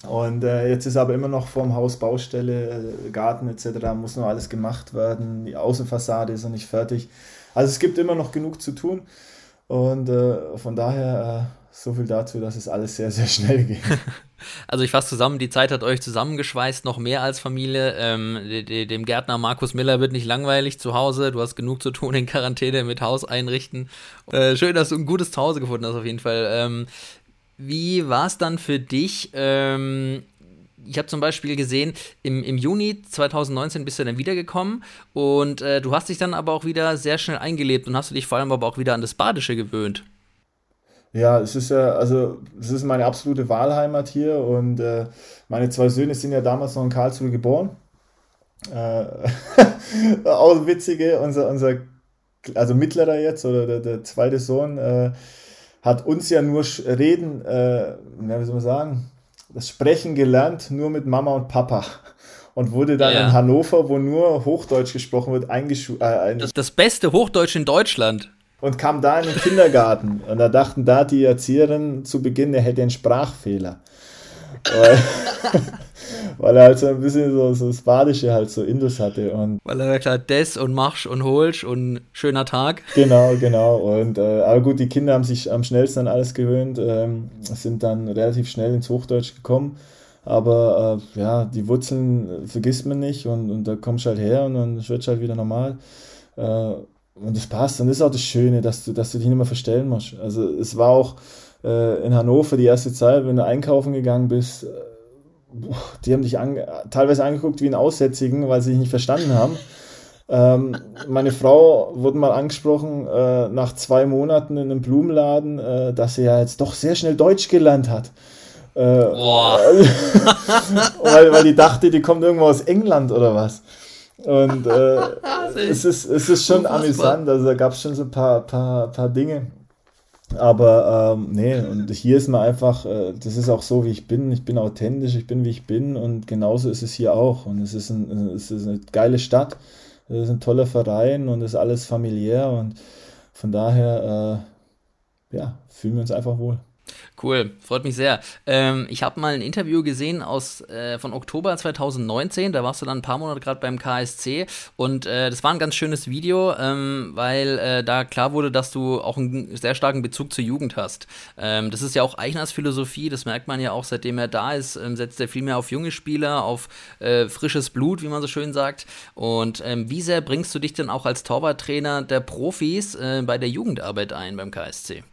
Und 0.10 0.44
äh, 0.44 0.68
jetzt 0.68 0.88
ist 0.88 0.98
aber 0.98 1.14
immer 1.14 1.28
noch 1.28 1.48
vorm 1.48 1.76
Haus 1.76 1.98
Baustelle, 1.98 2.96
äh, 3.06 3.10
Garten 3.12 3.48
etc. 3.48 3.94
muss 3.96 4.18
noch 4.18 4.26
alles 4.26 4.50
gemacht 4.50 4.96
werden. 4.96 5.46
Die 5.46 5.56
Außenfassade 5.56 6.34
ist 6.34 6.44
noch 6.44 6.50
nicht 6.50 6.66
fertig. 6.66 7.08
Also 7.54 7.70
es 7.70 7.78
gibt 7.78 8.00
immer 8.00 8.16
noch 8.16 8.32
genug 8.32 8.60
zu 8.60 8.72
tun. 8.72 9.04
Und 9.68 10.10
äh, 10.10 10.58
von 10.58 10.76
daher 10.76 11.50
äh, 11.52 11.66
so 11.72 11.94
viel 11.94 12.08
dazu, 12.08 12.40
dass 12.40 12.56
es 12.56 12.68
alles 12.68 12.96
sehr, 12.96 13.12
sehr 13.12 13.28
schnell 13.28 13.64
geht. 13.64 13.84
Also 14.68 14.84
ich 14.84 14.92
fasse 14.92 15.10
zusammen, 15.10 15.40
die 15.40 15.50
Zeit 15.50 15.72
hat 15.72 15.84
euch 15.84 16.02
zusammengeschweißt, 16.02 16.86
noch 16.86 16.98
mehr 16.98 17.22
als 17.22 17.40
Familie. 17.40 17.96
Ähm, 17.98 18.40
dem 18.88 19.06
Gärtner 19.06 19.38
Markus 19.38 19.74
Miller 19.74 20.00
wird 20.00 20.12
nicht 20.12 20.26
langweilig 20.26 20.80
zu 20.80 20.94
Hause. 20.94 21.32
Du 21.32 21.42
hast 21.42 21.56
genug 21.56 21.82
zu 21.82 21.92
tun 21.92 22.14
in 22.16 22.26
Quarantäne 22.26 22.84
mit 22.84 23.02
Haus 23.02 23.26
einrichten. 23.26 23.90
Äh, 24.32 24.56
schön, 24.56 24.76
dass 24.76 24.90
du 24.90 24.96
ein 24.96 25.06
gutes 25.06 25.32
Zuhause 25.32 25.60
gefunden 25.60 25.86
hast 25.86 25.96
auf 25.96 26.06
jeden 26.06 26.20
Fall. 26.20 26.48
Ähm, 26.52 26.88
wie 27.58 28.10
war 28.10 28.26
es 28.26 28.38
dann 28.38 28.58
für 28.58 28.80
dich, 28.80 29.30
ähm, 29.34 30.24
ich 30.86 30.98
habe 30.98 31.08
zum 31.08 31.20
Beispiel 31.20 31.56
gesehen, 31.56 31.94
im, 32.22 32.44
im 32.44 32.58
Juni 32.58 33.02
2019 33.02 33.86
bist 33.86 33.98
du 34.00 34.04
dann 34.04 34.18
wiedergekommen 34.18 34.84
und 35.14 35.62
äh, 35.62 35.82
du 35.82 35.94
hast 35.96 36.10
dich 36.10 36.18
dann 36.18 36.34
aber 36.34 36.54
auch 36.54 36.66
wieder 36.66 36.98
sehr 36.98 37.18
schnell 37.18 37.38
eingelebt 37.38 37.88
und 37.88 37.96
hast 37.96 38.12
du 38.12 38.16
dich 38.16 38.28
vor 38.28 38.38
allem 38.38 38.52
aber 38.52 38.68
auch 38.68 38.78
wieder 38.78 38.94
an 38.94 39.02
das 39.02 39.14
Badische 39.14 39.56
gewöhnt. 39.56 40.04
Ja, 41.16 41.40
es 41.40 41.56
ist 41.56 41.70
ja, 41.70 41.94
also 41.94 42.42
es 42.60 42.72
ist 42.72 42.84
meine 42.84 43.06
absolute 43.06 43.48
Wahlheimat 43.48 44.10
hier 44.10 44.38
und 44.38 44.82
äh, 44.82 45.06
meine 45.48 45.70
zwei 45.70 45.88
Söhne 45.88 46.14
sind 46.14 46.34
ja 46.34 46.42
damals 46.42 46.76
noch 46.76 46.84
in 46.84 46.90
Karlsruhe 46.90 47.32
geboren. 47.32 47.70
Äh, 48.70 49.06
auch 50.28 50.68
witzige, 50.68 51.22
unser, 51.22 51.48
unser, 51.48 51.78
also 52.54 52.76
mittlerer 52.76 53.18
jetzt 53.18 53.46
oder 53.46 53.66
der, 53.66 53.80
der 53.80 54.04
zweite 54.04 54.40
Sohn 54.40 54.78
äh, 54.78 55.14
hat 55.82 56.06
uns 56.06 56.30
ja 56.30 56.42
nur 56.42 56.66
reden, 56.86 57.46
äh, 57.46 57.96
wie 58.20 58.44
soll 58.44 58.56
man 58.56 58.60
sagen, 58.60 59.12
das 59.54 59.70
Sprechen 59.70 60.16
gelernt, 60.16 60.70
nur 60.70 60.90
mit 60.90 61.06
Mama 61.06 61.34
und 61.34 61.48
Papa 61.48 61.86
und 62.56 62.74
wurde 62.74 62.98
dann 62.98 63.14
ja. 63.14 63.28
in 63.28 63.32
Hannover, 63.32 63.88
wo 63.88 64.00
nur 64.00 64.44
Hochdeutsch 64.44 64.92
gesprochen 64.92 65.32
wird, 65.32 65.50
eingeschult. 65.50 66.02
Äh, 66.02 66.36
das, 66.36 66.52
das 66.52 66.72
beste 66.72 67.14
Hochdeutsch 67.14 67.56
in 67.56 67.64
Deutschland 67.64 68.35
und 68.66 68.80
kam 68.80 69.00
da 69.00 69.20
in 69.20 69.28
den 69.28 69.36
Kindergarten. 69.36 70.22
Und 70.28 70.40
da 70.40 70.50
dachten 70.50 70.86
da 70.86 71.04
die 71.04 71.24
Erzieherinnen 71.24 72.04
zu 72.04 72.24
Beginn, 72.24 72.54
er 72.54 72.62
hätte 72.62 72.82
einen 72.82 72.90
Sprachfehler. 72.90 73.80
weil, 74.64 74.98
weil, 76.40 76.58
er 76.58 76.64
halt 76.64 76.80
so 76.80 76.88
ein 76.88 77.00
bisschen 77.00 77.32
so, 77.32 77.54
so 77.54 77.68
das 77.68 77.82
Badische 77.82 78.34
halt 78.34 78.50
so 78.50 78.64
Indus 78.64 79.00
hatte. 79.00 79.32
Und 79.34 79.60
weil 79.64 79.80
er 79.80 80.00
gesagt 80.00 80.32
des 80.32 80.58
und 80.58 80.74
machsch 80.74 81.06
und 81.06 81.24
holsch 81.24 81.64
und 81.64 82.02
schöner 82.12 82.46
Tag. 82.46 82.82
Genau, 82.96 83.36
genau. 83.40 83.76
Und, 83.78 84.18
äh, 84.18 84.42
aber 84.42 84.62
gut, 84.62 84.80
die 84.80 84.90
Kinder 84.90 85.14
haben 85.14 85.24
sich 85.24 85.52
am 85.52 85.64
schnellsten 85.64 86.00
an 86.00 86.08
alles 86.08 86.34
gewöhnt, 86.34 86.80
ähm, 86.80 87.30
sind 87.42 87.84
dann 87.84 88.08
relativ 88.08 88.50
schnell 88.50 88.74
ins 88.74 88.90
Hochdeutsch 88.90 89.36
gekommen. 89.36 89.78
Aber 90.24 91.00
äh, 91.16 91.20
ja, 91.20 91.46
die 91.46 91.68
Wurzeln 91.68 92.48
vergisst 92.48 92.88
man 92.88 92.98
nicht 92.98 93.28
und, 93.28 93.52
und 93.52 93.66
da 93.66 93.76
kommst 93.76 94.06
du 94.06 94.10
halt 94.10 94.20
her 94.20 94.46
und 94.46 94.56
dann 94.56 94.90
wird 94.90 95.02
es 95.02 95.08
halt 95.08 95.22
wieder 95.22 95.36
normal. 95.36 95.78
Äh, 96.36 96.74
und 97.16 97.36
das 97.36 97.48
passt. 97.48 97.82
Und 97.82 97.88
das 97.88 97.98
ist 97.98 98.02
auch 98.02 98.12
das 98.12 98.22
Schöne, 98.22 98.62
dass 98.62 98.86
du, 98.86 98.94
dass 98.94 99.12
du 99.12 99.18
dich 99.18 99.28
nicht 99.28 99.38
mehr 99.38 99.46
verstellen 99.46 99.90
musst. 99.90 100.16
Also 100.22 100.48
es 100.50 100.78
war 100.78 100.90
auch 100.90 101.16
äh, 101.64 102.06
in 102.06 102.14
Hannover 102.14 102.58
die 102.58 102.66
erste 102.66 102.94
Zeit, 102.94 103.26
wenn 103.26 103.38
du 103.38 103.44
einkaufen 103.44 103.94
gegangen 103.94 104.28
bist, 104.28 104.64
äh, 104.64 104.68
die 106.06 106.14
haben 106.14 106.22
dich 106.22 106.38
an, 106.38 106.58
teilweise 106.90 107.24
angeguckt 107.24 107.62
wie 107.62 107.68
ein 107.68 107.76
Aussätzigen, 107.76 108.50
weil 108.50 108.62
sie 108.62 108.72
dich 108.72 108.80
nicht 108.80 108.90
verstanden 108.90 109.34
haben. 109.34 109.58
Ähm, 110.28 110.76
meine 111.08 111.32
Frau 111.32 111.92
wurde 111.96 112.18
mal 112.18 112.32
angesprochen 112.32 113.08
äh, 113.08 113.48
nach 113.50 113.76
zwei 113.76 114.06
Monaten 114.06 114.58
in 114.58 114.72
einem 114.72 114.82
Blumenladen, 114.82 115.60
äh, 115.60 115.94
dass 115.94 116.16
sie 116.16 116.24
ja 116.24 116.40
jetzt 116.40 116.62
doch 116.62 116.74
sehr 116.74 116.96
schnell 116.96 117.16
Deutsch 117.16 117.48
gelernt 117.48 117.90
hat. 117.90 118.12
Äh, 118.74 118.82
weil, 121.04 121.32
weil 121.32 121.44
die 121.44 121.56
dachte, 121.56 121.92
die 121.92 122.02
kommt 122.02 122.24
irgendwo 122.24 122.46
aus 122.46 122.62
England 122.62 123.12
oder 123.12 123.36
was. 123.36 123.62
Und 124.18 124.66
äh, 124.68 125.00
es, 125.70 125.86
ist, 125.86 126.06
es 126.06 126.30
ist 126.30 126.46
schon 126.46 126.66
amüsant, 126.66 127.28
also 127.28 127.46
da 127.46 127.54
gab 127.54 127.74
es 127.74 127.82
schon 127.82 127.96
so 127.96 128.04
ein 128.04 128.12
paar, 128.12 128.42
paar, 128.42 128.92
paar 128.92 129.10
Dinge. 129.10 129.48
Aber 130.38 131.14
ähm, 131.16 131.32
nee, 131.32 131.60
und 131.60 131.90
hier 131.92 132.18
ist 132.18 132.28
man 132.28 132.42
einfach, 132.42 132.86
äh, 132.86 133.14
das 133.14 133.38
ist 133.38 133.48
auch 133.50 133.62
so, 133.62 133.86
wie 133.86 133.92
ich 133.92 134.08
bin. 134.08 134.32
Ich 134.32 134.44
bin 134.44 134.58
authentisch, 134.58 135.16
ich 135.16 135.28
bin, 135.28 135.46
wie 135.46 135.50
ich 135.50 135.68
bin. 135.68 135.96
Und 135.96 136.28
genauso 136.28 136.70
ist 136.70 136.82
es 136.82 136.94
hier 136.94 137.14
auch. 137.14 137.46
Und 137.46 137.62
es 137.62 137.74
ist, 137.74 137.92
ein, 137.92 138.34
es 138.36 138.50
ist 138.52 138.68
eine 138.68 138.80
geile 138.92 139.20
Stadt, 139.20 139.58
es 140.10 140.24
ist 140.24 140.30
ein 140.30 140.40
toller 140.40 140.66
Verein 140.66 141.28
und 141.30 141.42
es 141.42 141.52
ist 141.52 141.56
alles 141.56 141.86
familiär. 141.86 142.50
Und 142.50 142.76
von 143.34 143.52
daher, 143.52 144.42
äh, 145.32 145.38
ja, 145.38 145.58
fühlen 145.70 145.96
wir 145.96 146.02
uns 146.02 146.12
einfach 146.12 146.38
wohl. 146.40 146.58
Cool, 147.22 147.52
freut 147.62 147.84
mich 147.84 147.96
sehr. 147.96 148.20
Ähm, 148.46 148.88
ich 148.90 149.02
habe 149.02 149.20
mal 149.20 149.34
ein 149.34 149.42
Interview 149.42 149.84
gesehen 149.84 150.22
aus 150.22 150.62
äh, 150.62 151.00
von 151.00 151.14
Oktober 151.14 151.56
2019. 151.56 152.52
Da 152.52 152.64
warst 152.64 152.82
du 152.82 152.86
dann 152.86 153.00
ein 153.00 153.02
paar 153.02 153.18
Monate 153.18 153.40
gerade 153.40 153.60
beim 153.60 153.80
KSC 153.80 154.48
und 154.76 155.06
äh, 155.06 155.30
das 155.30 155.44
war 155.44 155.52
ein 155.52 155.60
ganz 155.60 155.76
schönes 155.76 156.08
Video, 156.08 156.54
ähm, 156.56 157.12
weil 157.14 157.58
äh, 157.60 157.84
da 157.84 158.04
klar 158.04 158.34
wurde, 158.34 158.52
dass 158.52 158.72
du 158.72 159.02
auch 159.02 159.18
einen 159.18 159.56
sehr 159.56 159.76
starken 159.76 160.02
Bezug 160.02 160.34
zur 160.34 160.44
Jugend 160.44 160.76
hast. 160.76 161.08
Ähm, 161.38 161.72
das 161.72 161.82
ist 161.82 161.96
ja 161.96 162.04
auch 162.04 162.18
Eichners 162.18 162.52
Philosophie. 162.52 163.10
Das 163.10 163.26
merkt 163.26 163.48
man 163.48 163.60
ja 163.60 163.72
auch, 163.72 163.84
seitdem 163.86 164.18
er 164.18 164.28
da 164.28 164.54
ist, 164.54 164.76
ähm, 164.76 164.96
setzt 164.96 165.20
er 165.20 165.28
viel 165.28 165.44
mehr 165.44 165.58
auf 165.58 165.72
junge 165.72 165.92
Spieler, 165.92 166.44
auf 166.44 166.68
äh, 167.00 167.28
frisches 167.30 167.70
Blut, 167.70 168.02
wie 168.02 168.08
man 168.08 168.22
so 168.22 168.28
schön 168.28 168.54
sagt. 168.54 168.86
Und 169.14 169.64
ähm, 169.66 169.90
wie 169.90 170.02
sehr 170.02 170.22
bringst 170.22 170.54
du 170.54 170.60
dich 170.60 170.74
denn 170.74 170.90
auch 170.90 171.06
als 171.06 171.24
Torwarttrainer 171.24 172.02
der 172.02 172.20
Profis 172.20 172.96
äh, 172.96 173.24
bei 173.26 173.38
der 173.38 173.50
Jugendarbeit 173.50 174.14
ein 174.14 174.38
beim 174.38 174.52
KSC? 174.52 175.04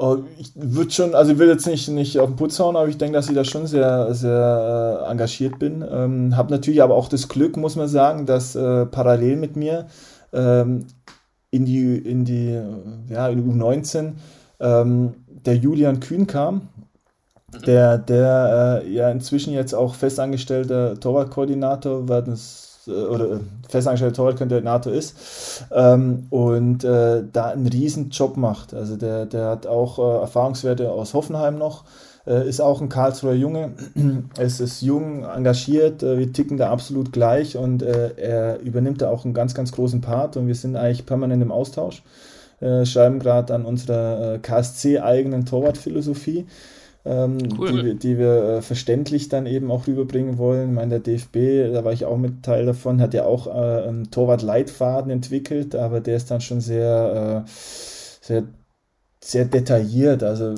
Oh, 0.00 0.18
ich 0.38 0.52
würde 0.54 0.92
schon, 0.92 1.16
also 1.16 1.32
ich 1.32 1.38
will 1.38 1.48
jetzt 1.48 1.66
nicht, 1.66 1.88
nicht 1.88 2.20
auf 2.20 2.30
den 2.30 2.36
Putz 2.36 2.60
hauen, 2.60 2.76
aber 2.76 2.86
ich 2.86 2.98
denke, 2.98 3.14
dass 3.14 3.28
ich 3.28 3.34
da 3.34 3.42
schon 3.44 3.66
sehr, 3.66 4.14
sehr 4.14 5.02
äh, 5.04 5.10
engagiert 5.10 5.58
bin. 5.58 5.84
Ähm, 5.90 6.36
habe 6.36 6.52
natürlich 6.52 6.82
aber 6.82 6.94
auch 6.94 7.08
das 7.08 7.28
Glück, 7.28 7.56
muss 7.56 7.74
man 7.74 7.88
sagen, 7.88 8.24
dass 8.24 8.54
äh, 8.54 8.86
parallel 8.86 9.34
mit 9.34 9.56
mir 9.56 9.88
ähm, 10.32 10.86
in 11.50 11.64
die, 11.64 11.96
in 11.96 12.24
die, 12.24 12.60
ja, 13.08 13.28
in 13.28 13.60
U19 13.60 14.12
ähm, 14.60 15.14
der 15.44 15.56
Julian 15.56 15.98
Kühn 15.98 16.28
kam, 16.28 16.68
der, 17.66 17.98
der 17.98 18.82
äh, 18.84 18.92
ja 18.92 19.10
inzwischen 19.10 19.52
jetzt 19.52 19.74
auch 19.74 19.96
festangestellter 19.96 21.00
Torwartkoordinator 21.00 22.08
war, 22.08 22.22
das 22.22 22.67
äh, 22.88 22.92
oder 22.92 23.32
äh, 23.32 23.38
festangestellter 23.68 24.16
Torwartkandidat 24.16 24.86
ist 24.86 25.64
ähm, 25.70 26.26
und 26.30 26.84
äh, 26.84 27.22
da 27.32 27.46
einen 27.46 27.66
riesen 27.66 28.10
Job 28.10 28.36
macht. 28.36 28.74
Also 28.74 28.96
der, 28.96 29.26
der 29.26 29.46
hat 29.46 29.66
auch 29.66 29.98
äh, 29.98 30.20
Erfahrungswerte 30.22 30.90
aus 30.90 31.14
Hoffenheim 31.14 31.58
noch, 31.58 31.84
äh, 32.26 32.48
ist 32.48 32.60
auch 32.60 32.80
ein 32.80 32.88
Karlsruher 32.88 33.34
Junge, 33.34 33.72
es 34.38 34.60
ist 34.60 34.80
jung, 34.80 35.24
engagiert, 35.24 36.02
äh, 36.02 36.18
wir 36.18 36.32
ticken 36.32 36.56
da 36.56 36.70
absolut 36.70 37.12
gleich 37.12 37.56
und 37.56 37.82
er 37.82 38.58
übernimmt 38.60 39.02
da 39.02 39.10
auch 39.10 39.24
einen 39.24 39.34
ganz, 39.34 39.54
ganz 39.54 39.72
großen 39.72 40.00
Part 40.00 40.36
und 40.36 40.46
wir 40.46 40.54
sind 40.54 40.76
eigentlich 40.76 41.06
permanent 41.06 41.42
im 41.42 41.52
Austausch. 41.52 42.02
schreiben 42.84 43.20
gerade 43.20 43.54
an 43.54 43.64
unserer 43.64 44.38
KSC-eigenen 44.38 45.44
Torwartphilosophie 45.46 46.46
ähm, 47.08 47.38
cool. 47.58 47.82
die, 47.82 47.94
die, 47.94 48.18
wir 48.18 48.42
äh, 48.42 48.62
verständlich 48.62 49.28
dann 49.28 49.46
eben 49.46 49.70
auch 49.70 49.86
rüberbringen 49.86 50.38
wollen. 50.38 50.70
Ich 50.70 50.74
meine, 50.74 51.00
der 51.00 51.00
DFB, 51.00 51.72
da 51.72 51.84
war 51.84 51.92
ich 51.92 52.04
auch 52.04 52.18
mit 52.18 52.42
Teil 52.42 52.66
davon, 52.66 53.00
hat 53.00 53.14
ja 53.14 53.24
auch 53.24 53.46
äh, 53.46 53.88
einen 53.88 54.10
Torwart-Leitfaden 54.10 55.10
entwickelt, 55.10 55.74
aber 55.74 56.00
der 56.00 56.16
ist 56.16 56.30
dann 56.30 56.40
schon 56.40 56.60
sehr, 56.60 57.44
äh, 57.46 57.50
sehr 58.20 58.44
sehr 59.20 59.46
detailliert. 59.46 60.22
Also 60.22 60.54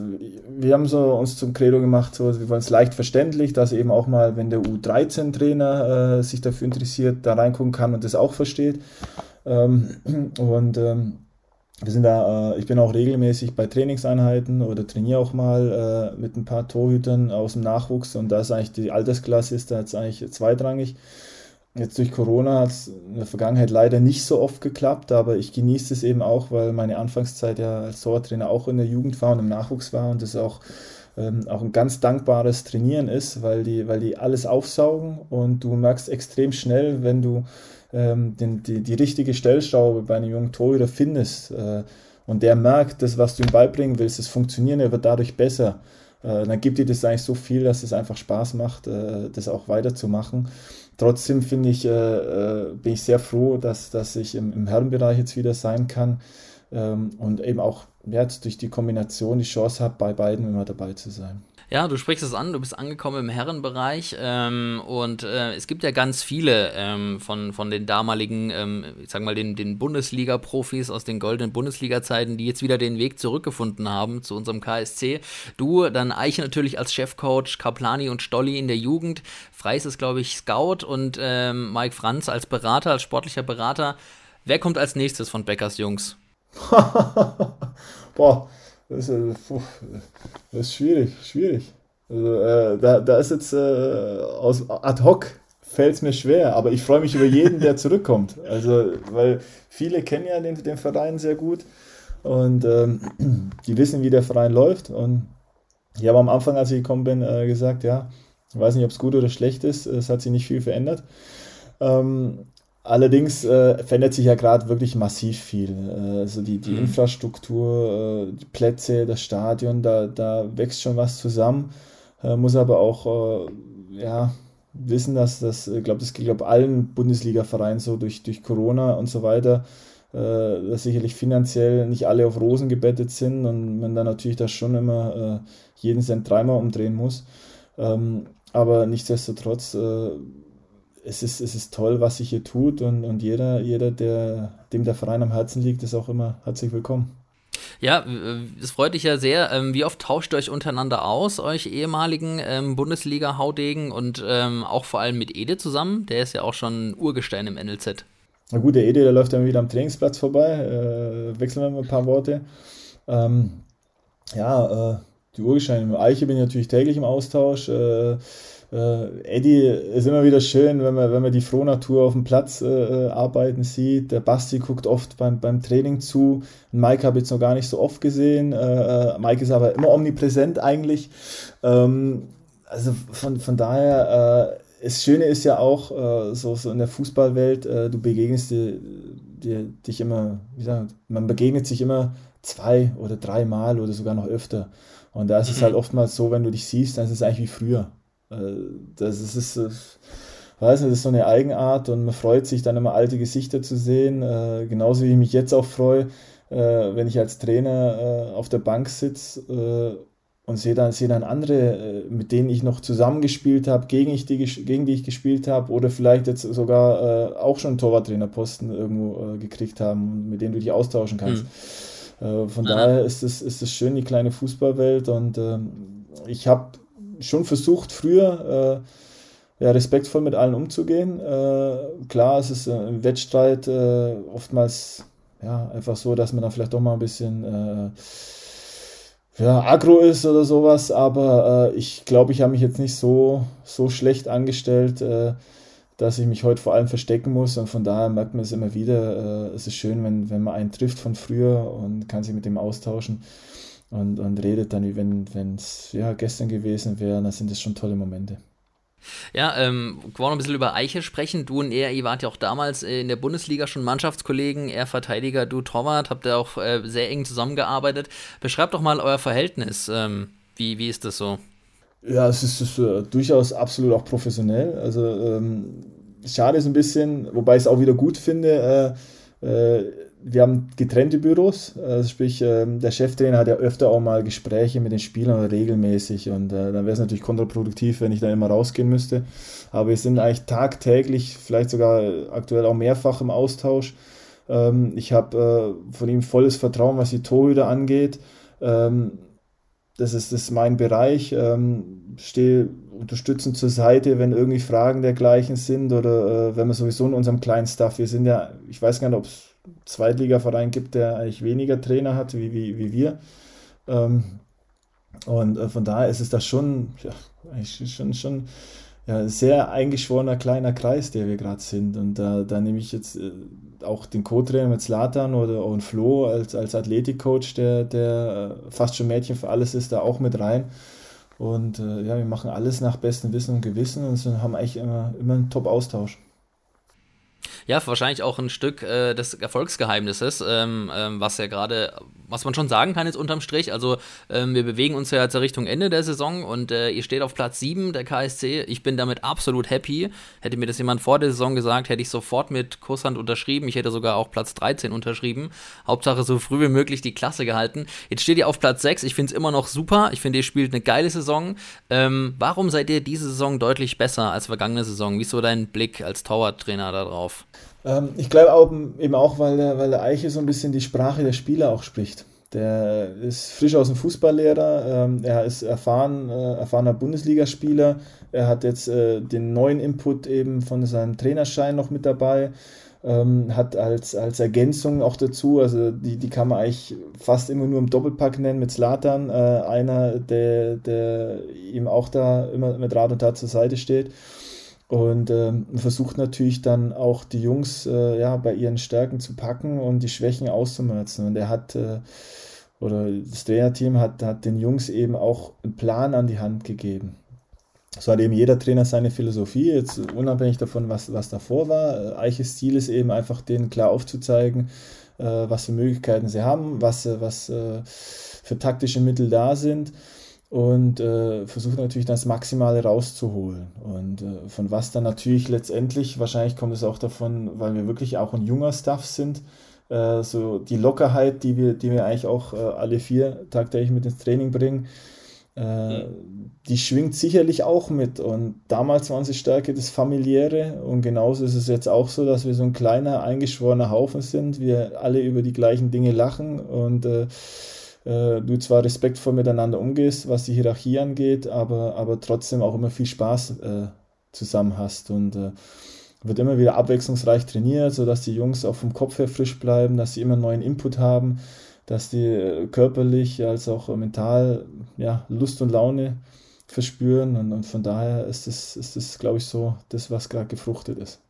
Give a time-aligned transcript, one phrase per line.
[0.49, 3.91] wir haben so uns zum Credo gemacht, so, wir wollen es leicht verständlich, dass eben
[3.91, 8.35] auch mal, wenn der U13-Trainer äh, sich dafür interessiert, da reingucken kann und das auch
[8.35, 8.81] versteht.
[9.47, 9.97] Ähm,
[10.39, 11.19] und ähm,
[11.83, 16.21] wir sind da, äh, ich bin auch regelmäßig bei Trainingseinheiten oder trainiere auch mal äh,
[16.21, 19.81] mit ein paar Torhütern aus dem Nachwuchs und da ist eigentlich die Altersklasse ist da
[19.81, 20.97] jetzt eigentlich zweitrangig.
[21.77, 25.53] Jetzt durch Corona hat es in der Vergangenheit leider nicht so oft geklappt, aber ich
[25.53, 29.33] genieße es eben auch, weil meine Anfangszeit ja als Tortrainer auch in der Jugend war
[29.33, 30.61] und im Nachwuchs war und das auch,
[31.17, 35.75] ähm, auch ein ganz dankbares Trainieren ist, weil die, weil die alles aufsaugen und du
[35.75, 37.45] merkst extrem schnell, wenn du
[37.93, 41.83] ähm, den, die, die richtige Stellschraube bei einem jungen Torhüter findest äh,
[42.27, 45.81] und der merkt, das, was du ihm beibringen willst, das funktioniert, er wird dadurch besser,
[46.23, 49.49] äh, dann gibt dir das eigentlich so viel, dass es einfach Spaß macht, äh, das
[49.49, 50.49] auch weiterzumachen.
[50.97, 55.19] Trotzdem finde ich, äh, äh, bin ich sehr froh, dass, dass ich im, im Herrenbereich
[55.19, 56.21] jetzt wieder sein kann
[56.73, 60.93] ähm, und eben auch jetzt durch die Kombination die Chance habe, bei beiden immer dabei
[60.95, 61.43] zu sein.
[61.73, 65.85] Ja, du sprichst es an, du bist angekommen im Herrenbereich ähm, und äh, es gibt
[65.85, 70.91] ja ganz viele ähm, von, von den damaligen, ähm, ich sag mal, den, den Bundesliga-Profis
[70.91, 75.21] aus den goldenen Bundesliga-Zeiten, die jetzt wieder den Weg zurückgefunden haben zu unserem KSC.
[75.59, 80.21] Du, dann Eiche natürlich als Chefcoach, Kaplani und Stolli in der Jugend, Freis ist, glaube
[80.23, 83.97] ich, Scout und ähm, Mike Franz als Berater, als sportlicher Berater.
[84.45, 86.17] Wer kommt als nächstes von Beckers Jungs?
[88.15, 88.49] Boah,
[88.89, 89.39] das ist,
[90.53, 91.73] das ist schwierig, schwierig.
[92.09, 95.27] Also, äh, da, da ist jetzt äh, aus ad hoc
[95.63, 98.37] fällt es mir schwer, aber ich freue mich über jeden, der zurückkommt.
[98.49, 101.65] Also, weil viele kennen ja den, den Verein sehr gut
[102.23, 103.01] und ähm,
[103.67, 104.91] die wissen, wie der Verein läuft.
[104.91, 105.29] Und
[105.99, 108.11] ich habe am Anfang, als ich gekommen bin, äh, gesagt, ja,
[108.53, 111.05] ich weiß nicht, ob es gut oder schlecht ist, es hat sich nicht viel verändert.
[111.79, 112.47] Ähm,
[112.83, 115.71] allerdings äh, verändert sich ja gerade wirklich massiv viel.
[115.71, 116.79] Äh, also die, die mhm.
[116.81, 121.71] Infrastruktur, äh, die Plätze, das Stadion, da, da wächst schon was zusammen.
[122.23, 123.51] Äh, muss aber auch, äh,
[124.03, 124.33] ja,
[124.73, 129.07] wissen, dass das, ich glaube, das geht glaub, allen Bundesliga-Vereinen so durch, durch Corona und
[129.07, 129.65] so weiter,
[130.13, 134.49] äh, dass sicherlich finanziell nicht alle auf Rosen gebettet sind und man dann natürlich da
[134.49, 137.25] schon immer äh, jeden Cent dreimal umdrehen muss.
[137.79, 140.11] Ähm, aber nichtsdestotrotz, äh,
[141.05, 144.85] es, ist, es ist toll, was sich hier tut und, und jeder, jeder der, dem
[144.85, 147.11] der Verein am Herzen liegt, ist auch immer herzlich willkommen.
[147.81, 148.05] Ja,
[148.63, 149.51] es freut dich ja sehr.
[149.53, 154.85] Ähm, wie oft tauscht ihr euch untereinander aus, euch ehemaligen ähm, Bundesliga-Haudegen und ähm, auch
[154.85, 156.07] vor allem mit Ede zusammen?
[156.07, 158.05] Der ist ja auch schon Urgestein im NLZ.
[158.53, 160.53] Na gut, der Ede, der läuft dann wieder am Trainingsplatz vorbei.
[160.53, 162.43] Äh, wechseln wir mal ein paar Worte.
[163.09, 163.51] Ähm,
[164.35, 164.99] ja, äh,
[165.37, 165.87] die Urgesteine.
[165.87, 167.69] Mit Eiche bin ich natürlich täglich im Austausch.
[167.69, 168.19] Äh,
[168.73, 172.63] äh, Eddie ist immer wieder schön, wenn man, wenn man die Frohnatur auf dem Platz
[172.63, 174.13] äh, arbeiten sieht.
[174.13, 176.43] Der Basti guckt oft beim, beim Training zu.
[176.71, 178.53] Mike habe ich jetzt noch gar nicht so oft gesehen.
[178.53, 181.11] Äh, äh, Mike ist aber immer omnipräsent eigentlich.
[181.65, 182.29] Ähm,
[182.65, 186.89] also von, von daher, äh, das Schöne ist ja auch, äh, so, so in der
[186.89, 188.79] Fußballwelt, du begegnest dir,
[189.43, 194.27] dir, dich immer, wie gesagt, man begegnet sich immer zwei oder dreimal oder sogar noch
[194.27, 194.71] öfter.
[195.13, 195.65] Und da ist es mhm.
[195.65, 197.91] halt oftmals so, wenn du dich siehst, dann ist es eigentlich wie früher.
[198.31, 198.37] Äh,
[198.97, 199.99] das ist, ist, ist
[200.61, 203.63] weiß nicht, das ist so eine Eigenart und man freut sich dann immer alte Gesichter
[203.63, 204.23] zu sehen.
[204.23, 206.09] Äh, genauso wie ich mich jetzt auch freue,
[206.51, 210.05] äh, wenn ich als Trainer äh, auf der Bank sitze äh,
[210.47, 214.27] und sehe dann, sehe dann andere, äh, mit denen ich noch zusammengespielt habe, gegen, ich
[214.27, 219.81] die, gegen die ich gespielt habe oder vielleicht jetzt sogar auch schon Torwarttrainerposten irgendwo gekriegt
[219.81, 221.45] haben, mit denen du dich austauschen kannst.
[222.21, 222.51] Mhm.
[222.51, 222.75] von ja.
[222.77, 226.73] daher ist es, ist es schön, die kleine Fußballwelt und ähm, ich habe
[227.21, 228.83] schon versucht, früher
[229.61, 231.21] äh, ja, respektvoll mit allen umzugehen.
[231.21, 231.77] Äh,
[232.09, 235.05] klar, es ist äh, im Wettstreit äh, oftmals
[235.43, 240.27] ja, einfach so, dass man dann vielleicht doch mal ein bisschen äh, ja, aggro ist
[240.27, 245.03] oder sowas, aber äh, ich glaube, ich habe mich jetzt nicht so, so schlecht angestellt,
[245.97, 248.75] dass ich mich heute vor allem verstecken muss und von daher merkt man es immer
[248.75, 249.53] wieder.
[249.55, 252.59] es ist schön, wenn, wenn man einen trifft von früher und kann sich mit dem
[252.59, 253.23] austauschen
[253.91, 257.75] und, und redet dann, wie wenn es ja, gestern gewesen wäre, dann sind das schon
[257.75, 258.39] tolle Momente.
[259.33, 261.47] Ja, ähm, wollen wir noch ein bisschen über Eiche sprechen.
[261.47, 265.47] Du und er, ihr wart ja auch damals in der Bundesliga schon Mannschaftskollegen, er Verteidiger,
[265.47, 268.09] du Torwart, habt ihr auch äh, sehr eng zusammengearbeitet.
[268.41, 269.91] Beschreibt doch mal euer Verhältnis.
[269.93, 271.39] Ähm, wie, wie ist das so?
[272.03, 274.79] Ja, es ist, ist uh, durchaus absolut auch professionell.
[274.79, 275.85] Also ähm,
[276.27, 278.97] schade ist ein bisschen, wobei ich es auch wieder gut finde,
[279.43, 279.93] äh, äh,
[280.23, 284.81] wir haben getrennte Büros, also sprich, ähm, der Cheftrainer hat ja öfter auch mal Gespräche
[284.81, 288.49] mit den Spielern regelmäßig und äh, dann wäre es natürlich kontraproduktiv, wenn ich da immer
[288.49, 289.25] rausgehen müsste.
[289.71, 293.95] Aber wir sind eigentlich tagtäglich, vielleicht sogar aktuell auch mehrfach im Austausch.
[294.49, 298.21] Ähm, ich habe äh, von ihm volles Vertrauen, was die Torhüter angeht.
[298.61, 299.19] Ähm,
[299.97, 301.35] das, ist, das ist mein Bereich.
[302.17, 302.69] stehe
[303.01, 307.41] unterstützend zur Seite, wenn irgendwie Fragen dergleichen sind oder äh, wenn wir sowieso in unserem
[307.41, 309.50] kleinen Staff, wir sind ja, ich weiß gar nicht, ob es
[309.85, 313.19] Zweitligaverein gibt, der eigentlich weniger Trainer hat wie, wie, wie wir.
[313.87, 314.25] Ähm,
[315.27, 318.45] und äh, von daher ist es das schon, ja, schon, schon
[319.07, 321.97] ja, sehr eingeschworener kleiner Kreis, der wir gerade sind.
[321.97, 323.33] Und da, da nehme ich jetzt äh,
[323.83, 328.97] auch den Co-Trainer mit Slatan oder einen Flo als, als Athletikcoach, der, der äh, fast
[328.97, 330.65] schon Mädchen für alles ist, da auch mit rein.
[331.39, 335.15] Und äh, ja, wir machen alles nach bestem Wissen und Gewissen und haben eigentlich immer,
[335.19, 336.19] immer einen Top-Austausch.
[337.71, 341.95] Ja, wahrscheinlich auch ein Stück äh, des Erfolgsgeheimnisses, ähm, ähm, was ja gerade,
[342.27, 343.73] was man schon sagen kann jetzt unterm Strich.
[343.73, 343.99] Also
[344.29, 347.33] ähm, wir bewegen uns ja jetzt Richtung Ende der Saison und äh, ihr steht auf
[347.33, 348.63] Platz 7 der KSC.
[348.63, 350.11] Ich bin damit absolut happy.
[350.41, 353.69] Hätte mir das jemand vor der Saison gesagt, hätte ich sofort mit Kusshand unterschrieben.
[353.69, 355.51] Ich hätte sogar auch Platz 13 unterschrieben.
[355.87, 357.87] Hauptsache so früh wie möglich die Klasse gehalten.
[358.09, 359.05] Jetzt steht ihr auf Platz 6.
[359.05, 360.11] Ich finde es immer noch super.
[360.13, 361.55] Ich finde, ihr spielt eine geile Saison.
[361.89, 365.19] Ähm, warum seid ihr diese Saison deutlich besser als vergangene Saison?
[365.19, 367.47] Wie ist so dein Blick als Torwarttrainer darauf?
[367.85, 370.81] Ähm, ich glaube auch, eben auch, weil der, weil der Eiche so ein bisschen die
[370.81, 372.25] Sprache der Spieler auch spricht.
[372.53, 378.01] Der ist frisch aus dem Fußballlehrer, ähm, er ist erfahren, äh, erfahrener Bundesligaspieler,
[378.33, 382.51] er hat jetzt äh, den neuen Input eben von seinem Trainerschein noch mit dabei.
[383.03, 387.67] ähm, hat als, als Ergänzung auch dazu, also die, die kann man eigentlich fast immer
[387.67, 391.39] nur im Doppelpack nennen mit Slatan, äh, einer, der, der
[391.73, 394.13] ihm auch da immer mit Rat und Tat zur Seite steht.
[394.91, 399.79] Und ähm, versucht natürlich dann auch die Jungs äh, ja, bei ihren Stärken zu packen
[399.79, 401.29] und die Schwächen auszumerzen.
[401.29, 402.01] Und er hat, äh,
[402.81, 407.15] oder das Trainerteam hat, hat den Jungs eben auch einen Plan an die Hand gegeben.
[408.01, 412.19] So hat eben jeder Trainer seine Philosophie, jetzt unabhängig davon, was, was davor war.
[412.19, 414.71] Eiches Ziel ist eben einfach, denen klar aufzuzeigen,
[415.19, 419.93] äh, was für Möglichkeiten sie haben, was, äh, was äh, für taktische Mittel da sind
[420.51, 423.69] und äh, versucht natürlich das Maximale rauszuholen.
[423.83, 428.19] Und äh, von was dann natürlich letztendlich, wahrscheinlich kommt es auch davon, weil wir wirklich
[428.19, 429.43] auch ein junger Staff sind,
[429.89, 434.05] äh, so die Lockerheit, die wir, die wir eigentlich auch äh, alle vier tagtäglich mit
[434.05, 434.89] ins Training bringen,
[435.55, 436.07] äh,
[436.67, 438.19] die schwingt sicherlich auch mit.
[438.19, 440.83] Und damals war unsere Stärke das Familiäre.
[440.83, 444.59] Und genauso ist es jetzt auch so, dass wir so ein kleiner, eingeschworener Haufen sind.
[444.59, 447.07] Wir alle über die gleichen Dinge lachen und
[448.05, 452.91] äh, du zwar respektvoll miteinander umgehst, was die Hierarchie angeht, aber, aber trotzdem auch immer
[452.91, 453.87] viel Spaß äh,
[454.33, 455.11] zusammen hast.
[455.11, 455.53] Und äh,
[456.23, 460.15] wird immer wieder abwechslungsreich trainiert, sodass die Jungs auch vom Kopf her frisch bleiben, dass
[460.15, 461.41] sie immer neuen Input haben
[461.91, 466.19] dass die äh, körperlich als auch mental ja, Lust und Laune
[466.69, 467.37] verspüren.
[467.37, 470.99] Und, und von daher ist das, ist das, glaube ich, so das, was gerade gefruchtet
[470.99, 471.21] ist.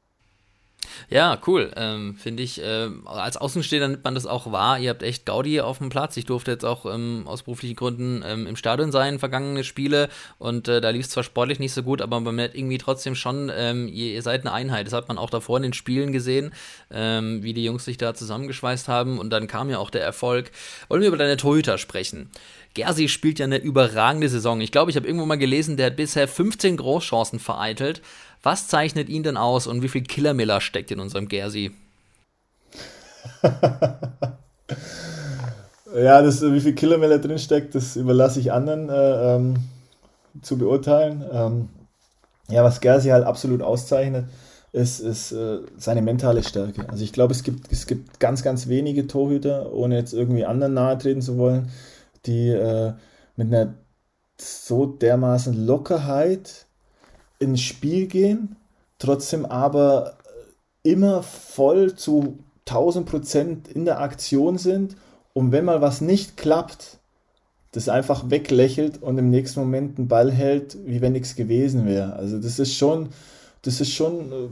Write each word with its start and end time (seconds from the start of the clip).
Ja, 1.08 1.38
cool. 1.46 1.72
Ähm, 1.76 2.16
Finde 2.16 2.42
ich, 2.42 2.60
äh, 2.60 2.88
als 3.04 3.36
Außenstehender 3.36 3.88
nimmt 3.88 4.04
man 4.04 4.14
das 4.14 4.26
auch 4.26 4.52
wahr. 4.52 4.78
Ihr 4.78 4.90
habt 4.90 5.02
echt 5.02 5.26
Gaudi 5.26 5.60
auf 5.60 5.78
dem 5.78 5.88
Platz. 5.88 6.16
Ich 6.16 6.24
durfte 6.24 6.50
jetzt 6.50 6.64
auch 6.64 6.86
ähm, 6.86 7.24
aus 7.26 7.42
beruflichen 7.42 7.76
Gründen 7.76 8.22
ähm, 8.24 8.46
im 8.46 8.56
Stadion 8.56 8.92
sein, 8.92 9.18
vergangene 9.18 9.64
Spiele. 9.64 10.08
Und 10.38 10.68
äh, 10.68 10.80
da 10.80 10.90
lief 10.90 11.06
es 11.06 11.10
zwar 11.10 11.24
sportlich 11.24 11.58
nicht 11.58 11.72
so 11.72 11.82
gut, 11.82 12.00
aber 12.02 12.20
man 12.20 12.34
merkt 12.34 12.54
irgendwie 12.54 12.78
trotzdem 12.78 13.14
schon, 13.14 13.50
ähm, 13.54 13.88
ihr, 13.88 14.12
ihr, 14.14 14.22
seid 14.22 14.42
eine 14.42 14.52
Einheit. 14.52 14.86
Das 14.86 14.94
hat 14.94 15.08
man 15.08 15.18
auch 15.18 15.30
davor 15.30 15.56
in 15.58 15.64
den 15.64 15.72
Spielen 15.72 16.12
gesehen, 16.12 16.52
ähm, 16.90 17.42
wie 17.42 17.54
die 17.54 17.64
Jungs 17.64 17.84
sich 17.84 17.96
da 17.96 18.14
zusammengeschweißt 18.14 18.88
haben. 18.88 19.18
Und 19.18 19.30
dann 19.30 19.46
kam 19.46 19.70
ja 19.70 19.78
auch 19.78 19.90
der 19.90 20.02
Erfolg. 20.02 20.50
Wollen 20.88 21.02
wir 21.02 21.08
über 21.08 21.16
deine 21.16 21.36
Torhüter 21.36 21.78
sprechen? 21.78 22.30
Gersi 22.74 23.08
spielt 23.08 23.40
ja 23.40 23.46
eine 23.46 23.58
überragende 23.58 24.28
Saison. 24.28 24.60
Ich 24.60 24.70
glaube, 24.70 24.90
ich 24.92 24.96
habe 24.96 25.06
irgendwo 25.06 25.26
mal 25.26 25.38
gelesen, 25.38 25.76
der 25.76 25.86
hat 25.86 25.96
bisher 25.96 26.28
15 26.28 26.76
Großchancen 26.76 27.40
vereitelt. 27.40 28.00
Was 28.42 28.68
zeichnet 28.68 29.08
ihn 29.08 29.22
denn 29.22 29.36
aus 29.36 29.66
und 29.66 29.82
wie 29.82 29.88
viel 29.88 30.02
Killermiller 30.02 30.60
steckt 30.60 30.90
in 30.90 31.00
unserem 31.00 31.28
Gersi? 31.28 31.72
ja, 35.94 36.22
das, 36.22 36.40
wie 36.42 36.60
viel 36.60 36.74
Killermiller 36.74 37.18
drin 37.18 37.38
steckt, 37.38 37.74
das 37.74 37.96
überlasse 37.96 38.40
ich 38.40 38.52
anderen 38.52 38.88
äh, 38.88 39.36
ähm, 39.36 39.56
zu 40.40 40.56
beurteilen. 40.56 41.24
Ähm, 41.30 41.68
ja, 42.48 42.64
was 42.64 42.80
Gersi 42.80 43.10
halt 43.10 43.24
absolut 43.24 43.62
auszeichnet, 43.62 44.24
ist, 44.72 45.00
ist 45.00 45.32
äh, 45.32 45.58
seine 45.76 46.02
mentale 46.02 46.42
Stärke. 46.42 46.88
Also 46.88 47.04
ich 47.04 47.12
glaube, 47.12 47.32
es 47.32 47.42
gibt, 47.42 47.70
es 47.72 47.86
gibt 47.86 48.20
ganz, 48.20 48.42
ganz 48.42 48.68
wenige 48.68 49.06
Torhüter, 49.06 49.72
ohne 49.72 49.96
jetzt 49.96 50.14
irgendwie 50.14 50.44
anderen 50.44 50.74
nahe 50.74 50.96
treten 50.96 51.22
zu 51.22 51.36
wollen, 51.38 51.70
die 52.26 52.48
äh, 52.48 52.92
mit 53.36 53.48
einer 53.48 53.74
so 54.38 54.86
dermaßen 54.86 55.66
Lockerheit 55.66 56.66
ins 57.40 57.60
Spiel 57.60 58.06
gehen, 58.06 58.54
trotzdem 58.98 59.44
aber 59.44 60.16
immer 60.84 61.22
voll 61.22 61.96
zu 61.96 62.38
1000 62.68 63.06
Prozent 63.06 63.68
in 63.68 63.84
der 63.84 64.00
Aktion 64.00 64.58
sind 64.58 64.96
und 65.32 65.50
wenn 65.50 65.64
mal 65.64 65.80
was 65.80 66.00
nicht 66.00 66.36
klappt, 66.36 66.98
das 67.72 67.88
einfach 67.88 68.30
weglächelt 68.30 69.02
und 69.02 69.18
im 69.18 69.30
nächsten 69.30 69.60
Moment 69.60 69.98
einen 69.98 70.08
Ball 70.08 70.30
hält, 70.30 70.76
wie 70.86 71.00
wenn 71.00 71.12
nichts 71.12 71.36
gewesen 71.36 71.86
wäre. 71.86 72.14
Also 72.14 72.38
das 72.38 72.58
ist 72.58 72.76
schon, 72.76 73.10
das 73.62 73.80
ist 73.80 73.92
schon, 73.92 74.32
äh, 74.32 74.48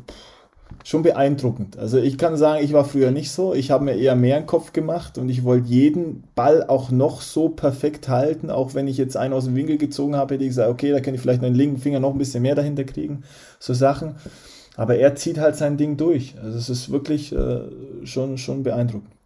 schon 0.85 1.03
beeindruckend. 1.03 1.79
Also 1.79 1.99
ich 1.99 2.19
kann 2.19 2.37
sagen, 2.37 2.65
ich 2.65 2.73
war 2.73 2.85
früher 2.85 3.11
nicht 3.11 3.31
so. 3.31 3.55
Ich 3.55 3.71
habe 3.71 3.85
mir 3.85 3.95
eher 3.95 4.17
mehr 4.17 4.37
einen 4.37 4.47
Kopf 4.47 4.73
gemacht 4.73 5.19
und 5.19 5.29
ich 5.29 5.45
wollte 5.45 5.69
jeden 5.69 6.25
Ball 6.35 6.65
auch 6.67 6.91
noch 6.91 7.21
so 7.21 7.49
perfekt 7.49 8.09
halten. 8.09 8.51
Auch 8.51 8.75
wenn 8.75 8.89
ich 8.89 8.97
jetzt 8.97 9.17
einen 9.17 9.35
aus 9.35 9.45
dem 9.45 9.57
Winkel 9.57 9.79
gezogen 9.79 10.17
habe, 10.17 10.35
hätte 10.35 10.45
ich 10.45 10.51
gesagt, 10.51 10.71
okay, 10.71 10.91
da 10.91 11.01
kann 11.01 11.15
ich 11.15 11.21
vielleicht 11.21 11.43
meinen 11.43 11.55
linken 11.55 11.79
Finger 11.79 12.01
noch 12.01 12.13
ein 12.13 12.19
bisschen 12.19 12.43
mehr 12.43 12.55
dahinter 12.55 12.85
kriegen. 12.85 13.23
So 13.59 13.75
Sachen. 13.75 14.15
Aber 14.77 14.97
er 14.97 15.17
zieht 15.17 15.39
halt 15.39 15.57
sein 15.57 15.77
Ding 15.77 15.97
durch. 15.97 16.37
Also 16.43 16.57
es 16.57 16.71
ist 16.71 16.91
wirklich 16.91 17.33
äh, 17.35 17.61
schon, 18.05 18.39
schon 18.39 18.63
beeindruckend. 18.63 19.18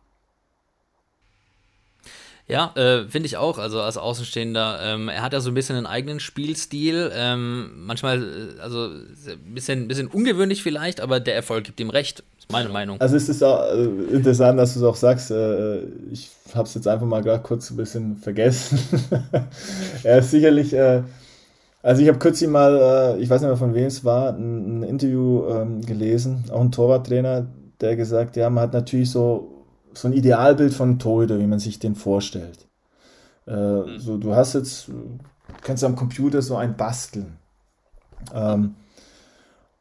Ja, 2.53 2.73
äh, 2.77 3.09
finde 3.09 3.27
ich 3.27 3.39
auch. 3.39 3.57
Also 3.57 3.81
als 3.81 3.97
Außenstehender, 3.97 4.79
ähm, 4.83 5.09
er 5.09 5.23
hat 5.23 5.33
ja 5.33 5.41
so 5.41 5.51
ein 5.51 5.55
bisschen 5.55 5.77
einen 5.77 5.87
eigenen 5.87 6.21
Spielstil. 6.21 7.11
Ähm, 7.15 7.71
manchmal, 7.87 8.23
äh, 8.23 8.61
also 8.61 8.89
ein 8.89 9.55
bisschen, 9.55 9.89
bisschen 9.89 10.07
ungewöhnlich 10.07 10.63
vielleicht, 10.63 11.01
aber 11.01 11.19
der 11.19 11.35
Erfolg 11.35 11.65
gibt 11.65 11.81
ihm 11.81 11.89
recht. 11.89 12.23
Ist 12.39 12.53
meine 12.53 12.69
Meinung. 12.69 13.01
Also 13.01 13.17
es 13.17 13.31
ist 13.31 13.43
auch 13.43 13.65
äh, 13.73 13.85
interessant, 14.15 14.59
dass 14.59 14.75
du 14.75 14.81
es 14.81 14.85
auch 14.85 14.97
sagst. 14.97 15.31
Äh, 15.31 15.79
ich 16.13 16.31
habe 16.55 16.69
es 16.69 16.75
jetzt 16.75 16.87
einfach 16.87 17.07
mal 17.07 17.23
gerade 17.23 17.43
kurz 17.43 17.71
ein 17.71 17.79
bisschen 17.79 18.19
vergessen. 18.19 18.79
er 20.03 20.19
ist 20.19 20.31
sicherlich. 20.31 20.75
Äh, 20.75 21.05
also 21.83 22.03
ich 22.03 22.09
habe 22.09 22.19
kürzlich 22.19 22.51
mal, 22.51 23.17
äh, 23.17 23.23
ich 23.23 23.31
weiß 23.31 23.41
nicht 23.41 23.49
mehr 23.49 23.57
von 23.57 23.75
wem 23.75 23.87
es 23.87 24.05
war, 24.05 24.37
ein, 24.37 24.83
Interview 24.83 25.49
ähm, 25.49 25.81
gelesen, 25.81 26.45
auch 26.53 26.61
ein 26.61 26.71
Torwarttrainer, 26.71 27.47
der 27.81 27.97
gesagt, 27.97 28.37
ja, 28.37 28.51
man 28.51 28.65
hat 28.65 28.73
natürlich 28.75 29.11
so 29.11 29.52
so 29.95 30.09
ein 30.09 30.15
Idealbild 30.15 30.75
von 30.75 30.99
Torhüter, 30.99 31.39
wie 31.39 31.47
man 31.47 31.59
sich 31.59 31.79
den 31.79 31.95
vorstellt. 31.95 32.67
Äh, 33.47 33.53
mhm. 33.53 33.99
so, 33.99 34.19
du 34.19 34.35
hast 34.35 34.55
jetzt, 34.55 34.91
kannst 35.63 35.85
am 35.85 35.97
Computer 35.97 36.43
so 36.43 36.57
ein 36.57 36.77
basteln. 36.77 37.37
Ähm, 38.35 38.75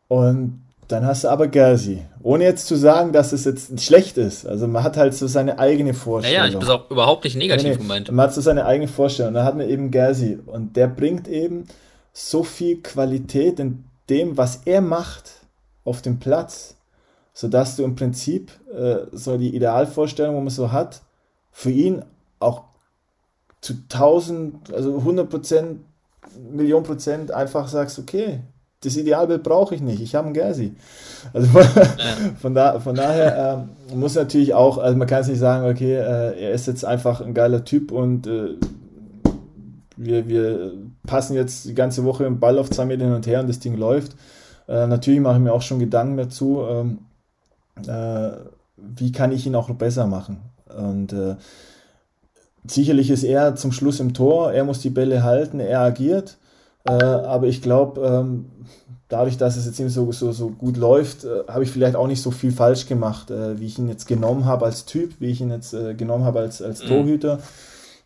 und 0.08 0.62
dann 0.88 1.06
hast 1.06 1.24
du 1.24 1.30
aber 1.30 1.48
Gersi. 1.48 2.04
Ohne 2.22 2.44
jetzt 2.44 2.68
zu 2.68 2.76
sagen, 2.76 3.14
dass 3.14 3.32
es 3.32 3.46
jetzt 3.46 3.80
schlecht 3.82 4.18
ist. 4.18 4.46
Also 4.46 4.68
man 4.68 4.84
hat 4.84 4.98
halt 4.98 5.14
so 5.14 5.28
seine 5.28 5.58
eigene 5.58 5.94
Vorstellung. 5.94 6.38
Ja, 6.38 6.46
ja, 6.46 6.52
ich 6.52 6.60
bin 6.60 6.68
auch 6.68 6.92
überhaupt 6.92 7.24
nicht 7.24 7.38
negativ 7.38 7.70
nee, 7.70 7.76
gemeint. 7.78 8.12
Man 8.12 8.26
hat 8.26 8.34
so 8.34 8.42
seine 8.42 8.66
eigene 8.66 8.90
Vorstellung. 8.90 9.30
Und 9.30 9.36
dann 9.36 9.46
hat 9.46 9.56
man 9.56 9.70
eben 9.70 9.90
Gersi. 9.90 10.40
Und 10.46 10.76
der 10.76 10.88
bringt 10.88 11.28
eben 11.28 11.66
so 12.12 12.44
viel 12.44 12.82
Qualität 12.82 13.60
in 13.60 13.86
dem, 14.10 14.38
was 14.38 14.64
er 14.66 14.82
macht, 14.82 15.32
auf 15.86 16.02
dem 16.02 16.20
Platz 16.20 16.76
sodass 17.34 17.76
du 17.76 17.84
im 17.84 17.96
Prinzip 17.96 18.52
äh, 18.74 19.08
so 19.12 19.38
die 19.38 19.56
Idealvorstellung, 19.56 20.36
wo 20.36 20.40
man 20.40 20.50
so 20.50 20.72
hat, 20.72 21.02
für 21.52 21.72
ihn 21.72 22.04
auch 22.40 22.64
zu 23.62 23.74
1000, 23.92 24.74
also 24.74 24.98
100 24.98 25.30
Prozent, 25.30 25.80
Million 26.52 26.84
Prozent 26.84 27.32
einfach 27.32 27.68
sagst, 27.68 28.00
okay, 28.00 28.42
das 28.84 28.98
Idealbild 28.98 29.44
brauche 29.44 29.76
ich 29.76 29.82
nicht, 29.82 30.02
ich 30.02 30.16
habe 30.16 30.26
einen 30.26 30.34
Gersi. 30.34 30.74
Also 31.34 31.48
von, 31.48 31.64
von, 32.42 32.56
da, 32.56 32.80
von 32.80 32.96
daher 32.96 33.68
äh, 33.92 33.96
muss 33.96 34.16
natürlich 34.16 34.54
auch, 34.54 34.80
also 34.80 34.98
man 34.98 35.08
kann 35.08 35.22
es 35.22 35.28
nicht 35.28 35.40
sagen, 35.40 35.70
okay, 35.70 35.96
äh, 35.96 36.42
er 36.42 36.52
ist 36.52 36.66
jetzt 36.68 36.84
einfach 36.84 37.22
ein 37.22 37.34
geiler 37.34 37.64
Typ 37.64 37.92
und 37.92 38.26
äh, 38.26 38.56
wir, 39.98 40.28
wir 40.28 40.74
passen 41.06 41.36
jetzt 41.36 41.66
die 41.66 41.76
ganze 41.76 42.04
Woche 42.06 42.26
im 42.26 42.40
Ball 42.40 42.58
auf 42.58 42.72
zwei 42.72 42.86
Meter 42.86 43.06
hin 43.06 43.14
und 43.14 43.28
her 43.28 43.42
und 43.42 43.48
das 43.48 43.60
Ding 43.60 43.78
läuft. 43.78 44.16
Äh, 44.68 44.88
natürlich 44.88 45.20
mache 45.20 45.36
ich 45.36 45.44
mir 45.44 45.54
auch 45.54 45.62
schon 45.62 45.80
Gedanken 45.80 46.18
dazu, 46.18 46.64
ähm, 46.68 47.00
äh, 47.88 48.32
wie 48.78 49.12
kann 49.12 49.32
ich 49.32 49.46
ihn 49.46 49.56
auch 49.56 49.70
besser 49.72 50.08
machen. 50.08 50.42
Und 50.76 51.14
äh, 51.14 51.36
sicherlich 52.66 53.10
ist 53.10 53.24
er 53.24 53.56
zum 53.56 53.72
Schluss 53.72 54.00
im 54.00 54.14
Tor, 54.14 54.52
er 54.52 54.64
muss 54.64 54.80
die 54.80 54.90
Bälle 54.90 55.24
halten, 55.24 55.60
er 55.60 55.82
agiert. 55.82 56.38
Äh, 56.84 56.92
aber 56.94 57.48
ich 57.48 57.62
glaube, 57.62 58.02
ähm, 58.02 58.46
dadurch, 59.08 59.38
dass 59.38 59.58
es 59.58 59.66
jetzt 59.66 59.80
eben 59.80 59.90
so, 59.90 60.12
so, 60.12 60.32
so 60.32 60.50
gut 60.50 60.78
läuft, 60.78 61.26
äh, 61.26 61.44
habe 61.48 61.64
ich 61.64 61.72
vielleicht 61.72 61.96
auch 61.96 62.08
nicht 62.08 62.22
so 62.22 62.32
viel 62.32 62.52
falsch 62.52 62.88
gemacht, 62.88 63.30
äh, 63.30 63.60
wie 63.60 63.66
ich 63.66 63.78
ihn 63.78 63.88
jetzt 63.88 64.08
genommen 64.08 64.46
habe 64.46 64.66
als 64.66 64.86
Typ, 64.86 65.14
wie 65.20 65.28
ich 65.28 65.42
ihn 65.42 65.52
jetzt 65.52 65.74
äh, 65.74 65.94
genommen 65.94 66.26
habe 66.26 66.40
als, 66.40 66.62
als 66.62 66.84
mhm. 66.84 66.88
Torhüter, 66.88 67.40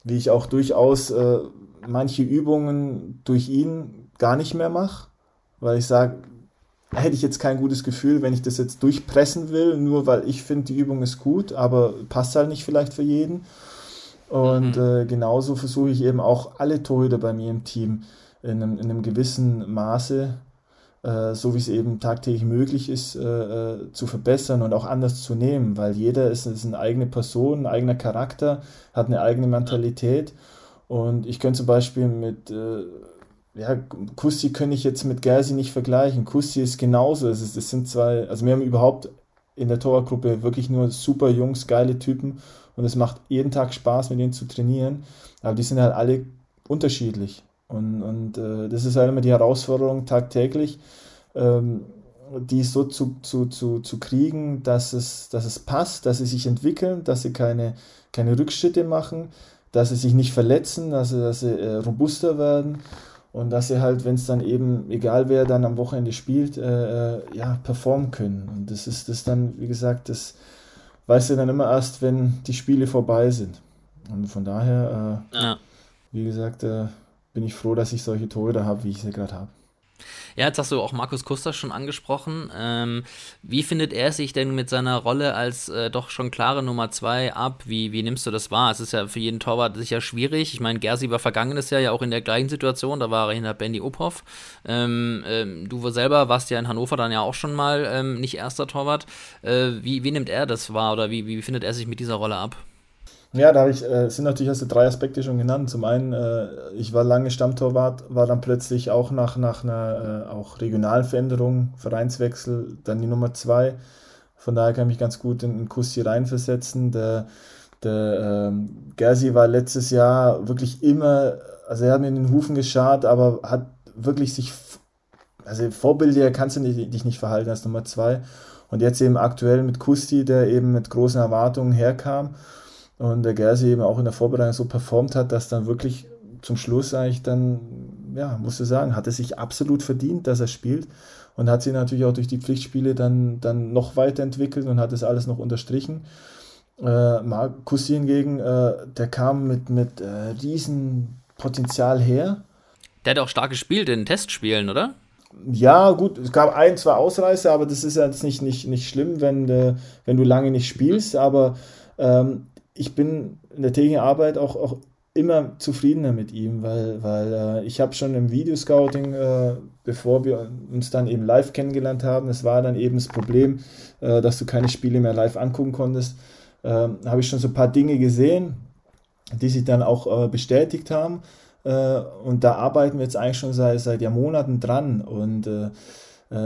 wie 0.04 0.18
ich 0.18 0.30
auch 0.30 0.46
durchaus 0.46 1.12
manche 1.88 2.22
Übungen 2.22 3.22
durch 3.24 3.50
ihn 3.50 4.10
gar 4.18 4.36
nicht 4.36 4.54
mehr 4.54 4.70
mache, 4.70 5.08
weil 5.60 5.78
ich 5.80 5.88
sage, 5.88 6.18
hätte 6.94 7.16
ich 7.16 7.22
jetzt 7.22 7.40
kein 7.40 7.58
gutes 7.58 7.84
Gefühl, 7.84 8.22
wenn 8.22 8.34
ich 8.34 8.42
das 8.42 8.58
jetzt 8.58 8.82
durchpressen 8.84 9.50
will, 9.50 9.78
nur 9.78 10.06
weil 10.08 10.28
ich 10.28 10.44
finde, 10.44 10.66
die 10.66 10.78
Übung 10.78 11.02
ist 11.02 11.20
gut, 11.20 11.54
aber 11.54 11.94
passt 12.10 12.36
halt 12.36 12.50
nicht 12.50 12.64
vielleicht 12.64 12.94
für 12.94 13.02
jeden. 13.02 13.42
Und 14.30 14.76
mhm. 14.76 14.84
äh, 14.84 15.06
genauso 15.06 15.56
versuche 15.56 15.90
ich 15.90 16.04
eben 16.04 16.20
auch 16.20 16.60
alle 16.60 16.84
Torhüter 16.84 17.18
bei 17.18 17.34
mir 17.34 17.52
im 17.52 17.64
Team 17.64 18.04
in 18.42 18.62
einem, 18.62 18.78
in 18.78 18.86
einem 18.86 19.02
gewissen 19.02 19.72
Maße, 19.72 20.36
äh, 21.04 21.36
so 21.36 21.54
wie 21.54 21.60
es 21.60 21.68
eben 21.68 22.00
tagtäglich 22.00 22.44
möglich 22.44 22.90
ist, 22.90 23.16
äh, 23.16 23.22
äh, 23.22 23.92
zu 23.92 24.08
verbessern 24.08 24.62
und 24.62 24.74
auch 24.74 24.86
anders 24.86 25.22
zu 25.24 25.36
nehmen, 25.36 25.78
weil 25.78 25.94
jeder 25.94 26.32
ist, 26.32 26.46
ist 26.46 26.66
eine 26.66 26.80
eigene 26.80 27.06
Person, 27.06 27.62
ein 27.62 27.66
eigener 27.68 27.96
Charakter, 27.96 28.62
hat 28.94 29.08
eine 29.08 29.22
eigene 29.22 29.48
Mentalität. 29.48 30.34
Und 30.88 31.26
ich 31.26 31.40
könnte 31.40 31.58
zum 31.58 31.66
Beispiel 31.66 32.08
mit 32.08 32.52
äh, 32.52 32.84
ja, 33.56 33.76
Kussi 34.16 34.52
könnte 34.52 34.76
ich 34.76 34.84
jetzt 34.84 35.06
mit 35.06 35.22
Gersi 35.22 35.54
nicht 35.54 35.72
vergleichen. 35.72 36.26
Kussi 36.26 36.62
ist 36.62 36.78
genauso. 36.78 37.30
Es, 37.30 37.42
ist, 37.42 37.56
es 37.56 37.70
sind 37.70 37.88
zwei, 37.88 38.28
also 38.28 38.46
wir 38.46 38.54
haben 38.54 38.62
überhaupt 38.62 39.10
in 39.56 39.70
der 39.70 39.80
Torwartgruppe 39.80 40.44
wirklich 40.44 40.70
nur 40.70 40.92
super 40.92 41.30
Jungs, 41.30 41.66
geile 41.66 41.98
Typen 41.98 42.40
und 42.76 42.84
es 42.84 42.98
macht 42.98 43.22
jeden 43.30 43.52
Tag 43.52 43.74
Spaß, 43.74 44.10
mit 44.10 44.20
denen 44.20 44.34
zu 44.34 44.46
trainieren. 44.46 45.04
Aber 45.42 45.56
die 45.56 45.64
sind 45.64 45.80
halt 45.80 45.94
alle 45.94 46.26
unterschiedlich. 46.68 47.44
Und, 47.68 48.04
und 48.04 48.38
äh, 48.38 48.68
das 48.68 48.84
ist 48.84 48.98
halt 48.98 49.10
immer 49.10 49.22
die 49.22 49.32
Herausforderung 49.32 50.06
tagtäglich, 50.06 50.78
ähm, 51.34 51.86
die 52.38 52.64
so 52.64 52.84
zu, 52.84 53.16
zu, 53.22 53.46
zu, 53.46 53.80
zu 53.80 54.00
kriegen, 54.00 54.64
dass 54.64 54.92
es, 54.92 55.30
dass 55.30 55.46
es 55.46 55.60
passt, 55.60 56.06
dass 56.06 56.18
sie 56.18 56.26
sich 56.26 56.46
entwickeln, 56.46 57.04
dass 57.06 57.22
sie 57.22 57.32
keine, 57.32 57.76
keine 58.12 58.38
Rückschritte 58.38 58.84
machen, 58.84 59.30
dass 59.72 59.90
sie 59.90 59.96
sich 59.96 60.14
nicht 60.14 60.34
verletzen, 60.34 60.92
dass 60.92 61.10
sie, 61.10 61.20
dass 61.20 61.40
sie 61.40 61.58
äh, 61.58 61.76
robuster 61.76 62.38
werden 62.38 62.80
und 63.36 63.50
dass 63.50 63.68
sie 63.68 63.82
halt, 63.82 64.06
wenn 64.06 64.16
es 64.16 64.26
dann 64.26 64.40
eben, 64.40 64.90
egal 64.90 65.28
wer 65.28 65.44
dann 65.44 65.66
am 65.66 65.76
Wochenende 65.76 66.14
spielt, 66.14 66.58
äh, 66.58 67.18
äh, 67.18 67.22
ja, 67.34 67.60
performen 67.64 68.10
können. 68.10 68.48
Und 68.48 68.72
das 68.72 68.88
ist 68.88 69.10
das 69.10 69.26
dann, 69.26 69.60
wie 69.60 69.68
gesagt, 69.68 70.08
das 70.08 70.36
weißt 71.08 71.32
du 71.32 71.36
dann 71.36 71.50
immer 71.50 71.70
erst, 71.70 72.02
wenn 72.02 72.42
die 72.48 72.54
Spiele 72.54 72.88
vorbei 72.88 73.32
sind. 73.32 73.60
Und 74.10 74.28
von 74.28 74.46
daher, 74.46 75.22
äh, 75.34 75.38
ja. 75.38 75.58
wie 76.14 76.24
gesagt, 76.24 76.64
äh, 76.64 76.86
bin 77.34 77.44
ich 77.44 77.54
froh, 77.54 77.76
dass 77.76 77.92
ich 77.92 78.04
solche 78.04 78.30
Tore 78.30 78.54
da 78.54 78.64
habe, 78.64 78.86
wie 78.86 78.92
ich 78.92 79.02
sie 79.02 79.12
gerade 79.12 79.34
habe. 79.34 79.50
Ja, 80.36 80.48
jetzt 80.48 80.58
hast 80.58 80.72
du 80.72 80.82
auch 80.82 80.92
Markus 80.92 81.24
Kuster 81.24 81.54
schon 81.54 81.72
angesprochen. 81.72 82.52
Ähm, 82.56 83.04
wie 83.42 83.64
findet 83.64 83.94
er 83.94 84.12
sich 84.12 84.34
denn 84.34 84.54
mit 84.54 84.70
seiner 84.70 84.98
Rolle 84.98 85.34
als 85.34 85.70
äh, 85.70 85.90
doch 85.90 86.10
schon 86.10 86.32
klare 86.32 86.62
Nummer 86.62 86.92
zwei 86.92 87.34
ab? 87.34 87.64
Wie, 87.66 87.92
wie 87.92 88.04
nimmst 88.04 88.26
du 88.26 88.32
das 88.32 88.52
wahr? 88.52 88.72
Es 88.72 88.80
ist 88.80 88.92
ja 88.92 89.08
für 89.08 89.20
jeden 89.20 89.40
Torwart 89.40 89.78
sicher 89.78 90.02
schwierig. 90.02 90.54
Ich 90.54 90.60
meine, 90.60 90.80
Gersi 90.80 91.10
war 91.10 91.20
vergangenes 91.20 91.70
Jahr 91.70 91.82
ja 91.82 91.92
auch 91.92 92.02
in 92.02 92.12
der 92.12 92.22
gleichen 92.22 92.50
Situation. 92.50 93.00
Da 93.00 93.10
war 93.10 93.30
er 93.30 93.36
hinter 93.36 93.54
Benny 93.54 93.80
Uphoff. 93.80 94.24
Ähm, 94.66 95.24
ähm, 95.28 95.70
du 95.70 95.90
selber 95.90 96.28
warst 96.28 96.50
ja 96.50 96.60
in 96.60 96.68
Hannover 96.68 96.98
dann 96.98 97.12
ja 97.12 97.22
auch 97.22 97.34
schon 97.34 97.54
mal 97.54 97.88
ähm, 97.90 98.20
nicht 98.20 98.36
erster 98.36 98.68
Torwart. 98.68 99.06
Äh, 99.42 99.72
wie, 99.82 100.04
wie 100.04 100.12
nimmt 100.12 100.30
er 100.30 100.46
das 100.46 100.74
wahr 100.74 100.94
oder 100.94 101.10
wie, 101.10 101.26
wie 101.26 101.42
findet 101.42 101.64
er 101.64 101.74
sich 101.74 101.88
mit 101.88 102.00
dieser 102.00 102.16
Rolle 102.16 102.36
ab? 102.36 102.58
Ja, 103.36 103.52
da 103.52 103.68
ich, 103.68 103.84
äh, 103.84 104.10
sind 104.10 104.24
natürlich 104.24 104.50
hast 104.50 104.62
du 104.62 104.66
drei 104.66 104.88
Aspekte 104.88 105.22
schon 105.22 105.38
genannt. 105.38 105.70
Zum 105.70 105.84
einen, 105.84 106.14
äh, 106.14 106.48
ich 106.72 106.94
war 106.94 107.04
lange 107.04 107.30
Stammtorwart, 107.32 108.04
war 108.08 108.28
dann 108.28 108.40
plötzlich 108.40 108.92
auch 108.92 109.12
nach, 109.12 109.36
nach 109.36 109.66
einer 109.66 110.26
äh, 110.26 110.32
auch 110.32 110.62
regionalen 110.62 111.04
Veränderung, 111.04 111.74
Vereinswechsel, 111.76 112.78
dann 112.86 113.02
die 113.02 113.08
Nummer 113.08 113.34
zwei. 113.34 113.76
Von 114.38 114.56
daher 114.56 114.72
kann 114.72 114.84
ich 114.84 114.94
mich 114.94 115.00
ganz 115.00 115.20
gut 115.20 115.44
in 115.44 115.58
den 115.58 115.70
Kussi 115.70 116.00
reinversetzen. 116.00 116.92
Der, 116.92 117.28
der 117.84 118.48
ähm, 118.52 118.94
Gersi 118.96 119.34
war 119.34 119.50
letztes 119.50 119.90
Jahr 119.90 120.48
wirklich 120.48 120.82
immer, 120.82 121.34
also 121.68 121.84
er 121.84 121.94
hat 121.94 122.02
mir 122.02 122.08
in 122.08 122.16
den 122.16 122.32
Hufen 122.32 122.56
geschart, 122.56 123.04
aber 123.04 123.42
hat 123.44 123.66
wirklich 123.98 124.34
sich, 124.34 124.54
also 125.44 125.70
Vorbilder 125.72 126.32
kannst 126.32 126.56
du 126.56 126.62
nicht, 126.62 126.94
dich 126.94 127.04
nicht 127.04 127.20
verhalten 127.20 127.50
als 127.50 127.66
Nummer 127.66 127.84
zwei. 127.84 128.22
Und 128.70 128.82
jetzt 128.82 129.02
eben 129.02 129.18
aktuell 129.18 129.62
mit 129.64 129.80
Kusti, 129.80 130.24
der 130.24 130.48
eben 130.48 130.72
mit 130.72 130.90
großen 130.90 131.20
Erwartungen 131.20 131.74
herkam 131.74 132.36
und 132.98 133.24
der 133.24 133.34
Gersi 133.34 133.68
eben 133.70 133.82
auch 133.82 133.98
in 133.98 134.06
der 134.06 134.14
Vorbereitung 134.14 134.54
so 134.54 134.66
performt 134.66 135.16
hat, 135.16 135.32
dass 135.32 135.50
dann 135.50 135.66
wirklich 135.66 136.08
zum 136.42 136.58
Schluss 136.58 136.94
eigentlich 136.94 137.24
dann, 137.24 137.60
ja, 138.16 138.38
musst 138.38 138.60
du 138.60 138.66
sagen, 138.66 138.96
hat 138.96 139.08
er 139.08 139.14
sich 139.14 139.38
absolut 139.40 139.84
verdient, 139.84 140.28
dass 140.28 140.40
er 140.40 140.48
spielt 140.48 140.88
und 141.36 141.50
hat 141.50 141.62
sich 141.62 141.74
natürlich 141.74 142.06
auch 142.06 142.14
durch 142.14 142.28
die 142.28 142.38
Pflichtspiele 142.38 142.96
dann, 142.96 143.42
dann 143.42 143.74
noch 143.74 143.96
weiterentwickelt 143.96 144.68
und 144.68 144.80
hat 144.80 144.92
das 144.92 145.04
alles 145.04 145.28
noch 145.28 145.40
unterstrichen. 145.40 146.06
Äh, 146.80 147.22
Markus 147.22 147.88
hingegen, 147.88 148.40
äh, 148.40 148.74
der 148.98 149.08
kam 149.08 149.48
mit, 149.48 149.70
mit 149.70 150.02
äh, 150.02 150.34
riesen 150.42 151.22
Potenzial 151.38 152.00
her. 152.00 152.44
Der 153.06 153.12
hat 153.12 153.20
auch 153.20 153.30
stark 153.30 153.50
gespielt 153.50 153.90
in 153.90 154.06
Testspielen, 154.06 154.70
oder? 154.70 154.94
Ja, 155.52 155.92
gut, 155.92 156.18
es 156.18 156.32
gab 156.32 156.56
ein, 156.56 156.78
zwei 156.78 156.94
Ausreißer, 156.94 157.52
aber 157.52 157.66
das 157.66 157.84
ist 157.84 157.98
ja 157.98 158.06
jetzt 158.06 158.24
nicht, 158.24 158.42
nicht, 158.42 158.68
nicht 158.68 158.88
schlimm, 158.88 159.20
wenn, 159.20 159.50
äh, 159.50 159.76
wenn 160.06 160.18
du 160.18 160.24
lange 160.24 160.52
nicht 160.52 160.68
spielst. 160.68 161.16
Aber 161.16 161.58
ähm, 161.98 162.48
ich 162.76 162.94
bin 162.94 163.40
in 163.56 163.64
der 163.64 163.74
täglichen 163.74 164.00
Arbeit 164.00 164.38
auch, 164.38 164.56
auch 164.56 164.78
immer 165.14 165.58
zufriedener 165.60 166.12
mit 166.12 166.34
ihm, 166.34 166.62
weil, 166.62 167.02
weil 167.02 167.34
äh, 167.34 167.64
ich 167.66 167.80
habe 167.80 167.94
schon 167.94 168.14
im 168.16 168.32
Videoscouting, 168.32 169.14
äh, 169.14 169.54
bevor 169.86 170.26
wir 170.26 170.52
uns 170.72 170.92
dann 170.92 171.08
eben 171.08 171.26
live 171.26 171.54
kennengelernt 171.54 172.04
haben, 172.04 172.28
es 172.28 172.44
war 172.44 172.62
dann 172.62 172.76
eben 172.76 172.96
das 172.96 173.08
Problem, 173.08 173.60
äh, 174.02 174.22
dass 174.22 174.38
du 174.38 174.46
keine 174.46 174.68
Spiele 174.68 175.00
mehr 175.00 175.14
live 175.14 175.38
angucken 175.38 175.72
konntest, 175.72 176.18
ähm, 176.66 176.98
habe 177.06 177.22
ich 177.22 177.30
schon 177.30 177.40
so 177.40 177.48
ein 177.48 177.54
paar 177.54 177.72
Dinge 177.72 177.98
gesehen, 177.98 178.56
die 179.32 179.50
sich 179.50 179.64
dann 179.64 179.82
auch 179.82 180.26
äh, 180.26 180.28
bestätigt 180.28 180.92
haben. 180.92 181.22
Äh, 181.64 182.00
und 182.26 182.44
da 182.44 182.56
arbeiten 182.56 182.98
wir 182.98 183.06
jetzt 183.06 183.16
eigentlich 183.16 183.38
schon 183.38 183.54
seit, 183.54 183.80
seit 183.80 184.02
ja 184.02 184.10
Monaten 184.10 184.60
dran. 184.60 185.00
Und 185.00 185.48
äh, 185.48 185.70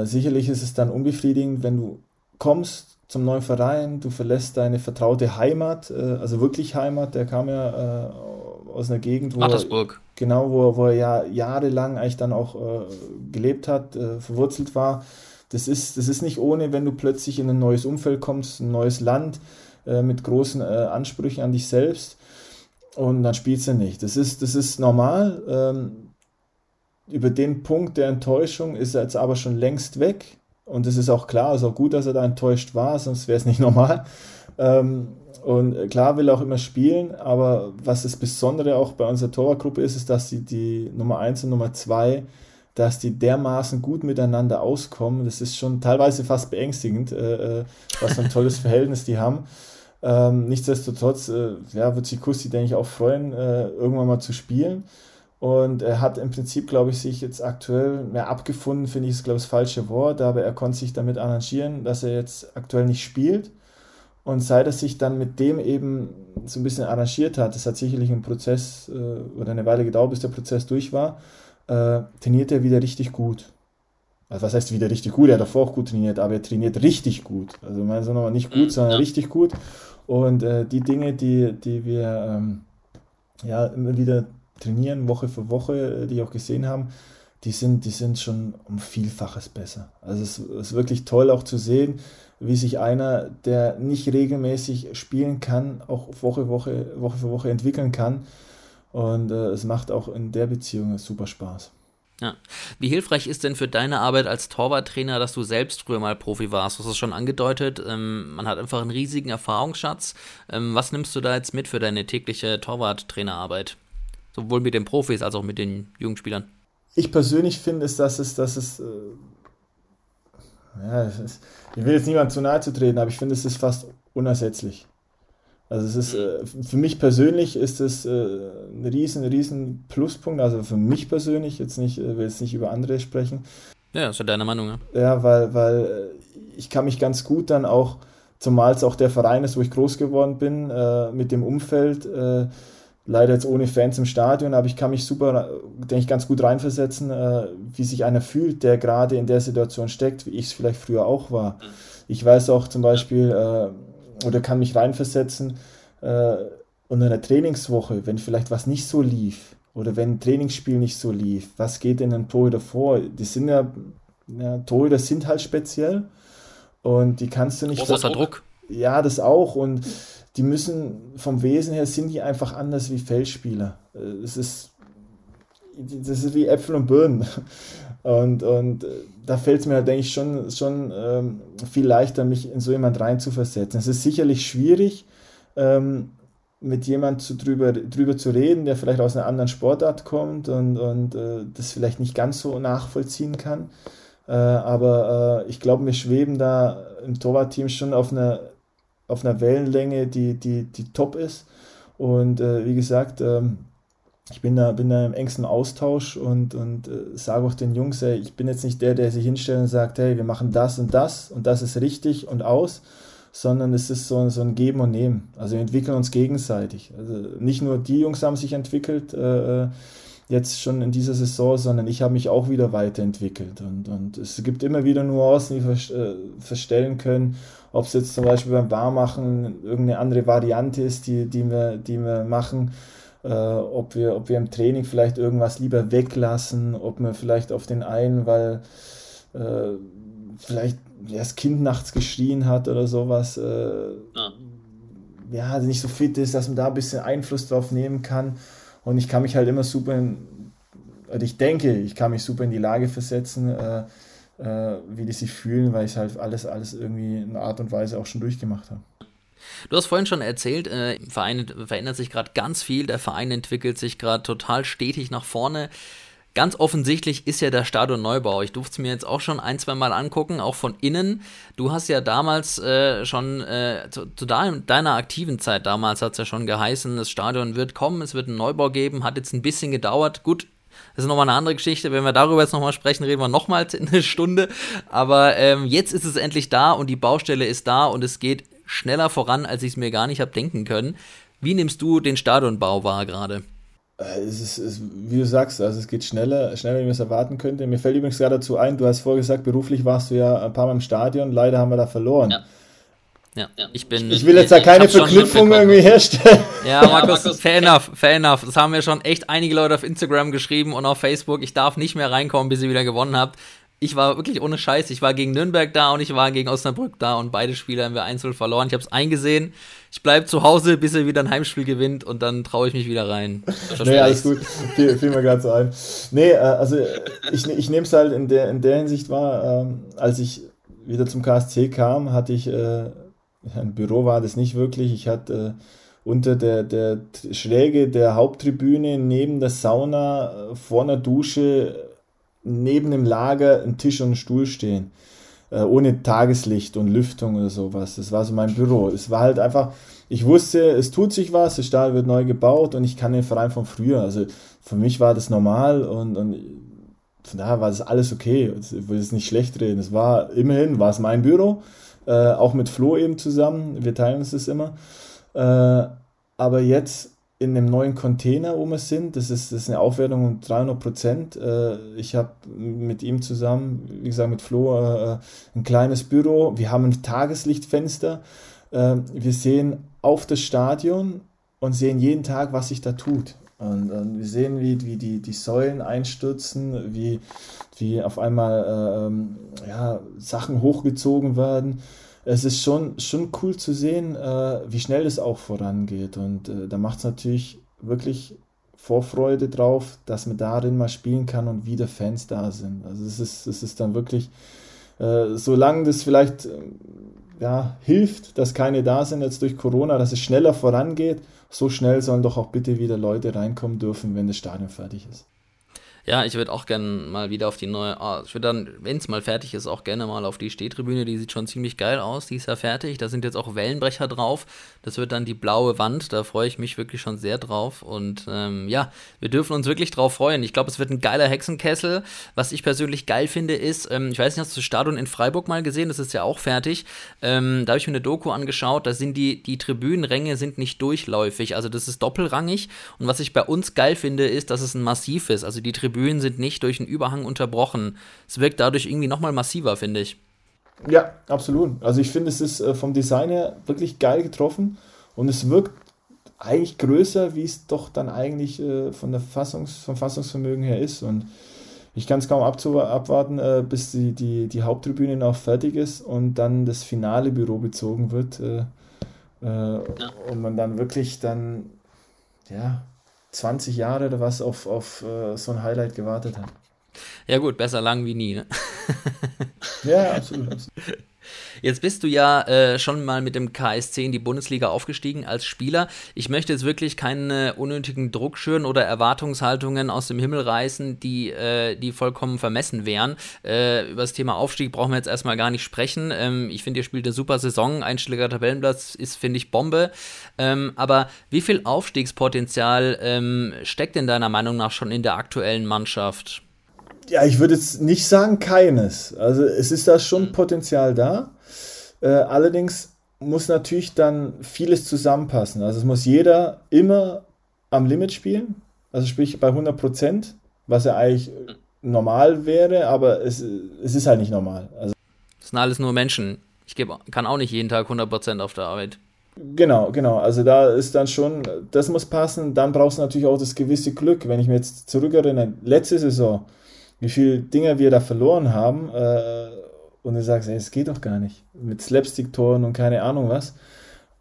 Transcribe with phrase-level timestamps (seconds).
[0.06, 2.00] sicherlich ist es dann unbefriedigend, wenn du
[2.38, 7.50] kommst zum neuen Verein, du verlässt deine vertraute Heimat, äh, also wirklich Heimat, der kam
[7.50, 8.12] ja äh,
[8.72, 10.00] aus einer Gegend, wo Mattersburg.
[10.00, 12.86] Er, genau, wo, wo er ja jahrelang eigentlich dann auch äh,
[13.32, 15.04] gelebt hat, äh, verwurzelt war.
[15.50, 18.72] Das ist, das ist nicht ohne, wenn du plötzlich in ein neues Umfeld kommst, ein
[18.72, 19.40] neues Land
[19.88, 22.16] äh, mit großen äh, Ansprüchen an dich selbst
[22.96, 24.04] und dann spielst du nicht.
[24.04, 25.42] Das ist, das ist normal.
[25.48, 26.10] Ähm,
[27.08, 30.39] über den Punkt der Enttäuschung ist er jetzt aber schon längst weg
[30.70, 33.28] und es ist auch klar, es ist auch gut, dass er da enttäuscht war, sonst
[33.28, 34.06] wäre es nicht normal.
[34.58, 35.10] Ähm,
[35.44, 39.82] und klar will er auch immer spielen, aber was das Besondere auch bei unserer Torwartgruppe
[39.82, 42.24] ist, ist, dass die, die Nummer 1 und Nummer 2,
[42.76, 45.26] dass die dermaßen gut miteinander auskommen.
[45.26, 47.66] Das ist schon teilweise fast beängstigend, äh, äh
[48.02, 49.46] was für ein tolles Verhältnis die haben.
[50.02, 54.34] Ähm, nichtsdestotrotz äh, ja, wird sich Kusti, denke ich, auch freuen, äh, irgendwann mal zu
[54.34, 54.84] spielen.
[55.40, 59.24] Und er hat im Prinzip, glaube ich, sich jetzt aktuell mehr abgefunden, finde ich, ist,
[59.24, 62.86] glaube ich, das falsche Wort, aber er konnte sich damit arrangieren, dass er jetzt aktuell
[62.86, 63.52] nicht spielt.
[64.26, 66.10] Und seit er sich dann mit dem eben
[66.46, 70.10] so ein bisschen arrangiert hat, das hat sicherlich ein Prozess äh, oder eine Weile gedauert,
[70.10, 71.22] bis der Prozess durch war,
[71.68, 73.46] äh, trainiert er wieder richtig gut.
[74.28, 75.30] Also was heißt wieder richtig gut?
[75.30, 77.54] Er hat davor auch gut trainiert, aber er trainiert richtig gut.
[77.66, 79.54] Also meine so nochmal nicht gut, mhm, sondern richtig gut.
[80.06, 82.62] Und äh, die Dinge, die, die wir ähm,
[83.44, 84.26] ja immer wieder
[84.60, 86.90] trainieren, Woche für Woche, äh, die auch gesehen haben,
[87.44, 89.92] die sind, die sind schon um Vielfaches besser.
[90.02, 92.00] Also es ist wirklich toll auch zu sehen,
[92.40, 97.92] wie sich einer, der nicht regelmäßig spielen kann, auch Woche, Woche, Woche für Woche entwickeln
[97.92, 98.26] kann.
[98.92, 101.72] Und äh, es macht auch in der Beziehung super Spaß.
[102.22, 102.36] Ja.
[102.80, 106.52] Wie hilfreich ist denn für deine Arbeit als Torwarttrainer, dass du selbst früher mal Profi
[106.52, 106.78] warst?
[106.78, 107.82] Du hast es schon angedeutet.
[107.86, 110.16] Ähm, man hat einfach einen riesigen Erfahrungsschatz.
[110.52, 113.78] Ähm, was nimmst du da jetzt mit für deine tägliche Torwarttrainerarbeit?
[114.40, 116.46] Sowohl mit den Profis als auch mit den Jugendspielern.
[116.96, 118.84] Ich persönlich finde es, dass es, dass es äh,
[120.82, 121.42] ja, ist,
[121.76, 124.88] ich will jetzt niemand zu nahe zu treten, aber ich finde, es ist fast unersetzlich.
[125.70, 130.42] Also es ist äh, für mich persönlich ist es äh, ein riesen, riesen Pluspunkt.
[130.42, 133.44] Also für mich persönlich, jetzt nicht, äh, will jetzt nicht über andere sprechen.
[133.94, 134.80] Ja, ist ja deine Meinung, ja.
[134.94, 137.98] Ja, weil, weil äh, ich kann mich ganz gut dann auch,
[138.40, 142.06] zumal es auch der Verein ist, wo ich groß geworden bin, äh, mit dem Umfeld,
[142.06, 142.48] äh,
[143.10, 146.44] leider jetzt ohne Fans im Stadion, aber ich kann mich super, denke ich, ganz gut
[146.44, 147.10] reinversetzen,
[147.76, 151.06] wie sich einer fühlt, der gerade in der Situation steckt, wie ich es vielleicht früher
[151.06, 151.58] auch war.
[152.08, 153.36] Ich weiß auch zum Beispiel,
[154.26, 155.58] oder kann mich reinversetzen
[156.02, 156.36] äh,
[156.88, 161.12] unter einer Trainingswoche, wenn vielleicht was nicht so lief oder wenn ein Trainingsspiel nicht so
[161.12, 163.00] lief, was geht in einem Torhüter vor?
[163.00, 163.72] Die sind ja,
[164.28, 166.04] ja Torhüter sind halt speziell
[166.82, 167.86] und die kannst du nicht...
[167.86, 168.44] Großer Druck.
[168.70, 169.86] Ja, das auch und
[170.40, 173.78] die müssen vom Wesen her sind die einfach anders wie Feldspieler.
[173.94, 174.72] Äh, es ist
[175.78, 177.26] das ist wie Äpfel und Birnen.
[178.02, 178.88] Und, und äh,
[179.26, 182.98] da fällt es mir, denke ich, schon, schon ähm, viel leichter, mich in so jemand
[182.98, 183.78] reinzuversetzen.
[183.78, 185.04] Es ist sicherlich schwierig,
[185.58, 186.12] ähm,
[186.62, 190.78] mit jemand zu, drüber, drüber zu reden, der vielleicht aus einer anderen Sportart kommt und,
[190.78, 193.70] und äh, das vielleicht nicht ganz so nachvollziehen kann.
[194.30, 198.40] Äh, aber äh, ich glaube, wir schweben da im Torwartteam schon auf einer,
[199.10, 201.46] auf einer Wellenlänge, die, die, die top ist.
[201.98, 203.58] Und äh, wie gesagt, ähm,
[204.32, 208.02] ich bin da, bin da im engsten Austausch und, und äh, sage auch den Jungs,
[208.02, 210.80] ey, ich bin jetzt nicht der, der sich hinstellt und sagt, hey, wir machen das
[210.80, 212.82] und das und das ist richtig und aus,
[213.32, 215.30] sondern es ist so, so ein Geben und Nehmen.
[215.38, 216.94] Also wir entwickeln uns gegenseitig.
[216.98, 219.68] Also nicht nur die Jungs haben sich entwickelt, äh, äh
[220.30, 223.62] jetzt schon in dieser Saison, sondern ich habe mich auch wieder weiterentwickelt.
[223.62, 227.36] Und, und es gibt immer wieder Nuancen, die wir äh, verstellen können,
[227.72, 232.00] ob es jetzt zum Beispiel beim Barmachen irgendeine andere Variante ist, die, die, wir, die
[232.00, 232.72] wir machen
[233.24, 237.66] äh, ob, wir, ob wir im Training vielleicht irgendwas lieber weglassen, ob wir vielleicht auf
[237.66, 238.62] den einen, weil
[239.34, 239.74] äh,
[240.38, 244.32] vielleicht das Kind nachts geschrien hat oder sowas, äh, ah.
[245.32, 248.38] ja, also nicht so fit ist, dass man da ein bisschen Einfluss drauf nehmen kann.
[248.86, 250.52] Und ich kann mich halt immer super, in,
[251.10, 253.50] also ich denke, ich kann mich super in die Lage versetzen,
[254.40, 258.00] äh, wie die sich fühlen, weil ich halt alles, alles irgendwie in Art und Weise
[258.00, 258.82] auch schon durchgemacht habe.
[259.70, 263.32] Du hast vorhin schon erzählt, äh, im Verein verändert sich gerade ganz viel, der Verein
[263.32, 265.70] entwickelt sich gerade total stetig nach vorne.
[266.36, 268.44] Ganz offensichtlich ist ja der Stadionneubau.
[268.44, 271.22] Ich durfte es mir jetzt auch schon ein, zwei Mal angucken, auch von innen.
[271.56, 276.14] Du hast ja damals äh, schon, äh, zu, zu dein, deiner aktiven Zeit damals hat
[276.14, 279.34] es ja schon geheißen, das Stadion wird kommen, es wird einen Neubau geben, hat jetzt
[279.34, 280.24] ein bisschen gedauert.
[280.24, 280.48] Gut,
[281.00, 281.94] das ist nochmal eine andere Geschichte.
[281.94, 284.50] Wenn wir darüber jetzt nochmal sprechen, reden wir nochmal eine Stunde.
[284.90, 288.44] Aber ähm, jetzt ist es endlich da und die Baustelle ist da und es geht
[288.66, 290.98] schneller voran, als ich es mir gar nicht habe denken können.
[291.40, 293.44] Wie nimmst du den Stadionbau wahr gerade?
[293.96, 297.00] Äh, es ist, es, wie du sagst, also es geht schneller, schneller, wie man es
[297.00, 297.66] erwarten könnte.
[297.66, 300.52] Mir fällt übrigens gerade dazu ein, du hast vorher gesagt, beruflich warst du ja ein
[300.52, 302.32] paar Mal im Stadion, leider haben wir da verloren.
[302.32, 302.44] Ja.
[303.40, 304.12] Ja, ich bin.
[304.12, 306.44] Ich will jetzt da keine Verknüpfung irgendwie herstellen.
[306.68, 308.44] Ja, Markus, ja, fair enough, fair enough.
[308.46, 311.42] Das haben mir schon echt einige Leute auf Instagram geschrieben und auf Facebook.
[311.42, 313.38] Ich darf nicht mehr reinkommen, bis ihr wieder gewonnen habt
[313.80, 314.90] ich war wirklich ohne Scheiß.
[314.90, 317.96] Ich war gegen Nürnberg da und ich war gegen Osnabrück da und beide Spiele haben
[317.96, 318.68] wir einzeln verloren.
[318.68, 319.54] Ich habe es eingesehen.
[319.92, 322.88] Ich bleibe zu Hause, bis er wieder ein Heimspiel gewinnt und dann traue ich mich
[322.88, 323.44] wieder rein.
[323.86, 324.40] Nee, alles gut.
[324.76, 325.72] Fiel, fiel mir gerade so ein.
[326.12, 326.78] Nee, äh, also
[327.32, 330.42] ich, ich nehme es halt in der, in der Hinsicht wahr, ähm, als ich
[330.86, 332.92] wieder zum KSC kam, hatte ich, äh,
[333.56, 334.94] ein Büro war das nicht wirklich.
[334.94, 335.62] Ich hatte äh,
[336.04, 337.00] unter der, der
[337.32, 341.90] Schräge der Haupttribüne neben der Sauna vor einer Dusche
[342.44, 344.92] neben dem Lager ein Tisch und ein Stuhl stehen.
[345.52, 347.96] Äh, ohne Tageslicht und Lüftung oder sowas.
[347.96, 348.90] Das war so mein Büro.
[348.90, 349.74] Es war halt einfach,
[350.08, 353.24] ich wusste, es tut sich was, der Stadion wird neu gebaut und ich kann den
[353.24, 354.02] Verein von früher.
[354.02, 354.26] Also
[354.62, 356.36] für mich war das normal und, und
[357.24, 358.54] von daher war das alles okay.
[358.60, 359.80] Ich will es nicht schlecht reden.
[359.80, 361.64] Es war immerhin, war es mein Büro,
[362.06, 363.84] äh, auch mit Flo eben zusammen.
[363.84, 364.76] Wir teilen uns das immer.
[365.34, 365.88] Äh,
[366.38, 369.16] aber jetzt in einem neuen Container, wo wir sind.
[369.16, 371.36] Das ist, das ist eine Aufwertung um 300 Prozent.
[371.38, 375.18] Äh, ich habe mit ihm zusammen, wie gesagt, mit Flo, äh,
[375.56, 376.58] ein kleines Büro.
[376.58, 378.22] Wir haben ein Tageslichtfenster.
[378.72, 381.22] Äh, wir sehen auf das Stadion
[381.60, 383.36] und sehen jeden Tag, was sich da tut.
[383.60, 387.20] Und, und wir sehen, wie, wie die, die Säulen einstürzen, wie,
[387.78, 389.36] wie auf einmal ähm,
[389.68, 391.80] ja, Sachen hochgezogen werden
[392.26, 396.18] es ist schon, schon cool zu sehen, äh, wie schnell es auch vorangeht.
[396.18, 398.36] Und äh, da macht es natürlich wirklich
[398.76, 402.86] Vorfreude drauf, dass man darin mal spielen kann und wieder Fans da sind.
[402.86, 404.30] Also es ist, es ist dann wirklich,
[405.00, 406.60] äh, solange das vielleicht äh,
[407.40, 412.02] ja, hilft, dass keine da sind jetzt durch Corona, dass es schneller vorangeht, so schnell
[412.02, 415.26] sollen doch auch bitte wieder Leute reinkommen dürfen, wenn das Stadion fertig ist.
[416.10, 418.98] Ja, ich würde auch gerne mal wieder auf die neue, ah, ich würde dann, wenn
[418.98, 422.00] es mal fertig ist, auch gerne mal auf die Stehtribüne, die sieht schon ziemlich geil
[422.00, 424.48] aus, die ist ja fertig, da sind jetzt auch Wellenbrecher drauf,
[424.82, 427.84] das wird dann die blaue Wand, da freue ich mich wirklich schon sehr drauf.
[427.84, 430.42] Und ähm, ja, wir dürfen uns wirklich drauf freuen.
[430.42, 432.02] Ich glaube, es wird ein geiler Hexenkessel.
[432.34, 435.06] Was ich persönlich geil finde, ist, ähm, ich weiß nicht, hast du das Stadion in
[435.06, 436.86] Freiburg mal gesehen, das ist ja auch fertig,
[437.22, 440.82] ähm, da habe ich mir eine Doku angeschaut, da sind die, die Tribünenränge sind nicht
[440.82, 442.68] durchläufig, also das ist doppelrangig.
[442.98, 445.72] Und was ich bei uns geil finde, ist, dass es ein Massiv ist, also die
[445.72, 447.98] Tribünen Tribünen sind nicht durch einen Überhang unterbrochen.
[448.28, 450.18] Es wirkt dadurch irgendwie nochmal massiver, finde ich.
[450.90, 451.84] Ja, absolut.
[451.84, 454.78] Also ich finde, es ist äh, vom Design her wirklich geil getroffen
[455.16, 455.72] und es wirkt
[456.38, 461.04] eigentlich größer, wie es doch dann eigentlich äh, von der Fassungs-, vom Fassungsvermögen her ist.
[461.04, 461.26] Und
[461.96, 466.36] ich kann es kaum abwarten, äh, bis die, die, die Haupttribüne noch fertig ist und
[466.36, 468.40] dann das finale Büro bezogen wird.
[469.42, 469.82] Ja.
[470.30, 471.70] Und man dann wirklich dann,
[472.50, 472.82] ja,
[473.32, 476.50] 20 Jahre oder was auf, auf uh, so ein Highlight gewartet hat.
[477.28, 478.36] Ja gut, besser lang wie nie.
[478.36, 478.46] Ne?
[479.84, 481.04] ja, absolut, absolut.
[481.62, 485.46] Jetzt bist du ja äh, schon mal mit dem KSC in die Bundesliga aufgestiegen als
[485.46, 485.88] Spieler.
[486.16, 491.32] Ich möchte jetzt wirklich keine unnötigen Druck schüren oder Erwartungshaltungen aus dem Himmel reißen, die,
[491.32, 493.16] äh, die vollkommen vermessen wären.
[493.44, 496.12] Äh, über das Thema Aufstieg brauchen wir jetzt erstmal gar nicht sprechen.
[496.14, 497.84] Ähm, ich finde, ihr spielt eine super Saison.
[497.84, 499.92] Einstelliger Tabellenplatz ist, finde ich, Bombe.
[500.38, 505.66] Ähm, aber wie viel Aufstiegspotenzial ähm, steckt in deiner Meinung nach schon in der aktuellen
[505.66, 506.44] Mannschaft?
[507.10, 509.16] Ja, ich würde jetzt nicht sagen keines.
[509.18, 510.32] Also es ist da schon mhm.
[510.32, 511.32] Potenzial da.
[512.02, 515.62] Äh, allerdings muss natürlich dann vieles zusammenpassen.
[515.62, 517.24] Also es muss jeder immer
[517.70, 518.62] am Limit spielen,
[518.92, 520.36] also sprich bei 100 Prozent,
[520.68, 521.32] was ja eigentlich
[521.82, 524.70] normal wäre, aber es, es ist halt nicht normal.
[524.80, 524.94] Also
[525.40, 526.38] das sind alles nur Menschen.
[526.66, 528.98] Ich geb, kann auch nicht jeden Tag 100 Prozent auf der Arbeit.
[529.56, 530.18] Genau, genau.
[530.18, 532.54] Also da ist dann schon, das muss passen.
[532.54, 534.28] Dann brauchst du natürlich auch das gewisse Glück.
[534.28, 536.46] Wenn ich mir jetzt zurückerinnere, letzte Saison,
[537.00, 539.48] wie viele Dinge wir da verloren haben, äh,
[540.04, 541.44] und du sagst, ey, es geht doch gar nicht.
[541.54, 543.54] Mit Slapstick-Toren und keine Ahnung was.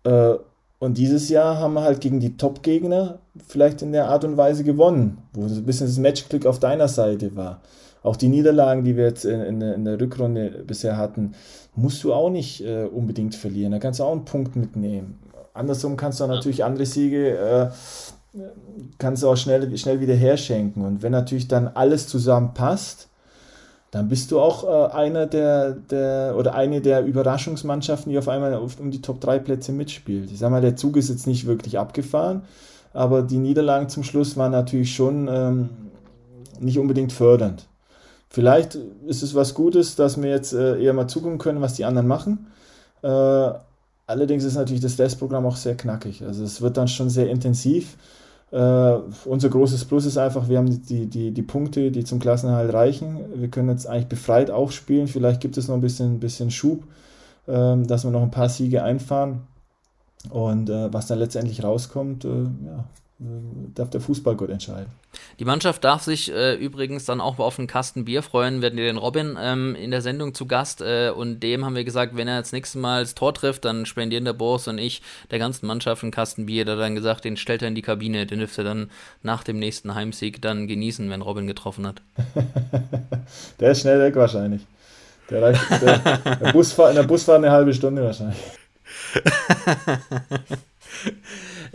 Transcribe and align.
Äh, 0.05 0.34
und 0.80 0.96
dieses 0.96 1.28
Jahr 1.28 1.59
haben 1.59 1.74
wir 1.74 1.82
halt 1.82 2.00
gegen 2.00 2.20
die 2.20 2.36
Top-Gegner 2.36 3.18
vielleicht 3.46 3.82
in 3.82 3.92
der 3.92 4.09
Art 4.09 4.24
und 4.24 4.36
Weise 4.36 4.62
gewonnen, 4.62 5.18
wo 5.32 5.48
so 5.48 5.56
ein 5.56 5.64
bisschen 5.64 5.88
das 5.88 5.98
Matchglück 5.98 6.46
auf 6.46 6.60
deiner 6.60 6.88
Seite 6.88 7.34
war. 7.34 7.60
Auch 8.02 8.16
die 8.16 8.28
Niederlagen, 8.28 8.84
die 8.84 8.96
wir 8.96 9.05
jetzt 9.05 9.24
in, 9.24 9.60
in, 9.60 9.84
der 9.84 10.00
Rückrunde 10.00 10.62
bisher 10.66 10.96
hatten, 10.96 11.34
musst 11.74 12.05
du 12.05 12.14
auch 12.14 12.30
nicht 12.30 12.64
äh, 12.64 12.84
unbedingt 12.84 13.34
verlieren. 13.34 13.72
Da 13.72 13.80
kannst 13.80 13.98
du 13.98 14.05
auch 14.05 14.12
einen 14.12 14.24
Punkt 14.24 14.55
mitnehmen. 14.55 15.18
Andersrum 15.52 15.96
kannst 15.96 16.20
du 16.20 16.24
auch 16.24 16.28
natürlich 16.28 16.62
andere 16.62 16.86
Siege, 16.86 17.36
äh, 17.36 18.40
kannst 18.98 19.24
du 19.24 19.28
auch 19.28 19.36
schnell, 19.36 19.76
schnell 19.76 20.00
wieder 20.00 20.14
herschenken. 20.14 20.84
Und 20.84 21.02
wenn 21.02 21.10
natürlich 21.10 21.48
dann 21.48 21.66
alles 21.66 22.06
zusammen 22.06 22.55
passt, 22.55 23.09
dann 23.90 24.09
bist 24.09 24.31
du 24.31 24.40
auch 24.40 24.65
äh, 24.65 24.93
einer 24.93 25.27
der, 25.27 25.73
der 25.73 26.35
oder 26.36 26.55
eine 26.55 26.81
der 26.81 27.05
Überraschungsmannschaften, 27.05 28.12
die 28.12 28.19
auf 28.19 28.28
einmal 28.28 28.55
auf, 28.55 28.78
um 28.78 28.90
die 28.90 29.01
Top 29.01 29.20
3 29.20 29.39
Plätze 29.39 29.73
mitspielt. 29.73 30.31
Ich 30.31 30.39
sag 30.39 30.51
mal, 30.51 30.60
der 30.60 30.77
Zug 30.77 30.97
ist 30.97 31.09
jetzt 31.09 31.27
nicht 31.27 31.47
wirklich 31.47 31.78
abgefahren, 31.78 32.43
aber 32.93 33.23
die 33.23 33.39
Niederlagen 33.39 33.89
zum 33.89 34.02
Schluss 34.02 34.36
waren 34.36 34.52
natürlich 34.52 34.94
schon 34.94 35.28
ähm, 35.31 35.69
nicht 36.60 36.78
unbedingt 36.78 37.12
fördernd. 37.12 37.66
Vielleicht 38.28 38.78
ist 39.06 39.23
es 39.23 39.35
was 39.35 39.55
Gutes, 39.55 39.97
dass 39.97 40.20
wir 40.20 40.31
jetzt 40.31 40.52
äh, 40.52 40.78
eher 40.82 40.93
mal 40.93 41.09
zugucken 41.09 41.39
können, 41.39 41.62
was 41.62 41.74
die 41.74 41.86
anderen 41.86 42.06
machen. 42.06 42.47
Äh, 43.02 43.09
allerdings 44.06 44.44
ist 44.44 44.56
natürlich 44.56 44.82
das 44.82 44.97
Testprogramm 44.97 45.47
auch 45.47 45.56
sehr 45.56 45.77
knackig. 45.77 46.23
Also 46.24 46.44
es 46.44 46.60
wird 46.60 46.77
dann 46.77 46.89
schon 46.89 47.09
sehr 47.09 47.31
intensiv. 47.31 47.97
Uh, 48.50 49.02
unser 49.26 49.50
großes 49.50 49.84
Plus 49.84 50.06
ist 50.06 50.16
einfach, 50.16 50.48
wir 50.48 50.56
haben 50.56 50.82
die, 50.86 51.06
die, 51.06 51.32
die 51.32 51.42
Punkte, 51.42 51.90
die 51.90 52.04
zum 52.04 52.18
Klassenhalt 52.18 52.72
reichen. 52.72 53.18
Wir 53.34 53.48
können 53.48 53.68
jetzt 53.68 53.86
eigentlich 53.86 54.08
befreit 54.08 54.50
aufspielen. 54.50 55.06
Vielleicht 55.06 55.42
gibt 55.42 55.58
es 55.58 55.68
noch 55.68 55.74
ein 55.74 55.82
bisschen, 55.82 56.18
bisschen 56.18 56.50
Schub, 56.50 56.84
uh, 57.46 57.76
dass 57.82 58.04
wir 58.04 58.10
noch 58.10 58.22
ein 58.22 58.30
paar 58.30 58.48
Siege 58.48 58.82
einfahren. 58.82 59.42
Und 60.30 60.70
uh, 60.70 60.88
was 60.92 61.08
dann 61.08 61.18
letztendlich 61.18 61.62
rauskommt, 61.62 62.24
äh, 62.24 62.44
ja, 62.44 62.84
darf 63.20 63.90
der 63.90 64.00
Fußballgott 64.00 64.48
entscheiden. 64.48 64.86
Die 65.40 65.44
Mannschaft 65.44 65.82
darf 65.82 66.02
sich 66.02 66.32
äh, 66.32 66.54
übrigens 66.54 67.04
dann 67.04 67.20
auch 67.20 67.38
auf 67.40 67.58
einen 67.58 67.66
Kasten 67.66 68.04
Bier 68.04 68.22
freuen. 68.22 68.60
Wir 68.60 68.66
hatten 68.66 68.76
den 68.76 68.96
Robin 68.96 69.36
ähm, 69.40 69.74
in 69.74 69.90
der 69.90 70.02
Sendung 70.02 70.34
zu 70.34 70.46
Gast 70.46 70.82
äh, 70.82 71.10
und 71.10 71.40
dem 71.40 71.64
haben 71.64 71.74
wir 71.74 71.82
gesagt, 71.82 72.16
wenn 72.16 72.28
er 72.28 72.38
das 72.40 72.52
nächste 72.52 72.78
Mal 72.78 73.02
das 73.02 73.16
Tor 73.16 73.34
trifft, 73.34 73.64
dann 73.64 73.86
spendieren 73.86 74.24
der 74.24 74.34
Boris 74.34 74.68
und 74.68 74.78
ich 74.78 75.02
der 75.32 75.40
ganzen 75.40 75.66
Mannschaft 75.66 76.04
einen 76.04 76.12
Kasten 76.12 76.46
Bier. 76.46 76.64
Der 76.64 76.76
hat 76.76 76.82
dann 76.82 76.94
gesagt, 76.94 77.24
den 77.24 77.36
stellt 77.36 77.62
er 77.62 77.68
in 77.68 77.74
die 77.74 77.82
Kabine, 77.82 78.24
den 78.24 78.38
dürfte 78.38 78.62
er 78.62 78.64
dann 78.64 78.90
nach 79.22 79.42
dem 79.42 79.58
nächsten 79.58 79.96
Heimsieg 79.96 80.40
dann 80.40 80.68
genießen, 80.68 81.10
wenn 81.10 81.22
Robin 81.22 81.48
getroffen 81.48 81.88
hat. 81.88 82.02
der 83.58 83.72
ist 83.72 83.80
schnell 83.80 83.98
weg 83.98 84.14
wahrscheinlich. 84.14 84.62
Der 85.28 85.42
reicht, 85.42 85.60
der, 85.82 85.98
der 85.98 86.52
Busfahr, 86.52 86.90
in 86.90 86.96
der 86.96 87.02
Busfahrt 87.02 87.38
eine 87.38 87.50
halbe 87.50 87.74
Stunde 87.74 88.04
wahrscheinlich. 88.04 88.38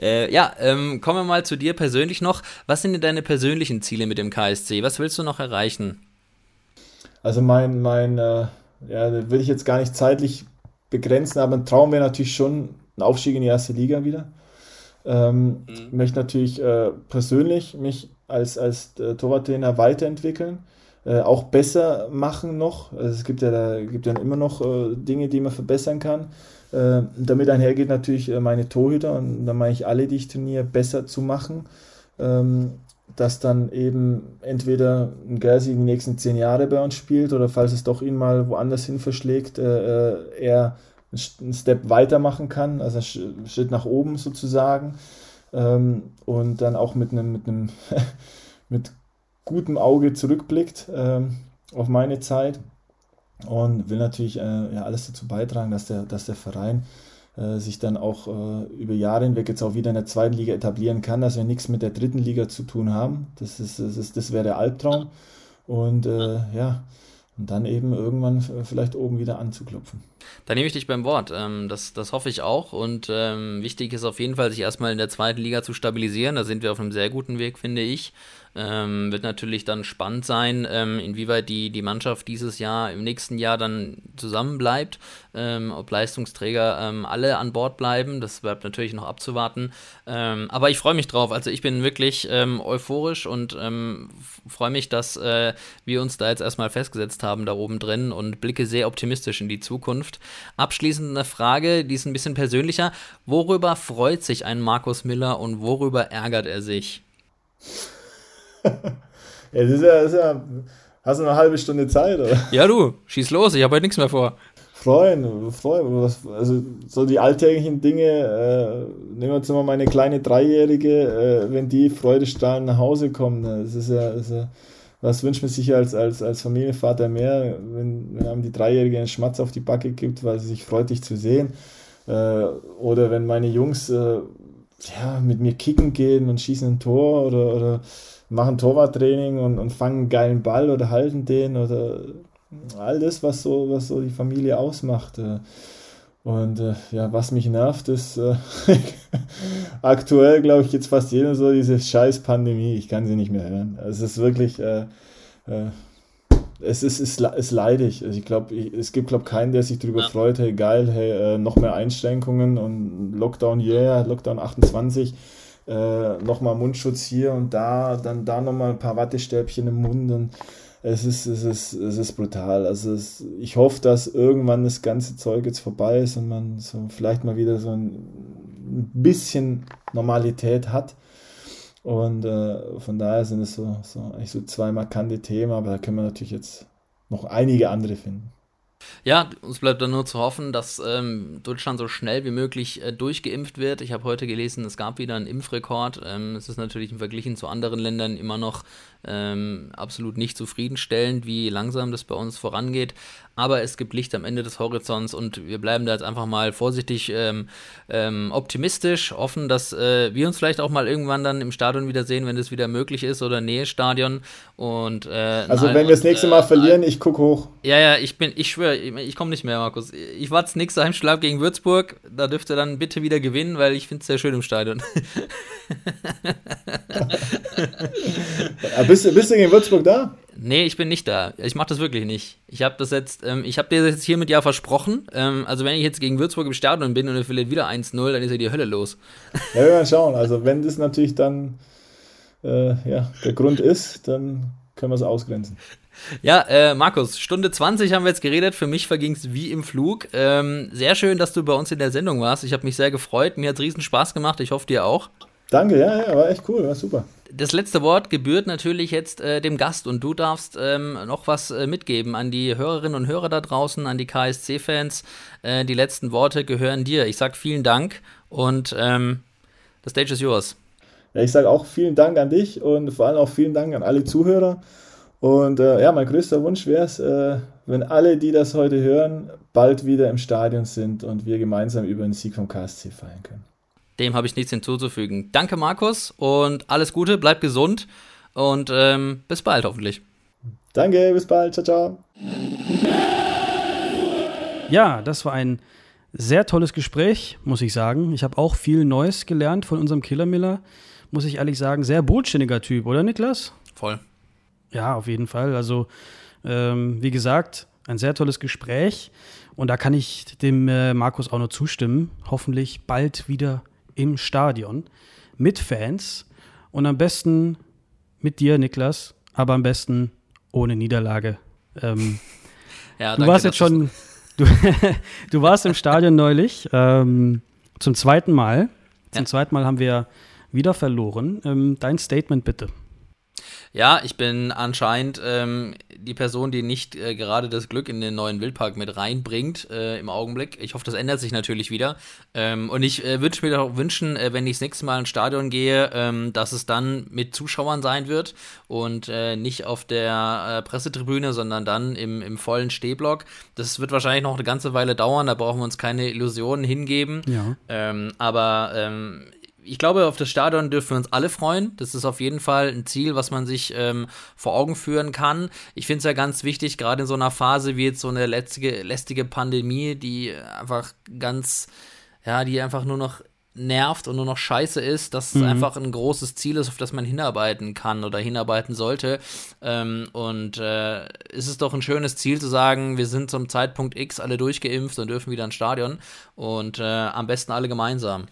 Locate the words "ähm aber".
90.05-90.69, 357.69-358.71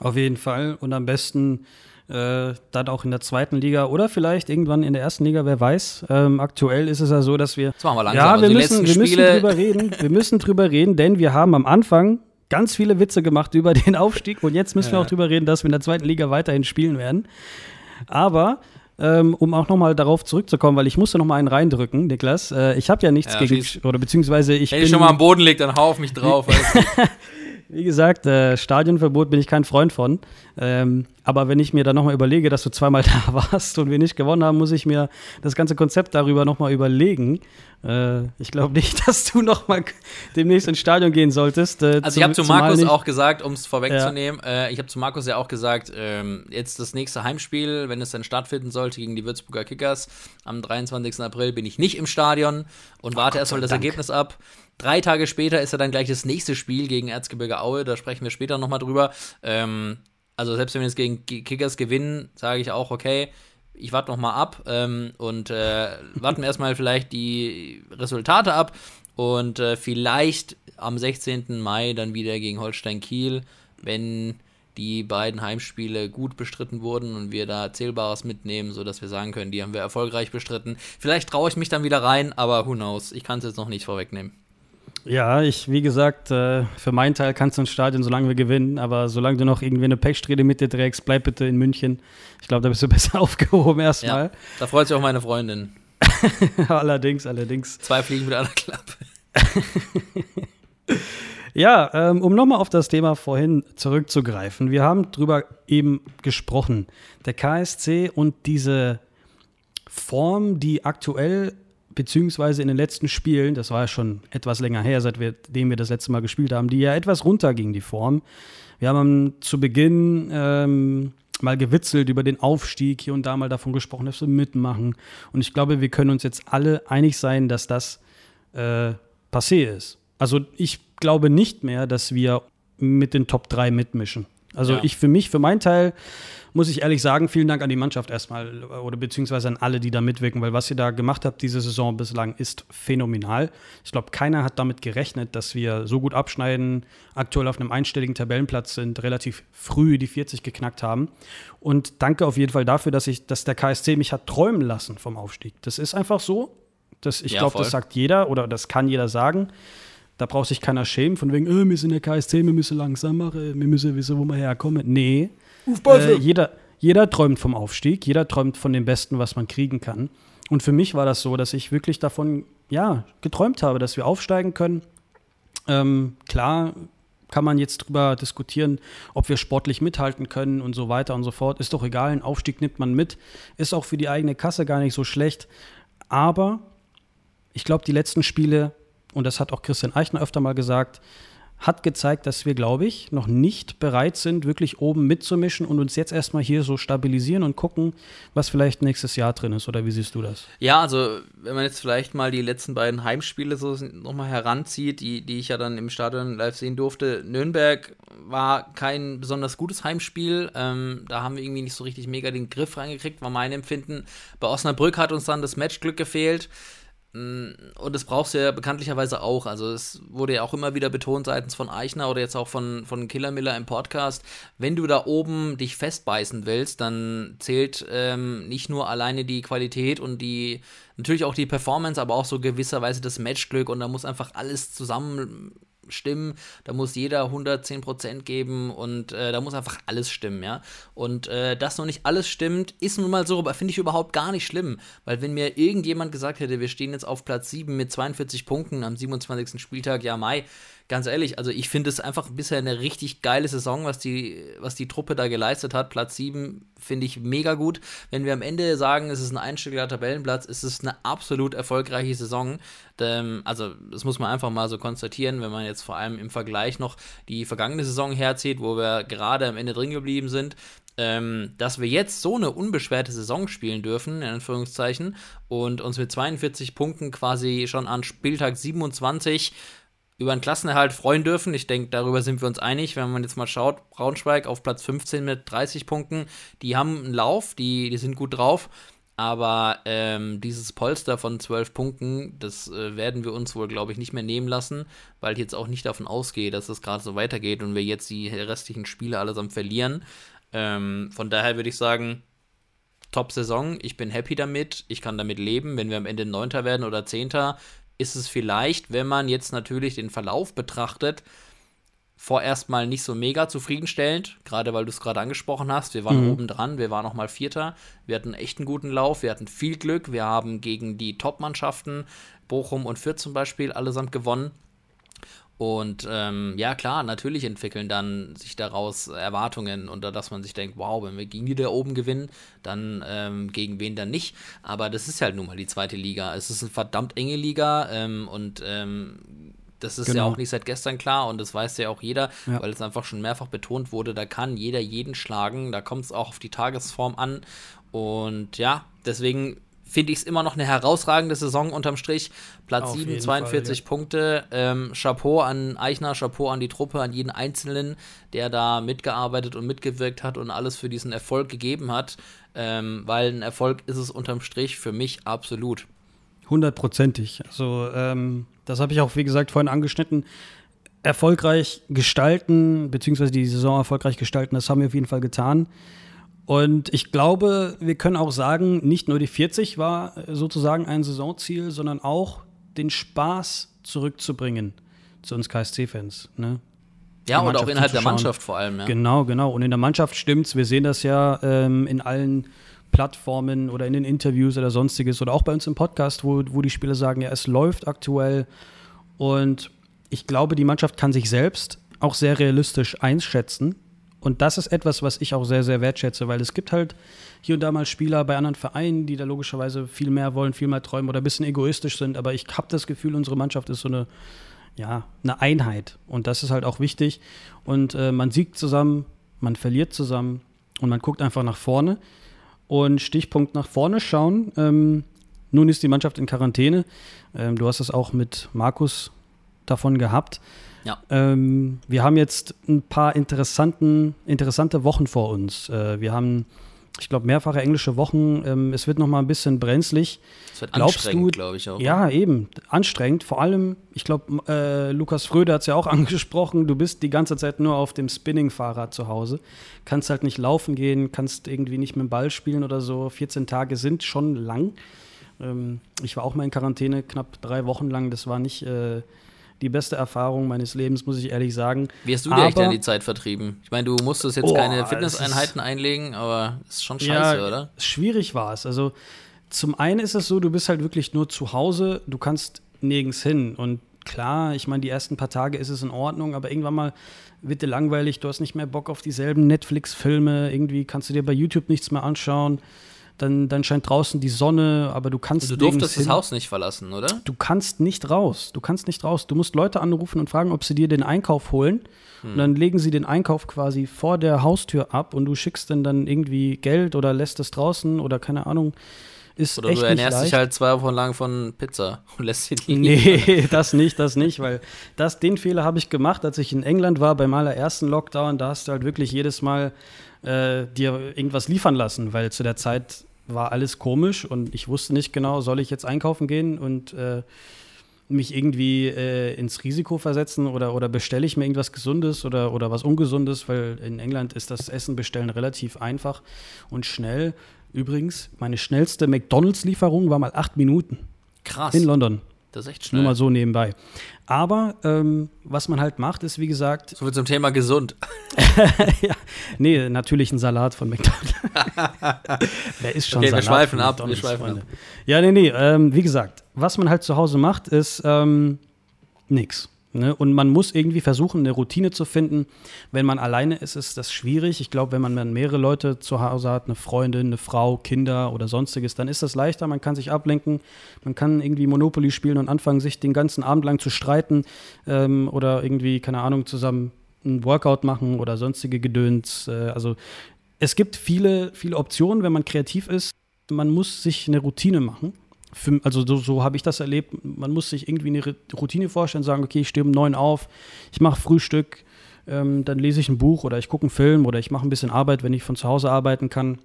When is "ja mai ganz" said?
250.04-251.06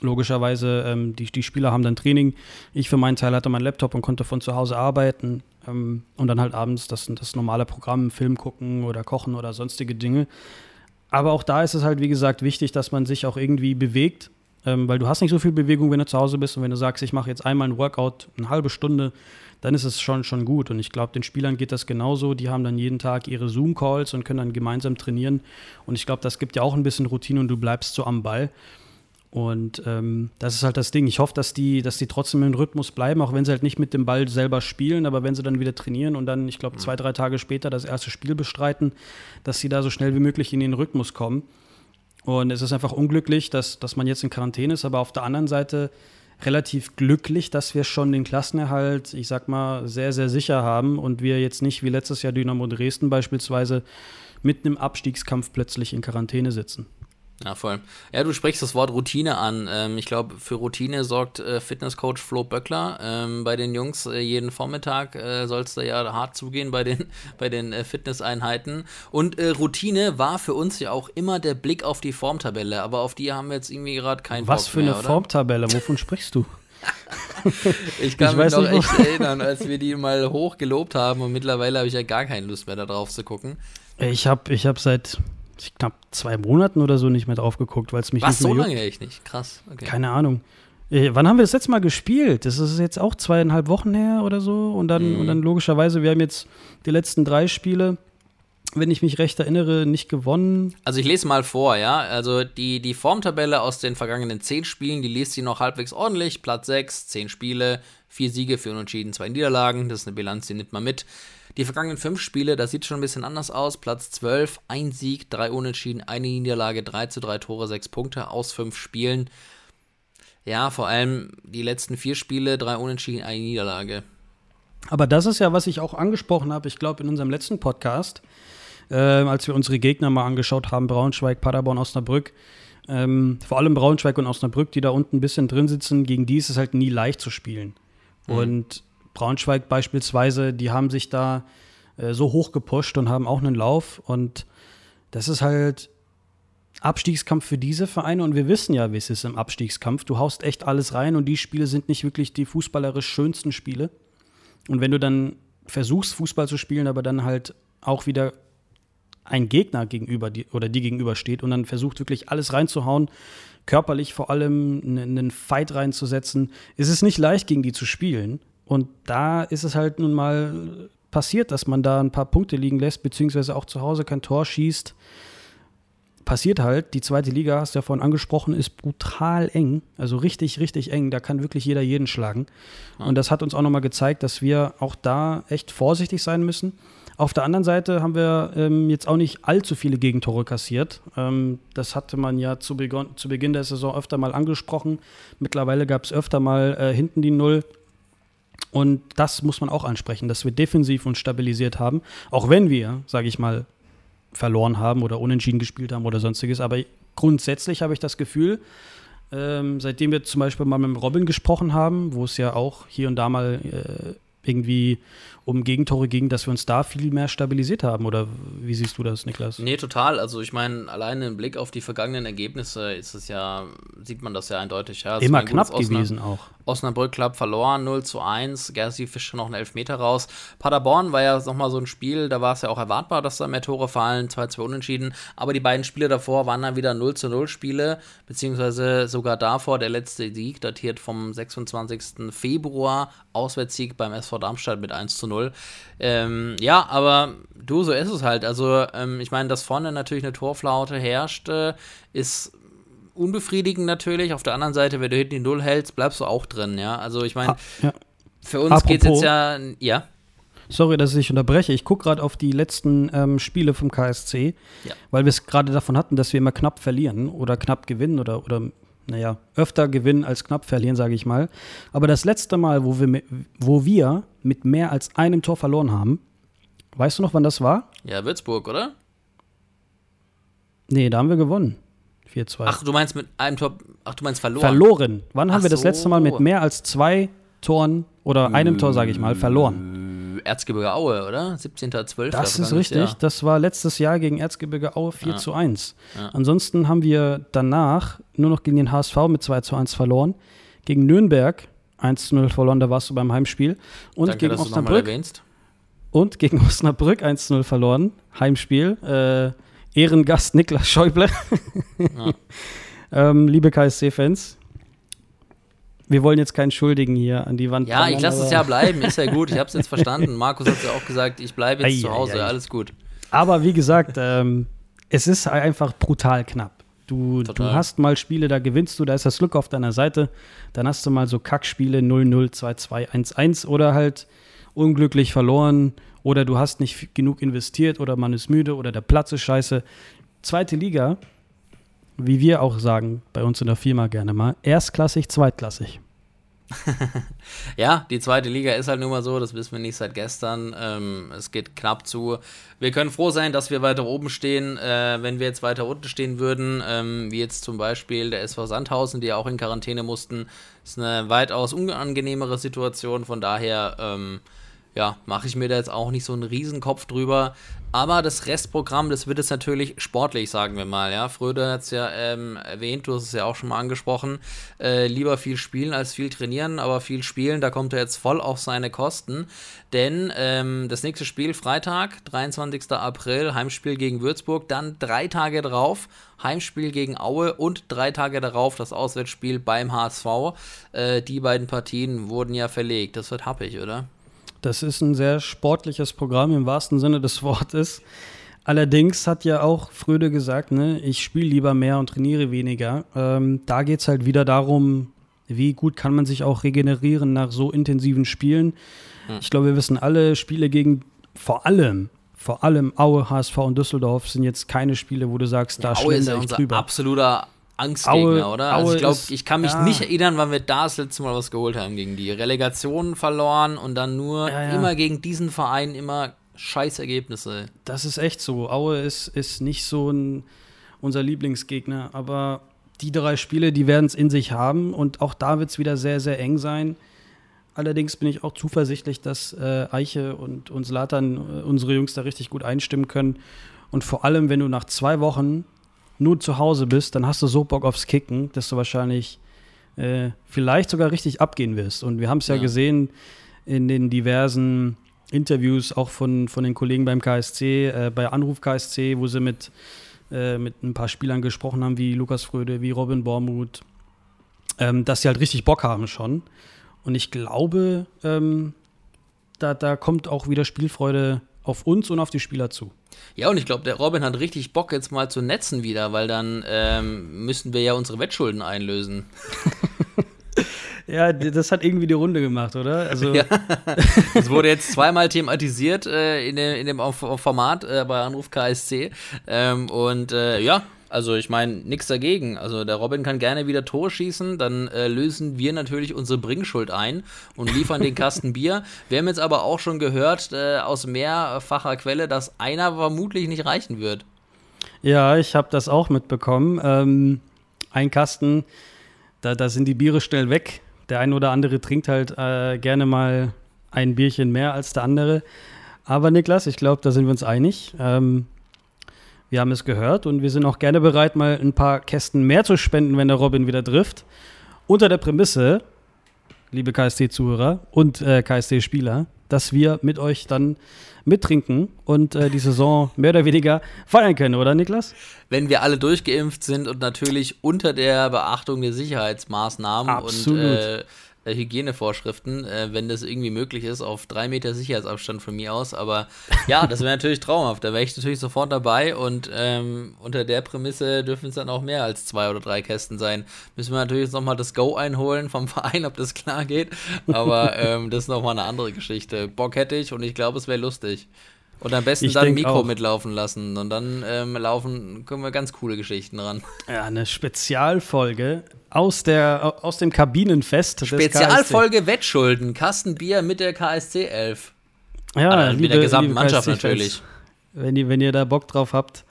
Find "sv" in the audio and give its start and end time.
244.12-244.38, 358.42-358.66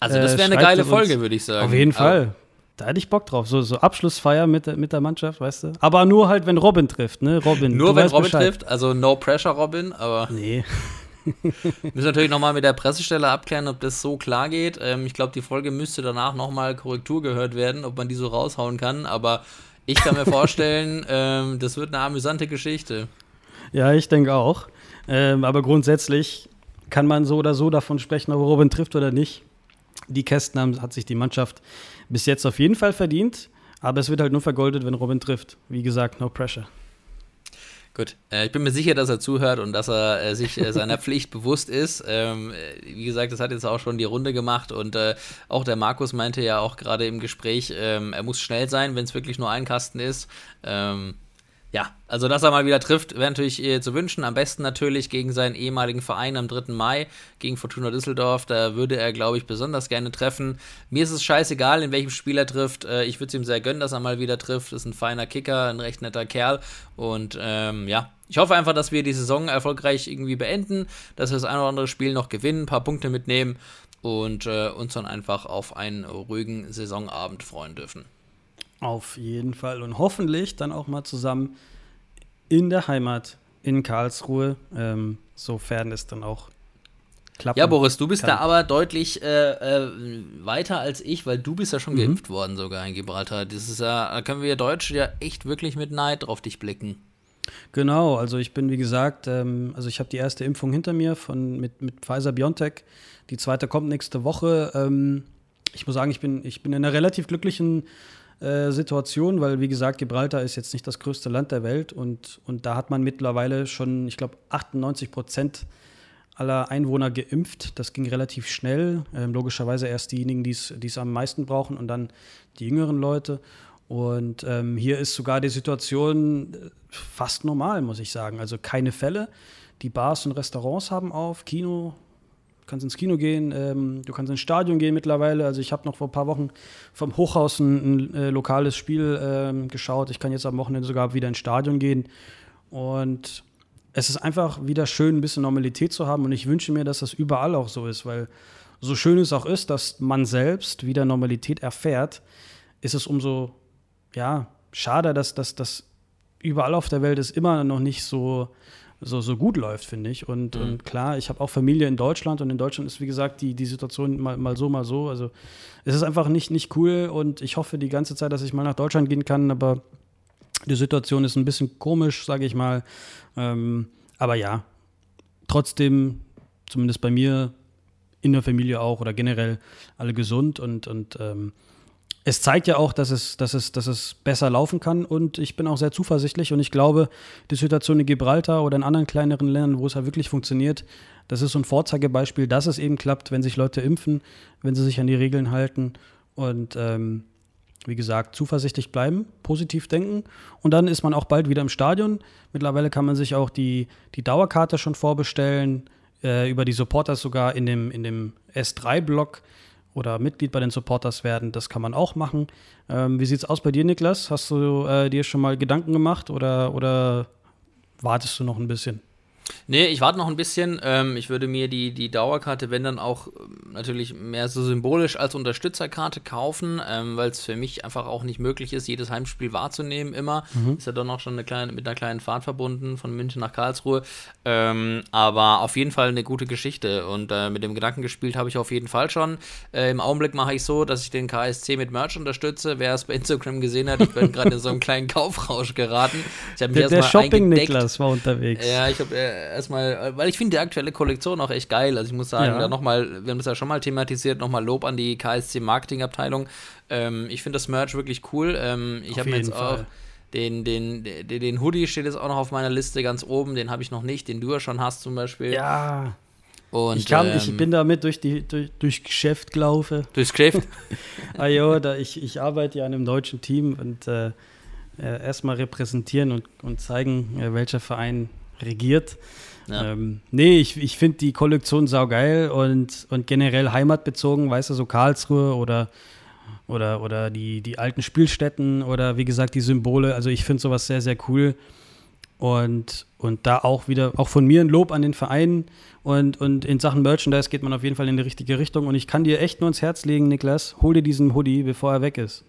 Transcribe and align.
Also, 0.00 0.18
das 0.18 0.32
wäre 0.32 0.50
äh, 0.50 0.52
eine 0.52 0.62
geile 0.62 0.84
Folge, 0.84 1.20
würde 1.20 1.34
ich 1.34 1.44
sagen. 1.44 1.66
Auf 1.66 1.72
jeden 1.72 1.92
Fall. 1.92 2.34
Da 2.76 2.86
hätte 2.86 2.98
ich 2.98 3.08
Bock 3.08 3.24
drauf. 3.24 3.46
So, 3.48 3.62
so 3.62 3.78
Abschlussfeier 3.78 4.46
mit, 4.46 4.76
mit 4.76 4.92
der 4.92 5.00
Mannschaft, 5.00 5.40
weißt 5.40 5.64
du? 5.64 5.72
Aber 5.80 6.04
nur 6.04 6.28
halt, 6.28 6.44
wenn 6.44 6.58
Robin 6.58 6.88
trifft, 6.88 7.22
ne? 7.22 7.42
Robin. 7.42 7.74
Nur 7.74 7.96
wenn 7.96 8.08
Robin 8.08 8.24
Bescheid. 8.24 8.42
trifft, 8.42 8.68
also 8.68 8.92
no 8.92 9.16
pressure 9.16 9.52
Robin, 9.52 9.92
aber. 9.92 10.28
Nee. 10.30 10.64
Müssen 11.42 12.06
natürlich 12.06 12.30
nochmal 12.30 12.52
mit 12.52 12.64
der 12.64 12.72
Pressestelle 12.72 13.28
abklären, 13.28 13.68
ob 13.68 13.80
das 13.80 14.00
so 14.00 14.16
klar 14.16 14.48
geht. 14.48 14.78
Ähm, 14.80 15.06
ich 15.06 15.14
glaube, 15.14 15.32
die 15.32 15.42
Folge 15.42 15.70
müsste 15.70 16.02
danach 16.02 16.34
nochmal 16.34 16.76
Korrektur 16.76 17.22
gehört 17.22 17.54
werden, 17.54 17.84
ob 17.84 17.96
man 17.96 18.08
die 18.08 18.14
so 18.14 18.28
raushauen 18.28 18.76
kann. 18.76 19.06
Aber 19.06 19.44
ich 19.86 19.96
kann 19.96 20.14
mir 20.14 20.24
vorstellen, 20.30 21.04
ähm, 21.08 21.58
das 21.58 21.76
wird 21.76 21.94
eine 21.94 22.02
amüsante 22.02 22.46
Geschichte. 22.46 23.08
Ja, 23.72 23.92
ich 23.92 24.08
denke 24.08 24.34
auch. 24.34 24.68
Ähm, 25.08 25.44
aber 25.44 25.62
grundsätzlich 25.62 26.48
kann 26.90 27.06
man 27.06 27.24
so 27.24 27.36
oder 27.36 27.54
so 27.54 27.70
davon 27.70 27.98
sprechen, 27.98 28.32
ob 28.32 28.40
Robin 28.40 28.70
trifft 28.70 28.94
oder 28.96 29.10
nicht. 29.10 29.42
Die 30.08 30.24
Kästen 30.24 30.60
haben, 30.60 30.80
hat 30.80 30.92
sich 30.92 31.04
die 31.04 31.14
Mannschaft 31.14 31.62
bis 32.08 32.26
jetzt 32.26 32.46
auf 32.46 32.58
jeden 32.58 32.74
Fall 32.74 32.92
verdient. 32.92 33.50
Aber 33.80 34.00
es 34.00 34.08
wird 34.08 34.20
halt 34.20 34.32
nur 34.32 34.40
vergoldet, 34.40 34.84
wenn 34.84 34.94
Robin 34.94 35.20
trifft. 35.20 35.56
Wie 35.68 35.82
gesagt, 35.82 36.20
no 36.20 36.28
pressure. 36.28 36.66
Gut, 37.96 38.18
äh, 38.30 38.44
ich 38.44 38.52
bin 38.52 38.62
mir 38.62 38.72
sicher, 38.72 38.94
dass 38.94 39.08
er 39.08 39.20
zuhört 39.20 39.58
und 39.58 39.72
dass 39.72 39.88
er 39.88 40.22
äh, 40.22 40.36
sich 40.36 40.58
äh, 40.58 40.70
seiner 40.70 40.98
Pflicht 41.02 41.30
bewusst 41.30 41.70
ist. 41.70 42.04
Ähm, 42.06 42.52
äh, 42.52 42.94
wie 42.94 43.06
gesagt, 43.06 43.32
das 43.32 43.40
hat 43.40 43.52
jetzt 43.52 43.64
auch 43.64 43.80
schon 43.80 43.96
die 43.96 44.04
Runde 44.04 44.34
gemacht 44.34 44.70
und 44.70 44.98
auch 45.48 45.64
der 45.64 45.76
Markus 45.76 46.12
meinte 46.12 46.42
ja 46.42 46.58
auch 46.58 46.76
gerade 46.76 47.06
im 47.06 47.20
Gespräch, 47.20 47.72
ähm, 47.74 48.12
er 48.12 48.22
muss 48.22 48.38
schnell 48.38 48.68
sein, 48.68 48.96
wenn 48.96 49.04
es 49.04 49.14
wirklich 49.14 49.38
nur 49.38 49.48
ein 49.48 49.64
Kasten 49.64 49.98
ist. 49.98 50.28
Ähm, 50.62 51.14
ja, 51.72 51.90
also 52.06 52.28
dass 52.28 52.42
er 52.42 52.52
mal 52.52 52.64
wieder 52.64 52.80
trifft, 52.80 53.14
wäre 53.14 53.30
natürlich 53.30 53.62
äh, 53.62 53.80
zu 53.80 53.92
wünschen. 53.92 54.24
Am 54.24 54.34
besten 54.34 54.62
natürlich 54.62 55.10
gegen 55.10 55.32
seinen 55.32 55.54
ehemaligen 55.54 56.00
Verein 56.00 56.36
am 56.36 56.48
3. 56.48 56.72
Mai, 56.72 57.08
gegen 57.38 57.56
Fortuna 57.56 57.90
Düsseldorf. 57.90 58.46
Da 58.46 58.76
würde 58.76 58.96
er, 58.96 59.12
glaube 59.12 59.36
ich, 59.36 59.46
besonders 59.46 59.88
gerne 59.88 60.10
treffen. 60.12 60.58
Mir 60.90 61.02
ist 61.02 61.10
es 61.10 61.24
scheißegal, 61.24 61.82
in 61.82 61.92
welchem 61.92 62.10
Spiel 62.10 62.38
er 62.38 62.46
trifft. 62.46 62.84
Äh, 62.84 63.04
ich 63.04 63.20
würde 63.20 63.28
es 63.28 63.34
ihm 63.34 63.44
sehr 63.44 63.60
gönnen, 63.60 63.80
dass 63.80 63.92
er 63.92 64.00
mal 64.00 64.20
wieder 64.20 64.38
trifft. 64.38 64.72
Ist 64.72 64.86
ein 64.86 64.94
feiner 64.94 65.26
Kicker, 65.26 65.68
ein 65.68 65.80
recht 65.80 66.02
netter 66.02 66.24
Kerl. 66.24 66.60
Und 66.94 67.36
ähm, 67.40 67.88
ja, 67.88 68.10
ich 68.28 68.38
hoffe 68.38 68.54
einfach, 68.54 68.72
dass 68.72 68.92
wir 68.92 69.02
die 69.02 69.12
Saison 69.12 69.48
erfolgreich 69.48 70.08
irgendwie 70.08 70.36
beenden, 70.36 70.86
dass 71.16 71.30
wir 71.30 71.36
das 71.36 71.44
ein 71.44 71.56
oder 71.56 71.68
andere 71.68 71.88
Spiel 71.88 72.12
noch 72.12 72.28
gewinnen, 72.28 72.62
ein 72.62 72.66
paar 72.66 72.84
Punkte 72.84 73.10
mitnehmen 73.10 73.58
und 74.02 74.46
äh, 74.46 74.68
uns 74.68 74.94
dann 74.94 75.04
einfach 75.04 75.46
auf 75.46 75.76
einen 75.76 76.04
ruhigen 76.04 76.72
Saisonabend 76.72 77.42
freuen 77.42 77.74
dürfen. 77.74 78.04
Auf 78.80 79.16
jeden 79.16 79.54
Fall. 79.54 79.82
Und 79.82 79.98
hoffentlich 79.98 80.56
dann 80.56 80.72
auch 80.72 80.86
mal 80.86 81.04
zusammen 81.04 81.56
in 82.48 82.70
der 82.70 82.88
Heimat 82.88 83.38
in 83.62 83.82
Karlsruhe, 83.82 84.56
ähm, 84.76 85.18
sofern 85.34 85.90
es 85.92 86.06
dann 86.06 86.22
auch 86.22 86.50
klappt. 87.38 87.58
Ja, 87.58 87.66
Boris, 87.66 87.96
du 87.96 88.06
bist 88.06 88.22
kann. 88.22 88.30
da 88.30 88.36
aber 88.38 88.62
deutlich 88.62 89.22
äh, 89.22 89.50
äh, 89.52 89.90
weiter 90.40 90.78
als 90.78 91.00
ich, 91.00 91.26
weil 91.26 91.38
du 91.38 91.54
bist 91.54 91.72
ja 91.72 91.80
schon 91.80 91.94
mhm. 91.94 91.98
geimpft 91.98 92.30
worden 92.30 92.56
sogar 92.56 92.86
in 92.86 92.94
Gibraltar. 92.94 93.44
Das 93.44 93.68
ist 93.68 93.80
ja, 93.80 94.10
da 94.10 94.22
können 94.22 94.42
wir 94.42 94.56
Deutsche 94.56 94.94
ja 94.94 95.08
echt 95.20 95.46
wirklich 95.46 95.76
mit 95.76 95.90
Neid 95.90 96.24
auf 96.24 96.40
dich 96.40 96.58
blicken. 96.58 96.96
Genau, 97.72 98.16
also 98.16 98.38
ich 98.38 98.54
bin 98.54 98.70
wie 98.70 98.76
gesagt, 98.76 99.28
ähm, 99.28 99.72
also 99.76 99.88
ich 99.88 100.00
habe 100.00 100.08
die 100.08 100.16
erste 100.16 100.44
Impfung 100.44 100.72
hinter 100.72 100.92
mir 100.92 101.14
von 101.14 101.58
mit, 101.58 101.80
mit 101.82 102.00
Pfizer 102.00 102.32
BioNTech. 102.32 102.84
Die 103.30 103.36
zweite 103.36 103.68
kommt 103.68 103.88
nächste 103.88 104.24
Woche. 104.24 104.72
Ähm, 104.74 105.24
ich 105.72 105.86
muss 105.86 105.94
sagen, 105.94 106.10
ich 106.10 106.20
bin, 106.20 106.44
ich 106.44 106.62
bin 106.62 106.72
in 106.72 106.84
einer 106.84 106.92
relativ 106.92 107.26
glücklichen 107.26 107.84
äh, 108.40 108.70
Situation, 108.70 109.40
weil 109.40 109.60
wie 109.60 109.68
gesagt, 109.68 109.98
Gibraltar 109.98 110.42
ist 110.42 110.56
jetzt 110.56 110.72
nicht 110.72 110.86
das 110.86 110.98
größte 110.98 111.28
Land 111.28 111.52
der 111.52 111.62
Welt 111.62 111.92
und, 111.92 112.40
und 112.44 112.66
da 112.66 112.76
hat 112.76 112.90
man 112.90 113.02
mittlerweile 113.02 113.66
schon, 113.66 114.06
ich 114.08 114.16
glaube, 114.16 114.36
98 114.50 115.10
Prozent 115.10 115.66
aller 116.34 116.70
Einwohner 116.70 117.10
geimpft. 117.10 117.78
Das 117.78 117.92
ging 117.92 118.06
relativ 118.06 118.46
schnell. 118.46 119.04
Ähm, 119.14 119.32
logischerweise 119.32 119.88
erst 119.88 120.12
diejenigen, 120.12 120.44
die 120.44 120.50
es 120.50 120.98
am 120.98 121.12
meisten 121.12 121.46
brauchen 121.46 121.76
und 121.76 121.88
dann 121.88 122.10
die 122.58 122.66
jüngeren 122.66 122.98
Leute. 122.98 123.40
Und 123.88 124.44
ähm, 124.46 124.76
hier 124.76 124.98
ist 124.98 125.14
sogar 125.14 125.40
die 125.40 125.48
Situation 125.48 126.52
äh, 126.52 126.70
fast 126.90 127.44
normal, 127.44 127.82
muss 127.82 128.00
ich 128.00 128.12
sagen. 128.12 128.38
Also 128.38 128.58
keine 128.58 128.92
Fälle. 128.92 129.28
Die 129.82 129.88
Bars 129.88 130.26
und 130.26 130.32
Restaurants 130.32 130.90
haben 130.90 131.12
auf, 131.12 131.44
Kino, 131.44 131.94
kannst 132.66 132.84
ins 132.84 132.96
Kino 132.96 133.16
gehen, 133.16 133.52
ähm, 133.52 134.02
du 134.04 134.12
kannst 134.12 134.30
ins 134.30 134.40
Stadion 134.40 134.78
gehen 134.78 134.94
mittlerweile. 134.94 135.46
Also 135.46 135.60
ich 135.60 135.72
habe 135.72 135.86
noch 135.86 135.96
vor 135.96 136.08
ein 136.08 136.12
paar 136.12 136.26
Wochen 136.26 136.50
vom 136.92 137.16
Hochhaus 137.16 137.60
ein, 137.60 138.10
ein 138.10 138.14
äh, 138.14 138.30
lokales 138.30 138.76
Spiel 138.76 139.18
ähm, 139.22 139.68
geschaut. 139.68 140.10
Ich 140.10 140.18
kann 140.18 140.32
jetzt 140.32 140.46
am 140.46 140.58
Wochenende 140.58 140.86
sogar 140.86 141.14
wieder 141.14 141.28
ins 141.28 141.38
Stadion 141.38 141.78
gehen. 141.78 142.08
Und 142.70 143.44
es 143.92 144.10
ist 144.10 144.18
einfach 144.18 144.66
wieder 144.66 144.86
schön, 144.86 145.16
ein 145.16 145.20
bisschen 145.20 145.42
Normalität 145.42 145.92
zu 145.92 146.06
haben. 146.06 146.24
Und 146.24 146.32
ich 146.32 146.46
wünsche 146.46 146.72
mir, 146.72 146.84
dass 146.84 146.98
das 146.98 147.12
überall 147.12 147.54
auch 147.54 147.68
so 147.68 147.86
ist, 147.86 148.04
weil 148.04 148.28
so 148.80 148.94
schön 148.94 149.18
es 149.18 149.32
auch 149.32 149.46
ist, 149.46 149.70
dass 149.70 150.00
man 150.00 150.26
selbst 150.26 150.84
wieder 150.84 151.04
Normalität 151.04 151.60
erfährt, 151.60 152.22
ist 152.80 152.94
es 152.94 153.06
umso 153.06 153.54
ja, 154.14 154.48
schade, 154.72 155.14
dass 155.14 155.34
das 155.34 155.84
überall 156.42 156.74
auf 156.74 156.88
der 156.88 157.02
Welt 157.02 157.18
es 157.18 157.30
immer 157.30 157.64
noch 157.64 157.80
nicht 157.80 158.04
so 158.04 158.48
so, 159.00 159.20
so 159.20 159.36
gut 159.36 159.56
läuft, 159.56 159.84
finde 159.84 160.10
ich. 160.10 160.28
Und, 160.28 160.54
mhm. 160.54 160.62
und 160.62 160.84
klar, 160.84 161.18
ich 161.18 161.28
habe 161.28 161.40
auch 161.40 161.50
Familie 161.50 161.86
in 161.86 161.96
Deutschland 161.96 162.40
und 162.40 162.50
in 162.50 162.58
Deutschland 162.58 162.86
ist, 162.86 163.00
wie 163.00 163.06
gesagt, 163.06 163.40
die, 163.40 163.54
die 163.54 163.66
Situation 163.66 164.20
mal, 164.20 164.36
mal 164.36 164.56
so, 164.56 164.68
mal 164.68 164.84
so. 164.84 165.08
Also 165.08 165.30
es 165.84 165.94
ist 165.94 166.02
einfach 166.02 166.28
nicht, 166.28 166.50
nicht 166.50 166.76
cool 166.76 167.10
und 167.12 167.42
ich 167.42 167.56
hoffe 167.56 167.78
die 167.78 167.88
ganze 167.88 168.14
Zeit, 168.14 168.32
dass 168.32 168.42
ich 168.42 168.52
mal 168.52 168.64
nach 168.64 168.74
Deutschland 168.74 169.08
gehen 169.08 169.24
kann, 169.24 169.50
aber 169.50 169.82
die 170.64 170.76
Situation 170.76 171.24
ist 171.24 171.36
ein 171.36 171.44
bisschen 171.44 171.78
komisch, 171.78 172.24
sage 172.24 172.46
ich 172.46 172.54
mal. 172.54 172.82
Ähm, 173.36 173.88
aber 174.18 174.34
ja, 174.34 174.64
trotzdem, 175.46 176.22
zumindest 176.66 177.00
bei 177.00 177.10
mir, 177.10 177.52
in 178.22 178.32
der 178.32 178.42
Familie 178.42 178.80
auch 178.80 179.00
oder 179.00 179.12
generell 179.12 179.58
alle 179.98 180.12
gesund 180.12 180.58
und, 180.58 180.86
und 180.86 181.16
ähm, 181.20 181.52
es 182.26 182.42
zeigt 182.42 182.66
ja 182.66 182.76
auch, 182.76 182.92
dass 182.92 183.12
es, 183.12 183.36
dass, 183.36 183.54
es, 183.54 183.70
dass 183.70 183.86
es 183.86 184.14
besser 184.14 184.50
laufen 184.50 184.80
kann 184.80 185.04
und 185.04 185.38
ich 185.38 185.54
bin 185.54 185.68
auch 185.68 185.76
sehr 185.76 185.92
zuversichtlich 185.92 186.52
und 186.52 186.58
ich 186.58 186.72
glaube, 186.72 187.08
die 187.52 187.54
Situation 187.54 188.00
in 188.00 188.06
Gibraltar 188.06 188.64
oder 188.64 188.74
in 188.74 188.82
anderen 188.82 189.06
kleineren 189.06 189.46
Ländern, 189.46 189.78
wo 189.78 189.86
es 189.86 189.94
ja 189.94 190.04
wirklich 190.04 190.28
funktioniert, 190.28 190.84
das 191.28 191.40
ist 191.40 191.52
so 191.52 191.60
ein 191.60 191.64
Vorzeigebeispiel, 191.64 192.48
dass 192.48 192.66
es 192.66 192.80
eben 192.80 192.96
klappt, 192.96 193.30
wenn 193.30 193.44
sich 193.44 193.56
Leute 193.56 193.80
impfen, 193.80 194.22
wenn 194.60 194.74
sie 194.74 194.82
sich 194.82 194.98
an 194.98 195.06
die 195.06 195.14
Regeln 195.14 195.52
halten 195.52 195.92
und 196.34 196.74
ähm, 196.74 197.22
wie 197.86 197.94
gesagt, 197.94 198.34
zuversichtlich 198.34 198.90
bleiben, 198.90 199.26
positiv 199.44 199.86
denken 199.86 200.24
und 200.62 200.72
dann 200.72 200.88
ist 200.88 201.04
man 201.04 201.14
auch 201.14 201.26
bald 201.26 201.48
wieder 201.48 201.62
im 201.62 201.68
Stadion. 201.68 202.18
Mittlerweile 202.52 202.90
kann 202.90 203.04
man 203.04 203.14
sich 203.14 203.36
auch 203.36 203.50
die, 203.50 203.86
die 204.16 204.24
Dauerkarte 204.24 204.78
schon 204.78 204.96
vorbestellen, 204.96 205.88
äh, 206.24 206.50
über 206.50 206.64
die 206.64 206.72
Supporters 206.72 207.20
sogar 207.20 207.54
in 207.54 207.66
dem, 207.66 207.92
in 207.92 208.02
dem 208.02 208.32
S3-Block 208.52 209.42
oder 209.96 210.18
Mitglied 210.18 210.52
bei 210.52 210.60
den 210.60 210.70
Supporters 210.70 211.24
werden. 211.24 211.52
Das 211.52 211.68
kann 211.68 211.80
man 211.80 211.94
auch 211.94 212.14
machen. 212.14 212.48
Ähm, 212.88 213.18
wie 213.18 213.24
sieht 213.24 213.38
es 213.38 213.44
aus 213.44 213.62
bei 213.62 213.72
dir, 213.72 213.84
Niklas? 213.84 214.30
Hast 214.30 214.50
du 214.50 214.86
äh, 214.86 215.08
dir 215.08 215.24
schon 215.24 215.40
mal 215.40 215.56
Gedanken 215.56 215.92
gemacht 215.92 216.28
oder, 216.28 216.74
oder 216.74 217.26
wartest 218.00 218.38
du 218.38 218.44
noch 218.44 218.58
ein 218.58 218.68
bisschen? 218.68 219.00
Nee, 219.68 219.86
ich 219.86 220.00
warte 220.00 220.18
noch 220.18 220.28
ein 220.28 220.36
bisschen. 220.36 220.80
Ähm, 220.82 221.16
ich 221.16 221.28
würde 221.28 221.48
mir 221.48 221.68
die, 221.68 221.92
die 221.92 222.10
Dauerkarte, 222.10 222.70
wenn 222.70 222.84
dann 222.84 222.98
auch 222.98 223.28
ähm, 223.28 223.72
natürlich 223.72 224.14
mehr 224.14 224.48
so 224.48 224.62
symbolisch 224.62 225.16
als 225.16 225.34
Unterstützerkarte 225.34 226.20
kaufen, 226.20 226.80
ähm, 226.88 227.16
weil 227.16 227.30
es 227.30 227.44
für 227.44 227.56
mich 227.56 227.84
einfach 227.84 228.06
auch 228.06 228.22
nicht 228.22 228.38
möglich 228.38 228.72
ist, 228.72 228.86
jedes 228.86 229.10
Heimspiel 229.10 229.52
wahrzunehmen 229.52 230.14
immer. 230.14 230.44
Mhm. 230.54 230.76
Ist 230.78 230.86
ja 230.86 230.92
dann 230.92 231.10
auch 231.10 231.20
schon 231.20 231.34
eine 231.34 231.44
kleine, 231.44 231.72
mit 231.72 231.86
einer 231.86 231.94
kleinen 231.94 232.20
Fahrt 232.20 232.44
verbunden 232.44 232.96
von 232.96 233.14
München 233.14 233.40
nach 233.40 233.52
Karlsruhe. 233.52 234.02
Ähm, 234.44 235.02
aber 235.10 235.60
auf 235.60 235.76
jeden 235.76 235.90
Fall 235.90 236.08
eine 236.08 236.22
gute 236.22 236.46
Geschichte 236.46 237.06
und 237.06 237.30
äh, 237.32 237.50
mit 237.50 237.62
dem 237.62 237.74
Gedanken 237.74 238.02
gespielt 238.02 238.36
habe 238.36 238.48
ich 238.48 238.58
auf 238.58 238.70
jeden 238.70 238.88
Fall 238.88 239.10
schon. 239.10 239.38
Äh, 239.72 239.90
Im 239.90 240.00
Augenblick 240.00 240.34
mache 240.34 240.54
ich 240.54 240.62
so, 240.62 240.84
dass 240.84 241.02
ich 241.02 241.10
den 241.10 241.26
KSC 241.26 241.76
mit 241.76 241.90
Merch 241.90 242.16
unterstütze. 242.16 242.78
Wer 242.78 242.94
es 242.94 243.04
bei 243.04 243.14
Instagram 243.14 243.60
gesehen 243.60 243.90
hat, 243.90 244.00
ich 244.00 244.10
bin 244.10 244.32
gerade 244.32 244.50
in 244.50 244.58
so 244.58 244.68
einen 244.68 244.80
kleinen 244.80 245.08
Kaufrausch 245.16 245.74
geraten. 245.74 246.24
Ich 246.52 246.58
der 246.58 246.88
der 246.88 247.02
Shopping-Niklas 247.02 247.98
war 247.98 248.08
unterwegs. 248.08 248.66
Ja, 248.66 248.88
ich 248.88 248.98
habe 249.00 249.14
äh, 249.14 249.35
erstmal, 249.36 250.16
weil 250.16 250.28
ich 250.28 250.38
finde 250.38 250.56
die 250.56 250.58
aktuelle 250.58 250.92
Kollektion 250.92 251.40
auch 251.40 251.50
echt 251.50 251.68
geil. 251.68 251.96
Also 251.98 252.10
ich 252.10 252.16
muss 252.16 252.30
sagen, 252.30 252.52
ja. 252.52 252.58
da 252.58 252.68
nochmal, 252.68 253.24
wir 253.24 253.30
haben 253.30 253.38
das 253.38 253.46
ja 253.46 253.54
schon 253.54 253.68
mal 253.68 253.80
thematisiert, 253.80 254.38
nochmal 254.38 254.64
Lob 254.64 254.84
an 254.84 254.96
die 254.96 255.16
KSC 255.16 255.60
Marketingabteilung. 255.60 256.48
Ähm, 256.90 257.26
ich 257.30 257.42
finde 257.42 257.56
das 257.56 257.68
Merch 257.68 257.94
wirklich 257.94 258.22
cool. 258.32 258.56
Ähm, 258.58 259.02
ich 259.04 259.18
habe 259.18 259.30
mir 259.30 259.36
jetzt 259.36 259.52
Fall. 259.52 259.80
auch 259.80 259.84
den, 260.34 260.64
den, 260.64 261.04
den, 261.04 261.28
den 261.28 261.60
Hoodie 261.60 261.86
steht 261.86 262.04
jetzt 262.04 262.16
auch 262.16 262.28
noch 262.28 262.36
auf 262.36 262.50
meiner 262.50 262.70
Liste 262.70 263.02
ganz 263.02 263.24
oben. 263.24 263.54
Den 263.54 263.70
habe 263.70 263.82
ich 263.82 263.90
noch 263.90 264.02
nicht, 264.02 264.28
den 264.28 264.40
du 264.40 264.52
ja 264.52 264.60
schon 264.60 264.80
hast 264.80 265.02
zum 265.02 265.14
Beispiel. 265.14 265.52
Ja. 265.52 266.16
Und, 266.70 266.98
ich, 266.98 267.06
kam, 267.06 267.26
ähm, 267.26 267.36
ich 267.36 267.56
bin 267.56 267.70
damit 267.70 268.04
durch 268.04 268.20
die 268.20 268.46
durch, 268.46 268.70
durch 268.78 269.04
Geschäft 269.04 269.52
gelaufen. 269.52 270.06
Durchs 270.12 270.32
Geschäft? 270.32 270.66
ah 271.38 271.46
ja, 271.46 271.80
da 271.80 271.96
ich, 271.96 272.22
ich 272.22 272.40
arbeite 272.40 272.78
ja 272.78 272.86
in 272.86 272.94
einem 272.94 273.04
deutschen 273.04 273.40
Team 273.40 273.76
und 273.80 274.08
äh, 274.08 274.32
äh, 274.98 275.22
erstmal 275.22 275.56
repräsentieren 275.56 276.32
und, 276.32 276.44
und 276.62 276.80
zeigen, 276.80 277.40
äh, 277.40 277.54
welcher 277.54 277.80
Verein 277.80 278.28
regiert. 278.60 279.18
Ja. 279.68 279.92
Ähm, 279.92 280.20
nee, 280.30 280.60
ich, 280.60 280.76
ich 280.76 280.96
finde 280.96 281.18
die 281.18 281.32
Kollektion 281.32 281.86
saugeil 281.86 282.50
und, 282.50 283.06
und 283.10 283.26
generell 283.26 283.70
heimatbezogen, 283.70 284.48
weißt 284.48 284.70
du, 284.70 284.74
so 284.74 284.86
Karlsruhe 284.86 285.54
oder, 285.56 285.88
oder, 286.66 287.02
oder 287.02 287.30
die, 287.30 287.62
die 287.62 287.78
alten 287.78 288.02
Spielstätten 288.02 288.82
oder 288.82 289.16
wie 289.16 289.24
gesagt 289.24 289.54
die 289.54 289.60
Symbole. 289.60 290.14
Also 290.14 290.30
ich 290.30 290.44
finde 290.44 290.60
sowas 290.60 290.86
sehr, 290.86 291.00
sehr 291.00 291.16
cool. 291.28 291.56
Und, 292.38 293.06
und 293.16 293.46
da 293.46 293.58
auch 293.58 293.88
wieder, 293.88 294.12
auch 294.16 294.28
von 294.28 294.44
mir 294.44 294.60
ein 294.60 294.68
Lob 294.68 294.92
an 294.92 295.00
den 295.00 295.14
Verein 295.14 295.64
und, 296.02 296.38
und 296.38 296.66
in 296.66 296.78
Sachen 296.78 297.00
Merchandise 297.00 297.48
geht 297.48 297.62
man 297.62 297.72
auf 297.72 297.82
jeden 297.82 297.96
Fall 297.96 298.08
in 298.08 298.16
die 298.18 298.22
richtige 298.22 298.58
Richtung. 298.58 298.86
Und 298.86 298.94
ich 298.94 299.06
kann 299.06 299.24
dir 299.24 299.40
echt 299.40 299.60
nur 299.60 299.68
ins 299.68 299.80
Herz 299.80 300.04
legen, 300.04 300.28
Niklas, 300.28 300.76
hol 300.82 300.94
dir 300.94 301.02
diesen 301.02 301.34
Hoodie, 301.34 301.62
bevor 301.62 301.94
er 301.94 302.02
weg 302.02 302.18
ist. 302.18 302.44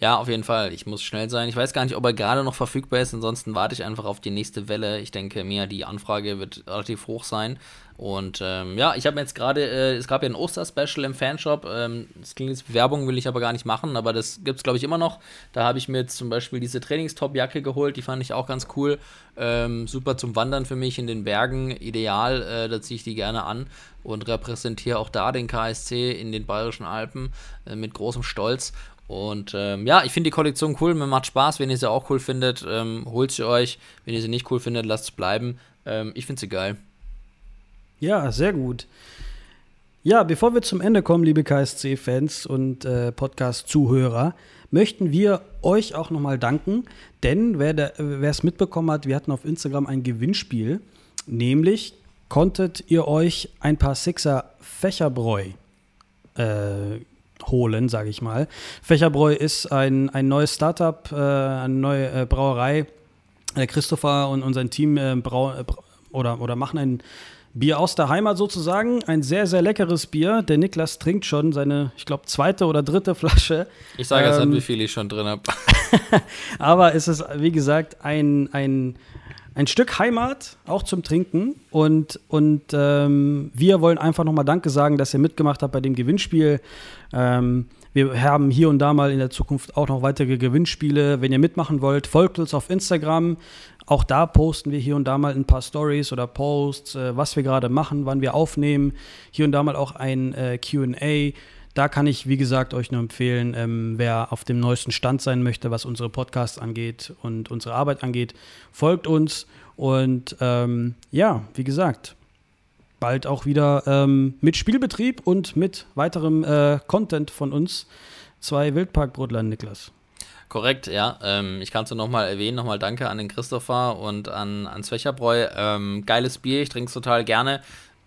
Ja, 0.00 0.16
auf 0.16 0.28
jeden 0.28 0.44
Fall. 0.44 0.72
Ich 0.72 0.86
muss 0.86 1.02
schnell 1.02 1.30
sein. 1.30 1.48
Ich 1.48 1.56
weiß 1.56 1.72
gar 1.72 1.84
nicht, 1.84 1.96
ob 1.96 2.04
er 2.04 2.12
gerade 2.12 2.44
noch 2.44 2.54
verfügbar 2.54 3.00
ist. 3.00 3.14
Ansonsten 3.14 3.54
warte 3.54 3.74
ich 3.74 3.84
einfach 3.84 4.04
auf 4.04 4.20
die 4.20 4.30
nächste 4.30 4.68
Welle. 4.68 5.00
Ich 5.00 5.10
denke 5.10 5.44
mir, 5.44 5.66
die 5.66 5.84
Anfrage 5.84 6.38
wird 6.38 6.64
relativ 6.66 7.06
hoch 7.06 7.24
sein. 7.24 7.58
Und 7.98 8.38
ähm, 8.40 8.78
ja, 8.78 8.94
ich 8.94 9.06
habe 9.08 9.18
jetzt 9.18 9.34
gerade, 9.34 9.60
äh, 9.60 9.96
es 9.96 10.06
gab 10.06 10.22
ja 10.22 10.28
ein 10.28 10.36
Oster-Special 10.36 11.04
im 11.04 11.14
Fanshop. 11.14 11.66
Ähm, 11.68 12.06
klingt 12.36 12.50
jetzt 12.50 12.72
Werbung, 12.72 13.08
will 13.08 13.18
ich 13.18 13.26
aber 13.26 13.40
gar 13.40 13.52
nicht 13.52 13.66
machen, 13.66 13.96
aber 13.96 14.12
das 14.12 14.38
gibt 14.44 14.58
es, 14.58 14.62
glaube 14.62 14.76
ich, 14.76 14.84
immer 14.84 14.98
noch. 14.98 15.18
Da 15.52 15.64
habe 15.64 15.78
ich 15.78 15.88
mir 15.88 15.98
jetzt 15.98 16.16
zum 16.16 16.30
Beispiel 16.30 16.60
diese 16.60 16.78
Trainingstop-Jacke 16.78 17.60
geholt, 17.60 17.96
die 17.96 18.02
fand 18.02 18.22
ich 18.22 18.32
auch 18.32 18.46
ganz 18.46 18.68
cool. 18.76 19.00
Ähm, 19.36 19.88
super 19.88 20.16
zum 20.16 20.36
Wandern 20.36 20.64
für 20.64 20.76
mich 20.76 21.00
in 21.00 21.08
den 21.08 21.24
Bergen, 21.24 21.72
ideal, 21.72 22.42
äh, 22.42 22.68
da 22.68 22.80
ziehe 22.80 22.94
ich 22.94 23.02
die 23.02 23.16
gerne 23.16 23.42
an 23.42 23.66
und 24.04 24.28
repräsentiere 24.28 24.96
auch 24.96 25.10
da 25.10 25.32
den 25.32 25.48
KSC 25.48 26.12
in 26.12 26.30
den 26.30 26.46
Bayerischen 26.46 26.86
Alpen 26.86 27.32
äh, 27.66 27.74
mit 27.74 27.94
großem 27.94 28.22
Stolz. 28.22 28.72
Und 29.08 29.52
ähm, 29.54 29.86
ja, 29.86 30.04
ich 30.04 30.12
finde 30.12 30.28
die 30.28 30.32
Kollektion 30.32 30.76
cool, 30.80 30.94
mir 30.94 31.06
macht 31.06 31.26
Spaß. 31.26 31.58
Wenn 31.58 31.70
ihr 31.70 31.78
sie 31.78 31.90
auch 31.90 32.10
cool 32.10 32.20
findet, 32.20 32.64
ähm, 32.68 33.06
holt 33.10 33.32
sie 33.32 33.46
euch. 33.46 33.78
Wenn 34.04 34.14
ihr 34.14 34.20
sie 34.20 34.28
nicht 34.28 34.50
cool 34.50 34.60
findet, 34.60 34.84
lasst 34.86 35.04
es 35.04 35.10
bleiben. 35.10 35.58
Ähm, 35.86 36.12
ich 36.14 36.26
finde 36.26 36.40
sie 36.40 36.48
geil. 36.48 36.76
Ja, 38.00 38.30
sehr 38.30 38.52
gut. 38.52 38.86
Ja, 40.04 40.22
bevor 40.22 40.54
wir 40.54 40.62
zum 40.62 40.80
Ende 40.80 41.02
kommen, 41.02 41.24
liebe 41.24 41.42
KSC-Fans 41.42 42.46
und 42.46 42.84
äh, 42.84 43.10
Podcast-Zuhörer, 43.10 44.34
möchten 44.70 45.10
wir 45.10 45.40
euch 45.62 45.94
auch 45.94 46.10
nochmal 46.10 46.38
danken, 46.38 46.84
denn 47.22 47.58
wer 47.58 47.92
es 47.98 48.42
mitbekommen 48.42 48.90
hat, 48.90 49.06
wir 49.06 49.16
hatten 49.16 49.32
auf 49.32 49.44
Instagram 49.44 49.86
ein 49.86 50.02
Gewinnspiel, 50.02 50.80
nämlich 51.26 51.94
konntet 52.28 52.84
ihr 52.88 53.08
euch 53.08 53.48
ein 53.60 53.76
paar 53.76 53.94
Sixer 53.94 54.50
Fächerbräu 54.60 55.46
äh, 56.36 57.00
holen, 57.50 57.88
sage 57.88 58.10
ich 58.10 58.22
mal. 58.22 58.48
Fächerbräu 58.82 59.32
ist 59.32 59.70
ein, 59.72 60.10
ein 60.10 60.28
neues 60.28 60.54
Startup, 60.54 61.10
äh, 61.12 61.16
eine 61.16 61.74
neue 61.74 62.22
äh, 62.22 62.26
Brauerei. 62.26 62.86
Der 63.56 63.66
Christopher 63.66 64.28
und, 64.28 64.42
und 64.42 64.54
sein 64.54 64.70
Team 64.70 64.96
äh, 64.96 65.16
brau, 65.16 65.52
äh, 65.52 65.64
oder, 66.10 66.40
oder 66.40 66.56
machen 66.56 66.78
ein 66.78 67.02
Bier 67.54 67.78
aus 67.80 67.94
der 67.94 68.08
Heimat 68.08 68.36
sozusagen. 68.36 69.02
Ein 69.04 69.22
sehr, 69.22 69.46
sehr 69.46 69.62
leckeres 69.62 70.06
Bier. 70.06 70.42
Der 70.42 70.58
Niklas 70.58 70.98
trinkt 70.98 71.24
schon 71.24 71.52
seine, 71.52 71.92
ich 71.96 72.06
glaube, 72.06 72.26
zweite 72.26 72.66
oder 72.66 72.82
dritte 72.82 73.14
Flasche. 73.14 73.66
Ich 73.96 74.06
sage 74.06 74.26
ähm, 74.26 74.32
jetzt 74.32 74.44
nicht, 74.44 74.56
wie 74.56 74.60
viel 74.60 74.80
ich 74.80 74.92
schon 74.92 75.08
drin 75.08 75.26
habe. 75.26 75.42
aber 76.58 76.94
es 76.94 77.08
ist, 77.08 77.24
wie 77.36 77.50
gesagt, 77.50 78.04
ein, 78.04 78.48
ein 78.52 78.96
ein 79.58 79.66
Stück 79.66 79.98
Heimat, 79.98 80.56
auch 80.68 80.84
zum 80.84 81.02
Trinken. 81.02 81.56
Und, 81.72 82.20
und 82.28 82.62
ähm, 82.72 83.50
wir 83.52 83.80
wollen 83.80 83.98
einfach 83.98 84.22
nochmal 84.22 84.44
Danke 84.44 84.70
sagen, 84.70 84.96
dass 84.98 85.12
ihr 85.12 85.18
mitgemacht 85.18 85.64
habt 85.64 85.72
bei 85.72 85.80
dem 85.80 85.96
Gewinnspiel. 85.96 86.60
Ähm, 87.12 87.66
wir 87.92 88.22
haben 88.22 88.52
hier 88.52 88.68
und 88.68 88.78
da 88.78 88.94
mal 88.94 89.10
in 89.10 89.18
der 89.18 89.30
Zukunft 89.30 89.76
auch 89.76 89.88
noch 89.88 90.00
weitere 90.00 90.38
Gewinnspiele. 90.38 91.20
Wenn 91.20 91.32
ihr 91.32 91.40
mitmachen 91.40 91.80
wollt, 91.80 92.06
folgt 92.06 92.38
uns 92.38 92.54
auf 92.54 92.70
Instagram. 92.70 93.36
Auch 93.84 94.04
da 94.04 94.26
posten 94.26 94.70
wir 94.70 94.78
hier 94.78 94.94
und 94.94 95.06
da 95.08 95.18
mal 95.18 95.34
ein 95.34 95.44
paar 95.44 95.62
Stories 95.62 96.12
oder 96.12 96.28
Posts, 96.28 96.94
äh, 96.94 97.16
was 97.16 97.34
wir 97.34 97.42
gerade 97.42 97.68
machen, 97.68 98.06
wann 98.06 98.20
wir 98.20 98.34
aufnehmen. 98.34 98.92
Hier 99.32 99.44
und 99.44 99.50
da 99.50 99.64
mal 99.64 99.74
auch 99.74 99.96
ein 99.96 100.34
äh, 100.34 100.58
QA 100.58 101.32
da 101.78 101.88
kann 101.88 102.08
ich, 102.08 102.26
wie 102.26 102.36
gesagt, 102.36 102.74
euch 102.74 102.90
nur 102.90 103.00
empfehlen, 103.00 103.54
ähm, 103.56 103.94
wer 103.98 104.32
auf 104.32 104.42
dem 104.42 104.58
neuesten 104.58 104.90
Stand 104.90 105.22
sein 105.22 105.44
möchte, 105.44 105.70
was 105.70 105.84
unsere 105.84 106.08
Podcasts 106.08 106.58
angeht 106.58 107.12
und 107.22 107.52
unsere 107.52 107.76
Arbeit 107.76 108.02
angeht, 108.02 108.34
folgt 108.72 109.06
uns. 109.06 109.46
Und 109.76 110.34
ähm, 110.40 110.96
ja, 111.12 111.44
wie 111.54 111.62
gesagt, 111.62 112.16
bald 112.98 113.28
auch 113.28 113.46
wieder 113.46 113.84
ähm, 113.86 114.34
mit 114.40 114.56
Spielbetrieb 114.56 115.24
und 115.24 115.54
mit 115.54 115.86
weiterem 115.94 116.42
äh, 116.42 116.80
Content 116.88 117.30
von 117.30 117.52
uns. 117.52 117.86
Zwei 118.40 118.74
Wildparkbrudler, 118.74 119.44
Niklas. 119.44 119.92
Korrekt, 120.48 120.88
ja. 120.88 121.18
Ähm, 121.22 121.60
ich 121.60 121.70
kann 121.70 121.84
es 121.84 121.90
nur 121.90 121.98
nochmal 121.98 122.28
erwähnen. 122.28 122.56
Nochmal 122.56 122.80
danke 122.80 123.08
an 123.08 123.18
den 123.18 123.28
Christopher 123.28 123.98
und 123.98 124.28
an, 124.28 124.66
an 124.66 124.82
Zwecherbräu. 124.82 125.46
Ähm, 125.54 126.04
geiles 126.06 126.38
Bier, 126.38 126.60
ich 126.60 126.70
trinke 126.70 126.88
es 126.88 126.94
total 126.94 127.24
gerne. 127.24 127.60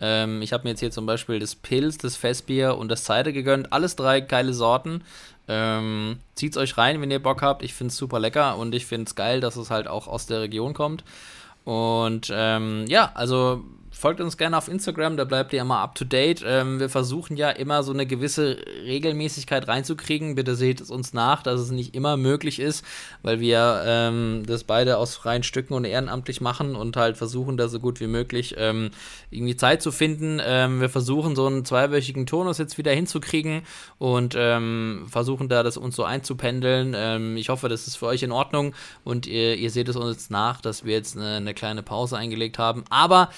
Ähm, 0.04 0.42
ich 0.42 0.52
habe 0.52 0.64
mir 0.64 0.70
jetzt 0.70 0.80
hier 0.80 0.90
zum 0.90 1.06
Beispiel 1.06 1.38
das 1.38 1.54
Pilz, 1.54 1.96
das 1.96 2.16
Festbier 2.16 2.76
und 2.76 2.88
das 2.88 3.04
Cider 3.04 3.30
gegönnt. 3.30 3.72
Alles 3.72 3.94
drei 3.94 4.20
geile 4.20 4.52
Sorten. 4.52 5.04
Ähm, 5.46 6.18
zieht's 6.34 6.56
euch 6.56 6.76
rein, 6.76 7.00
wenn 7.00 7.10
ihr 7.10 7.22
Bock 7.22 7.40
habt. 7.40 7.62
Ich 7.62 7.72
finde 7.72 7.92
es 7.92 7.96
super 7.96 8.18
lecker 8.18 8.58
und 8.58 8.74
ich 8.74 8.84
finde 8.84 9.06
es 9.06 9.14
geil, 9.14 9.40
dass 9.40 9.54
es 9.54 9.70
halt 9.70 9.86
auch 9.86 10.08
aus 10.08 10.26
der 10.26 10.40
Region 10.40 10.74
kommt. 10.74 11.04
Und 11.64 12.32
ähm, 12.34 12.84
ja, 12.88 13.12
also 13.14 13.62
folgt 13.92 14.20
uns 14.20 14.36
gerne 14.36 14.56
auf 14.56 14.68
Instagram, 14.68 15.16
da 15.16 15.24
bleibt 15.24 15.52
ihr 15.52 15.60
immer 15.60 15.78
up 15.78 15.94
to 15.94 16.04
date. 16.04 16.42
Ähm, 16.44 16.80
wir 16.80 16.88
versuchen 16.88 17.36
ja 17.36 17.50
immer 17.50 17.82
so 17.82 17.92
eine 17.92 18.06
gewisse 18.06 18.56
Regelmäßigkeit 18.84 19.68
reinzukriegen. 19.68 20.34
Bitte 20.34 20.56
seht 20.56 20.80
es 20.80 20.90
uns 20.90 21.12
nach, 21.12 21.42
dass 21.42 21.60
es 21.60 21.70
nicht 21.70 21.94
immer 21.94 22.16
möglich 22.16 22.58
ist, 22.58 22.84
weil 23.22 23.40
wir 23.40 23.82
ähm, 23.86 24.42
das 24.46 24.64
beide 24.64 24.96
aus 24.96 25.14
freien 25.14 25.42
Stücken 25.42 25.74
und 25.74 25.84
ehrenamtlich 25.84 26.40
machen 26.40 26.74
und 26.74 26.96
halt 26.96 27.16
versuchen, 27.16 27.56
da 27.56 27.68
so 27.68 27.78
gut 27.78 28.00
wie 28.00 28.06
möglich 28.06 28.54
ähm, 28.58 28.90
irgendwie 29.30 29.56
Zeit 29.56 29.82
zu 29.82 29.92
finden. 29.92 30.40
Ähm, 30.44 30.80
wir 30.80 30.88
versuchen 30.88 31.36
so 31.36 31.46
einen 31.46 31.64
zweiwöchigen 31.64 32.26
Turnus 32.26 32.58
jetzt 32.58 32.78
wieder 32.78 32.92
hinzukriegen 32.92 33.62
und 33.98 34.34
ähm, 34.36 35.06
versuchen 35.08 35.48
da 35.48 35.62
das 35.62 35.76
uns 35.76 35.96
so 35.96 36.04
einzupendeln. 36.04 36.94
Ähm, 36.96 37.36
ich 37.36 37.50
hoffe, 37.50 37.68
das 37.68 37.86
ist 37.86 37.96
für 37.96 38.06
euch 38.06 38.22
in 38.22 38.32
Ordnung 38.32 38.74
und 39.04 39.26
ihr, 39.26 39.56
ihr 39.56 39.70
seht 39.70 39.88
es 39.88 39.96
uns 39.96 40.30
nach, 40.30 40.60
dass 40.60 40.84
wir 40.84 40.94
jetzt 40.94 41.16
eine, 41.16 41.36
eine 41.36 41.54
kleine 41.54 41.82
Pause 41.82 42.16
eingelegt 42.16 42.58
haben. 42.58 42.84
Aber 42.90 43.28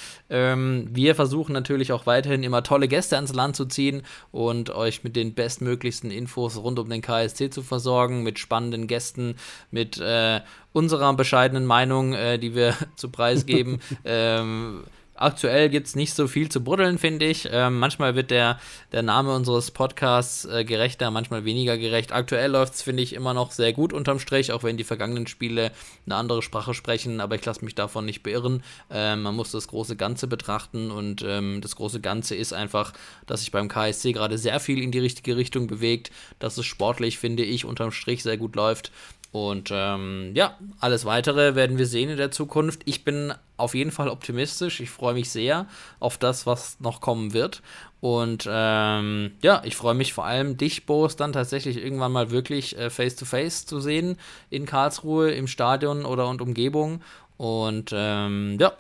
ähm, 0.52 0.88
wir 0.90 1.14
versuchen 1.14 1.52
natürlich 1.52 1.92
auch 1.92 2.06
weiterhin 2.06 2.42
immer 2.42 2.62
tolle 2.62 2.88
Gäste 2.88 3.16
ans 3.16 3.32
Land 3.32 3.56
zu 3.56 3.64
ziehen 3.66 4.02
und 4.32 4.70
euch 4.70 5.04
mit 5.04 5.16
den 5.16 5.34
bestmöglichsten 5.34 6.10
Infos 6.10 6.56
rund 6.56 6.78
um 6.78 6.88
den 6.88 7.02
KSC 7.02 7.50
zu 7.50 7.62
versorgen, 7.62 8.22
mit 8.22 8.38
spannenden 8.38 8.86
Gästen, 8.86 9.36
mit 9.70 9.98
äh, 9.98 10.40
unserer 10.72 11.12
bescheidenen 11.14 11.66
Meinung, 11.66 12.12
äh, 12.12 12.38
die 12.38 12.54
wir 12.54 12.74
zu 12.96 13.08
Preis 13.08 13.46
geben. 13.46 13.80
ähm, 14.04 14.84
Aktuell 15.16 15.69
gibt 15.69 15.86
es 15.86 15.95
nicht 15.95 16.12
so 16.12 16.27
viel 16.27 16.49
zu 16.49 16.65
buddeln, 16.65 16.99
finde 16.99 17.27
ich. 17.27 17.49
Ähm, 17.51 17.78
manchmal 17.78 18.16
wird 18.16 18.32
der, 18.32 18.59
der 18.91 19.03
Name 19.03 19.32
unseres 19.32 19.70
Podcasts 19.70 20.45
äh, 20.45 20.65
gerechter, 20.65 21.12
manchmal 21.12 21.45
weniger 21.45 21.78
gerecht. 21.78 22.12
Aktuell 22.12 22.51
läuft 22.51 22.74
es, 22.74 22.82
finde 22.82 23.05
ich, 23.05 23.12
immer 23.12 23.32
noch 23.32 23.53
sehr 23.53 23.73
gut 23.73 23.93
unterm 23.93 24.19
Strich, 24.19 24.51
auch 24.51 24.65
wenn 24.65 24.77
die 24.77 24.82
vergangenen 24.82 25.28
Spiele 25.28 25.70
eine 26.05 26.16
andere 26.16 26.43
Sprache 26.43 26.74
sprechen. 26.74 27.20
Aber 27.20 27.36
ich 27.36 27.45
lasse 27.45 27.65
mich 27.65 27.77
davon 27.77 28.07
nicht 28.07 28.24
beirren. 28.24 28.65
Ähm, 28.91 29.23
man 29.23 29.36
muss 29.36 29.53
das 29.53 29.69
große 29.69 29.95
Ganze 29.95 30.27
betrachten 30.27 30.91
und 30.91 31.23
ähm, 31.24 31.61
das 31.61 31.77
große 31.77 32.01
Ganze 32.01 32.35
ist 32.35 32.53
einfach, 32.53 32.93
dass 33.27 33.41
sich 33.41 33.53
beim 33.53 33.69
KSC 33.69 34.12
gerade 34.12 34.36
sehr 34.36 34.59
viel 34.59 34.82
in 34.82 34.91
die 34.91 34.99
richtige 34.99 35.36
Richtung 35.36 35.69
bewegt, 35.69 36.11
dass 36.41 36.59
es 36.59 36.66
sportlich, 36.66 37.19
finde 37.19 37.45
ich, 37.45 37.65
unterm 37.65 37.93
Strich 37.93 38.24
sehr 38.24 38.36
gut 38.36 38.57
läuft. 38.57 38.91
Und 39.35 39.70
ähm, 39.73 40.31
ja, 40.35 40.56
alles 40.78 41.06
weitere 41.06 41.56
werden 41.56 41.77
wir 41.77 41.86
sehen 41.86 42.09
in 42.09 42.19
der 42.19 42.31
Zukunft. 42.31 42.82
Ich 42.85 43.02
bin 43.02 43.35
auf 43.56 43.74
jeden 43.74 43.90
Fall 43.90 44.09
optimistisch. 44.09 44.78
Ich 44.78 44.90
freue 44.90 45.15
mich 45.15 45.28
sehr 45.28 45.66
auf 45.98 46.19
das, 46.19 46.47
was 46.47 46.78
noch 46.78 47.01
kommen 47.01 47.32
wird. 47.32 47.61
Und 48.01 48.48
ähm, 48.48 49.32
ja, 49.43 49.61
ich 49.65 49.74
freue 49.74 49.94
mich 49.94 50.12
vor 50.12 50.24
allem, 50.24 50.56
dich, 50.56 50.86
Boris, 50.86 51.16
dann 51.16 51.32
tatsächlich 51.32 51.78
irgendwann 51.78 52.12
mal 52.12 52.31
wirklich 52.31 52.78
äh, 52.78 52.90
face-to-face 52.90 53.66
zu 53.66 53.81
sehen 53.81 54.19
in 54.51 54.66
Karlsruhe, 54.66 55.32
im 55.32 55.48
Stadion 55.48 56.05
oder 56.05 56.28
und 56.28 56.40
Umgebung. 56.40 57.02
Und 57.36 57.90
ähm, 57.93 58.56
ja, 58.61 58.73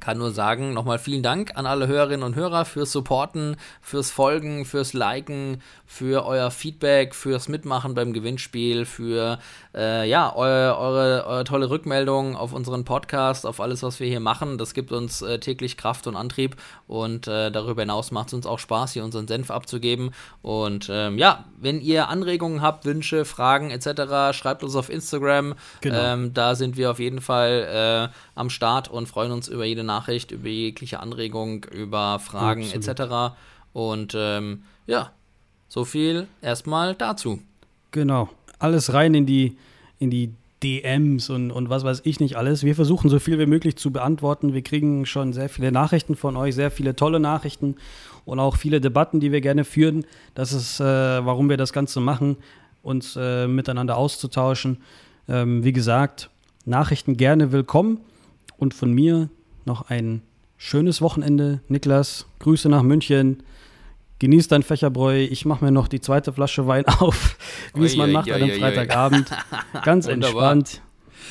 kann 0.00 0.18
nur 0.18 0.32
sagen, 0.32 0.72
nochmal 0.72 0.98
vielen 0.98 1.22
Dank 1.22 1.52
an 1.56 1.66
alle 1.66 1.86
Hörerinnen 1.86 2.24
und 2.24 2.34
Hörer 2.34 2.64
fürs 2.64 2.92
Supporten, 2.92 3.56
fürs 3.80 4.10
Folgen, 4.10 4.64
fürs 4.64 4.92
Liken, 4.92 5.62
für 5.86 6.24
euer 6.24 6.50
Feedback, 6.50 7.14
fürs 7.14 7.48
Mitmachen 7.48 7.94
beim 7.94 8.12
Gewinnspiel, 8.12 8.86
für 8.86 9.38
äh, 9.74 10.08
ja, 10.08 10.34
eure, 10.34 10.78
eure, 10.78 11.26
eure, 11.26 11.44
tolle 11.44 11.68
Rückmeldung 11.68 12.36
auf 12.36 12.52
unseren 12.52 12.84
Podcast, 12.84 13.44
auf 13.44 13.60
alles, 13.60 13.82
was 13.82 14.00
wir 14.00 14.06
hier 14.06 14.20
machen. 14.20 14.56
Das 14.56 14.72
gibt 14.72 14.92
uns 14.92 15.20
äh, 15.22 15.38
täglich 15.40 15.76
Kraft 15.76 16.06
und 16.06 16.16
Antrieb 16.16 16.56
und 16.86 17.26
äh, 17.26 17.50
darüber 17.50 17.82
hinaus 17.82 18.12
macht 18.12 18.28
es 18.28 18.34
uns 18.34 18.46
auch 18.46 18.58
Spaß, 18.58 18.92
hier 18.92 19.04
unseren 19.04 19.26
Senf 19.26 19.50
abzugeben. 19.50 20.12
Und 20.42 20.88
ähm, 20.90 21.18
ja, 21.18 21.44
wenn 21.58 21.80
ihr 21.80 22.08
Anregungen 22.08 22.62
habt, 22.62 22.84
Wünsche, 22.84 23.24
Fragen 23.24 23.70
etc., 23.70 24.36
schreibt 24.36 24.62
uns 24.62 24.76
auf 24.76 24.90
Instagram. 24.90 25.54
Genau. 25.80 25.98
Ähm, 25.98 26.34
da 26.34 26.54
sind 26.54 26.76
wir 26.76 26.90
auf 26.90 26.98
jeden 26.98 27.20
Fall 27.20 28.10
äh, 28.10 28.16
am 28.38 28.48
Start 28.48 28.88
und 28.88 29.06
freuen 29.06 29.32
uns 29.32 29.48
über 29.48 29.64
jede 29.64 29.84
Nachricht, 29.90 30.30
über 30.30 30.48
jegliche 30.48 31.00
Anregung, 31.00 31.64
über 31.64 32.18
Fragen 32.18 32.62
etc. 32.62 33.34
Und 33.72 34.14
ähm, 34.16 34.62
ja, 34.86 35.10
so 35.68 35.84
viel 35.84 36.26
erstmal 36.42 36.94
dazu. 36.94 37.40
Genau. 37.90 38.28
Alles 38.58 38.92
rein 38.92 39.14
in 39.14 39.26
die, 39.26 39.56
in 39.98 40.10
die 40.10 40.32
DMs 40.62 41.30
und, 41.30 41.50
und 41.50 41.70
was 41.70 41.84
weiß 41.84 42.02
ich 42.04 42.20
nicht 42.20 42.36
alles. 42.36 42.62
Wir 42.64 42.74
versuchen 42.74 43.08
so 43.08 43.18
viel 43.18 43.38
wie 43.38 43.46
möglich 43.46 43.76
zu 43.76 43.90
beantworten. 43.90 44.52
Wir 44.52 44.62
kriegen 44.62 45.06
schon 45.06 45.32
sehr 45.32 45.48
viele 45.48 45.72
Nachrichten 45.72 46.16
von 46.16 46.36
euch, 46.36 46.54
sehr 46.54 46.70
viele 46.70 46.94
tolle 46.94 47.18
Nachrichten 47.18 47.76
und 48.24 48.38
auch 48.38 48.56
viele 48.56 48.80
Debatten, 48.80 49.20
die 49.20 49.32
wir 49.32 49.40
gerne 49.40 49.64
führen. 49.64 50.04
Das 50.34 50.52
ist, 50.52 50.80
äh, 50.80 50.84
warum 50.84 51.48
wir 51.48 51.56
das 51.56 51.72
Ganze 51.72 52.00
machen, 52.00 52.36
uns 52.82 53.16
äh, 53.16 53.46
miteinander 53.46 53.96
auszutauschen. 53.96 54.78
Ähm, 55.28 55.64
wie 55.64 55.72
gesagt, 55.72 56.30
Nachrichten 56.64 57.16
gerne 57.16 57.52
willkommen 57.52 58.00
und 58.58 58.74
von 58.74 58.92
mir 58.92 59.30
noch 59.64 59.88
ein 59.90 60.22
schönes 60.56 61.00
Wochenende. 61.00 61.60
Niklas, 61.68 62.26
Grüße 62.38 62.68
nach 62.68 62.82
München 62.82 63.42
genieß 64.20 64.48
dein 64.48 64.62
Fächerbräu, 64.62 65.16
ich 65.18 65.44
mache 65.44 65.64
mir 65.64 65.72
noch 65.72 65.88
die 65.88 66.00
zweite 66.00 66.32
Flasche 66.32 66.68
Wein 66.68 66.84
auf, 67.00 67.36
wie 67.74 67.86
es 67.86 67.96
man 67.96 68.12
macht 68.12 68.30
an 68.30 68.42
einem 68.42 68.60
Freitagabend. 68.60 69.30
Ganz 69.82 70.06
entspannt. 70.06 70.80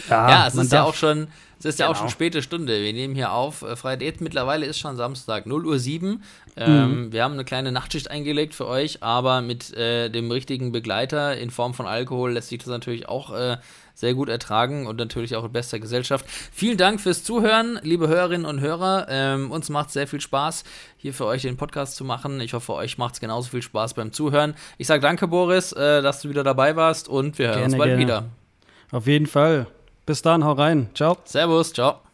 Ja, 0.10 0.30
ja 0.30 0.48
es 0.48 0.56
ist 0.56 0.72
ja 0.72 0.84
auch 0.84 0.94
schon, 0.94 1.28
es 1.60 1.66
ist 1.66 1.78
genau. 1.78 1.90
ja 1.90 1.96
auch 1.96 2.00
schon 2.00 2.10
späte 2.10 2.42
Stunde. 2.42 2.82
Wir 2.82 2.94
nehmen 2.94 3.16
hier 3.16 3.32
auf. 3.32 3.62
Äh, 3.62 3.76
Freitag, 3.76 4.22
mittlerweile 4.22 4.66
ist 4.66 4.80
schon 4.80 4.98
Samstag, 4.98 5.46
0 5.46 5.66
Uhr 5.66 5.80
7. 5.80 6.24
Ähm, 6.58 7.06
mhm. 7.06 7.12
Wir 7.14 7.24
haben 7.24 7.34
eine 7.34 7.46
kleine 7.46 7.72
Nachtschicht 7.72 8.10
eingelegt 8.10 8.56
für 8.56 8.68
euch, 8.68 9.04
aber 9.04 9.42
mit 9.42 9.74
äh, 9.74 10.10
dem 10.10 10.32
richtigen 10.32 10.72
Begleiter 10.72 11.38
in 11.38 11.52
Form 11.52 11.74
von 11.74 11.86
Alkohol 11.86 12.34
lässt 12.34 12.50
sich 12.50 12.60
das 12.60 12.68
natürlich 12.68 13.08
auch 13.08 13.34
äh, 13.34 13.58
sehr 14.00 14.14
gut 14.14 14.30
ertragen 14.30 14.88
und 14.88 14.98
natürlich 14.98 15.36
auch 15.36 15.44
in 15.44 15.52
bester 15.52 15.80
Gesellschaft. 15.80 16.26
Vielen 16.52 16.78
Dank 16.78 17.02
fürs 17.02 17.24
Zuhören, 17.24 17.80
liebe 17.84 18.08
Hörerinnen 18.08 18.46
und 18.46 18.62
Hörer. 18.62 19.08
Ähm, 19.10 19.52
uns 19.52 19.70
macht 19.70 19.92
sehr 19.92 20.08
viel 20.08 20.22
Spaß, 20.22 20.64
hier 20.98 21.14
für 21.14 21.26
euch 21.26 21.42
den 21.42 21.58
Podcast 21.58 21.96
zu 21.96 22.06
machen. 22.06 22.40
Ich 22.42 22.54
hoffe, 22.54 22.74
euch 22.74 22.98
macht 22.98 23.16
es 23.16 23.20
genauso 23.20 23.50
viel 23.50 23.62
Spaß 23.62 23.94
beim 23.94 24.12
Zuhören. 24.12 24.56
Ich 24.78 24.88
sage 24.88 25.02
danke, 25.02 25.28
Boris, 25.28 25.74
äh, 25.74 26.02
dass 26.02 26.22
du 26.22 26.30
wieder 26.30 26.44
dabei 26.44 26.76
warst 26.76 27.10
und 27.10 27.38
wir 27.38 27.48
hören 27.48 27.58
gerne, 27.60 27.74
uns 27.74 27.78
bald 27.78 27.90
gerne. 27.90 28.04
wieder. 28.04 28.26
Auf 28.92 29.06
jeden 29.06 29.28
Fall. 29.28 29.68
Bis 30.06 30.22
dann, 30.22 30.44
hau 30.44 30.54
rein. 30.54 30.90
Ciao. 30.96 31.18
Servus, 31.26 31.74
ciao. 31.74 32.09